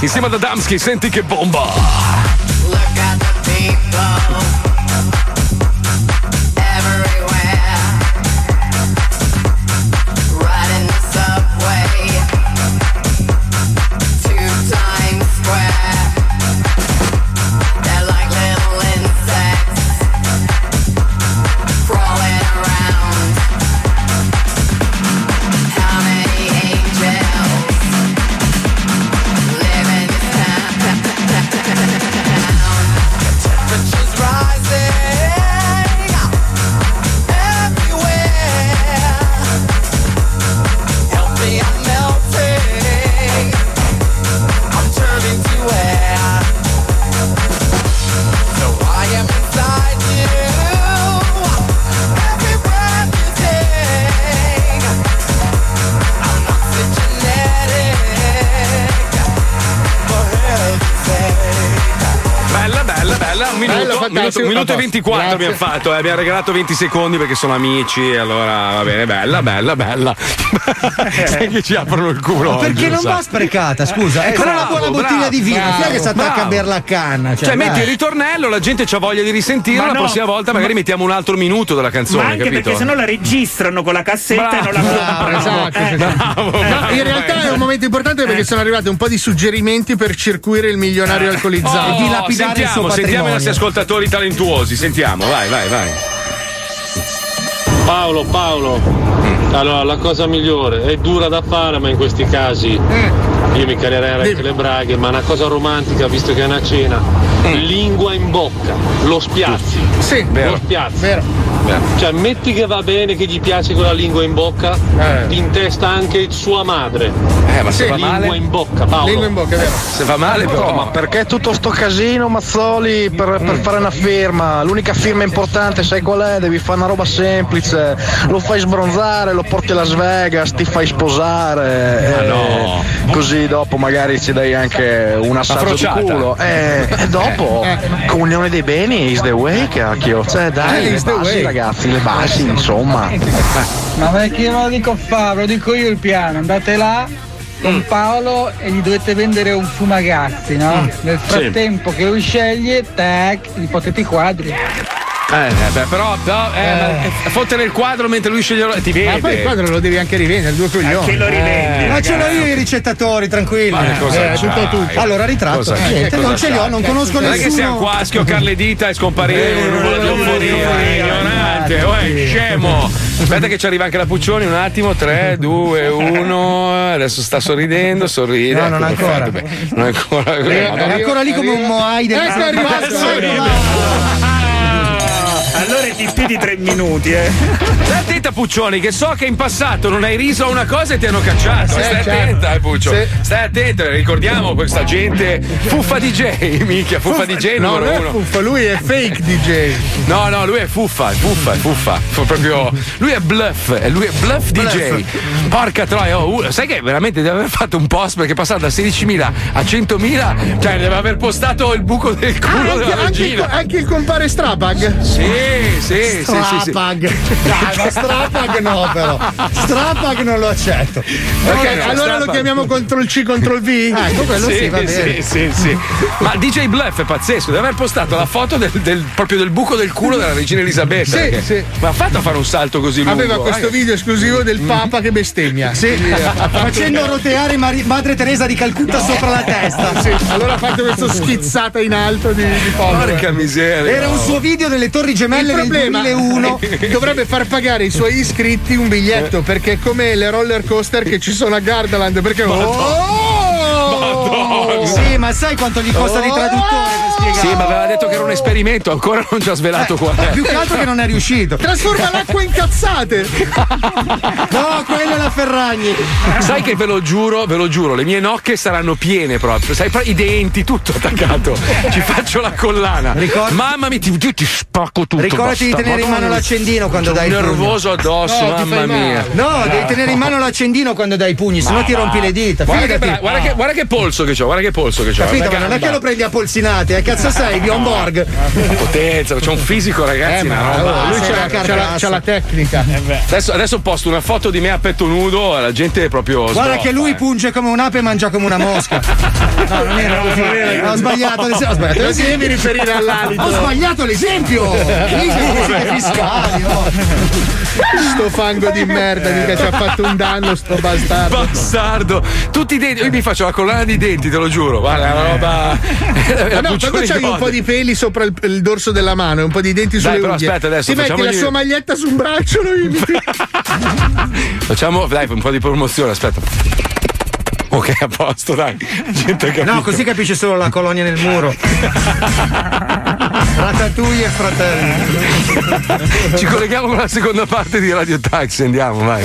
Insieme 0.00 0.26
ad 0.26 0.34
Adamski, 0.34 0.78
senti 0.78 1.08
che 1.08 1.22
bomba! 1.22 1.64
Bella, 1.64 2.78
bella, 2.92 3.16
bella, 3.44 4.38
un 4.38 4.65
Eso 64.40 64.45
minuto, 64.56 64.72
e 64.72 64.74
A 64.74 64.76
posto. 64.76 64.76
24 64.76 65.20
Grazie. 65.28 65.34
abbiamo 65.34 65.54
fatto, 65.56 65.94
eh, 65.94 65.98
abbiamo 65.98 66.16
regalato 66.18 66.52
20 66.52 66.74
secondi 66.74 67.16
perché 67.16 67.34
sono 67.34 67.54
amici, 67.54 68.10
e 68.10 68.16
allora 68.16 68.72
va 68.76 68.82
bene, 68.84 69.06
bella, 69.06 69.42
bella, 69.42 69.76
bella. 69.76 70.14
Sai 71.26 71.48
che 71.48 71.62
ci 71.62 71.74
aprono 71.74 72.08
il 72.08 72.20
culo. 72.20 72.52
Ma 72.52 72.56
perché 72.58 72.86
oggi, 72.86 72.88
non 72.90 73.02
va 73.02 73.22
sprecata? 73.22 73.84
Scusa, 73.86 74.24
Eh, 74.26 74.32
è 74.32 74.34
come 74.34 74.50
una 74.50 74.60
bravo, 74.64 74.76
buona 74.76 74.90
bottiglia 74.90 75.16
bravo, 75.18 75.30
di 75.30 75.40
vino. 75.40 75.56
bravo, 75.56 75.76
Chi 75.76 75.82
è 75.82 75.90
che 75.92 75.98
si 76.00 76.08
attacca 76.08 76.30
a 76.30 76.34
bravo. 76.34 76.48
berla 76.50 76.74
a 76.76 76.82
canna? 76.82 77.36
Cioè, 77.36 77.54
metti 77.54 77.80
il 77.80 77.86
ritornello, 77.86 78.48
la 78.48 78.58
gente 78.60 78.84
ha 78.88 78.98
voglia 78.98 79.22
di 79.22 79.30
risentire, 79.30 79.78
Ma 79.78 79.86
la 79.86 79.92
no, 79.92 79.98
prossima 80.00 80.24
volta 80.24 80.52
magari 80.52 80.74
mettiamo 80.74 81.04
un 81.04 81.10
altro 81.10 81.36
minuto 81.36 81.74
della 81.74 81.90
canzone, 81.90 82.22
Ma 82.22 82.28
anche 82.30 82.44
capito? 82.44 82.62
perché 82.62 82.78
sennò 82.78 82.94
la 82.94 83.04
registrano 83.04 83.82
con 83.82 83.92
la 83.92 84.02
cassetta 84.02 84.58
e 84.58 84.62
non 84.62 84.72
la 84.72 84.80
comprano. 84.80 85.38
Esatto, 85.38 85.78
Eh. 85.78 86.68
No, 86.68 86.90
in 86.90 87.02
realtà 87.02 87.42
è 87.42 87.50
un 87.50 87.58
momento 87.58 87.84
importante 87.84 88.24
perché 88.24 88.44
sono 88.44 88.60
arrivati 88.60 88.88
un 88.88 88.96
po' 88.96 89.08
di 89.08 89.18
suggerimenti 89.18 89.96
per 89.96 90.14
circuire 90.14 90.68
il 90.68 90.76
milionario 90.76 91.30
alcolizzato. 91.30 91.92
Oh, 91.92 92.30
sentiamo, 92.30 92.88
sentiamo 92.90 93.28
i 93.28 93.32
nostri 93.32 93.50
ascoltatori 93.50 94.08
talentuosi, 94.08 94.44
sentiamo, 94.76 95.26
vai, 95.26 95.48
vai, 95.48 95.68
vai. 95.68 95.90
Paolo, 97.84 98.24
Paolo, 98.24 98.80
allora 99.50 99.82
la 99.82 99.96
cosa 99.96 100.28
migliore 100.28 100.84
è 100.84 100.96
dura 100.98 101.28
da 101.28 101.42
fare, 101.42 101.80
ma 101.80 101.88
in 101.88 101.96
questi 101.96 102.24
casi 102.26 102.68
io 102.68 103.66
mi 103.66 103.76
calerei 103.76 104.30
anche 104.30 104.42
le 104.42 104.52
braghe, 104.52 104.96
ma 104.96 105.08
una 105.08 105.22
cosa 105.22 105.48
romantica, 105.48 106.06
visto 106.06 106.32
che 106.32 106.42
è 106.42 106.44
una 106.44 106.62
cena, 106.62 107.02
lingua 107.66 108.14
in 108.14 108.30
bocca, 108.30 108.74
lo 109.04 109.20
spiazzi. 109.20 109.78
Sì, 109.98 110.26
lo 110.32 110.56
spiazzi. 110.56 111.06
Cioè, 111.96 112.12
metti 112.12 112.52
che 112.52 112.66
va 112.66 112.82
bene, 112.82 113.16
che 113.16 113.24
gli 113.26 113.40
piace 113.40 113.74
quella 113.74 113.92
lingua 113.92 114.22
in 114.22 114.34
bocca, 114.34 114.78
ti 115.28 115.36
intesta 115.36 115.88
anche 115.88 116.30
sua 116.30 116.62
madre. 116.62 117.10
Eh, 117.56 117.62
ma 117.62 117.70
se 117.72 117.84
Sì, 117.84 117.90
va 117.90 117.96
lingua 117.96 118.18
male? 118.18 118.36
in 118.36 118.50
bocca, 118.50 118.84
Paolo. 118.84 119.06
Lingua 119.06 119.26
in 119.26 119.34
bocca, 119.34 119.54
è 119.54 119.58
vero. 119.58 119.70
Se 119.70 120.04
va 120.04 120.16
male, 120.16 120.44
però. 120.46 120.72
ma 120.74 120.86
perché 120.88 121.24
tutto 121.26 121.52
sto 121.52 121.70
casino, 121.70 122.28
Mazzoli, 122.28 123.10
per, 123.10 123.40
per 123.44 123.56
fare 123.56 123.78
una 123.78 123.90
firma? 123.90 124.62
L'unica 124.62 124.92
firma 124.92 125.24
importante, 125.24 125.82
sai 125.82 126.02
qual 126.02 126.20
è? 126.20 126.38
Devi 126.38 126.58
fare 126.58 126.78
una 126.78 126.86
roba 126.86 127.04
semplice. 127.04 127.96
Lo 128.28 128.38
fai 128.38 128.60
sbronzare, 128.60 129.32
lo 129.32 129.42
porti 129.42 129.72
a 129.72 129.74
Las 129.74 129.94
Vegas, 129.94 130.52
ti 130.52 130.64
fai 130.64 130.86
sposare. 130.86 132.14
Ma 132.16 132.22
e 132.22 132.26
no. 132.26 132.84
Così 133.12 133.46
dopo 133.48 133.76
magari 133.76 134.20
ci 134.20 134.32
dai 134.32 134.54
anche 134.54 135.16
un 135.20 135.36
assaggio 135.36 135.74
di 135.74 135.86
culo. 135.86 136.36
E, 136.36 136.86
e 136.96 137.08
dopo, 137.08 137.35
comunione 138.06 138.48
dei 138.48 138.62
beni 138.62 139.12
is 139.12 139.20
the 139.20 139.30
way, 139.30 139.68
cacchio. 139.68 140.24
Cioè, 140.26 140.50
dai, 140.50 140.78
Eh, 140.86 140.90
le 140.90 140.96
is 140.96 141.02
the 141.02 141.12
basi, 141.12 141.32
way. 141.34 141.42
ragazzi, 141.42 141.90
le 141.90 141.98
basi, 141.98 142.42
insomma. 142.42 143.10
Ma 143.98 144.06
perché 144.08 144.42
io 144.42 144.50
non 144.50 144.62
lo 144.64 144.68
dico 144.68 144.94
fa, 144.96 145.34
ve 145.34 145.42
lo 145.42 145.46
dico 145.46 145.74
io 145.74 145.88
il 145.88 145.96
piano, 145.98 146.38
andate 146.38 146.76
là 146.76 147.06
con 147.62 147.82
Paolo 147.88 148.52
e 148.58 148.70
gli 148.70 148.80
dovete 148.82 149.14
vendere 149.14 149.52
un 149.52 149.64
fumagazzi, 149.64 150.56
no? 150.56 150.88
Nel 151.02 151.18
frattempo 151.18 151.90
che 151.94 152.04
lui 152.04 152.20
sceglie, 152.20 152.84
tac, 152.94 153.48
gli 153.54 153.66
potete 153.66 154.00
i 154.00 154.04
quadri. 154.04 154.54
Eh, 155.28 155.48
eh, 155.48 155.70
beh, 155.72 155.86
però, 155.90 156.16
però 156.22 156.50
eh, 156.54 156.60
ma, 156.62 157.02
eh, 157.02 157.30
fottere 157.30 157.64
il 157.64 157.72
quadro 157.72 158.08
mentre 158.08 158.30
lui 158.30 158.42
sceglie 158.42 158.80
ti 158.80 158.92
vede. 158.92 159.10
Ma 159.10 159.18
poi 159.18 159.34
il 159.34 159.42
quadro 159.42 159.66
lo 159.66 159.80
devi 159.80 159.98
anche 159.98 160.16
rivendere, 160.16 160.54
due 160.54 160.70
coglioni. 160.70 161.04
Che 161.04 161.16
lo 161.16 161.26
rivendi, 161.26 161.88
Ma 161.88 162.00
ce 162.00 162.16
l'ho 162.16 162.26
io 162.28 162.46
i 162.46 162.54
ricettatori. 162.54 163.28
Ma 163.28 163.38
Eh, 163.40 163.98
c'hai? 164.08 164.38
tutto 164.38 164.68
tutto. 164.68 165.00
Allora, 165.00 165.24
ritratto. 165.24 165.56
Cosa- 165.58 165.74
Niente, 165.74 166.14
cosa 166.16 166.28
non 166.28 166.36
ce 166.36 166.50
li 166.50 166.56
ho, 166.56 166.68
non 166.68 166.80
conosco 166.82 167.18
Non 167.18 167.30
è 167.32 167.36
che 167.36 167.44
nessuno. 167.46 167.54
siamo 167.56 167.76
qua 167.78 167.98
a 167.98 168.04
schioccare 168.04 168.44
le 168.44 168.54
dita 168.54 168.88
e 168.88 168.94
scomparire 168.94 169.50
in 169.50 169.56
un 169.66 169.72
nuvola 169.72 169.96
di 169.98 170.06
euforia. 170.06 170.78
eh, 170.80 170.98
Ignorante, 171.00 171.74
uè, 171.74 172.26
scemo. 172.26 172.90
Aspetta 173.18 173.46
che 173.48 173.58
ci 173.58 173.66
arriva 173.66 173.82
anche 173.84 173.96
la 173.96 174.06
Puccioni, 174.06 174.46
un 174.46 174.54
attimo. 174.54 174.94
3, 174.94 175.38
2, 175.40 175.88
1. 175.88 176.92
Adesso 176.92 177.20
sta 177.22 177.40
sorridendo, 177.40 178.06
sorride. 178.06 178.60
No, 178.60 178.68
non 178.78 178.84
Ecco, 178.88 179.06
ancora. 179.06 179.30
Non 179.74 179.86
ancora. 179.86 180.36
È 180.36 180.70
ancora 180.92 181.22
lì 181.22 181.32
come 181.34 181.50
un 181.50 181.66
Moai 181.66 182.06
del 182.06 182.16
Ecco, 182.18 182.38
è 182.38 182.42
arrivato. 182.42 184.35
Allora 185.58 185.86
è 185.86 185.94
di 185.96 186.08
più 186.12 186.26
di 186.26 186.36
tre 186.38 186.56
minuti, 186.58 187.12
eh. 187.12 187.30
Stai 187.84 187.98
attenta, 187.98 188.30
Puccioni, 188.32 188.78
che 188.78 188.92
so 188.92 189.14
che 189.16 189.24
in 189.24 189.36
passato 189.36 189.88
non 189.88 190.04
hai 190.04 190.16
riso 190.16 190.44
a 190.44 190.48
una 190.48 190.66
cosa 190.66 190.94
e 190.94 190.98
ti 190.98 191.06
hanno 191.06 191.20
cacciato. 191.20 191.68
Sì, 191.72 191.80
Stai 191.80 191.84
certo. 191.94 192.10
attenta, 192.10 192.52
eh, 192.54 192.60
Puccio. 192.60 192.90
Sì. 192.92 193.06
Stai 193.22 193.44
attenta, 193.44 193.88
ricordiamo 193.88 194.54
questa 194.54 194.84
gente. 194.84 195.40
Fuffa 195.40 195.98
DJ, 195.98 196.60
minchia, 196.66 197.00
Fuffa 197.00 197.24
DJ 197.24 197.56
No, 197.58 197.78
numero 197.78 198.00
uno. 198.00 198.10
fuffa, 198.10 198.40
lui 198.40 198.64
è 198.64 198.76
fake 198.82 199.22
DJ. 199.22 199.72
No, 200.06 200.28
no, 200.28 200.44
lui 200.46 200.58
è 200.58 200.66
fuffa, 200.66 201.10
è 201.10 201.14
fuffa, 201.14 201.52
è 201.54 201.56
fuffa. 201.56 202.00
Fa 202.06 202.22
proprio. 202.22 202.70
Lui 202.98 203.12
è 203.12 203.18
bluff, 203.20 203.70
eh, 203.80 203.88
lui 203.88 204.04
è 204.06 204.10
bluff 204.20 204.50
DJ. 204.50 205.04
Porca 205.48 205.86
troia, 205.86 206.18
oh, 206.18 206.44
uh, 206.46 206.50
sai 206.50 206.66
che 206.66 206.80
veramente 206.82 207.22
deve 207.22 207.38
aver 207.38 207.48
fatto 207.50 207.76
un 207.78 207.86
post 207.86 208.16
perché 208.16 208.32
è 208.32 208.34
passato 208.34 208.60
da 208.60 208.68
16.000 208.68 209.30
a 209.52 209.60
100.000, 209.62 210.60
cioè 210.60 210.78
deve 210.78 210.94
aver 210.94 211.16
postato 211.16 211.72
il 211.72 211.82
buco 211.82 212.12
del 212.12 212.36
Ah, 212.40 212.46
culo 212.46 212.72
anche, 212.72 212.84
della 212.84 213.02
anche 213.04 213.24
il, 213.26 213.40
anche 213.48 213.76
il 213.78 213.84
compare 213.86 214.28
Strapag? 214.28 215.00
Sì, 215.00 215.22
sì, 215.80 215.80
sì, 215.80 216.24
sì, 216.24 216.24
sì. 216.24 216.70
Strapag. 216.70 217.10
Dai, 217.42 217.76
ma 217.76 217.90
Strapag 217.90 218.58
no, 218.58 218.90
però. 218.92 219.18
Strapag 219.52 220.20
non 220.20 220.38
lo 220.38 220.48
accetto. 220.48 220.98
Ok, 221.00 221.04
no, 221.76 221.82
allora 221.84 222.18
lo 222.18 222.22
Strapag. 222.22 222.30
chiamiamo 222.30 222.66
Ctrl 222.66 223.06
C, 223.06 223.22
Ctrl 223.22 223.60
V? 223.60 223.68
Ecco, 223.68 224.22
quello 224.24 224.48
sì, 224.50 224.68
va 224.68 224.78
bene. 224.78 225.22
Sì, 225.22 225.22
sì, 225.22 225.50
sì. 225.54 225.78
Ma 226.18 226.34
DJ 226.36 226.66
Bluff 226.66 227.00
è 227.00 227.04
pazzesco, 227.04 227.50
deve 227.50 227.66
aver 227.66 227.74
postato 227.74 228.16
la 228.16 228.26
foto 228.26 228.56
del, 228.56 228.70
del- 228.70 229.04
proprio 229.14 229.38
del 229.38 229.50
buco 229.50 229.76
del 229.76 229.92
culo 229.92 230.16
della 230.16 230.32
regina 230.32 230.60
Elisabetta. 230.60 231.16
Sì, 231.16 231.40
sì. 231.44 231.64
Ma 231.80 231.88
ha 231.88 231.92
fatto 231.92 232.18
a 232.18 232.20
fare 232.20 232.36
un 232.36 232.44
salto 232.44 232.80
così 232.80 233.02
lungo? 233.02 233.22
Aveva 233.22 233.40
questo 233.40 233.68
eh? 233.68 233.70
video 233.70 233.94
esclusivo 233.94 234.42
del 234.42 234.60
Papa 234.60 235.00
che 235.00 235.12
bestemmia. 235.12 235.74
Sì, 235.74 235.96
facendo 236.50 237.06
roteare 237.06 237.56
Mari- 237.56 237.84
Madre 237.84 238.14
Teresa 238.14 238.46
di 238.46 238.54
Calcutta 238.54 239.00
sopra 239.02 239.30
la 239.30 239.42
testa. 239.42 240.00
Sì, 240.00 240.10
allora 240.28 240.54
ha 240.54 240.58
fatto 240.58 240.82
questa 240.82 241.12
schizzata 241.12 241.80
in 241.80 241.92
alto 241.92 242.32
di, 242.32 242.42
di. 242.44 242.70
Porca 242.76 243.30
miseria. 243.30 243.90
Era 243.90 244.08
un 244.08 244.18
suo 244.18 244.40
video 244.40 244.68
delle 244.68 244.90
Torri 244.90 245.12
Il 245.12 245.16
Gemelle 245.36 245.54
del 245.54 245.66
problema 245.66 246.00
2001. 246.02 246.60
dovrebbe 246.90 247.24
far 247.26 247.46
pagare 247.46 247.84
ai 247.84 247.90
suoi 247.90 248.18
iscritti 248.18 248.74
un 248.76 248.88
biglietto 248.88 249.42
perché 249.42 249.72
è 249.72 249.78
come 249.78 250.14
le 250.14 250.30
roller 250.30 250.64
coaster 250.64 251.02
che 251.04 251.18
ci 251.18 251.32
sono 251.32 251.54
a 251.54 251.60
Gardaland 251.60 252.20
perché 252.22 252.44
oh! 252.44 253.26
Sì, 254.84 255.16
ma 255.18 255.32
sai 255.32 255.56
quanto 255.56 255.82
gli 255.82 255.92
costa 255.92 256.20
di 256.20 256.30
traduttore 256.30 257.05
per 257.26 257.34
spiegare? 257.34 257.48
Sì, 257.48 257.54
ma 257.56 257.64
aveva 257.64 257.86
detto 257.86 258.06
che 258.08 258.14
era 258.14 258.24
un 258.24 258.30
esperimento, 258.30 258.90
ancora 258.90 259.26
non 259.30 259.40
ci 259.40 259.50
ha 259.50 259.54
svelato 259.54 259.96
qual 259.96 260.16
è. 260.16 260.30
Più 260.30 260.42
che 260.42 260.54
altro 260.54 260.78
che 260.78 260.84
non 260.84 261.00
è 261.00 261.06
riuscito. 261.06 261.56
trasforma 261.56 262.10
l'acqua 262.12 262.42
in 262.42 262.50
cazzate 262.50 263.26
No, 264.50 264.84
quella 264.86 265.14
è 265.14 265.18
la 265.18 265.30
Ferragni. 265.30 265.94
Sai 266.38 266.62
che 266.62 266.74
ve 266.76 266.86
lo 266.86 267.02
giuro, 267.02 267.44
ve 267.46 267.56
lo 267.56 267.68
giuro, 267.68 267.94
le 267.94 268.04
mie 268.04 268.20
nocche 268.20 268.56
saranno 268.56 268.94
piene 268.94 269.38
proprio. 269.38 269.74
Sai, 269.74 269.90
i 270.04 270.14
denti, 270.14 270.64
tutto 270.64 270.92
attaccato. 270.94 271.56
Ci 271.90 272.00
faccio 272.00 272.40
la 272.40 272.52
collana. 272.52 273.12
Ricordi- 273.12 273.54
Mamma 273.54 273.88
mia, 273.88 273.98
ti, 273.98 274.16
ti 274.18 274.44
spacco 274.44 275.06
tutto. 275.06 275.22
Ricordati 275.22 275.66
di 275.66 275.74
tenere 275.74 276.00
in 276.02 276.08
mano 276.08 276.20
Madonna, 276.20 276.34
l'accendino 276.36 276.88
quando 276.88 277.08
sono 277.08 277.18
dai 277.20 277.28
pugno. 277.30 277.40
nervoso 277.40 277.90
addosso, 277.92 278.44
No, 278.46 278.64
mamma 278.64 278.86
mia. 278.86 279.26
No, 279.32 279.64
devi 279.68 279.84
tenere 279.86 280.12
in 280.12 280.18
mano 280.18 280.38
l'accendino 280.38 280.94
quando 280.94 281.16
dai 281.16 281.32
i 281.32 281.34
pugni, 281.34 281.60
sennò 281.60 281.82
ti 281.84 281.94
rompi 281.94 282.20
le 282.20 282.32
dita. 282.32 282.64
Guarda 282.64 282.98
che, 282.98 283.18
guarda, 283.20 283.40
che, 283.40 283.52
guarda 283.54 283.72
che 283.72 283.86
polso 283.86 284.24
che 284.24 284.40
ho, 284.40 284.44
guarda 284.44 284.62
che 284.62 284.70
polso 284.70 285.02
che 285.02 285.10
ho. 285.10 285.14
Capito? 285.14 285.50
Ma 285.50 285.58
non 285.58 285.72
è 285.72 285.78
che 285.78 285.90
lo 285.90 285.98
prendi 285.98 286.22
a 286.22 286.28
polsinate, 286.28 286.96
eh? 286.98 287.02
Cazzo 287.16 287.30
sei, 287.30 287.60
Bjorn 287.60 287.82
Borg? 287.82 288.26
Potenza, 288.76 289.36
c'è 289.36 289.48
un 289.48 289.56
fisico, 289.56 290.04
ragazzi. 290.04 290.44
Eh, 290.44 290.48
ma 290.48 290.84
oh, 290.84 291.08
lui 291.08 291.20
c'ha, 291.20 291.28
una 291.32 291.46
c'ha 291.46 291.74
la, 291.74 291.94
c'ha 291.96 292.08
la 292.10 292.20
tecnica 292.20 292.84
Adesso, 293.26 293.52
adesso 293.54 293.78
posto 293.80 294.10
una 294.10 294.20
foto 294.20 294.50
di 294.50 294.60
me 294.60 294.68
a 294.68 294.78
petto 294.78 295.06
nudo, 295.06 295.58
la 295.58 295.72
gente 295.72 296.04
è 296.04 296.08
proprio. 296.10 296.52
Guarda 296.52 296.76
che 296.76 296.92
lui 296.92 297.12
eh. 297.12 297.14
punge 297.14 297.52
come 297.52 297.70
un'ape 297.70 297.98
e 297.98 298.00
mangia 298.02 298.28
come 298.28 298.44
una 298.44 298.58
mosca. 298.58 299.00
No, 299.66 299.82
non 299.82 299.98
era 299.98 300.18
così. 300.18 300.42
No, 300.80 300.90
ho 300.92 300.96
sbagliato 300.96 301.46
l'esempio. 301.48 301.68
Ho 301.68 301.74
sbagliato 301.74 301.98
non 301.98 302.06
l'esempio. 302.06 302.38
devi 302.38 302.46
riferire 302.46 302.92
all'alito 302.92 303.42
Ho 303.42 303.50
sbagliato 303.50 304.04
l'esempio! 304.04 304.70
Fiscali, 305.96 306.64
sto 308.14 308.30
fango 308.30 308.70
di 308.70 308.84
merda 308.84 309.30
mica 309.30 309.56
ci 309.56 309.62
ha 309.62 309.72
fatto 309.72 310.04
un 310.04 310.16
danno 310.16 310.54
sto 310.54 310.76
bastardo 310.76 311.36
Bastardo! 311.36 312.22
Tutti 312.52 312.74
i 312.74 312.78
denti, 312.78 313.02
io 313.02 313.10
mi 313.10 313.22
faccio 313.22 313.44
la 313.44 313.52
collana 313.52 313.84
di 313.84 313.96
denti, 313.96 314.30
te 314.30 314.36
lo 314.36 314.48
giuro. 314.48 314.80
Guarda, 314.80 315.12
la 315.14 315.22
roba. 315.30 315.78
Ma 316.52 316.60
no, 316.60 316.76
quando 316.78 317.05
c'hai 317.06 317.22
un 317.22 317.36
po' 317.38 317.50
di 317.50 317.62
peli 317.62 317.94
sopra 317.94 318.24
il, 318.24 318.34
il 318.42 318.62
dorso 318.62 318.92
della 318.92 319.14
mano 319.14 319.40
e 319.40 319.44
un 319.44 319.50
po' 319.50 319.60
di 319.60 319.72
denti 319.72 319.98
sulle 319.98 320.12
Dai, 320.12 320.20
però 320.20 320.32
unghie, 320.32 320.48
aspetta, 320.48 320.66
adesso 320.66 320.92
ti 320.92 320.98
metti 320.98 321.22
la 321.22 321.32
sua 321.32 321.50
maglietta 321.50 321.94
su 321.94 322.08
un 322.08 322.16
braccio 322.16 322.62
lo 322.62 322.74
imiti. 322.74 323.12
Facciamo, 324.66 325.06
dai, 325.06 325.26
un 325.28 325.40
po' 325.40 325.50
di 325.50 325.60
promozione, 325.60 326.10
aspetta. 326.10 326.40
Ok, 327.68 327.92
a 328.00 328.08
posto, 328.08 328.54
dai. 328.54 328.76
No, 329.64 329.82
così 329.82 330.02
capisce 330.02 330.34
solo 330.34 330.56
la 330.56 330.70
colonia 330.70 331.02
nel 331.02 331.18
muro. 331.18 331.54
Ratatouille 333.56 334.24
e 334.24 334.28
fratelli. 334.28 334.94
Ci 336.36 336.46
colleghiamo 336.46 336.86
con 336.86 336.96
la 336.96 337.08
seconda 337.08 337.44
parte 337.44 337.80
di 337.80 337.92
Radio 337.92 338.18
Taxi, 338.18 338.62
andiamo, 338.64 339.04
vai. 339.04 339.24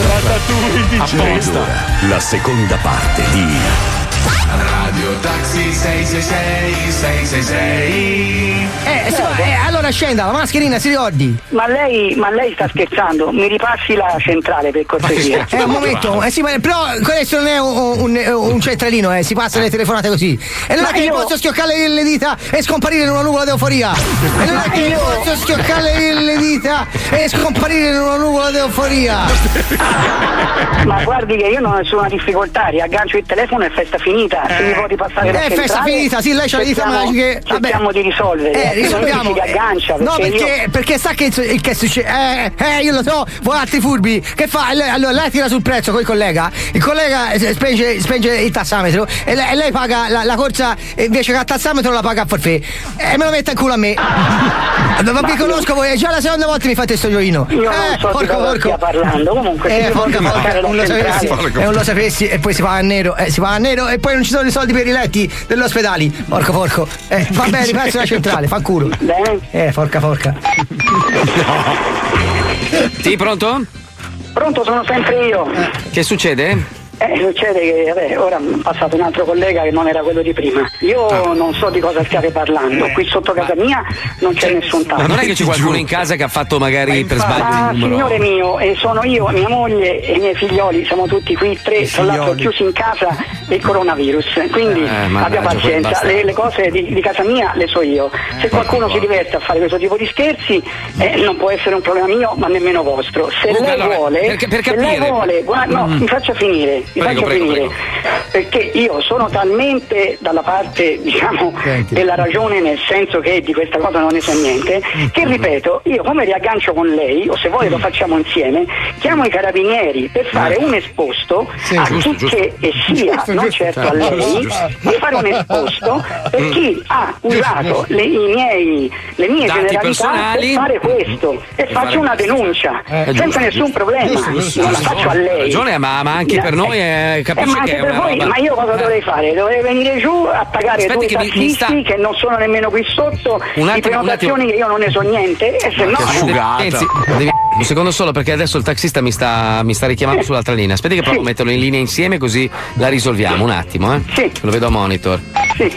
Apposta. 0.97 1.65
La 2.09 2.19
seconda 2.19 2.75
parte 2.77 3.23
di 3.31 4.80
Taxi 5.21 5.71
666 5.73 6.91
666 6.91 8.67
Eh, 8.85 9.11
sì, 9.11 9.21
ma, 9.21 9.37
eh, 9.37 9.53
scenda, 9.91 10.25
la 10.25 10.31
mascherina 10.31 10.79
si 10.79 10.89
ricordi? 10.89 11.35
Ma 11.49 11.67
lei, 11.67 12.15
ma 12.15 12.29
lei 12.31 12.53
sta 12.53 12.67
scherzando? 12.67 13.31
Mi 13.31 13.47
ripassi 13.47 13.95
la 13.95 14.15
centrale 14.19 14.71
per 14.71 14.85
cortesia. 14.85 15.45
Eh, 15.49 15.63
un 15.63 15.69
momento, 15.71 16.21
eh 16.21 16.29
sì, 16.31 16.41
ma 16.41 16.51
però 16.61 16.77
questo 17.03 17.37
non 17.37 17.47
è 17.47 17.57
un, 17.59 17.99
un- 17.99 18.33
un 18.51 18.61
centralino, 18.61 19.15
eh, 19.15 19.23
si 19.23 19.33
passa 19.33 19.59
le 19.59 19.69
telefonate 19.69 20.07
così. 20.09 20.37
E 20.67 20.75
non 20.75 20.85
è 20.85 20.87
Ma 20.87 20.93
che 20.93 21.03
io- 21.03 21.13
posso 21.13 21.37
schioccare 21.37 21.87
le 21.87 22.03
dita 22.03 22.37
e 22.51 22.61
scomparire 22.61 23.03
in 23.03 23.09
una 23.09 23.21
nuvola 23.23 23.43
di 23.43 23.49
euforia. 23.51 23.93
E 23.93 24.45
non 24.45 24.61
è 24.65 24.69
che 24.69 24.79
io- 24.81 24.99
posso 24.99 25.35
schioccare 25.35 26.13
le 26.13 26.37
dita 26.37 26.87
e 27.11 27.27
scomparire 27.29 27.89
in 27.89 27.99
una 27.99 28.15
nuvola 28.17 28.51
di 28.51 28.57
euforia. 28.57 29.19
Ma 30.85 31.03
guardi 31.03 31.37
che 31.37 31.47
io 31.47 31.59
non 31.59 31.73
ho 31.73 31.77
nessuna 31.77 32.07
difficoltà, 32.07 32.67
riaggancio 32.67 33.17
il 33.17 33.25
telefono 33.25 33.63
e 33.65 33.69
festa 33.69 33.97
finita. 33.97 34.43
Se 34.47 34.63
mi 34.63 34.73
può 34.73 34.85
ripassare 34.85 35.31
la 35.31 35.37
Eh, 35.37 35.41
centrale. 35.41 35.61
festa 35.61 35.83
finita, 35.83 36.21
sì, 36.21 36.33
lei 36.33 36.47
c'ha 36.49 36.57
le 36.57 36.63
dita 36.65 36.81
cerchiamo- 36.83 37.05
magiche. 37.05 37.41
Vabbè. 37.47 37.61
Cerchiamo 37.61 37.91
di 37.91 38.01
risolvere. 38.01 38.63
Eh, 38.63 38.73
risolviamo. 38.73 39.23
Non 39.23 39.33
si 39.81 39.87
riaggancia, 39.87 39.95
No, 39.97 40.15
perché 40.17 40.29
perché, 40.37 40.61
io- 40.63 40.69
perché 40.69 40.97
sa 40.97 41.11
che, 41.13 41.59
che 41.61 41.73
succede? 41.75 42.07
Eh, 42.09 42.51
eh, 42.57 42.81
io 42.83 42.93
lo 42.93 43.03
so, 43.03 43.25
voi 43.41 43.57
altri 43.57 43.79
furbi. 43.79 44.21
Che 44.35 44.47
fa? 44.47 44.67
Allora, 44.67 45.11
lei 45.11 45.29
tira 45.29 45.47
sul 45.47 45.61
prezzo 45.61 45.91
con 45.91 46.01
il 46.01 46.05
collega, 46.05 46.51
il 46.73 46.83
collega 46.83 47.31
eh, 47.31 47.53
spenge, 47.53 47.99
spenge 47.99 48.35
il 48.37 48.51
tassametro 48.51 49.05
e 49.25 49.35
lei, 49.35 49.51
e 49.51 49.55
lei 49.55 49.71
paga 49.71 50.09
la, 50.09 50.23
la 50.23 50.35
corsa 50.35 50.75
invece 50.97 51.31
che 51.31 51.37
al 51.37 51.45
tassametro 51.45 51.91
la 51.91 52.01
paga 52.01 52.21
a 52.23 52.25
forfè. 52.25 52.59
E 52.97 53.17
me 53.17 53.25
lo 53.25 53.31
mette 53.31 53.51
in 53.51 53.57
culo 53.57 53.73
a 53.73 53.77
me. 53.77 53.95
Ma 55.01 55.21
vi 55.21 55.35
conosco 55.35 55.73
voi, 55.73 55.89
è 55.89 55.95
già 55.95 56.11
la 56.11 56.21
seconda 56.21 56.45
volta 56.45 56.67
mi 56.67 56.75
fate 56.75 56.95
sto 56.95 57.09
gioino. 57.09 57.47
Io 57.49 57.63
non 57.63 57.71
eh, 57.73 57.97
so 57.99 58.07
di 58.07 58.13
porco 58.13 58.35
porco. 58.37 58.59
stia 58.59 58.77
parlando, 58.77 59.31
comunque 59.31 59.87
Eh, 59.87 59.89
porca 59.89 60.21
la 60.21 60.61
non 60.61 60.75
lo 60.75 60.85
sapessi, 60.85 61.25
e 61.25 61.63
non 61.63 61.73
lo 61.73 61.83
sapessi 61.83 62.27
e 62.27 62.37
poi 62.39 62.53
si 62.53 62.61
paga 62.61 62.75
a 62.77 62.81
nero, 62.81 63.15
eh, 63.15 63.31
si 63.31 63.39
paga 63.39 63.55
a 63.55 63.57
nero 63.57 63.87
e 63.87 63.97
poi 63.97 64.13
non 64.13 64.23
ci 64.23 64.29
sono 64.29 64.47
i 64.47 64.51
soldi 64.51 64.73
per 64.73 64.85
i 64.85 64.91
letti 64.91 65.31
degli 65.47 65.59
ospedali. 65.59 66.09
Porco 66.09 66.51
porco. 66.51 66.87
Eh, 67.07 67.27
va 67.31 67.45
bene, 67.45 67.65
ripazzo 67.65 67.97
la 67.97 68.05
centrale, 68.05 68.47
fa 68.47 68.59
culo. 68.61 68.89
Bene. 68.99 69.39
Eh, 69.49 69.70
porca 69.71 69.99
porca. 69.99 70.35
Sì, 73.01 73.15
pronto? 73.15 73.61
Pronto, 74.33 74.63
sono 74.63 74.83
sempre 74.85 75.25
io. 75.25 75.45
Che 75.91 76.03
succede? 76.03 76.80
Eh, 77.01 77.17
succede 77.19 77.59
che 77.59 77.91
vabbè, 77.95 78.19
ora 78.19 78.37
è 78.37 78.41
passato 78.61 78.95
un 78.95 79.01
altro 79.01 79.25
collega 79.25 79.63
che 79.63 79.71
non 79.71 79.87
era 79.87 80.01
quello 80.01 80.21
di 80.21 80.33
prima. 80.33 80.69
Io 80.81 81.07
Ah. 81.07 81.33
non 81.33 81.51
so 81.55 81.69
di 81.71 81.79
cosa 81.79 82.03
stiate 82.03 82.29
parlando. 82.29 82.87
Qui 82.93 83.05
sotto 83.07 83.31
casa 83.33 83.55
mia 83.55 83.83
non 84.19 84.33
c'è 84.35 84.51
nessun 84.53 84.85
tavolo. 84.85 85.07
Ma 85.07 85.13
non 85.15 85.23
è 85.23 85.27
che 85.27 85.33
c'è 85.33 85.43
qualcuno 85.45 85.77
in 85.77 85.87
casa 85.87 86.15
che 86.15 86.23
ha 86.23 86.27
fatto 86.27 86.59
magari 86.59 87.03
per 87.05 87.17
sbaglio 87.17 87.43
Ma 87.43 87.71
il 87.71 87.77
numero? 87.79 88.07
signore 88.07 88.19
mio, 88.19 88.59
e 88.59 88.75
sono 88.77 89.03
io, 89.03 89.27
mia 89.29 89.49
moglie 89.49 89.99
e 90.01 90.13
i 90.13 90.19
miei 90.19 90.35
figlioli, 90.35 90.85
siamo 90.85 91.07
tutti 91.07 91.35
qui 91.35 91.57
tre, 91.63 91.87
tra 91.87 92.03
l'altro 92.03 92.35
chiusi 92.35 92.61
in 92.63 92.71
casa 92.73 93.15
il 93.49 93.61
coronavirus. 93.61 94.39
Quindi 94.51 94.83
Eh, 94.83 95.17
abbia 95.17 95.41
pazienza, 95.41 95.99
le, 96.03 96.23
le 96.23 96.33
cose 96.33 96.69
di, 96.69 96.93
di 96.93 97.01
casa 97.01 97.23
mia 97.23 97.51
le 97.55 97.65
so 97.67 97.81
io. 97.81 98.11
Se 98.39 98.47
qualcuno 98.49 98.87
si 98.89 98.99
diverte 98.99 99.37
a 99.37 99.39
fare 99.39 99.57
questo 99.57 99.77
tipo 99.77 99.97
di 99.97 100.05
scherzi, 100.05 100.61
eh, 100.99 101.15
non 101.17 101.35
può 101.37 101.49
essere 101.49 101.73
un 101.75 101.81
problema 101.81 102.07
mio, 102.07 102.33
ma 102.37 102.47
nemmeno 102.47 102.83
vostro. 102.83 103.29
Se 103.31 103.47
Comunque, 103.47 103.65
lei 103.65 103.81
allora, 103.81 103.95
vuole, 103.97 104.35
per- 104.37 104.47
per 104.49 104.63
se 104.63 104.75
lei 104.75 104.99
vuole, 104.99 105.41
guarda, 105.43 105.75
no, 105.79 105.87
Mm. 105.87 105.97
mi 105.99 106.07
faccia 106.07 106.33
finire, 106.35 106.83
mi 106.93 107.01
Prego, 107.01 107.21
faccia 107.21 107.25
prego, 107.25 107.45
finire. 107.45 107.69
Perché 108.31 108.57
io 108.73 109.01
sono 109.01 109.29
talmente 109.29 110.17
dalla 110.19 110.41
parte, 110.41 110.99
diciamo, 111.01 111.53
della 111.89 112.15
ragione, 112.15 112.59
nel 112.61 112.79
senso 112.87 113.19
che 113.19 113.41
di 113.41 113.53
questa 113.53 113.77
cosa 113.77 113.99
non 113.99 114.09
ne 114.11 114.21
so 114.21 114.33
niente, 114.33 114.81
che 115.11 115.25
ripeto, 115.25 115.81
io 115.85 116.03
come 116.03 116.25
riaggancio 116.25 116.73
con 116.73 116.87
lei, 116.87 117.27
o 117.29 117.35
se 117.37 117.49
vuole 117.49 117.69
lo 117.69 117.77
facciamo 117.77 118.17
insieme, 118.17 118.65
chiamo 118.99 119.23
i 119.25 119.29
carabinieri 119.29 120.09
per 120.11 120.25
fare 120.27 120.55
un 120.59 120.73
esposto 120.73 121.49
a 121.75 121.83
giusto, 121.83 122.09
chi 122.11 122.17
giusto. 122.17 122.35
che 122.37 122.53
e 122.59 122.71
sia, 122.87 123.13
Giusto, 123.15 123.33
non 123.33 123.45
giusto. 123.45 123.63
certo 123.63 123.79
a 123.81 123.93
lei, 123.93 124.41
giusto. 124.41 124.69
di 124.79 124.95
fare 124.99 125.15
un 125.15 125.25
esposto 125.27 126.05
per 126.29 126.49
chi 126.49 126.83
ha 126.87 127.13
usato 127.21 127.85
le, 127.87 128.03
i 128.03 128.17
miei, 128.33 128.91
le 129.15 129.27
mie 129.27 129.45
Dati 129.47 129.59
generalità 129.59 129.79
personali. 129.81 130.47
per 130.47 130.55
fare 130.55 130.79
questo 130.79 131.43
e 131.55 131.65
fare 131.67 131.73
faccio 131.85 131.99
una 131.99 132.15
questo. 132.15 132.33
denuncia 132.33 132.81
Eh, 132.87 133.03
senza 133.05 133.23
giusto, 133.23 133.39
nessun 133.39 133.51
giusto. 133.65 133.71
problema, 133.73 134.05
Giusto, 134.07 134.31
giusto, 134.31 134.61
non 134.61 134.71
la 134.71 134.77
giusto. 134.77 134.93
faccio 134.95 135.09
a 135.09 135.13
lei. 135.13 135.39
ragione, 135.41 135.77
ma- 135.77 136.03
ma 136.03 136.15
anche 136.15 136.39
per 136.41 136.53
noi, 136.53 136.79
eh, 136.81 137.21
capisce 137.23 137.49
ma 137.51 137.59
anche 137.59 137.71
che 137.71 137.77
è 137.77 137.81
una 137.81 137.99
voi, 137.99 138.11
roba- 138.17 138.25
ma 138.27 138.37
io 138.37 138.53
cosa 138.55 138.73
Eh. 138.73 138.77
dovrei 138.77 139.01
fare? 139.01 139.33
Dovrei 139.33 139.61
venire 139.61 139.97
giù 139.99 140.25
a 140.31 140.45
pagare 140.45 140.85
Aspetti 140.85 140.97
due 140.97 141.05
che 141.07 141.17
mi- 141.17 141.23
mi 141.23 141.29
tassisti 141.29 141.53
sta- 141.53 141.93
che 141.93 141.95
non 141.97 142.13
sono 142.15 142.37
nemmeno 142.37 142.69
qui 142.69 142.83
sotto 142.83 143.33
Un 143.55 143.63
di 143.63 143.69
attimo, 143.69 143.71
un 143.71 143.79
prenotazioni 143.81 144.45
che 144.47 144.53
io 144.53 144.67
non 144.67 144.79
ne 144.79 144.89
so 144.91 145.01
niente 145.01 145.57
e 145.57 145.71
se 145.75 145.85
no 145.85 145.97
Renzi, 146.57 146.85
devi- 147.17 147.29
un 147.57 147.63
secondo 147.63 147.91
solo 147.91 148.11
perché 148.11 148.31
adesso 148.31 148.57
il 148.57 148.63
taxista 148.63 149.01
mi 149.01 149.11
sta, 149.11 149.61
mi 149.63 149.73
sta 149.73 149.87
richiamando 149.87 150.23
sull'altra 150.23 150.53
linea. 150.53 150.73
Aspetti 150.75 150.95
che 150.95 151.01
provo 151.01 151.19
a 151.19 151.23
metterlo 151.23 151.51
in 151.51 151.59
linea 151.59 151.79
insieme 151.79 152.17
così 152.17 152.49
la 152.75 152.87
risolviamo. 152.87 153.43
Un 153.43 153.49
attimo, 153.51 153.93
eh. 153.93 154.31
Lo 154.41 154.51
vedo 154.51 154.67
a 154.67 154.69
monitor. 154.69 155.19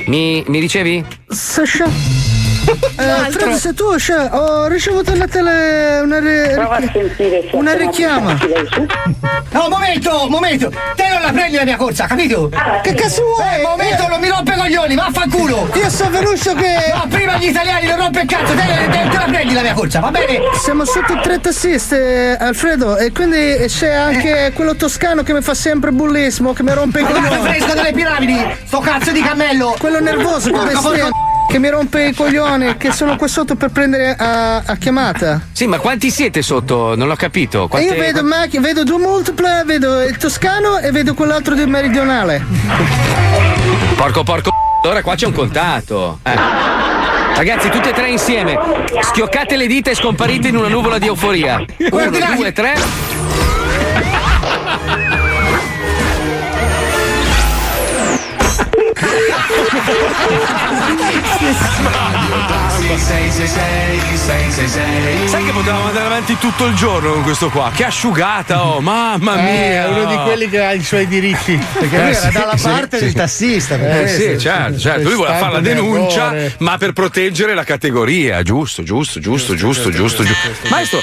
Mi, 0.06 0.42
mi 0.46 0.60
dicevi? 0.60 1.04
Sasha. 1.28 2.33
Eh, 2.96 3.56
se 3.58 3.74
tu 3.74 3.98
Sasha, 3.98 4.30
ho 4.32 4.66
ricevuto 4.66 5.12
alla 5.12 5.26
tele 5.26 6.00
una, 6.00 6.16
a 6.16 6.80
sentire 6.92 7.48
se 7.48 7.56
una 7.56 7.74
richiama. 7.74 8.38
No, 9.50 9.68
momento, 9.68 10.26
momento! 10.28 10.70
Te 10.94 11.08
non 11.08 11.20
la 11.22 11.30
prendi 11.30 11.56
la 11.56 11.64
mia 11.64 11.76
corsa, 11.76 12.06
capito? 12.06 12.50
Che 12.82 12.94
cazzo 12.94 13.22
vuoi? 13.22 13.60
Eh, 13.60 13.62
momento, 13.62 14.06
non 14.08 14.20
mi 14.20 14.28
rompe 14.28 14.52
i 14.52 14.56
coglioni, 14.56 14.94
vaffanculo! 14.94 15.70
Io 15.74 15.90
sono 15.90 16.10
venuto 16.10 16.54
che. 16.54 16.92
No, 16.92 17.06
prima 17.08 17.36
gli 17.36 17.48
italiani 17.48 17.86
non 17.86 17.96
rompe 17.98 18.20
il 18.20 18.26
cazzo, 18.26 18.54
te, 18.54 18.62
te- 18.90 19.08
te 19.08 19.16
la 19.16 19.24
prendi 19.26 19.54
la 19.54 19.62
mia 19.62 19.74
corsa, 19.74 20.00
va 20.00 20.10
bene? 20.10 20.40
Siamo 20.62 20.84
sotto 20.84 21.20
tre 21.22 21.40
tassisti, 21.40 21.94
eh, 21.94 22.36
Alfredo, 22.38 22.96
e 22.96 23.12
quindi 23.12 23.64
c'è 23.66 23.92
anche 23.92 24.52
quello 24.54 24.74
toscano 24.74 25.22
che 25.22 25.32
mi 25.32 25.42
fa 25.42 25.54
sempre 25.54 25.92
bullismo, 25.92 26.52
che 26.52 26.62
mi 26.62 26.72
rompe 26.72 27.00
i 27.00 27.04
coglioni. 27.04 27.48
fresco 27.48 27.74
delle 27.74 27.92
piramidi, 27.92 28.56
sto 28.64 28.80
cazzo 28.80 29.12
di 29.12 29.22
cammello! 29.22 29.76
Quello 29.78 30.00
nervoso 30.00 30.50
come 30.50 30.74
stia, 30.74 31.08
che 31.48 31.58
mi 31.58 31.68
rompe 31.68 32.06
i 32.08 32.14
coglioni, 32.14 32.76
che 32.76 32.92
sono 32.92 33.16
qua 33.16 33.28
sotto 33.28 33.54
per 33.54 33.70
prendere 33.70 34.14
a, 34.16 34.62
a 34.64 34.76
chiamata. 34.76 35.40
Sì, 35.52 35.66
ma 35.66 35.78
quanti 35.78 36.10
siete 36.10 36.42
sotto? 36.42 36.94
Non 36.96 37.08
l'ho 37.08 37.16
capito. 37.16 37.68
Quante- 37.68 37.94
io 37.94 38.00
vedo 38.00 38.24
macchine, 38.24 38.60
vedo 38.60 38.84
due 38.84 38.98
multiple, 38.98 39.62
vedo 39.64 40.02
il 40.02 40.16
toscano 40.16 40.78
e 40.78 40.90
vedo 40.90 41.14
quell'altro 41.14 41.54
del 41.54 41.68
meridionale. 41.68 42.44
Porco 43.96 44.22
porco. 44.22 44.50
Allora 44.82 45.02
qua 45.02 45.14
c'è 45.14 45.26
un 45.26 45.32
contatto. 45.32 46.18
Eh. 46.22 46.34
Ragazzi, 47.36 47.68
tutte 47.68 47.90
e 47.90 47.92
tre 47.92 48.10
insieme. 48.10 48.58
Schioccate 49.00 49.56
le 49.56 49.66
dita 49.66 49.90
e 49.90 49.94
scomparite 49.94 50.48
in 50.48 50.56
una 50.56 50.68
nuvola 50.68 50.98
di 50.98 51.06
euforia. 51.06 51.64
Uno, 51.90 52.10
due, 52.36 52.52
tre. 52.52 52.74
Sai 65.26 65.44
che 65.44 65.50
potevamo 65.52 65.86
andare 65.86 66.06
avanti 66.06 66.36
tutto 66.38 66.66
il 66.66 66.74
giorno 66.74 67.12
con 67.12 67.22
questo 67.22 67.48
qua? 67.50 67.70
Che 67.74 67.84
asciugata, 67.84 68.64
oh, 68.66 68.80
mamma 68.80 69.36
Eh, 69.38 69.42
mia! 69.42 69.84
è 69.84 69.88
uno 69.88 70.04
di 70.06 70.16
quelli 70.22 70.48
che 70.48 70.64
ha 70.64 70.72
i 70.72 70.82
suoi 70.82 71.06
diritti. 71.06 71.58
Perché 71.78 71.96
lui 72.00 72.10
era 72.14 72.30
dalla 72.30 72.56
parte 72.60 72.98
del 73.00 73.12
tassista. 73.12 73.74
Eh 73.76 74.08
sì, 74.08 74.38
certo, 74.38 74.78
certo. 74.78 75.02
Lui 75.02 75.14
voleva 75.16 75.36
fare 75.36 75.52
la 75.54 75.60
denuncia, 75.60 76.26
errore. 76.34 76.54
ma 76.58 76.78
per 76.78 76.92
proteggere 76.92 77.54
la 77.54 77.64
categoria. 77.64 78.42
Giusto, 78.42 78.82
giusto, 78.82 79.18
giusto, 79.20 79.54
giusto, 79.54 79.90
giusto, 79.90 80.22
giusto. 80.22 80.48
Maestro, 80.68 81.00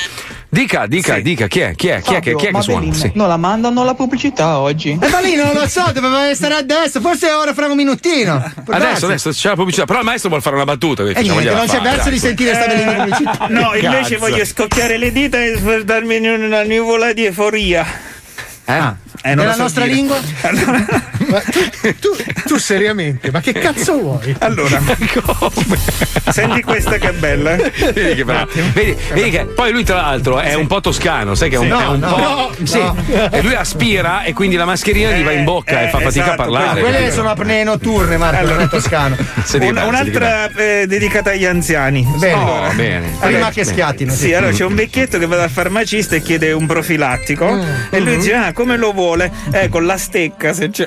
dica, 0.51 0.85
dica, 0.85 1.19
dica, 1.19 1.47
chi 1.47 1.59
è? 1.61 1.73
Chi 1.75 1.87
è? 1.87 2.01
Chi 2.01 2.13
è 2.13 2.19
che, 2.19 2.35
chi 2.35 2.45
è 2.47 2.51
che 2.51 2.61
suona? 2.61 2.93
Sì. 2.93 3.11
Non 3.15 3.27
la 3.29 3.37
mandano 3.37 3.83
la 3.85 3.93
pubblicità 3.93 4.59
oggi. 4.59 4.97
E 5.01 5.07
ma 5.09 5.19
lì 5.21 5.35
non 5.35 5.53
lo 5.53 5.65
so, 5.67 5.89
doveva 5.93 6.33
stare 6.35 6.55
a 6.55 6.61
destra, 6.61 6.99
forse 6.99 7.31
ora 7.31 7.53
fra 7.53 7.67
un 7.67 7.75
minutino. 7.77 8.35
Adesso, 8.69 9.05
adesso 9.05 9.29
c'è 9.31 9.49
la 9.49 9.55
pubblicità, 9.55 9.85
però 9.85 9.99
il 9.99 10.05
maestro 10.05 10.27
vuole 10.27 10.43
fare 10.43 10.55
una 10.55 10.65
battuta. 10.65 11.03
quindi 11.03 11.19
E 11.21 11.23
niente, 11.23 11.49
non 11.53 11.61
c'è 11.65 11.77
fare, 11.77 11.81
verso 11.89 12.03
dai. 12.03 12.11
di 12.13 12.19
sentire 12.19 12.53
sta 12.53 12.67
bellina 12.67 12.93
pubblicità. 12.93 13.47
No, 13.49 13.73
invece 13.75 14.15
Cazzo. 14.15 14.17
voglio 14.19 14.45
scocchiare 14.45 14.97
le 14.97 15.11
dita 15.11 15.37
e 15.41 15.57
in 16.15 16.25
una 16.43 16.63
nuvola 16.63 17.13
di 17.13 17.25
euforia. 17.25 17.85
Eh? 18.65 19.00
Eh, 19.23 19.35
Nella 19.35 19.53
so 19.53 19.61
nostra 19.61 19.83
dire. 19.83 19.95
lingua? 19.95 20.17
Ma 21.27 21.39
tu, 21.41 21.59
tu, 21.99 22.09
tu 22.47 22.57
seriamente, 22.57 23.29
ma 23.31 23.39
che 23.39 23.51
cazzo 23.53 23.93
vuoi? 23.99 24.35
Allora, 24.39 24.81
senti 26.31 26.61
questa 26.61 26.97
che 26.97 27.09
è 27.09 27.13
bella. 27.13 27.55
Vedi 27.55 28.15
che 28.15 28.25
bravo. 28.25 28.49
Vedi, 28.73 28.95
vedi 29.13 29.29
che 29.29 29.45
poi 29.45 29.71
lui, 29.71 29.83
tra 29.83 29.95
l'altro, 29.97 30.39
è 30.39 30.53
un 30.55 30.67
po' 30.67 30.81
toscano, 30.81 31.35
sai 31.35 31.49
che 31.49 31.55
è 31.55 31.59
un, 31.59 31.65
Sì. 31.67 31.71
è 31.71 31.85
un 31.87 31.99
No, 31.99 32.07
po'. 32.13 32.17
no, 32.57 32.65
sì. 32.65 32.77
no. 32.79 32.95
E 33.31 33.41
lui 33.41 33.53
aspira 33.53 34.23
e 34.23 34.33
quindi 34.33 34.55
la 34.55 34.65
mascherina 34.65 35.11
gli 35.11 35.23
va 35.23 35.31
in 35.31 35.43
bocca 35.43 35.81
eh, 35.81 35.85
e 35.85 35.89
fa 35.89 35.99
fatica 35.99 36.23
esatto, 36.25 36.31
a 36.31 36.35
parlare. 36.45 36.81
Quelle 36.81 37.11
sono 37.11 37.29
apnee 37.29 37.63
notturne, 37.63 38.17
Marco, 38.17 38.45
non 38.47 38.61
è 38.61 38.67
toscano. 38.67 39.15
Un- 39.61 39.77
un'altra 39.85 40.51
eh, 40.53 40.85
dedicata 40.87 41.31
agli 41.31 41.45
anziani. 41.45 42.05
Bene. 42.17 42.33
Oh, 42.41 42.71
bene. 42.73 43.11
Prima 43.19 43.49
che 43.51 43.63
schiattino. 43.63 44.11
Sì, 44.11 44.33
allora 44.33 44.51
c'è 44.51 44.65
un 44.65 44.75
vecchietto 44.75 45.17
che 45.19 45.25
va 45.27 45.35
dal 45.35 45.49
farmacista 45.49 46.15
e 46.15 46.21
chiede 46.21 46.51
un 46.51 46.65
profilattico 46.65 47.49
Mm. 47.51 47.61
e 47.91 47.99
lui 47.99 48.17
dice: 48.17 48.33
Ah, 48.33 48.53
come 48.53 48.77
lo 48.77 48.93
vuole? 49.15 49.31
Eh, 49.51 49.69
con 49.69 49.85
la 49.85 49.97
stecca 49.97 50.53
se 50.53 50.69
c'è. 50.69 50.85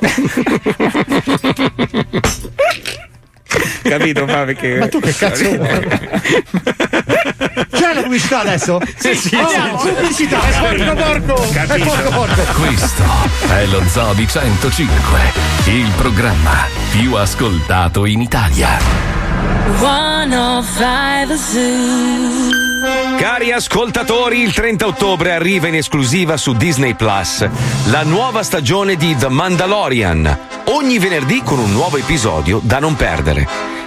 Capito, 3.82 4.26
fa 4.26 4.44
perché. 4.44 4.78
Ma 4.78 4.88
tu 4.88 4.98
che 5.00 5.14
cazzo 5.14 5.44
vuoi? 5.56 5.88
C'è 7.70 7.94
la 7.94 8.02
pubblicità 8.02 8.40
adesso? 8.40 8.80
Sì, 8.96 9.14
sì, 9.14 9.36
Andiamo, 9.36 9.78
sì. 9.78 9.88
pubblicità, 9.90 10.40
è 10.42 10.58
porco 10.58 10.94
porco! 10.94 11.42
È 11.42 11.52
Capito. 11.52 11.84
porco 11.86 12.10
porco! 12.10 12.42
Questo 12.62 13.02
è 13.48 13.66
lo 13.66 13.82
Zoo 13.88 14.14
di 14.14 14.26
105, 14.26 15.18
il 15.66 15.90
programma 15.96 16.66
più 16.90 17.14
ascoltato 17.14 18.06
in 18.06 18.22
Italia. 18.22 19.33
105 19.78 21.36
Zoo. 21.36 22.64
Cari 23.16 23.52
ascoltatori, 23.52 24.40
il 24.40 24.52
30 24.52 24.86
ottobre 24.86 25.32
arriva 25.32 25.68
in 25.68 25.76
esclusiva 25.76 26.36
su 26.36 26.52
Disney 26.52 26.94
Plus 26.94 27.48
la 27.86 28.02
nuova 28.02 28.42
stagione 28.42 28.96
di 28.96 29.16
The 29.16 29.28
Mandalorian. 29.28 30.38
Ogni 30.66 30.98
venerdì 30.98 31.42
con 31.42 31.58
un 31.58 31.72
nuovo 31.72 31.96
episodio 31.96 32.60
da 32.62 32.78
non 32.78 32.94
perdere. 32.96 33.46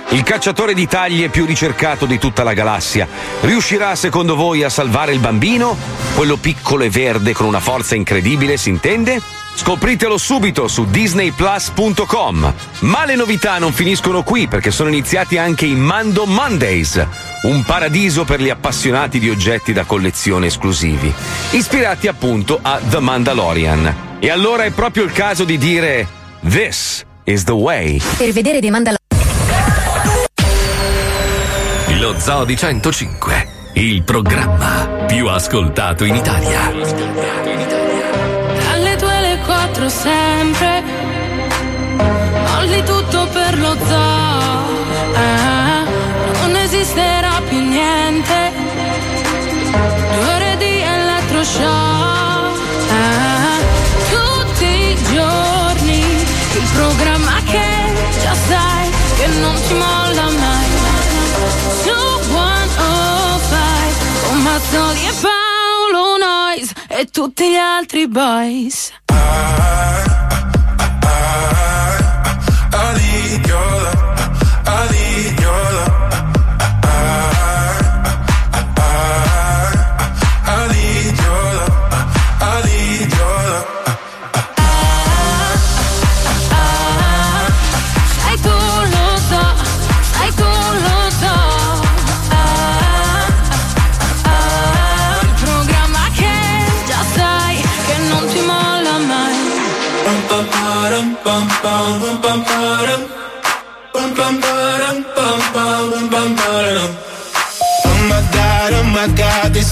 Il 0.10 0.24
cacciatore 0.24 0.74
di 0.74 0.88
taglie 0.88 1.30
più 1.30 1.46
ricercato 1.46 2.06
di 2.06 2.18
tutta 2.18 2.44
la 2.44 2.54
galassia 2.54 3.08
riuscirà 3.42 3.94
secondo 3.96 4.36
voi 4.36 4.64
a 4.64 4.70
salvare 4.70 5.12
il 5.12 5.20
bambino? 5.20 5.78
Quello 6.16 6.38
piccolo 6.38 6.84
e 6.84 6.90
verde 6.90 7.34
con 7.34 7.46
una 7.46 7.60
forza 7.60 7.96
incredibile, 7.96 8.58
si 8.58 8.70
intende? 8.70 9.22
Scopritelo 9.58 10.20
subito 10.20 10.68
su 10.68 10.86
disneyplus.com. 10.86 12.54
Ma 12.82 13.06
le 13.06 13.16
novità 13.16 13.58
non 13.58 13.74
finiscono 13.74 14.22
qui 14.22 14.48
perché 14.48 14.70
sono 14.70 14.90
iniziati 14.90 15.40
anche 15.40 15.66
i 15.66 15.74
Mando 15.74 16.26
Mondays, 16.26 17.04
un 17.42 17.64
paradiso 17.64 18.24
per 18.24 18.40
gli 18.40 18.52
appassionati 18.52 19.18
di 19.18 19.32
oggetti 19.32 19.74
da 19.74 19.84
collezione 19.84 20.46
esclusivi, 20.46 21.12
ispirati 21.52 22.08
appunto 22.08 22.60
a 22.62 22.80
The 22.88 23.00
Mandalorian. 23.00 23.96
E 24.20 24.30
allora 24.30 24.64
è 24.64 24.70
proprio 24.70 25.04
il 25.04 25.12
caso 25.12 25.44
di 25.44 25.58
dire 25.58 26.08
This 26.48 27.04
is 27.24 27.44
the 27.44 27.52
way. 27.52 28.00
Per 28.16 28.32
vedere 28.32 28.60
dei 28.60 28.70
Mandalorian. 28.70 28.96
Lo 32.00 32.16
Zoo 32.20 32.46
di 32.46 32.56
105, 32.56 33.48
il 33.74 34.04
programma 34.04 35.06
più 35.08 35.28
ascoltato 35.28 36.06
in 36.06 36.14
Italia. 36.14 36.72
Dalle 36.72 36.94
due 36.94 37.77
quattro 39.78 39.90
sempre. 39.90 40.84
Molli 42.52 42.84
tutto 42.84 43.28
per 43.32 43.60
lo 43.60 43.76
zoo. 43.86 44.66
Ah, 45.14 45.84
Non 46.42 46.56
esisterà 46.56 47.42
più 47.48 47.60
niente. 47.60 48.52
Due 50.14 50.34
ore 50.34 50.58
di 50.58 50.82
elettroshock 50.82 52.60
Ah, 52.90 53.60
Tutti 54.10 54.66
i 54.66 54.98
giorni 55.14 56.00
Il 56.54 56.70
programma 56.74 57.42
che 57.44 57.70
già 58.22 58.34
sai 58.34 58.90
Che 59.18 59.28
non 59.28 59.56
ti 59.68 59.74
molla 59.74 60.30
mai. 60.40 60.70
Su 61.84 61.96
105 62.32 63.58
Con 64.28 64.38
Mazzoli 64.42 65.06
e 65.06 65.12
solo 65.90 66.18
Noise 66.18 66.74
e 66.88 67.06
tutti 67.06 67.50
gli 67.50 67.56
altri 67.56 68.08
boys. 68.08 68.92
I, 69.10 69.14
I, 72.74 73.42
I, 73.44 73.52
I 74.66 74.97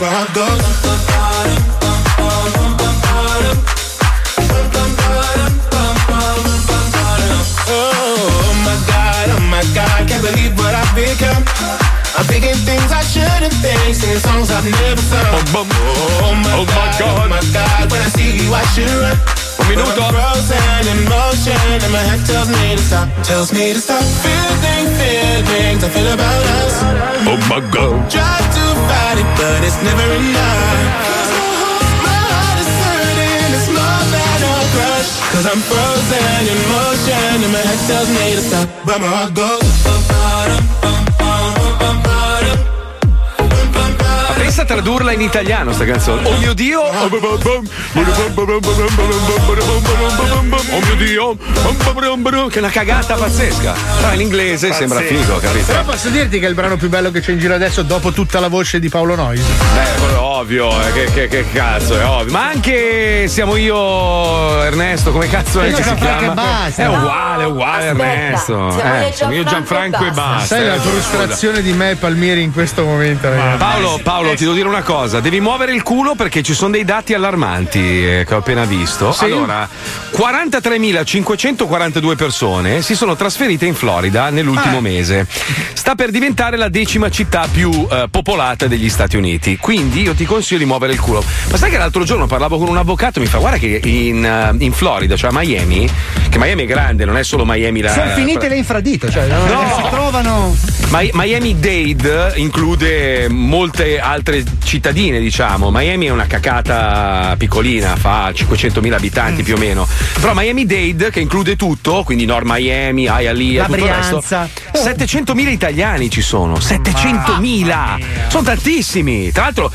Ba-dum. 0.00 0.58
Oh 7.68 8.48
my 8.64 8.76
god, 8.88 9.28
oh 9.28 9.40
my 9.50 9.62
god, 9.74 10.08
can't 10.08 10.22
believe 10.24 10.56
what 10.56 10.74
I've 10.74 10.94
become. 10.96 11.44
I'm 12.16 12.24
thinking 12.24 12.54
things 12.64 12.90
I 12.90 13.02
shouldn't 13.02 13.52
think, 13.60 13.94
singing 13.94 14.18
songs 14.20 14.50
I've 14.50 14.64
never 14.64 15.02
sung. 15.02 15.20
Oh 15.52 16.32
my 16.44 16.64
god, 16.64 17.02
oh 17.02 17.28
my 17.28 17.42
god, 17.52 17.92
when 17.92 18.00
I 18.00 18.08
see 18.08 18.38
you 18.40 18.54
I 18.54 18.64
should 18.72 18.88
run. 18.88 19.39
I'm 19.60 20.12
frozen 20.12 20.82
in 20.88 21.00
motion 21.08 21.54
and 21.84 21.92
my 21.92 22.00
head 22.00 22.24
tells 22.26 22.48
me 22.48 22.76
to 22.76 22.82
stop, 22.82 23.08
tells 23.22 23.52
me 23.52 23.72
to 23.72 23.80
stop. 23.80 24.02
Feeling 24.24 24.86
feelings 24.96 25.84
I 25.84 25.88
feel 25.88 26.08
about 26.12 26.44
us. 26.60 26.74
Oh 27.28 27.38
my 27.48 27.60
god. 27.70 28.10
Try 28.10 28.38
to 28.56 28.64
fight 28.88 29.18
it, 29.20 29.28
but 29.36 29.60
it's 29.64 29.80
never 29.84 30.06
enough. 30.16 30.80
My 32.04 32.20
heart 32.32 32.58
is 32.62 32.72
hurting, 32.84 33.50
it's 33.56 33.68
more 33.68 34.04
than 34.14 34.38
a 34.48 34.56
crush. 34.74 35.10
Cause 35.32 35.46
I'm 35.46 35.62
frozen 35.68 36.42
in 36.48 36.60
motion 36.72 37.44
and 37.44 37.52
my 37.52 37.60
head 37.60 37.80
tells 37.86 38.08
me 38.08 38.26
to 38.36 38.42
stop, 38.42 38.68
but 38.86 39.00
my 39.00 39.08
heart 39.08 39.34
goes. 39.34 39.89
Ma 44.60 44.66
pensa 44.66 44.70
a 44.74 44.74
tradurla 44.76 45.12
in 45.12 45.22
italiano 45.22 45.72
sta 45.72 45.86
canzone. 45.86 46.28
Oh 46.28 46.36
mio 46.36 46.52
Dio! 46.52 46.80
Oh 46.80 47.08
mio 47.08 47.38
Dio! 50.96 51.36
Che 52.48 52.56
è 52.56 52.58
una 52.58 52.68
cagata 52.68 53.14
pazzesca. 53.14 53.72
Però 54.00 54.12
in 54.12 54.20
inglese 54.20 54.72
sembra 54.72 55.00
figo, 55.00 55.38
capito? 55.38 55.64
Però 55.64 55.84
posso 55.84 56.10
dirti 56.10 56.38
che 56.38 56.46
è 56.46 56.48
il 56.48 56.54
brano 56.54 56.76
più 56.76 56.90
bello 56.90 57.10
che 57.10 57.20
c'è 57.20 57.32
in 57.32 57.38
giro 57.38 57.54
adesso 57.54 57.82
dopo 57.82 58.12
tutta 58.12 58.38
la 58.38 58.48
voce 58.48 58.78
di 58.78 58.90
Paolo 58.90 59.14
Noyes. 59.14 59.44
Beh, 59.44 59.98
quello 59.98 60.29
ovvio, 60.40 60.70
eh, 60.70 60.92
che, 60.92 61.04
che- 61.12 61.28
che 61.28 61.44
cazzo, 61.52 61.98
è 61.98 62.04
ovvio. 62.06 62.32
Ma 62.32 62.46
anche 62.48 63.26
siamo 63.28 63.56
io, 63.56 64.62
Ernesto, 64.62 65.12
come 65.12 65.28
cazzo 65.28 65.60
è 65.60 65.68
che 65.68 65.74
si 65.76 65.82
Gianfranco 65.82 66.18
chiama? 66.18 66.34
basta. 66.34 66.82
È 66.82 66.88
uguale, 66.88 67.42
è 67.42 67.46
uguale 67.46 67.88
aspetta, 67.88 68.12
Ernesto. 68.12 68.70
siamo 68.70 68.94
Eh, 68.94 69.06
io 69.06 69.12
sono 69.14 69.32
io 69.34 69.44
Gianfranco 69.44 70.04
e 70.06 70.10
basta. 70.10 70.46
Sai 70.56 70.66
la 70.66 70.74
eh, 70.74 70.78
frustrazione 70.78 71.62
di 71.62 71.72
me 71.74 71.90
e 71.90 71.96
Palmieri 71.96 72.42
in 72.42 72.52
questo 72.52 72.84
momento, 72.84 73.28
ragazzi. 73.28 73.58
Paolo, 73.58 74.00
Paolo, 74.02 74.30
ti 74.30 74.44
devo 74.44 74.54
dire 74.54 74.68
una 74.68 74.82
cosa: 74.82 75.20
devi 75.20 75.40
muovere 75.40 75.72
il 75.72 75.82
culo 75.82 76.14
perché 76.14 76.42
ci 76.42 76.54
sono 76.54 76.70
dei 76.70 76.84
dati 76.84 77.12
allarmanti 77.14 77.78
eh, 77.80 78.24
che 78.26 78.34
ho 78.34 78.38
appena 78.38 78.64
visto. 78.64 79.12
Sì? 79.12 79.24
Allora, 79.24 79.68
43.542 80.12 82.16
persone 82.16 82.82
si 82.82 82.94
sono 82.94 83.16
trasferite 83.16 83.66
in 83.66 83.74
Florida 83.74 84.30
nell'ultimo 84.30 84.78
Ah. 84.78 84.82
mese. 84.82 85.26
Sta 85.72 85.94
per 85.94 86.10
diventare 86.10 86.56
la 86.56 86.68
decima 86.68 87.10
città 87.10 87.46
più 87.50 87.86
eh, 87.90 88.06
popolata 88.10 88.66
degli 88.66 88.88
Stati 88.88 89.16
Uniti. 89.16 89.56
Quindi 89.58 90.02
io 90.02 90.14
ti 90.14 90.24
consiglio 90.30 90.60
di 90.60 90.64
muovere 90.66 90.92
il 90.92 91.00
culo. 91.00 91.22
Ma 91.50 91.56
sai 91.56 91.70
che 91.70 91.76
l'altro 91.78 92.04
giorno 92.04 92.26
parlavo 92.26 92.56
con 92.58 92.68
un 92.68 92.76
avvocato 92.76 93.18
e 93.18 93.22
mi 93.22 93.28
fa: 93.28 93.38
Guarda 93.38 93.58
che 93.58 93.80
in, 93.84 94.24
eh, 94.24 94.64
in 94.64 94.72
Florida, 94.72 95.16
cioè 95.16 95.30
a 95.30 95.32
Miami, 95.36 95.88
che 96.28 96.38
Miami 96.38 96.62
è 96.62 96.66
grande, 96.66 97.04
non 97.04 97.16
è 97.16 97.24
solo 97.24 97.44
Miami 97.44 97.80
la. 97.80 97.92
Sono 97.92 98.10
finite 98.12 98.48
le 98.48 98.56
infradito, 98.56 99.10
cioè 99.10 99.26
No. 99.26 99.82
si 99.82 99.90
trovano. 99.90 100.56
Mi- 100.90 101.10
Miami 101.14 101.58
Dade 101.58 102.32
include 102.36 103.28
molte 103.28 103.98
altre 104.00 104.42
cittadine, 104.64 105.18
diciamo. 105.20 105.70
Miami 105.70 106.06
è 106.06 106.10
una 106.10 106.26
cacata 106.26 107.34
piccolina, 107.36 107.96
fa 107.96 108.30
500.000 108.30 108.94
abitanti 108.94 109.42
più 109.42 109.54
o 109.54 109.58
meno. 109.58 109.86
Però 110.20 110.32
Miami 110.34 110.66
Dade, 110.66 111.10
che 111.10 111.20
include 111.20 111.56
tutto, 111.56 112.02
quindi 112.04 112.24
Nord 112.24 112.46
Miami, 112.46 113.02
Hialeah, 113.04 113.64
tutto 113.66 113.76
il 113.76 113.84
resto, 113.84 114.22
Brianza. 114.26 114.48
700.000 114.72 115.48
italiani 115.48 116.10
ci 116.10 116.22
sono. 116.22 116.54
700.000! 116.56 118.28
Sono 118.28 118.42
tantissimi. 118.44 119.30
Tra 119.32 119.44
l'altro, 119.44 119.70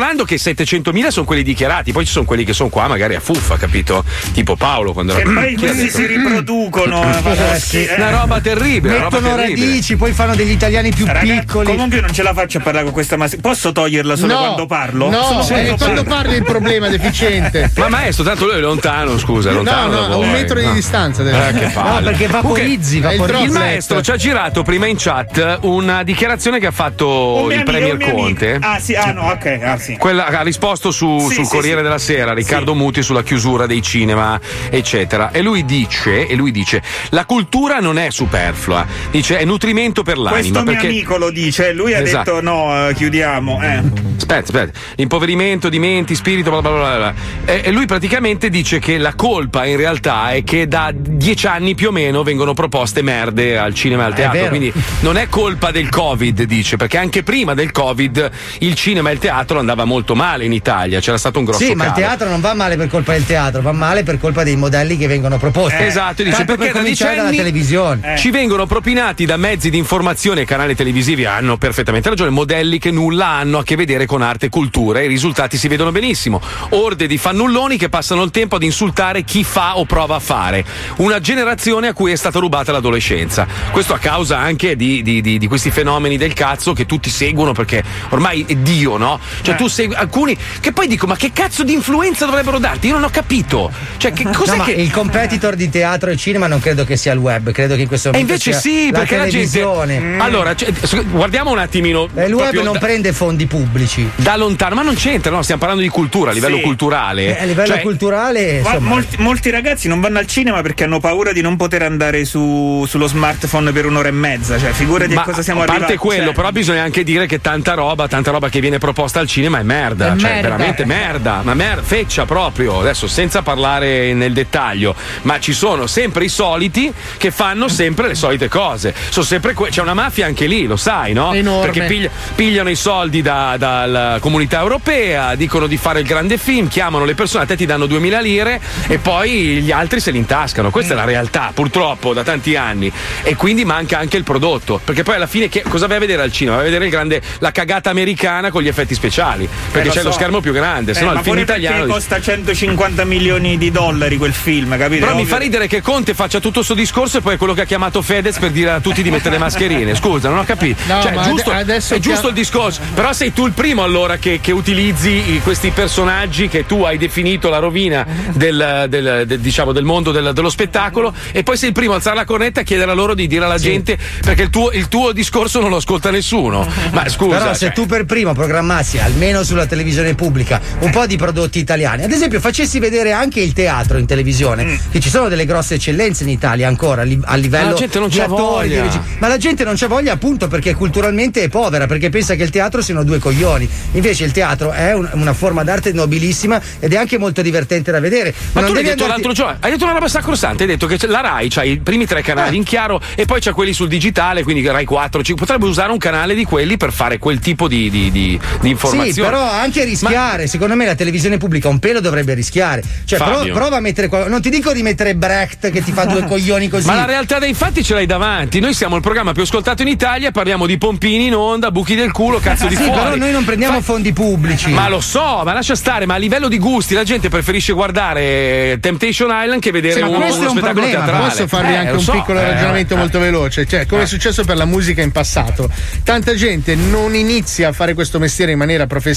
calcolando 0.00 0.24
che 0.24 0.36
700.000 0.36 1.08
sono 1.08 1.26
quelli 1.26 1.42
dichiarati, 1.42 1.92
poi 1.92 2.06
ci 2.06 2.12
sono 2.12 2.24
quelli 2.24 2.44
che 2.44 2.54
sono 2.54 2.70
qua 2.70 2.88
magari 2.88 3.14
a 3.16 3.20
fuffa, 3.20 3.58
capito? 3.58 4.02
Tipo 4.32 4.56
Paolo 4.56 4.94
quando 4.94 5.14
E 5.14 5.20
era 5.20 5.30
poi 5.30 5.54
questi 5.60 5.90
si 5.90 6.06
riproducono. 6.06 7.00
Vadoschi, 7.20 7.84
eh. 7.84 7.94
Una 7.96 8.10
roba 8.10 8.40
terribile, 8.40 8.94
una 8.94 9.04
roba 9.04 9.20
Mettono 9.20 9.36
terribile. 9.36 9.66
radici, 9.66 9.96
poi 9.96 10.12
fanno 10.12 10.34
degli 10.34 10.50
italiani 10.52 10.90
più 10.90 11.04
Ragazzi, 11.04 11.26
piccoli. 11.26 11.66
Comunque 11.66 11.96
io 11.96 12.02
non 12.02 12.12
ce 12.14 12.22
la 12.22 12.32
faccio 12.32 12.58
a 12.58 12.60
parlare 12.62 12.84
con 12.84 12.94
questa 12.94 13.16
maschera. 13.18 13.42
Posso 13.42 13.72
toglierla 13.72 14.16
solo 14.16 14.32
No, 14.32 14.38
quando 14.38 14.66
parlo? 14.66 15.10
no, 15.10 15.42
Solo 15.42 15.60
è 15.60 15.74
quando 15.76 16.02
parli 16.04 16.36
il 16.36 16.44
problema 16.44 16.86
è 16.86 16.90
deficiente. 16.90 17.70
Ma 17.76 17.88
maestro, 17.88 18.24
tanto 18.24 18.46
lui 18.46 18.54
è 18.54 18.60
lontano, 18.60 19.18
scusa, 19.18 19.50
è 19.50 19.52
lontano. 19.52 19.92
No, 20.00 20.06
no, 20.06 20.14
a 20.14 20.16
un 20.16 20.30
metro 20.30 20.58
di 20.58 20.64
No. 20.66 20.72
distanza 20.72 21.22
deve 21.22 21.48
Eh, 21.48 21.52
che 21.52 21.66
palle. 21.74 22.00
No, 22.00 22.06
perché 22.06 22.26
vaporizzi, 22.26 23.00
vaporizzi. 23.00 23.42
Il 23.42 23.50
maestro 23.50 24.00
ci 24.00 24.10
ha 24.12 24.16
girato 24.16 24.62
prima 24.62 24.86
in 24.86 24.96
chat 24.98 25.58
una 25.62 26.02
dichiarazione 26.02 26.58
che 26.58 26.66
ha 26.66 26.70
fatto 26.70 27.08
Un 27.08 27.46
mio 27.46 27.46
il 27.48 27.52
amico, 27.54 27.70
Premier 27.70 27.96
mio 27.96 28.06
amico. 28.06 28.20
Conte. 28.22 28.58
Ah, 28.60 28.78
sì, 28.78 28.94
ah, 28.94 29.12
no, 29.12 29.30
ok. 29.30 29.58
Ah, 29.62 29.76
sì. 29.78 29.89
Quella 29.98 30.26
ha 30.26 30.42
risposto 30.42 30.90
su- 30.90 31.18
Sì, 31.28 31.34
sul 31.34 31.44
sì, 31.44 31.50
Corriere 31.50 31.82
della 31.82 31.98
Sera, 31.98 32.32
Riccardo 32.32 32.74
Muti, 32.74 33.02
sulla 33.02 33.22
chiusura 33.22 33.66
dei 33.66 33.82
cinema, 33.82 34.40
eccetera. 34.70 35.30
E 35.30 35.42
lui 35.42 35.64
dice: 35.64 36.26
e 36.26 36.34
lui 36.34 36.50
dice 36.50 36.82
la 37.10 37.24
cultura 37.24 37.78
non 37.80 37.98
è 37.98 38.10
superflua, 38.10 38.86
dice 39.10 39.38
è 39.38 39.44
nutrimento 39.44 40.02
per 40.02 40.16
l'anima. 40.16 40.40
Questo 40.40 40.62
mio 40.62 40.72
perché... 40.72 40.86
amico 40.86 41.16
lo 41.16 41.30
dice, 41.30 41.72
lui 41.72 41.94
ha 41.94 41.98
Esatto. 42.00 42.34
detto 42.34 42.42
no, 42.42 42.88
eh, 42.88 42.94
chiudiamo. 42.94 43.60
Eh. 43.62 43.82
Aspetta, 44.16 44.58
aspetta. 44.58 44.78
Impoverimento 44.96 45.68
di 45.68 45.78
menti, 45.78 46.14
spirito, 46.14 46.50
bla 46.50 46.60
bla 46.60 46.70
bla 46.70 46.96
bla. 46.96 47.14
E, 47.44 47.62
e 47.64 47.70
lui 47.70 47.86
praticamente 47.86 48.48
dice 48.48 48.78
che 48.78 48.98
la 48.98 49.14
colpa 49.14 49.66
in 49.66 49.76
realtà 49.76 50.32
è 50.32 50.44
che 50.44 50.68
da 50.68 50.92
dieci 50.94 51.46
anni 51.46 51.74
più 51.74 51.88
o 51.88 51.92
meno 51.92 52.22
vengono 52.22 52.54
proposte 52.54 53.02
merde 53.02 53.58
al 53.58 53.74
cinema 53.74 54.02
e 54.02 54.06
al 54.06 54.14
teatro. 54.14 54.48
Quindi 54.48 54.72
non 55.00 55.16
è 55.16 55.28
colpa 55.28 55.70
del 55.70 55.88
Covid, 55.88 56.42
dice, 56.42 56.76
perché 56.76 56.98
anche 56.98 57.22
prima 57.22 57.54
del 57.54 57.72
Covid 57.72 58.30
il 58.60 58.74
cinema 58.74 59.10
e 59.10 59.14
il 59.14 59.18
teatro 59.18 59.58
andava 59.80 59.84
molto 59.84 60.14
male 60.14 60.44
in 60.44 60.52
Italia. 60.52 61.00
C'era 61.00 61.18
stato 61.18 61.38
un 61.38 61.44
grosso 61.44 61.64
Sì, 61.64 61.74
ma 61.74 61.84
il 61.86 61.92
calo. 61.92 62.06
teatro 62.06 62.28
non 62.28 62.40
va 62.40 62.54
male 62.54 62.76
per 62.76 62.88
colpa 62.88 63.12
del 63.12 63.26
teatro, 63.26 63.62
va 63.62 63.72
male 63.72 64.02
per 64.02 64.18
colpa 64.18 64.42
dei 64.42 64.56
modelli 64.56 64.96
che 64.96 65.06
vengono 65.06 65.38
proposti. 65.38 65.82
esatto, 65.82 66.22
dice 66.22 66.44
perché 66.44 66.64
per 66.64 66.72
da 66.72 66.78
cominciare 66.80 67.16
dalla 67.16 67.28
anni 67.28 67.36
televisione. 67.36 68.16
ci 68.16 68.30
vengono 68.30 68.66
propinati 68.66 69.24
da 69.24 69.36
mezzi 69.36 69.70
di 69.70 69.78
informazione 69.78 70.42
e 70.42 70.44
canali 70.44 70.74
televisivi 70.74 71.24
hanno 71.24 71.56
perfettamente 71.56 72.08
ragione, 72.08 72.30
modelli 72.30 72.78
che 72.78 72.90
nulla 72.90 73.26
hanno 73.26 73.58
a 73.58 73.64
che 73.64 73.76
vedere 73.76 74.06
con 74.06 74.22
arte 74.22 74.46
e 74.46 74.48
cultura 74.48 75.00
e 75.00 75.04
i 75.04 75.08
risultati 75.08 75.56
si 75.56 75.68
vedono 75.68 75.90
benissimo. 75.92 76.40
Orde 76.70 77.06
di 77.06 77.18
fannulloni 77.18 77.76
che 77.76 77.88
passano 77.88 78.22
il 78.22 78.30
tempo 78.30 78.56
ad 78.56 78.62
insultare 78.62 79.22
chi 79.22 79.44
fa 79.44 79.78
o 79.78 79.84
prova 79.84 80.16
a 80.16 80.20
fare. 80.20 80.64
Una 80.96 81.20
generazione 81.20 81.88
a 81.88 81.92
cui 81.92 82.12
è 82.12 82.16
stata 82.16 82.38
rubata 82.38 82.72
l'adolescenza. 82.72 83.46
Questo 83.70 83.94
a 83.94 83.98
causa 83.98 84.38
anche 84.38 84.76
di, 84.76 85.02
di- 85.02 85.20
di- 85.20 85.38
di 85.38 85.46
questi 85.46 85.70
fenomeni 85.70 86.16
del 86.16 86.32
cazzo 86.32 86.72
che 86.72 86.86
tutti 86.86 87.10
seguono 87.10 87.52
perché 87.52 87.82
ormai 88.10 88.44
è 88.46 88.54
Dio, 88.54 88.96
no? 88.96 89.18
Cioè 89.42 89.54
tu 89.54 89.68
segui 89.70 89.94
alcuni 89.94 90.36
che 90.60 90.72
poi 90.72 90.86
dico 90.86 91.06
ma 91.06 91.16
che 91.16 91.30
cazzo 91.32 91.62
di 91.64 91.72
influenza 91.72 92.26
dovrebbero 92.26 92.58
darti? 92.58 92.88
Io 92.88 92.94
non 92.94 93.04
ho 93.04 93.10
capito. 93.10 93.70
Cioè 93.96 94.12
che 94.12 94.24
cos'è 94.32 94.56
No, 94.56 94.64
che... 94.64 94.72
il 94.72 94.90
competitor 94.90 95.54
di 95.54 95.68
teatro 95.70 96.10
e 96.10 96.16
cinema 96.16 96.46
non 96.46 96.60
credo 96.60 96.84
che 96.84 96.96
sia 96.96 97.12
il 97.12 97.18
web, 97.18 97.50
credo 97.52 97.74
che 97.76 97.82
in 97.82 97.88
questo 97.88 98.08
E 98.08 98.12
momento 98.12 98.32
invece 98.32 98.52
sia 98.52 98.60
sì, 98.60 98.90
la 98.90 98.98
perché 98.98 99.16
la 99.16 99.28
gente. 99.28 99.48
televisione. 99.60 100.18
Allora, 100.18 100.54
cioè, 100.54 100.70
guardiamo 101.04 101.50
un 101.50 101.58
attimino. 101.58 102.08
E 102.14 102.26
il 102.26 102.34
web 102.34 102.54
non 102.60 102.72
da, 102.74 102.78
prende 102.78 103.12
fondi 103.12 103.46
pubblici. 103.46 104.08
da 104.16 104.36
lontano, 104.36 104.74
ma 104.74 104.82
non 104.82 104.94
c'entra, 104.94 105.30
no? 105.30 105.42
Stiamo 105.42 105.60
parlando 105.60 105.82
di 105.84 105.90
cultura 105.90 106.30
a 106.30 106.34
livello 106.34 106.56
Sì. 106.56 106.62
culturale. 106.62 107.36
Eh, 107.38 107.42
a 107.42 107.44
livello 107.44 107.74
Cioè, 107.74 107.80
culturale, 107.82 108.60
Ma 108.62 108.70
insomma, 108.72 108.88
molti, 108.88 109.16
molti 109.18 109.50
ragazzi 109.50 109.88
non 109.88 110.00
vanno 110.00 110.18
al 110.18 110.26
cinema 110.26 110.60
perché 110.62 110.84
hanno 110.84 111.00
paura 111.00 111.32
di 111.32 111.40
non 111.40 111.56
poter 111.56 111.82
andare 111.82 112.24
su- 112.24 112.84
sullo 112.88 113.06
smartphone 113.06 113.72
per 113.72 113.86
un'ora 113.86 114.08
e 114.08 114.12
mezza. 114.12 114.58
Cioè, 114.58 114.72
figurati 114.72 115.14
ma 115.14 115.22
a 115.22 115.24
cosa 115.24 115.42
siamo 115.42 115.60
a 115.62 115.64
parte 115.64 115.84
arrivati. 115.84 116.06
quello, 116.06 116.24
cioè. 116.26 116.34
però 116.34 116.50
bisogna 116.50 116.82
anche 116.82 117.04
dire 117.04 117.26
che 117.26 117.40
tanta 117.40 117.74
roba, 117.74 118.08
tanta 118.08 118.30
roba 118.30 118.48
che 118.48 118.60
viene 118.60 118.78
proposta 118.78 119.20
al 119.20 119.26
cinema 119.26 119.49
è 119.58 119.62
merda. 119.62 120.14
È 120.14 120.16
cioè, 120.18 120.32
merda. 120.32 120.48
veramente 120.48 120.84
merda. 120.84 121.40
Ma 121.42 121.54
mer- 121.54 121.82
feccia 121.82 122.24
proprio. 122.24 122.80
Adesso, 122.80 123.06
senza 123.06 123.42
parlare 123.42 124.12
nel 124.14 124.32
dettaglio, 124.32 124.94
ma 125.22 125.38
ci 125.40 125.52
sono 125.52 125.86
sempre 125.86 126.24
i 126.24 126.28
soliti 126.28 126.92
che 127.16 127.30
fanno 127.30 127.68
sempre 127.68 128.08
le 128.08 128.14
solite 128.14 128.48
cose. 128.48 128.94
Sono 129.08 129.24
sempre 129.26 129.52
que- 129.54 129.68
C'è 129.70 129.80
una 129.82 129.94
mafia 129.94 130.26
anche 130.26 130.46
lì, 130.46 130.66
lo 130.66 130.76
sai, 130.76 131.12
no? 131.12 131.32
Enorme. 131.32 131.70
Perché 131.70 131.86
piglia- 131.86 132.10
pigliano 132.34 132.70
i 132.70 132.74
soldi 132.76 133.22
da- 133.22 133.56
dalla 133.58 134.18
comunità 134.20 134.60
europea, 134.60 135.34
dicono 135.34 135.66
di 135.66 135.76
fare 135.76 136.00
il 136.00 136.06
grande 136.06 136.38
film, 136.38 136.68
chiamano 136.68 137.04
le 137.04 137.14
persone, 137.14 137.44
a 137.44 137.46
te 137.46 137.56
ti 137.56 137.66
danno 137.66 137.86
2000 137.86 138.20
lire 138.20 138.60
e 138.86 138.98
poi 138.98 139.60
gli 139.62 139.70
altri 139.70 140.00
se 140.00 140.10
li 140.10 140.18
intascano. 140.18 140.70
Questa 140.70 140.92
è 140.94 140.96
la 140.96 141.04
realtà, 141.04 141.50
purtroppo, 141.54 142.12
da 142.12 142.22
tanti 142.22 142.56
anni. 142.56 142.90
E 143.22 143.34
quindi 143.36 143.64
manca 143.64 143.98
anche 143.98 144.16
il 144.16 144.24
prodotto. 144.24 144.80
Perché 144.82 145.02
poi 145.02 145.16
alla 145.16 145.26
fine 145.26 145.48
che- 145.48 145.62
cosa 145.68 145.86
vai 145.86 145.96
a 145.96 146.00
vedere 146.00 146.22
al 146.22 146.32
cinema? 146.32 146.56
Vai 146.56 146.64
a 146.66 146.68
vedere 146.68 146.84
il 146.86 146.90
grande, 146.90 147.20
la 147.38 147.52
cagata 147.52 147.90
americana 147.90 148.50
con 148.50 148.62
gli 148.62 148.68
effetti 148.68 148.94
speciali. 148.94 149.39
Perché 149.70 149.88
Eh, 149.88 149.90
c'è 149.92 150.02
lo 150.02 150.10
so. 150.10 150.16
schermo 150.18 150.40
più 150.40 150.52
grande, 150.52 150.94
se 150.94 151.00
Eh, 151.00 151.04
no 151.04 151.12
ma 151.12 151.18
il 151.18 151.24
film 151.24 151.38
italiano. 151.38 151.86
costa 151.86 152.20
150 152.20 153.04
milioni 153.04 153.58
di 153.58 153.70
dollari 153.70 154.16
quel 154.16 154.32
film, 154.32 154.76
capito? 154.76 155.04
Però 155.06 155.16
mi 155.16 155.24
fa 155.26 155.36
ridere 155.38 155.66
che 155.66 155.80
Conte 155.82 156.14
faccia 156.14 156.38
tutto 156.38 156.54
questo 156.56 156.74
discorso 156.74 157.18
e 157.18 157.20
poi 157.20 157.34
è 157.34 157.36
quello 157.36 157.54
che 157.54 157.62
ha 157.62 157.64
chiamato 157.64 158.02
Fedez 158.02 158.38
per 158.38 158.50
dire 158.50 158.70
a 158.70 158.80
tutti 158.80 159.02
di 159.02 159.10
mettere 159.10 159.30
le 159.36 159.38
mascherine. 159.38 159.94
Scusa, 159.94 160.28
non 160.28 160.38
ho 160.38 160.44
capito. 160.44 160.82
No, 160.86 161.02
cioè, 161.02 161.12
ma 161.12 161.22
giusto, 161.22 161.50
adesso 161.50 161.94
è 161.94 161.98
giusto 161.98 162.28
il 162.28 162.34
discorso. 162.34 162.80
Però 162.94 163.12
sei 163.12 163.32
tu 163.32 163.46
il 163.46 163.52
primo 163.52 163.82
allora 163.82 164.16
che, 164.16 164.40
che 164.40 164.52
utilizzi 164.52 165.40
questi 165.42 165.70
personaggi 165.70 166.48
che 166.48 166.66
tu 166.66 166.82
hai 166.82 166.98
definito 166.98 167.48
la 167.48 167.58
rovina 167.58 168.04
del, 168.32 168.86
del- 168.88 169.24
del- 169.26 169.38
diciamo, 169.40 169.72
del 169.72 169.84
mondo 169.84 170.10
del- 170.12 170.32
dello 170.32 170.50
spettacolo 170.50 171.12
e 171.32 171.42
poi 171.42 171.56
sei 171.56 171.68
il 171.68 171.74
primo 171.74 171.92
a 171.92 171.96
alzare 171.96 172.16
la 172.16 172.24
cornetta 172.24 172.60
e 172.60 172.64
chiedere 172.64 172.90
a 172.90 172.94
loro 172.94 173.14
di 173.14 173.26
dire 173.26 173.44
alla 173.44 173.58
gente 173.58 173.96
perché 174.24 174.42
il 174.42 174.50
tuo, 174.50 174.70
il 174.72 174.88
tuo 174.88 175.12
discorso 175.12 175.60
non 175.60 175.70
lo 175.70 175.76
ascolta 175.76 176.10
nessuno. 176.10 176.66
Ma 176.92 177.08
scusa. 177.08 177.38
Però 177.38 177.52
se 177.52 177.66
cioè- 177.66 177.72
tu 177.74 177.86
per 177.86 178.04
primo 178.04 178.32
programmassi 178.32 178.98
almeno 178.98 179.29
sulla 179.44 179.66
televisione 179.66 180.14
pubblica 180.14 180.60
un 180.80 180.90
po' 180.90 181.06
di 181.06 181.16
prodotti 181.16 181.58
italiani, 181.58 182.02
ad 182.04 182.10
esempio 182.10 182.40
facessi 182.40 182.78
vedere 182.78 183.12
anche 183.12 183.40
il 183.40 183.52
teatro 183.52 183.96
in 183.98 184.06
televisione, 184.06 184.78
che 184.90 185.00
ci 185.00 185.08
sono 185.08 185.28
delle 185.28 185.44
grosse 185.46 185.74
eccellenze 185.74 186.24
in 186.24 186.28
Italia 186.30 186.66
ancora 186.68 187.02
a 187.02 187.04
li- 187.04 187.20
a 187.22 187.36
livello 187.36 187.64
Ma 187.66 187.70
la 187.70 187.76
gente 187.78 187.98
non 187.98 188.08
di 188.08 188.16
c'ha 188.18 188.24
attori, 188.24 188.68
di 188.68 188.80
regi- 188.80 189.00
ma 189.18 189.28
la 189.28 189.36
gente 189.36 189.64
non 189.64 189.74
c'ha 189.76 189.86
voglia 189.88 190.12
appunto 190.12 190.48
perché 190.48 190.74
culturalmente 190.74 191.42
è 191.42 191.48
povera, 191.48 191.86
perché 191.86 192.10
pensa 192.10 192.34
che 192.34 192.42
il 192.42 192.50
teatro 192.50 192.82
siano 192.82 193.04
due 193.04 193.18
coglioni. 193.18 193.68
Invece 193.92 194.24
il 194.24 194.32
teatro 194.32 194.72
è 194.72 194.92
un- 194.94 195.08
una 195.12 195.32
forma 195.32 195.62
d'arte 195.62 195.92
nobilissima 195.92 196.60
ed 196.80 196.92
è 196.92 196.96
anche 196.96 197.18
molto 197.18 197.40
divertente 197.42 197.90
da 197.92 198.00
vedere. 198.00 198.34
Ma 198.52 198.60
non 198.60 198.70
tu 198.70 198.74
l'hai 198.74 198.82
detto 198.84 199.02
andarti- 199.04 199.22
l'altro 199.24 199.32
giorno, 199.32 199.56
hai 199.60 199.70
detto 199.70 199.84
una 199.84 199.92
roba 199.92 200.08
sacrosanta, 200.08 200.62
hai 200.62 200.68
detto 200.68 200.86
che 200.86 200.98
la 201.06 201.20
Rai 201.20 201.48
c'ha 201.48 201.62
i 201.62 201.78
primi 201.78 202.06
tre 202.06 202.22
canali 202.22 202.56
in 202.56 202.64
chiaro 202.64 203.00
e 203.14 203.24
poi 203.24 203.40
c'ha 203.40 203.52
quelli 203.52 203.72
sul 203.72 203.88
digitale, 203.88 204.42
quindi 204.42 204.66
Rai 204.66 204.84
4, 204.84 205.22
5, 205.22 205.44
potrebbe 205.46 205.66
usare 205.66 205.92
un 205.92 205.98
canale 205.98 206.34
di 206.34 206.44
quelli 206.44 206.76
per 206.76 206.92
fare 206.92 207.18
quel 207.18 207.38
tipo 207.38 207.68
di, 207.68 207.90
di, 207.90 208.10
di, 208.10 208.38
di 208.60 208.68
informazioni. 208.70 209.12
Sì, 209.12 209.19
però 209.22 209.50
anche 209.50 209.84
rischiare. 209.84 210.46
Secondo 210.46 210.74
me 210.76 210.86
la 210.86 210.94
televisione 210.94 211.36
pubblica 211.38 211.68
un 211.68 211.78
pelo 211.78 212.00
dovrebbe 212.00 212.34
rischiare. 212.34 212.82
Cioè, 213.04 213.18
Fabio. 213.18 213.52
prova, 213.54 213.76
a 213.76 213.80
mettere. 213.80 214.08
qual- 214.08 214.28
Non 214.28 214.40
ti 214.40 214.50
dico 214.50 214.72
di 214.72 214.82
mettere 214.82 215.14
Brecht 215.14 215.70
che 215.70 215.82
ti 215.82 215.92
fa 215.92 216.04
due 216.04 216.24
coglioni 216.26 216.68
così. 216.68 216.86
Ma 216.86 216.94
la 216.94 217.04
realtà 217.06 217.38
dei 217.38 217.54
fatti 217.54 217.82
ce 217.82 217.94
l'hai 217.94 218.06
davanti. 218.06 218.60
Noi 218.60 218.74
siamo 218.74 218.96
il 218.96 219.02
programma 219.02 219.32
più 219.32 219.42
ascoltato 219.42 219.82
in 219.82 219.88
Italia, 219.88 220.30
parliamo 220.30 220.66
di 220.66 220.78
pompini 220.78 221.26
in 221.26 221.34
onda, 221.34 221.70
buchi 221.70 221.94
del 221.94 222.12
culo, 222.12 222.38
cazzo 222.38 222.66
di 222.66 222.76
sì, 222.76 222.82
fuori. 222.84 223.00
però 223.02 223.16
noi 223.16 223.32
non 223.32 223.44
prendiamo 223.44 223.80
fondi 223.80 224.12
pubblici. 224.12 224.70
Ma 224.70 224.88
lo 224.88 225.00
so, 225.00 225.42
ma 225.44 225.52
lascia 225.52 225.74
stare, 225.74 226.06
ma 226.06 226.14
a 226.14 226.18
livello 226.18 226.48
di 226.48 226.58
gusti 226.58 226.94
la 226.94 227.04
gente 227.04 227.28
preferisce 227.28 227.72
guardare 227.72 228.78
Temptation 228.80 229.30
Island 229.32 229.60
che 229.60 229.70
vedere 229.70 229.94
Sì, 229.94 230.00
ma 230.00 230.08
uno, 230.08 230.18
questo 230.18 230.38
uno 230.40 230.46
è 230.48 230.50
un 230.50 230.56
spettacolo 230.58 230.80
problema. 230.86 231.04
teatrale. 231.04 231.28
Posso 231.30 231.46
farvi 231.46 231.72
Eh, 231.72 231.76
anche 231.76 231.92
un 231.92 232.00
so, 232.00 232.12
piccolo 232.12 232.38
eh, 232.38 232.42
ragionamento 232.50 232.94
eh. 232.94 232.96
molto 232.96 233.18
veloce? 233.18 233.66
Cioè, 233.66 233.86
come 233.86 234.02
Eh. 234.02 234.04
è 234.04 234.08
successo 234.08 234.44
per 234.44 234.56
la 234.56 234.64
musica 234.64 235.02
in 235.02 235.12
passato, 235.12 235.70
tanta 236.04 236.34
gente 236.34 236.74
non 236.74 237.14
inizia 237.14 237.68
a 237.68 237.72
fare 237.72 237.94
questo 237.94 238.18
mestiere 238.18 238.52
in 238.52 238.58
maniera 238.58 238.86
professionale 238.86 239.08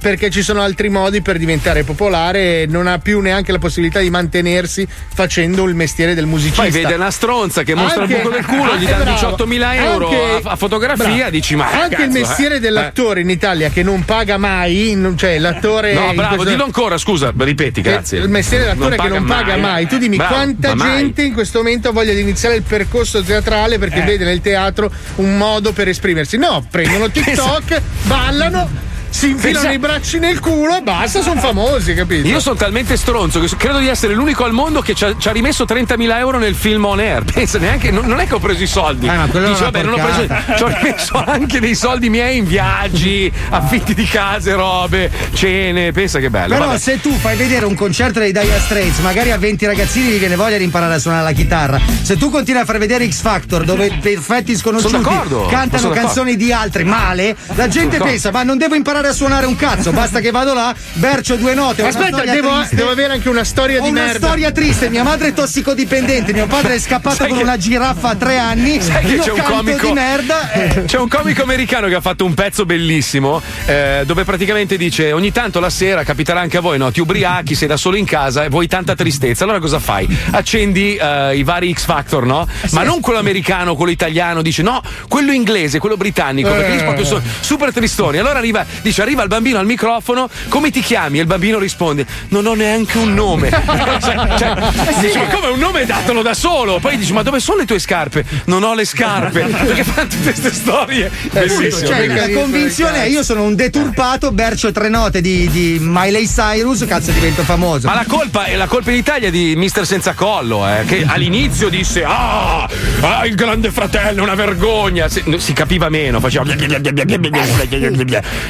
perché 0.00 0.30
ci 0.30 0.42
sono 0.42 0.60
altri 0.62 0.88
modi 0.88 1.22
per 1.22 1.38
diventare 1.38 1.82
popolare 1.84 2.62
e 2.62 2.66
non 2.68 2.86
ha 2.86 2.98
più 2.98 3.20
neanche 3.20 3.52
la 3.52 3.58
possibilità 3.58 4.00
di 4.00 4.10
mantenersi 4.10 4.86
facendo 5.14 5.64
il 5.64 5.74
mestiere 5.74 6.14
del 6.14 6.26
musicista. 6.26 6.62
Poi 6.62 6.70
vede 6.70 6.94
una 6.94 7.10
stronza 7.10 7.62
che 7.62 7.74
mostra 7.74 8.02
Anche- 8.02 8.16
il 8.16 8.22
buco 8.22 8.34
del 8.34 8.44
culo, 8.44 8.76
gli 8.76 8.84
eh, 8.84 8.90
dà 8.90 8.96
bravo. 8.96 9.36
18.000 9.36 9.74
euro 9.74 10.08
Anche- 10.08 10.48
a, 10.48 10.50
a 10.52 10.56
fotografia, 10.56 11.04
bravo. 11.14 11.30
dici 11.30 11.56
ma 11.56 11.70
anche 11.70 11.94
il 12.02 12.08
cazzo, 12.08 12.18
mestiere 12.18 12.56
eh. 12.56 12.60
dell'attore 12.60 13.20
in 13.20 13.30
Italia 13.30 13.70
che 13.70 13.82
non 13.82 14.04
paga 14.04 14.36
mai, 14.36 14.94
non- 14.96 15.16
cioè 15.16 15.38
l'attore 15.38 15.94
No, 15.94 16.12
bravo, 16.14 16.34
questo- 16.36 16.50
dillo 16.52 16.64
ancora, 16.64 16.98
scusa, 16.98 17.32
ripeti, 17.36 17.80
che- 17.82 17.90
grazie. 17.90 18.18
Il 18.18 18.28
mestiere 18.28 18.64
dell'attore 18.64 18.96
che 18.96 19.08
non 19.08 19.24
paga 19.24 19.56
mai. 19.56 19.86
Tu 19.86 19.98
dimmi 19.98 20.16
Bravo, 20.16 20.34
quanta 20.34 20.74
ma 20.74 20.84
mai. 20.84 20.96
gente 20.98 21.22
in 21.22 21.32
questo 21.32 21.58
momento 21.58 21.88
ha 21.88 21.92
voglia 21.92 22.12
di 22.12 22.20
iniziare 22.20 22.54
il 22.56 22.62
percorso 22.62 23.22
teatrale 23.22 23.78
perché 23.78 24.02
Eh. 24.02 24.04
vede 24.04 24.24
nel 24.24 24.40
teatro 24.40 24.90
un 25.16 25.36
modo 25.36 25.72
per 25.72 25.88
esprimersi. 25.88 26.36
No, 26.36 26.66
prendono 26.70 27.08
TikTok, 27.10 27.80
ballano. 28.02 28.68
Si 29.14 29.28
infilano 29.28 29.68
Pensa- 29.68 29.72
i 29.72 29.78
bracci 29.78 30.18
nel 30.18 30.40
culo 30.40 30.76
e 30.76 30.80
basta, 30.80 31.22
sono 31.22 31.38
famosi, 31.38 31.94
capito? 31.94 32.26
Io 32.26 32.40
sono 32.40 32.56
talmente 32.56 32.96
stronzo 32.96 33.38
che 33.38 33.48
credo 33.56 33.78
di 33.78 33.86
essere 33.86 34.12
l'unico 34.12 34.42
al 34.42 34.50
mondo 34.50 34.80
che 34.80 34.94
ci 34.94 35.04
ha, 35.04 35.14
ci 35.16 35.28
ha 35.28 35.30
rimesso 35.30 35.62
30.000 35.62 36.18
euro 36.18 36.38
nel 36.38 36.56
film 36.56 36.84
on 36.84 36.98
air. 36.98 37.22
Pensa, 37.32 37.58
neanche, 37.58 37.92
non, 37.92 38.06
non 38.06 38.18
è 38.18 38.26
che 38.26 38.34
ho 38.34 38.40
preso 38.40 38.64
i 38.64 38.66
soldi. 38.66 39.08
Dice, 39.08 39.12
una 39.12 39.54
vabbè, 39.54 39.82
non 39.84 39.92
ho 39.92 40.02
preso. 40.02 40.26
porcata. 40.26 40.56
Ci 40.56 40.62
ho 40.64 40.66
rimesso 40.66 41.24
anche 41.24 41.60
dei 41.60 41.76
soldi 41.76 42.10
miei 42.10 42.38
in 42.38 42.44
viaggi, 42.44 43.30
affitti 43.50 43.94
di 43.94 44.04
case, 44.04 44.52
robe, 44.54 45.08
cene. 45.32 45.92
Pensa 45.92 46.18
che 46.18 46.28
bello. 46.28 46.54
Però 46.54 46.66
vabbè. 46.66 46.78
se 46.78 47.00
tu 47.00 47.12
fai 47.12 47.36
vedere 47.36 47.66
un 47.66 47.76
concerto 47.76 48.18
dei 48.18 48.32
Dire 48.32 48.58
Straits, 48.58 48.98
magari 48.98 49.30
a 49.30 49.38
20 49.38 49.64
ragazzini 49.64 50.08
gli 50.08 50.18
viene 50.18 50.34
voglia 50.34 50.56
di 50.56 50.64
imparare 50.64 50.94
a 50.94 50.98
suonare 50.98 51.22
la 51.22 51.32
chitarra. 51.32 51.80
Se 52.02 52.16
tu 52.16 52.30
continui 52.30 52.62
a 52.62 52.64
far 52.64 52.78
vedere 52.78 53.08
X 53.08 53.20
Factor 53.20 53.62
dove 53.62 53.96
perfetti 54.02 54.56
sconosciuti 54.56 55.02
cantano 55.48 55.90
canzoni 55.90 56.34
di 56.34 56.52
altri 56.52 56.82
male, 56.82 57.36
la 57.54 57.68
gente 57.68 57.98
pensa 57.98 58.32
"Ma 58.32 58.42
non 58.42 58.58
devo 58.58 58.74
imparare 58.74 59.03
a 59.08 59.12
suonare 59.12 59.46
un 59.46 59.56
cazzo, 59.56 59.92
basta 59.92 60.20
che 60.20 60.30
vado 60.30 60.54
là, 60.54 60.74
bercio 60.94 61.36
due 61.36 61.54
note". 61.54 61.82
una 61.82 61.90
Aspetta, 61.90 62.22
devo, 62.24 62.64
devo 62.70 62.90
avere 62.90 63.12
anche 63.14 63.28
una 63.28 63.44
storia 63.44 63.80
Ho 63.80 63.84
di 63.84 63.90
una 63.90 64.04
merda. 64.04 64.26
storia 64.26 64.52
triste, 64.52 64.88
mia 64.88 65.02
madre 65.02 65.28
è 65.28 65.32
tossicodipendente, 65.32 66.32
mio 66.32 66.46
padre 66.46 66.74
è 66.74 66.78
scappato 66.78 67.16
Sai 67.16 67.28
con 67.28 67.38
che- 67.38 67.42
una 67.44 67.56
giraffa 67.56 68.10
a 68.10 68.14
tre 68.16 68.38
anni. 68.38 68.80
Sai 68.80 69.04
che 69.04 69.18
c'è 69.18 69.32
un 69.32 69.42
comico 69.42 69.86
di 69.86 69.92
merda. 69.92 70.50
eh. 70.52 70.84
C'è 70.94 70.98
un 70.98 71.08
comico 71.08 71.42
americano 71.42 71.88
che 71.88 71.94
ha 71.94 72.00
fatto 72.00 72.24
un 72.24 72.34
pezzo 72.34 72.64
bellissimo 72.66 73.40
eh, 73.66 74.02
dove 74.06 74.24
praticamente 74.24 74.76
dice 74.76 75.12
ogni 75.12 75.32
tanto 75.32 75.60
la 75.60 75.70
sera 75.70 76.02
capiterà 76.04 76.40
anche 76.40 76.56
a 76.58 76.60
voi, 76.60 76.78
no? 76.78 76.90
Ti 76.90 77.00
ubriachi, 77.00 77.54
sei 77.54 77.68
da 77.68 77.76
solo 77.76 77.96
in 77.96 78.04
casa 78.04 78.44
e 78.44 78.48
vuoi 78.48 78.66
tanta 78.66 78.94
tristezza. 78.94 79.44
Allora 79.44 79.58
cosa 79.60 79.78
fai? 79.78 80.06
Accendi 80.30 80.96
eh, 80.96 81.36
i 81.36 81.42
vari 81.42 81.72
X 81.72 81.84
Factor, 81.84 82.24
no? 82.26 82.46
Ma 82.72 82.82
non 82.82 83.00
quello 83.00 83.18
americano, 83.18 83.74
quello 83.74 83.90
italiano, 83.92 84.42
dice 84.42 84.62
no, 84.62 84.82
quello 85.08 85.32
inglese, 85.32 85.78
quello 85.78 85.96
britannico, 85.96 86.50
perché 86.50 86.70
lì 86.76 86.82
proprio 86.82 87.04
sono 87.04 87.22
super 87.40 87.72
tristoni. 87.72 88.18
Allora 88.18 88.38
arriva, 88.38 88.64
dice, 88.94 89.02
arriva 89.02 89.22
il 89.22 89.28
bambino 89.28 89.58
al 89.58 89.66
microfono, 89.66 90.28
come 90.48 90.70
ti 90.70 90.80
chiami? 90.80 91.18
E 91.18 91.22
il 91.22 91.26
bambino 91.26 91.58
risponde: 91.58 92.06
Non 92.28 92.46
ho 92.46 92.54
neanche 92.54 92.98
un 92.98 93.12
nome. 93.12 93.50
cioè, 93.50 94.36
cioè, 94.38 94.54
dice, 95.00 95.18
ma 95.18 95.26
come 95.26 95.48
un 95.48 95.58
nome 95.58 95.84
datelo 95.84 96.22
da 96.22 96.34
solo? 96.34 96.78
Poi 96.78 96.96
dice: 96.96 97.12
Ma 97.12 97.22
dove 97.22 97.40
sono 97.40 97.58
le 97.58 97.64
tue 97.66 97.78
scarpe? 97.78 98.24
Non 98.44 98.62
ho 98.62 98.74
le 98.74 98.84
scarpe. 98.84 99.40
Perché 99.42 99.84
fanno 99.84 100.08
tutte 100.08 100.22
queste 100.22 100.52
storie. 100.52 101.10
Bellissime. 101.32 101.86
Cioè, 101.86 102.06
la 102.06 102.30
convinzione 102.30 103.02
è 103.02 103.06
io 103.06 103.22
sono 103.22 103.42
un 103.42 103.54
deturpato, 103.54 104.30
bercio 104.30 104.70
tre 104.70 104.88
note 104.88 105.20
di, 105.20 105.48
di 105.50 105.78
Miley 105.80 106.26
Cyrus, 106.26 106.84
cazzo 106.86 107.10
divento 107.10 107.42
famoso. 107.42 107.88
Ma 107.88 107.94
la 107.94 108.04
colpa 108.06 108.44
è 108.44 108.54
la 108.54 108.66
colpa 108.66 108.90
in 108.90 108.98
Italia 108.98 109.30
di 109.30 109.54
Mister 109.56 109.84
Senza 109.84 110.14
Collo, 110.14 110.68
eh, 110.68 110.84
che 110.86 111.04
all'inizio 111.06 111.68
disse: 111.68 112.04
Ah, 112.04 112.68
ah, 113.00 113.26
il 113.26 113.34
grande 113.34 113.70
fratello 113.70 114.22
una 114.22 114.34
vergogna. 114.34 115.08
Si, 115.08 115.22
si 115.38 115.52
capiva 115.52 115.88
meno, 115.88 116.20
faceva. 116.20 116.44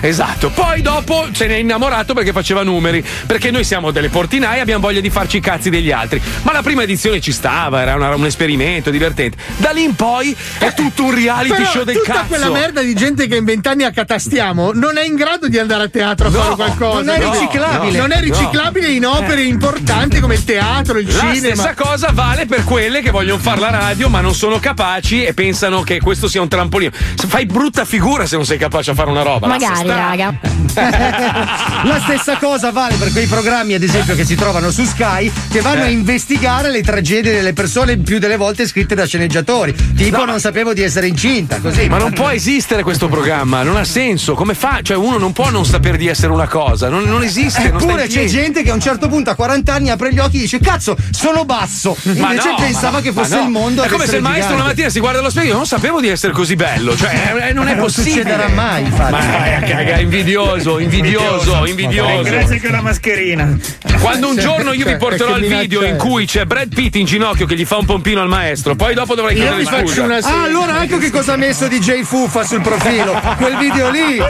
Esatto. 0.00 0.23
Poi 0.54 0.80
dopo 0.82 1.28
se 1.32 1.46
ne 1.46 1.54
è 1.56 1.58
innamorato 1.58 2.14
perché 2.14 2.32
faceva 2.32 2.62
numeri. 2.62 3.04
Perché 3.26 3.50
noi 3.50 3.64
siamo 3.64 3.90
delle 3.90 4.08
portinaie 4.08 4.58
e 4.58 4.60
abbiamo 4.60 4.80
voglia 4.82 5.00
di 5.00 5.10
farci 5.10 5.36
i 5.38 5.40
cazzi 5.40 5.70
degli 5.70 5.90
altri. 5.90 6.20
Ma 6.42 6.52
la 6.52 6.62
prima 6.62 6.82
edizione 6.82 7.20
ci 7.20 7.32
stava, 7.32 7.80
era 7.82 7.94
una- 7.94 8.14
un 8.14 8.24
esperimento 8.26 8.90
divertente. 8.90 9.36
Da 9.56 9.70
lì 9.70 9.82
in 9.84 9.94
poi 9.94 10.34
è 10.58 10.72
tutto 10.74 11.04
un 11.04 11.14
reality 11.14 11.56
Però 11.56 11.70
show 11.70 11.84
del 11.84 11.96
tutta 11.96 12.12
cazzo. 12.12 12.26
quella 12.26 12.50
merda 12.50 12.80
di 12.82 12.94
gente 12.94 13.26
che 13.26 13.36
in 13.36 13.44
vent'anni 13.44 13.84
accatastiamo 13.84 14.72
non 14.72 14.96
è 14.98 15.04
in 15.04 15.14
grado 15.14 15.48
di 15.48 15.58
andare 15.58 15.84
a 15.84 15.88
teatro 15.88 16.28
a 16.28 16.30
No, 16.30 16.38
fare 16.40 16.54
qualcosa. 16.54 17.00
non 17.02 17.08
è 17.10 17.30
riciclabile. 17.30 17.98
Non 17.98 18.12
è 18.12 18.16
No. 18.16 18.20
riciclabile 18.22 18.88
in 18.88 19.06
opere 19.06 19.42
Eh. 19.42 19.46
importanti 19.46 20.20
come 20.20 20.34
il 20.34 20.44
teatro, 20.44 20.98
il 20.98 21.06
La 21.06 21.12
cinema. 21.32 21.36
stessa 21.54 21.74
cosa 21.74 22.10
vale 22.12 22.46
per 22.46 22.64
quelle 22.64 23.00
che 23.02 23.10
vogliono 23.10 23.40
fare 23.40 23.60
la 23.60 23.70
radio 23.70 24.08
ma 24.08 24.20
non 24.20 24.34
sono 24.34 24.58
capaci 24.58 25.24
e 25.24 25.34
pensano 25.34 25.82
che 25.82 26.00
questo 26.00 26.28
sia 26.28 26.40
un 26.40 26.48
trampolino. 26.48 26.90
Fai 27.26 27.46
brutta 27.46 27.84
figura 27.84 28.26
se 28.26 28.36
non 28.36 28.44
sei 28.44 28.58
capace 28.58 28.90
a 28.92 28.94
fare 28.94 29.10
una 29.10 29.22
roba. 29.22 29.46
Magari, 29.46 29.88
raga. 30.14 30.38
La 31.84 32.00
stessa 32.00 32.36
cosa 32.38 32.70
vale 32.70 32.94
per 32.96 33.12
quei 33.12 33.26
programmi, 33.26 33.74
ad 33.74 33.82
esempio, 33.82 34.14
che 34.14 34.24
si 34.24 34.34
trovano 34.34 34.70
su 34.70 34.84
Sky, 34.84 35.30
che 35.50 35.60
vanno 35.60 35.82
Eh. 35.82 35.86
a 35.86 35.90
investigare 35.90 36.70
le 36.70 36.82
tragedie 36.82 37.32
delle 37.32 37.52
persone 37.52 37.96
più 37.98 38.18
delle 38.18 38.36
volte 38.36 38.66
scritte 38.66 38.94
da 38.94 39.06
sceneggiatori. 39.06 39.74
Tipo, 39.96 40.24
non 40.24 40.40
sapevo 40.40 40.72
di 40.72 40.82
essere 40.82 41.06
incinta, 41.08 41.58
così. 41.60 41.88
Ma 41.88 41.98
non 41.98 42.12
può 42.12 42.30
esistere 42.30 42.82
questo 42.82 43.08
programma, 43.08 43.62
non 43.62 43.76
ha 43.76 43.84
senso. 43.84 44.34
Come 44.34 44.54
fa? 44.54 44.80
Cioè, 44.82 44.96
uno 44.96 45.18
non 45.18 45.32
può 45.32 45.50
non 45.50 45.64
sapere 45.66 45.96
di 45.98 46.06
essere 46.06 46.32
una 46.32 46.46
cosa, 46.48 46.88
non, 46.88 47.04
non 47.04 47.22
esiste. 47.22 47.70
non 47.70 47.80
Eppure 47.82 48.06
c'è 48.06 48.24
gente 48.26 48.62
che 48.62 48.70
a 48.70 48.74
un 48.74 48.80
certo 48.80 49.08
punto 49.08 49.30
a 49.30 49.34
40 49.34 49.72
anni 49.74 49.90
apre 49.90 50.12
gli 50.12 50.18
occhi 50.18 50.38
e 50.38 50.40
dice 50.40 50.58
cazzo 50.60 50.96
sono 51.10 51.44
basso 51.44 51.96
Ma 52.02 52.32
invece 52.32 52.48
no, 52.50 52.54
pensava 52.56 52.90
ma 52.90 52.96
no, 52.98 53.02
che 53.02 53.12
fosse 53.12 53.36
no. 53.36 53.42
il 53.42 53.48
mondo 53.50 53.82
È 53.82 53.88
come 53.88 54.06
se 54.06 54.16
il 54.16 54.22
maestro 54.22 54.42
gigante. 54.42 54.60
una 54.62 54.64
mattina 54.70 54.88
si 54.88 55.00
guarda 55.00 55.18
allo 55.20 55.30
specchio 55.30 55.50
e 55.52 55.54
non 55.54 55.66
sapevo 55.66 56.00
di 56.00 56.08
essere 56.08 56.32
così 56.32 56.54
bello. 56.56 56.96
Cioè, 56.96 57.34
eh, 57.48 57.52
non 57.52 57.68
è 57.68 57.74
Non 57.74 57.84
possibile. 57.84 58.14
succederà 58.22 58.48
mai, 58.48 58.84
infatti. 58.84 59.10
Ma 59.12 59.18
vai 59.18 59.54
a 59.54 59.60
cagare, 59.60 60.03
invidioso, 60.04 60.78
invidioso, 60.78 61.66
invidioso. 61.66 62.22
Grazie 62.22 62.60
che 62.60 62.70
la 62.70 62.80
mascherina. 62.80 63.58
Quando 64.00 64.28
un 64.28 64.36
giorno 64.36 64.72
io 64.72 64.84
vi 64.84 64.96
porterò 64.96 65.36
il 65.36 65.46
video 65.46 65.84
in 65.84 65.96
cui 65.96 66.26
c'è 66.26 66.44
Brad 66.44 66.72
Pitt 66.72 66.96
in 66.96 67.06
ginocchio 67.06 67.46
che 67.46 67.56
gli 67.56 67.64
fa 67.64 67.78
un 67.78 67.86
pompino 67.86 68.20
al 68.20 68.28
maestro, 68.28 68.74
poi 68.76 68.94
dopo 68.94 69.14
dovrai 69.14 69.34
Io 69.34 69.40
chiedere 69.40 69.62
vi 69.62 69.68
faccio 69.68 69.86
scusa. 69.86 70.04
una 70.04 70.18
Ah, 70.18 70.42
allora 70.42 70.82
ecco 70.82 70.98
che 70.98 71.10
cosa 71.10 71.32
ha 71.32 71.36
messo 71.36 71.66
DJ 71.66 72.02
Fuffa 72.02 72.44
sul 72.44 72.60
profilo. 72.60 73.20
Quel 73.36 73.56
video 73.56 73.90
lì. 73.90 74.22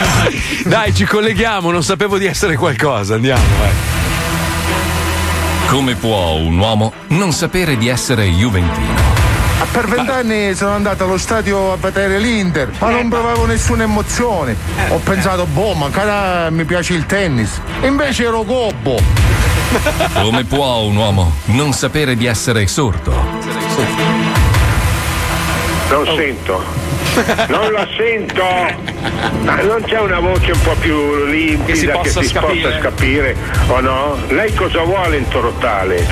Dai, 0.66 0.94
ci 0.94 1.04
colleghiamo, 1.04 1.70
non 1.70 1.82
sapevo 1.82 2.18
di 2.18 2.26
essere 2.26 2.56
qualcosa. 2.56 3.14
Andiamo, 3.14 3.42
vai. 3.58 3.70
Come 5.68 5.94
può 5.94 6.34
un 6.34 6.58
uomo 6.58 6.92
non 7.08 7.32
sapere 7.32 7.78
di 7.78 7.88
essere 7.88 8.26
juventino? 8.26 9.21
Per 9.70 9.86
vent'anni 9.86 10.54
sono 10.54 10.72
andato 10.74 11.04
allo 11.04 11.16
stadio 11.18 11.72
a 11.72 11.76
vedere 11.76 12.18
l'Inter, 12.18 12.70
ma 12.78 12.90
non 12.90 13.08
provavo 13.08 13.46
nessuna 13.46 13.84
emozione. 13.84 14.54
Ho 14.88 14.98
pensato, 14.98 15.46
boh, 15.46 15.72
magari 15.74 16.52
mi 16.54 16.64
piace 16.64 16.94
il 16.94 17.06
tennis. 17.06 17.60
Invece 17.82 18.24
ero 18.24 18.44
gobbo. 18.44 18.98
Come 20.14 20.44
può 20.44 20.80
un 20.80 20.96
uomo 20.96 21.32
non 21.46 21.72
sapere 21.72 22.16
di 22.16 22.26
essere 22.26 22.66
sordo? 22.66 23.12
Non 25.88 26.06
sento. 26.16 26.62
Non 27.48 27.72
la 27.72 27.86
sento. 27.96 28.44
Ma 29.42 29.60
non 29.62 29.82
c'è 29.84 29.98
una 30.00 30.18
voce 30.20 30.52
un 30.52 30.60
po' 30.62 30.74
più 30.80 31.24
limpida 31.26 31.66
Che 31.66 31.74
si 31.76 31.86
possa 31.86 32.20
possa 32.20 32.40
capire. 32.40 32.78
capire 32.78 33.36
o 33.68 33.80
no? 33.80 34.16
Lei 34.28 34.52
cosa 34.54 34.82
vuole 34.82 35.16
in 35.18 35.28
Torottale? 35.28 36.06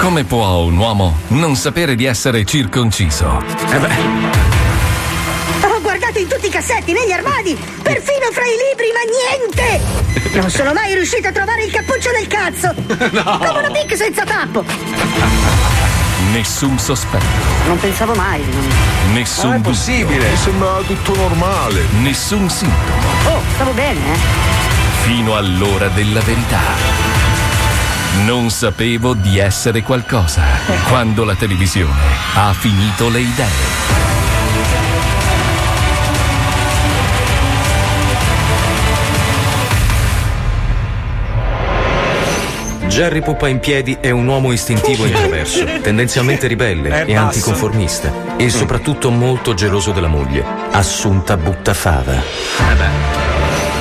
Come 0.00 0.24
può 0.24 0.60
un 0.60 0.76
uomo 0.78 1.18
non 1.28 1.54
sapere 1.56 1.94
di 1.94 2.04
essere 2.06 2.44
circonciso? 2.44 3.26
Ho 5.62 5.80
guardato 5.82 6.18
in 6.18 6.26
tutti 6.26 6.46
i 6.46 6.50
cassetti, 6.50 6.92
negli 6.92 7.12
armadi, 7.12 7.56
perfino 7.82 8.30
fra 8.32 8.42
i 8.44 8.56
libri, 8.68 8.88
ma 8.94 9.02
niente! 9.76 10.38
Non 10.40 10.50
sono 10.50 10.72
mai 10.72 10.94
riuscita 10.94 11.28
a 11.28 11.32
trovare 11.32 11.64
il 11.64 11.70
cappuccio 11.70 12.10
del 12.12 12.26
cazzo! 12.26 12.74
No. 13.12 13.38
Come 13.38 13.58
una 13.58 13.70
pic 13.70 13.96
senza 13.96 14.24
tappo! 14.24 14.64
Nessun 16.32 16.78
sospetto, 16.78 17.24
Non 17.66 17.78
pensavo 17.78 18.14
mai. 18.14 18.42
nessun 19.12 19.60
dubbio. 19.60 19.70
Mi 19.70 20.36
sembrava 20.36 20.80
tutto 20.82 21.14
normale. 21.16 21.82
Nessun 22.00 22.48
sintomo, 22.48 23.08
Oh, 23.28 23.40
stavo 23.54 23.72
bene, 23.72 24.00
eh? 24.14 24.18
fino 25.02 25.36
all'ora 25.36 25.88
della 25.88 26.20
verità. 26.20 27.19
Non 28.18 28.50
sapevo 28.50 29.14
di 29.14 29.38
essere 29.38 29.82
qualcosa 29.82 30.42
quando 30.88 31.24
la 31.24 31.34
televisione 31.34 32.00
ha 32.34 32.52
finito 32.52 33.08
le 33.08 33.20
idee. 33.20 33.98
Jerry 42.86 43.22
Puppa 43.22 43.46
in 43.46 43.60
piedi 43.60 43.96
è 44.00 44.10
un 44.10 44.26
uomo 44.26 44.50
istintivo 44.50 45.04
e 45.04 45.08
introverso, 45.08 45.64
tendenzialmente 45.80 46.48
ribelle 46.48 47.06
e 47.06 47.14
anticonformista 47.14 48.36
e 48.36 48.50
soprattutto 48.50 49.10
molto 49.10 49.54
geloso 49.54 49.92
della 49.92 50.08
moglie, 50.08 50.44
Assunta 50.72 51.36
Buttafava. 51.36 52.20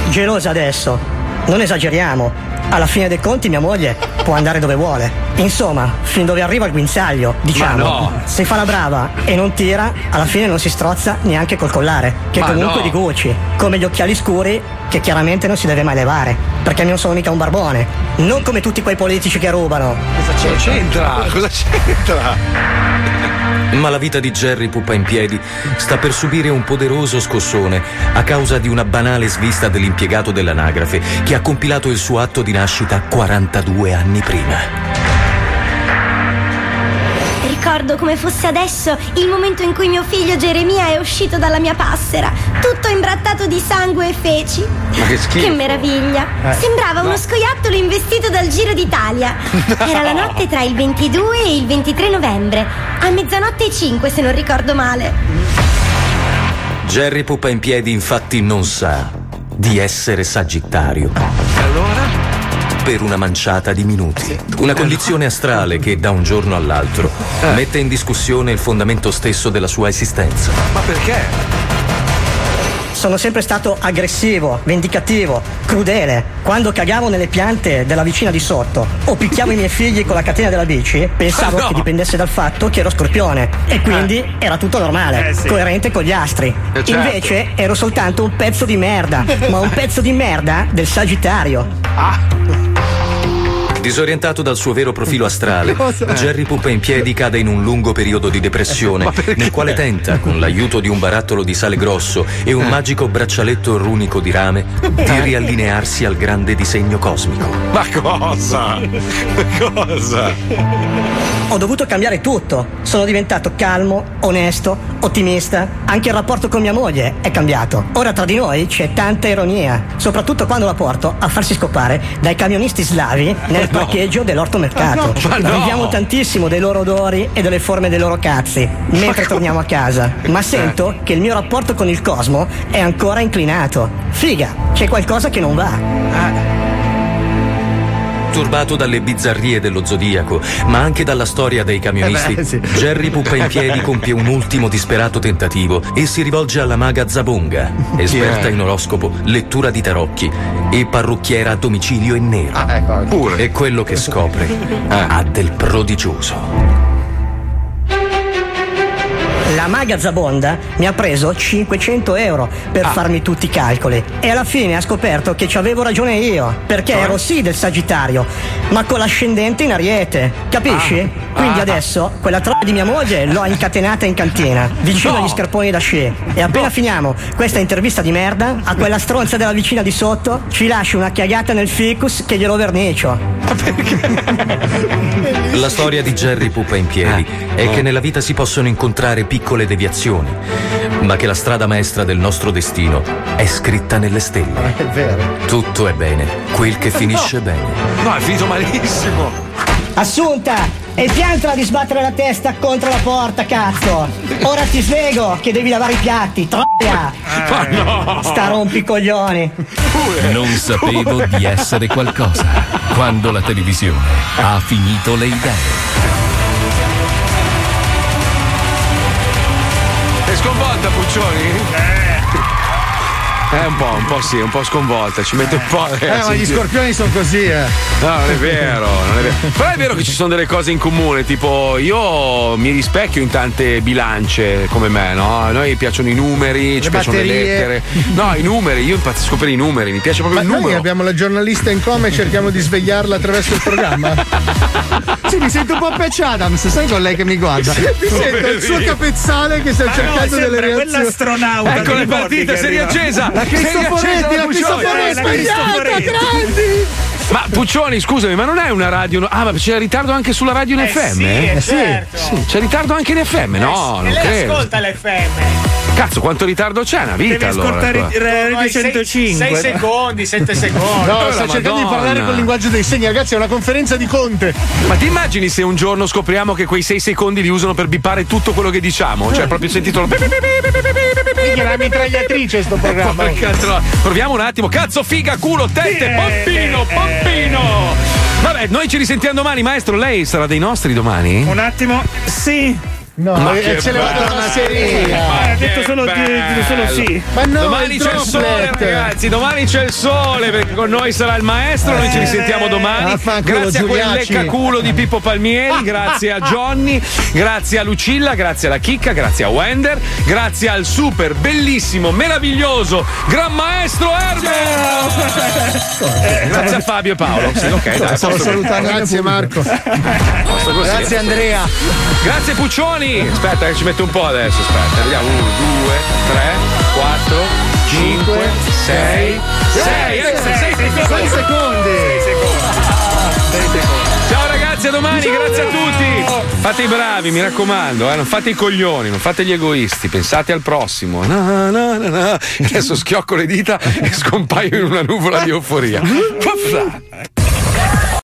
Gelosa 0.10 0.51
adesso. 0.51 1.18
Non 1.49 1.61
esageriamo. 1.61 2.31
Alla 2.69 2.85
fine 2.85 3.07
dei 3.07 3.19
conti 3.19 3.49
mia 3.49 3.59
moglie 3.59 3.97
può 4.23 4.35
andare 4.35 4.59
dove 4.59 4.76
vuole. 4.76 5.11
Insomma, 5.38 5.91
fin 6.03 6.23
dove 6.23 6.43
arriva 6.43 6.67
il 6.67 6.71
guinzaglio, 6.71 7.34
diciamo. 7.41 7.77
Ma 7.77 7.84
no. 7.84 8.21
Se 8.26 8.45
fa 8.45 8.55
la 8.55 8.65
brava 8.65 9.09
e 9.26 9.35
non 9.35 9.53
tira, 9.53 9.91
alla 10.11 10.26
fine 10.26 10.45
non 10.45 10.59
si 10.59 10.69
strozza 10.69 11.17
neanche 11.23 11.55
col 11.55 11.71
collare, 11.71 12.13
che 12.30 12.39
Ma 12.41 12.45
comunque 12.51 12.77
no. 12.77 12.81
di 12.84 12.91
Gucci. 12.91 13.35
Come 13.57 13.80
gli 13.80 13.84
occhiali 13.84 14.13
scuri, 14.13 14.61
che 14.89 14.99
chiaramente 14.99 15.47
non 15.47 15.57
si 15.57 15.65
deve 15.65 15.81
mai 15.81 15.95
levare. 15.95 16.38
Perché 16.61 16.84
non 16.84 16.99
sono 16.99 17.15
mica 17.15 17.31
un 17.31 17.39
barbone. 17.39 17.88
Non 18.17 18.43
come 18.43 18.61
tutti 18.61 18.84
quei 18.84 18.95
politici 18.95 19.39
che 19.39 19.49
rubano. 19.49 19.95
Cosa 20.27 20.55
c'entra? 20.55 21.26
Cosa 21.31 21.47
c'entra? 21.47 23.28
Ma 23.71 23.89
la 23.89 23.97
vita 23.97 24.19
di 24.19 24.31
Jerry 24.31 24.67
Puppa 24.67 24.93
in 24.93 25.03
piedi 25.03 25.39
sta 25.77 25.97
per 25.97 26.11
subire 26.11 26.49
un 26.49 26.63
poderoso 26.63 27.19
scossone 27.19 27.81
a 28.13 28.23
causa 28.23 28.57
di 28.57 28.67
una 28.67 28.83
banale 28.83 29.27
svista 29.27 29.69
dell'impiegato 29.69 30.31
dell'anagrafe 30.31 31.01
che 31.23 31.35
ha 31.35 31.41
compilato 31.41 31.89
il 31.89 31.97
suo 31.97 32.19
atto 32.19 32.41
di 32.41 32.51
nascita 32.51 33.01
42 33.01 33.93
anni 33.93 34.19
prima. 34.21 35.18
Ricordo 37.61 37.98
come 37.98 38.15
fosse 38.15 38.48
adesso 38.48 38.98
il 39.15 39.27
momento 39.27 39.64
in 39.64 39.73
cui 39.73 39.90
mio 39.90 40.02
figlio 40.07 40.38
Geremia 40.38 40.88
è 40.88 40.98
uscito 40.98 41.38
dalla 41.38 41.60
mia 41.60 41.76
passera, 41.76 42.31
tutto 42.61 42.88
imbrattato 42.88 43.48
di 43.48 43.60
sangue 43.60 44.07
e 44.07 44.14
feci. 44.14 44.65
Ma 44.98 45.06
che 45.06 45.18
schifo. 45.18 45.45
Che 45.45 45.52
meraviglia! 45.52 46.26
Eh, 46.41 46.53
Sembrava 46.53 47.02
no. 47.02 47.07
uno 47.07 47.18
scoiattolo 47.18 47.76
investito 47.76 48.30
dal 48.30 48.48
Giro 48.48 48.72
d'Italia. 48.72 49.36
Era 49.77 50.03
la 50.03 50.14
notte 50.14 50.48
tra 50.48 50.61
il 50.61 50.73
22 50.73 51.44
e 51.44 51.56
il 51.57 51.68
23 51.68 52.10
novembre, 52.10 52.65
a 53.02 53.10
mezzanotte 53.10 53.65
e 53.65 53.72
5 53.72 54.10
se 54.10 54.22
non 54.22 54.34
ricordo 54.34 54.73
male. 54.73 55.14
Jerry 56.88 57.26
Pupa 57.26 57.49
in 57.49 57.60
piedi 57.60 57.91
infatti 57.91 58.40
non 58.41 58.64
sa 58.64 59.11
di 59.53 59.77
essere 59.80 60.23
sagittario. 60.23 61.11
Allora? 61.57 62.09
Per 62.84 63.01
una 63.03 63.18
manciata 63.18 63.72
di 63.72 63.84
minuti. 63.84 64.35
Una 64.57 64.73
condizione 64.73 65.26
astrale 65.26 65.77
che 65.77 65.99
da 65.99 66.10
un 66.10 66.23
giorno 66.23 66.56
all'altro 66.56 67.10
mette 67.53 67.77
in 67.77 67.88
discussione 67.88 68.51
il 68.51 68.57
fondamento 68.57 69.11
stesso 69.11 69.49
della 69.49 69.68
sua 69.68 69.89
esistenza. 69.89 70.51
Ma 70.73 70.80
perché? 70.80 71.68
Sono 72.91 73.15
sempre 73.15 73.41
stato 73.41 73.77
aggressivo, 73.80 74.60
vendicativo, 74.64 75.41
crudele. 75.65 76.22
Quando 76.41 76.72
cagavo 76.73 77.07
nelle 77.10 77.27
piante 77.27 77.85
della 77.85 78.03
vicina 78.03 78.30
di 78.31 78.39
sotto 78.39 78.85
o 79.06 79.15
picchiavo 79.15 79.51
i 79.51 79.56
miei 79.56 79.69
figli 79.69 80.03
con 80.06 80.15
la 80.15 80.22
catena 80.23 80.49
della 80.49 80.65
bici, 80.65 81.07
pensavo 81.15 81.57
Ah, 81.57 81.61
no. 81.61 81.68
che 81.68 81.73
dipendesse 81.76 82.18
dal 82.18 82.27
fatto 82.27 82.69
che 82.69 82.80
ero 82.81 82.89
scorpione 82.89 83.49
e 83.68 83.81
quindi 83.81 84.22
era 84.39 84.57
tutto 84.57 84.80
normale, 84.80 85.30
Eh, 85.30 85.34
sì. 85.34 85.47
coerente 85.47 85.91
con 85.91 86.03
gli 86.03 86.11
astri. 86.11 86.47
Eh, 86.47 86.84
certo. 86.84 86.91
Invece 86.91 87.49
ero 87.56 87.73
soltanto 87.76 88.23
un 88.23 88.35
pezzo 88.35 88.65
di 88.65 88.76
merda, 88.76 89.23
ma 89.49 89.60
un 89.60 89.69
pezzo 89.69 90.01
di 90.01 90.11
merda 90.11 90.65
del 90.72 90.88
Sagittario. 90.88 91.68
Disorientato 93.81 94.41
dal 94.41 94.57
suo 94.57 94.73
vero 94.73 94.91
profilo 94.91 95.26
astrale? 95.26 95.76
Jerry 96.15 96.43
Pupa 96.43 96.69
in 96.69 96.80
piedi 96.80 97.14
cade 97.14 97.39
in 97.39 97.47
un 97.47 97.64
lungo 97.64 97.91
periodo 97.91 98.30
di 98.30 98.39
depressione, 98.39 99.11
nel 99.35 99.51
quale 99.51 99.73
tenta, 99.73 100.19
con 100.19 100.39
l'aiuto 100.39 100.80
di 100.80 100.89
un 100.89 100.99
barattolo 100.99 101.43
di 101.43 101.53
sale 101.53 101.77
grosso 101.77 102.26
e 102.43 102.53
un 102.53 102.68
magico 102.68 103.07
braccialetto 103.07 103.77
runico 103.77 104.19
di 104.19 104.31
rame, 104.31 104.65
di 104.93 105.19
riallinearsi 105.22 106.06
al 106.06 106.18
grande 106.18 106.56
disegno 106.56 106.97
cosmico. 106.97 107.49
Ma 107.72 107.85
cosa? 107.89 108.80
cosa? 109.57 111.38
Ho 111.51 111.57
dovuto 111.57 111.88
cambiare 111.88 112.21
tutto. 112.21 112.67
Sono 112.84 113.05
diventato 113.05 113.53
calmo, 113.55 114.03
onesto, 114.19 114.77
ottimista. 114.99 115.67
Anche 115.85 116.09
il 116.09 116.13
rapporto 116.13 116.47
con 116.47 116.61
mia 116.61 116.73
moglie 116.73 117.15
è 117.21 117.31
cambiato. 117.31 117.85
Ora 117.93 118.13
tra 118.13 118.23
di 118.23 118.35
noi 118.35 118.67
c'è 118.67 118.93
tanta 118.93 119.27
ironia, 119.27 119.85
soprattutto 119.95 120.45
quando 120.45 120.67
la 120.67 120.76
porto 120.76 121.15
a 121.17 121.27
farsi 121.27 121.55
scopare 121.55 121.99
dai 122.19 122.35
camionisti 122.35 122.84
slavi 122.84 123.35
nel 123.47 123.63
no. 123.71 123.80
parcheggio 123.80 124.21
dell'ortomercato. 124.21 125.15
Ma 125.27 125.38
no. 125.38 125.57
Viviamo 125.57 125.88
tantissimo 125.88 126.47
dei 126.47 126.59
loro 126.59 126.80
odori 126.81 127.30
e 127.34 127.41
delle 127.41 127.59
forme 127.59 127.89
dei 127.89 127.97
loro 127.97 128.19
cazzi 128.19 128.69
mentre 128.89 129.26
torniamo 129.26 129.57
a 129.57 129.63
casa. 129.63 130.13
Ma 130.27 130.43
sento 130.43 130.99
che 131.01 131.13
il 131.13 131.19
mio 131.19 131.34
rapporto 131.34 131.73
con 131.73 131.89
il 131.89 132.03
cosmo 132.03 132.47
è 132.69 132.80
ancora 132.80 133.21
inclinato. 133.21 133.89
Figa, 134.11 134.53
c'è 134.73 134.88
qualcosa 134.88 135.31
che 135.31 135.39
non 135.39 135.55
va. 135.55 136.59
Turbato 138.31 138.76
dalle 138.76 139.01
bizzarrie 139.01 139.60
dello 139.60 139.84
zodiaco, 139.85 140.39
ma 140.68 140.80
anche 140.80 141.03
dalla 141.03 141.26
storia 141.26 141.64
dei 141.64 141.80
camionisti, 141.80 142.31
Eh 142.31 142.35
beh, 142.35 142.43
sì. 142.43 142.60
Jerry 142.60 143.10
Pupa 143.10 143.35
in 143.35 143.47
piedi 143.47 143.81
compie 143.81 144.14
un 144.14 144.27
ultimo 144.27 144.68
disperato 144.69 145.19
tentativo 145.19 145.81
e 145.93 146.06
si 146.06 146.22
rivolge 146.22 146.60
alla 146.61 146.76
maga 146.76 147.07
Zabonga, 147.07 147.72
esperta 147.97 148.47
è? 148.47 148.51
in 148.51 148.61
oroscopo, 148.61 149.11
lettura 149.23 149.72
di 149.72 149.81
tarocchi 149.81 150.31
e 150.72 150.85
parrucchiera 150.85 151.51
a 151.51 151.56
domicilio 151.56 152.15
in 152.15 152.30
nero. 152.30 152.56
Ah, 152.56 152.76
ecco, 152.77 153.35
E 153.35 153.49
quello 153.51 153.84
che 153.84 153.95
scopre 153.97 154.47
Eh. 154.47 154.88
ha 154.89 155.23
del 155.23 155.51
prodigioso. 155.51 156.88
Maga 159.69 159.99
Zabonda 159.99 160.57
mi 160.77 160.87
ha 160.87 160.93
preso 160.93 161.33
500 161.33 162.15
euro 162.15 162.49
per 162.71 162.87
farmi 162.87 163.21
tutti 163.21 163.45
i 163.45 163.49
calcoli 163.49 164.03
e 164.19 164.29
alla 164.29 164.43
fine 164.43 164.75
ha 164.75 164.81
scoperto 164.81 165.35
che 165.35 165.47
ci 165.47 165.57
avevo 165.57 165.83
ragione 165.83 166.15
io, 166.17 166.55
perché 166.65 166.93
ero 166.93 167.17
sì 167.17 167.41
del 167.43 167.53
Sagittario, 167.55 168.25
ma 168.69 168.83
con 168.83 168.97
l'ascendente 168.99 169.63
in 169.63 169.71
Ariete, 169.71 170.31
capisci? 170.49 171.09
Quindi 171.33 171.59
Ah. 171.59 171.61
adesso 171.61 172.11
quella 172.19 172.39
troia 172.41 172.63
di 172.65 172.71
mia 172.73 172.83
moglie 172.85 173.25
l'ho 173.25 173.45
incatenata 173.45 174.05
in 174.05 174.13
cantina, 174.15 174.69
vicino 174.81 175.13
No. 175.13 175.19
agli 175.19 175.29
scarponi 175.29 175.69
da 175.71 175.77
sci. 175.77 176.11
E 176.33 176.41
appena 176.41 176.69
finiamo 176.69 177.13
questa 177.35 177.59
intervista 177.59 178.01
di 178.01 178.11
merda, 178.11 178.57
a 178.63 178.75
quella 178.75 178.97
stronza 178.97 179.37
della 179.37 179.53
vicina 179.53 179.81
di 179.83 179.91
sotto 179.91 180.41
ci 180.49 180.67
lascio 180.67 180.97
una 180.97 181.11
chiagata 181.11 181.53
nel 181.53 181.67
ficus 181.69 182.23
che 182.25 182.37
glielo 182.37 182.55
vernicio. 182.55 183.17
La 185.53 185.69
storia 185.69 186.01
di 186.01 186.13
Jerry 186.13 186.49
Pupa 186.49 186.75
in 186.75 186.87
piedi 186.87 187.25
è 187.55 187.69
che 187.69 187.81
nella 187.81 187.99
vita 187.99 188.21
si 188.21 188.33
possono 188.33 188.67
incontrare 188.67 189.23
piccole 189.25 189.59
deviazioni, 189.65 190.30
ma 191.02 191.15
che 191.15 191.27
la 191.27 191.34
strada 191.34 191.68
maestra 191.68 192.03
del 192.03 192.18
nostro 192.18 192.52
destino 192.52 193.02
è 193.36 193.45
scritta 193.45 193.98
nelle 193.98 194.19
stelle. 194.19 194.76
È 194.77 194.84
vero. 194.86 195.38
Tutto 195.45 195.88
è 195.88 195.94
bene, 195.94 196.26
quel 196.53 196.77
che 196.77 196.90
finisce 196.91 197.40
bene. 197.40 197.73
No, 198.03 198.15
è 198.15 198.19
finito 198.19 198.45
malissimo. 198.45 199.48
Assunta! 199.95 200.88
E 200.95 201.10
piantala 201.11 201.56
di 201.56 201.64
sbattere 201.64 202.02
la 202.02 202.11
testa 202.11 202.53
contro 202.60 202.90
la 202.90 202.99
porta, 203.02 203.45
cazzo! 203.45 204.07
Ora 204.44 204.64
ti 204.64 204.81
svego 204.81 205.38
che 205.41 205.52
devi 205.52 205.69
lavare 205.69 205.94
i 205.94 205.98
piatti, 205.98 206.48
troia! 206.48 207.14
Ma 207.49 207.68
no! 207.68 208.22
Sta 208.22 208.48
rompicoglioni! 208.49 209.52
Non 210.31 210.48
sapevo 210.48 211.26
di 211.26 211.45
essere 211.45 211.88
qualcosa 211.88 212.45
quando 212.95 213.31
la 213.31 213.41
televisione 213.41 213.99
ha 214.38 214.60
finito 214.60 215.15
le 215.15 215.26
idee. 215.27 216.28
Sconvolta, 220.39 220.89
Puccioni? 220.91 221.49
Eh, 221.73 221.98
un 223.51 223.76
po', 223.77 223.93
un 223.97 224.05
po' 224.05 224.21
sì, 224.21 224.35
un 224.38 224.49
po' 224.49 224.63
sconvolta, 224.63 225.23
ci 225.23 225.35
mette 225.35 225.55
un 225.55 225.65
po'. 225.69 225.88
Eh, 225.88 225.97
ragazzi. 225.99 226.27
ma 226.30 226.35
gli 226.35 226.45
scorpioni 226.45 226.93
sono 226.93 227.09
così, 227.11 227.43
eh. 227.45 227.63
No, 228.01 228.09
non 228.19 228.30
è 228.30 228.35
vero, 228.35 228.88
non 228.88 229.17
è 229.17 229.21
vero. 229.21 229.35
Però 229.57 229.69
è 229.69 229.76
vero 229.77 229.95
che 229.95 230.03
ci 230.03 230.11
sono 230.11 230.30
delle 230.30 230.45
cose 230.45 230.71
in 230.71 230.77
comune, 230.77 231.26
tipo 231.26 231.77
io 231.77 232.55
mi 232.57 232.69
rispecchio 232.71 233.21
in 233.21 233.30
tante 233.30 233.81
bilance 233.81 234.67
come 234.69 234.88
me, 234.88 235.13
no? 235.13 235.39
A 235.39 235.51
noi 235.51 235.76
piacciono 235.76 236.09
i 236.09 236.13
numeri, 236.13 236.80
ci 236.81 236.89
piacciono 236.89 237.17
le 237.17 237.23
batterie. 237.23 237.67
lettere. 237.67 237.81
No, 238.13 238.34
i 238.35 238.41
numeri, 238.43 238.84
io 238.85 238.95
impazzisco 238.95 239.35
per 239.35 239.49
i 239.49 239.55
numeri, 239.55 239.91
mi 239.91 239.99
piace 239.99 240.21
proprio 240.21 240.41
Ma 240.41 240.45
il 240.45 240.51
noi 240.51 240.61
numero. 240.61 240.80
abbiamo 240.80 241.03
la 241.03 241.13
giornalista 241.13 241.71
in 241.71 241.81
coma 241.81 242.07
e 242.07 242.11
cerchiamo 242.11 242.49
di 242.51 242.59
svegliarla 242.59 243.15
attraverso 243.15 243.53
il 243.55 243.61
programma. 243.63 244.13
sì, 245.27 245.38
mi 245.38 245.49
sento 245.49 245.73
un 245.73 245.80
po' 245.80 245.91
Patch 245.95 246.19
Adams, 246.21 246.67
sai 246.67 246.88
con 246.88 247.01
lei 247.01 247.15
che 247.15 247.26
mi 247.26 247.38
guarda? 247.38 247.73
Mi 247.73 248.07
sento 248.07 248.47
il 248.47 248.61
suo 248.61 248.77
capezzale 248.84 249.61
che 249.63 249.73
sta 249.73 249.85
Ma 249.85 249.89
no, 249.89 249.95
cercando 249.95 250.35
delle 250.35 250.59
reazioni. 250.59 250.91
quell'astronauta, 250.91 251.76
Ecco 251.77 251.93
le 251.93 252.05
partite, 252.05 252.57
si 252.57 252.67
è 253.41 253.49
riaccesa. 253.49 253.79
La 253.79 254.45
Cristoforetti, 254.45 255.15
la 255.15 255.21
Cristoforetti 255.21 256.03
grandi! 256.03 257.09
Ma 257.30 257.45
Puccioni, 257.51 257.99
scusami, 257.99 258.34
ma 258.34 258.45
non 258.45 258.57
è 258.57 258.69
una 258.72 258.89
radio. 258.89 259.23
Ah, 259.30 259.43
ma 259.43 259.51
c'è 259.53 259.77
ritardo 259.77 260.11
anche 260.11 260.34
sulla 260.34 260.51
radio 260.51 260.73
in 260.76 260.81
Eh 260.81 260.88
FM? 260.88 261.11
sì, 261.14 261.23
eh, 261.26 261.61
certo. 261.61 262.18
sì. 262.18 262.45
C'è 262.47 262.60
ritardo 262.60 262.93
anche 262.95 263.11
in 263.11 263.23
FM? 263.23 263.56
No, 263.57 263.99
e 263.99 264.03
non 264.03 264.11
lei 264.11 264.23
credo. 264.23 264.53
ascolta 264.53 264.80
l'FM. 264.80 265.93
Cazzo, 265.93 266.22
quanto 266.22 266.45
ritardo 266.45 266.81
c'è? 266.81 267.03
Una 267.03 267.15
vita 267.18 267.34
Devi 267.34 267.45
allora. 267.45 267.68
ascoltare 267.68 267.99
qua. 267.99 268.07
il 268.11 268.19
Radio 268.22 268.45
Ormai 268.56 268.69
sei- 268.69 268.81
105. 268.84 269.45
sei 269.45 269.56
secondi, 269.57 270.26
sette 270.26 270.56
secondi. 270.56 271.06
No, 271.06 271.18
Oh, 271.18 271.31
sta 271.31 271.47
cercando 271.47 271.77
di 271.80 271.85
parlare 271.85 272.23
col 272.23 272.35
linguaggio 272.35 272.69
dei 272.69 272.84
segni, 272.84 273.06
ragazzi, 273.06 273.34
è 273.35 273.38
una 273.38 273.47
conferenza 273.47 273.95
di 273.95 274.06
Conte. 274.07 274.53
Ma 274.88 274.95
ti 274.95 275.06
immagini 275.06 275.49
se 275.49 275.61
un 275.61 275.76
giorno 275.76 276.07
scopriamo 276.07 276.53
che 276.53 276.65
quei 276.65 276.81
sei 276.81 276.99
secondi 276.99 277.41
li 277.43 277.49
usano 277.49 277.73
per 277.76 277.88
bipare 277.88 278.26
tutto 278.26 278.53
quello 278.53 278.69
che 278.72 278.80
diciamo? 278.80 279.31
Cioè, 279.34 279.45
proprio 279.47 279.69
sentito. 279.69 280.07
Minchia, 280.07 281.64
una 281.64 281.77
mitragliatrice 281.77 282.64
sto 282.64 282.76
programma. 282.81 283.26
Proviamo 284.01 284.34
un 284.34 284.39
attimo. 284.41 284.68
Cazzo, 284.69 285.03
figa, 285.03 285.38
culo, 285.38 285.68
tette, 285.72 286.10
pompino, 286.15 286.85
pompino. 286.85 287.18
Vabbè, 288.41 288.67
noi 288.67 288.87
ci 288.87 288.97
risentiamo 288.97 289.35
domani, 289.35 289.61
maestro. 289.61 289.95
Lei 289.95 290.25
sarà 290.25 290.47
dei 290.47 290.59
nostri 290.59 290.93
domani? 290.93 291.43
Un 291.43 291.59
attimo, 291.59 292.01
sì. 292.25 292.77
No, 293.19 293.35
Ma 293.35 293.53
eh, 293.53 293.59
che 293.61 293.81
ce 293.81 293.91
l'ha 293.91 293.99
bello. 293.99 294.19
la 294.29 294.33
mascherina. 294.35 295.17
Ma 295.17 295.41
ha 295.41 295.55
detto 295.55 295.81
solo, 295.83 296.05
di- 296.05 296.11
bello. 296.11 296.63
solo 296.65 296.87
sì. 296.87 297.21
Ma 297.33 297.43
no, 297.43 297.61
domani 297.63 297.95
il 297.95 298.01
c'è 298.01 298.13
il 298.13 298.19
sole, 298.21 298.71
ragazzi. 298.71 299.27
Domani 299.27 299.65
c'è 299.65 299.83
il 299.83 299.91
sole 299.91 300.51
perché 300.51 300.73
con 300.73 300.89
noi 300.89 301.11
sarà 301.11 301.35
il 301.35 301.43
maestro. 301.43 301.97
Noi 301.97 302.09
ci 302.11 302.19
risentiamo 302.19 302.67
domani. 302.69 303.11
Vaffanculo, 303.11 303.59
Grazie 303.59 303.79
a 303.79 303.83
quel 303.83 304.09
leccaculo 304.11 304.79
di 304.79 304.93
Pippo 304.93 305.19
Palmieri. 305.19 305.83
Grazie 305.89 306.31
a 306.31 306.39
Johnny. 306.39 307.01
Grazie 307.33 307.79
a 307.79 307.83
Lucilla. 307.83 308.35
Grazie 308.35 308.69
alla 308.69 308.77
Chicca. 308.77 309.11
Grazie 309.11 309.43
a 309.43 309.49
Wender. 309.49 309.99
Grazie 310.23 310.69
al 310.69 310.85
super, 310.85 311.33
bellissimo, 311.33 312.11
meraviglioso 312.11 313.05
Gran 313.27 313.53
Maestro 313.53 314.13
Herbert. 314.15 314.47
Grazie 316.47 316.75
a 316.77 316.79
Fabio 316.79 317.11
e 317.13 317.15
Paolo. 317.15 317.51
Sì, 317.53 317.65
ok, 317.65 317.97
dai, 317.97 318.17
così. 318.17 318.39
salutando 318.39 318.87
Grazie 318.93 319.21
Marco. 319.21 319.61
Grazie 319.61 321.17
Andrea. 321.17 321.67
Grazie 322.23 322.53
Puccioni! 322.53 323.09
Aspetta 323.18 323.65
che 323.65 323.76
ci 323.76 323.84
metto 323.84 324.03
un 324.03 324.10
po' 324.10 324.26
adesso, 324.26 324.60
aspetta. 324.60 325.02
Vediamo. 325.02 325.27
1, 325.27 325.38
2, 325.38 325.94
3, 326.31 326.53
4, 326.95 327.38
5, 327.88 328.49
6, 328.86 329.40
6, 329.73 330.23
6 331.07 331.27
secondi. 331.27 331.98
Ciao 334.30 334.48
ragazzi, 334.48 334.88
a 334.88 334.91
domani, 334.91 335.22
grazie 335.22 335.64
a 335.64 335.65
tutti! 335.65 336.60
Fate 336.61 336.84
i 336.84 336.88
bravi, 336.88 337.31
mi 337.31 337.41
raccomando, 337.41 338.11
eh, 338.11 338.15
non 338.15 338.26
fate 338.26 338.52
i 338.52 338.53
coglioni, 338.53 339.10
non 339.10 339.18
fate 339.18 339.44
gli 339.44 339.53
egoisti, 339.53 340.07
pensate 340.07 340.52
al 340.52 340.61
prossimo. 340.61 341.26
Na, 341.26 341.72
na, 341.72 341.98
na, 341.98 342.10
na. 342.10 342.40
Adesso 342.60 342.95
schiocco 342.95 343.36
le 343.36 343.48
dita 343.48 343.80
e 343.80 344.14
scompaio 344.14 344.77
in 344.77 344.84
una 344.86 345.02
nuvola 345.02 345.44
di 345.44 345.49
euforia. 345.49 346.02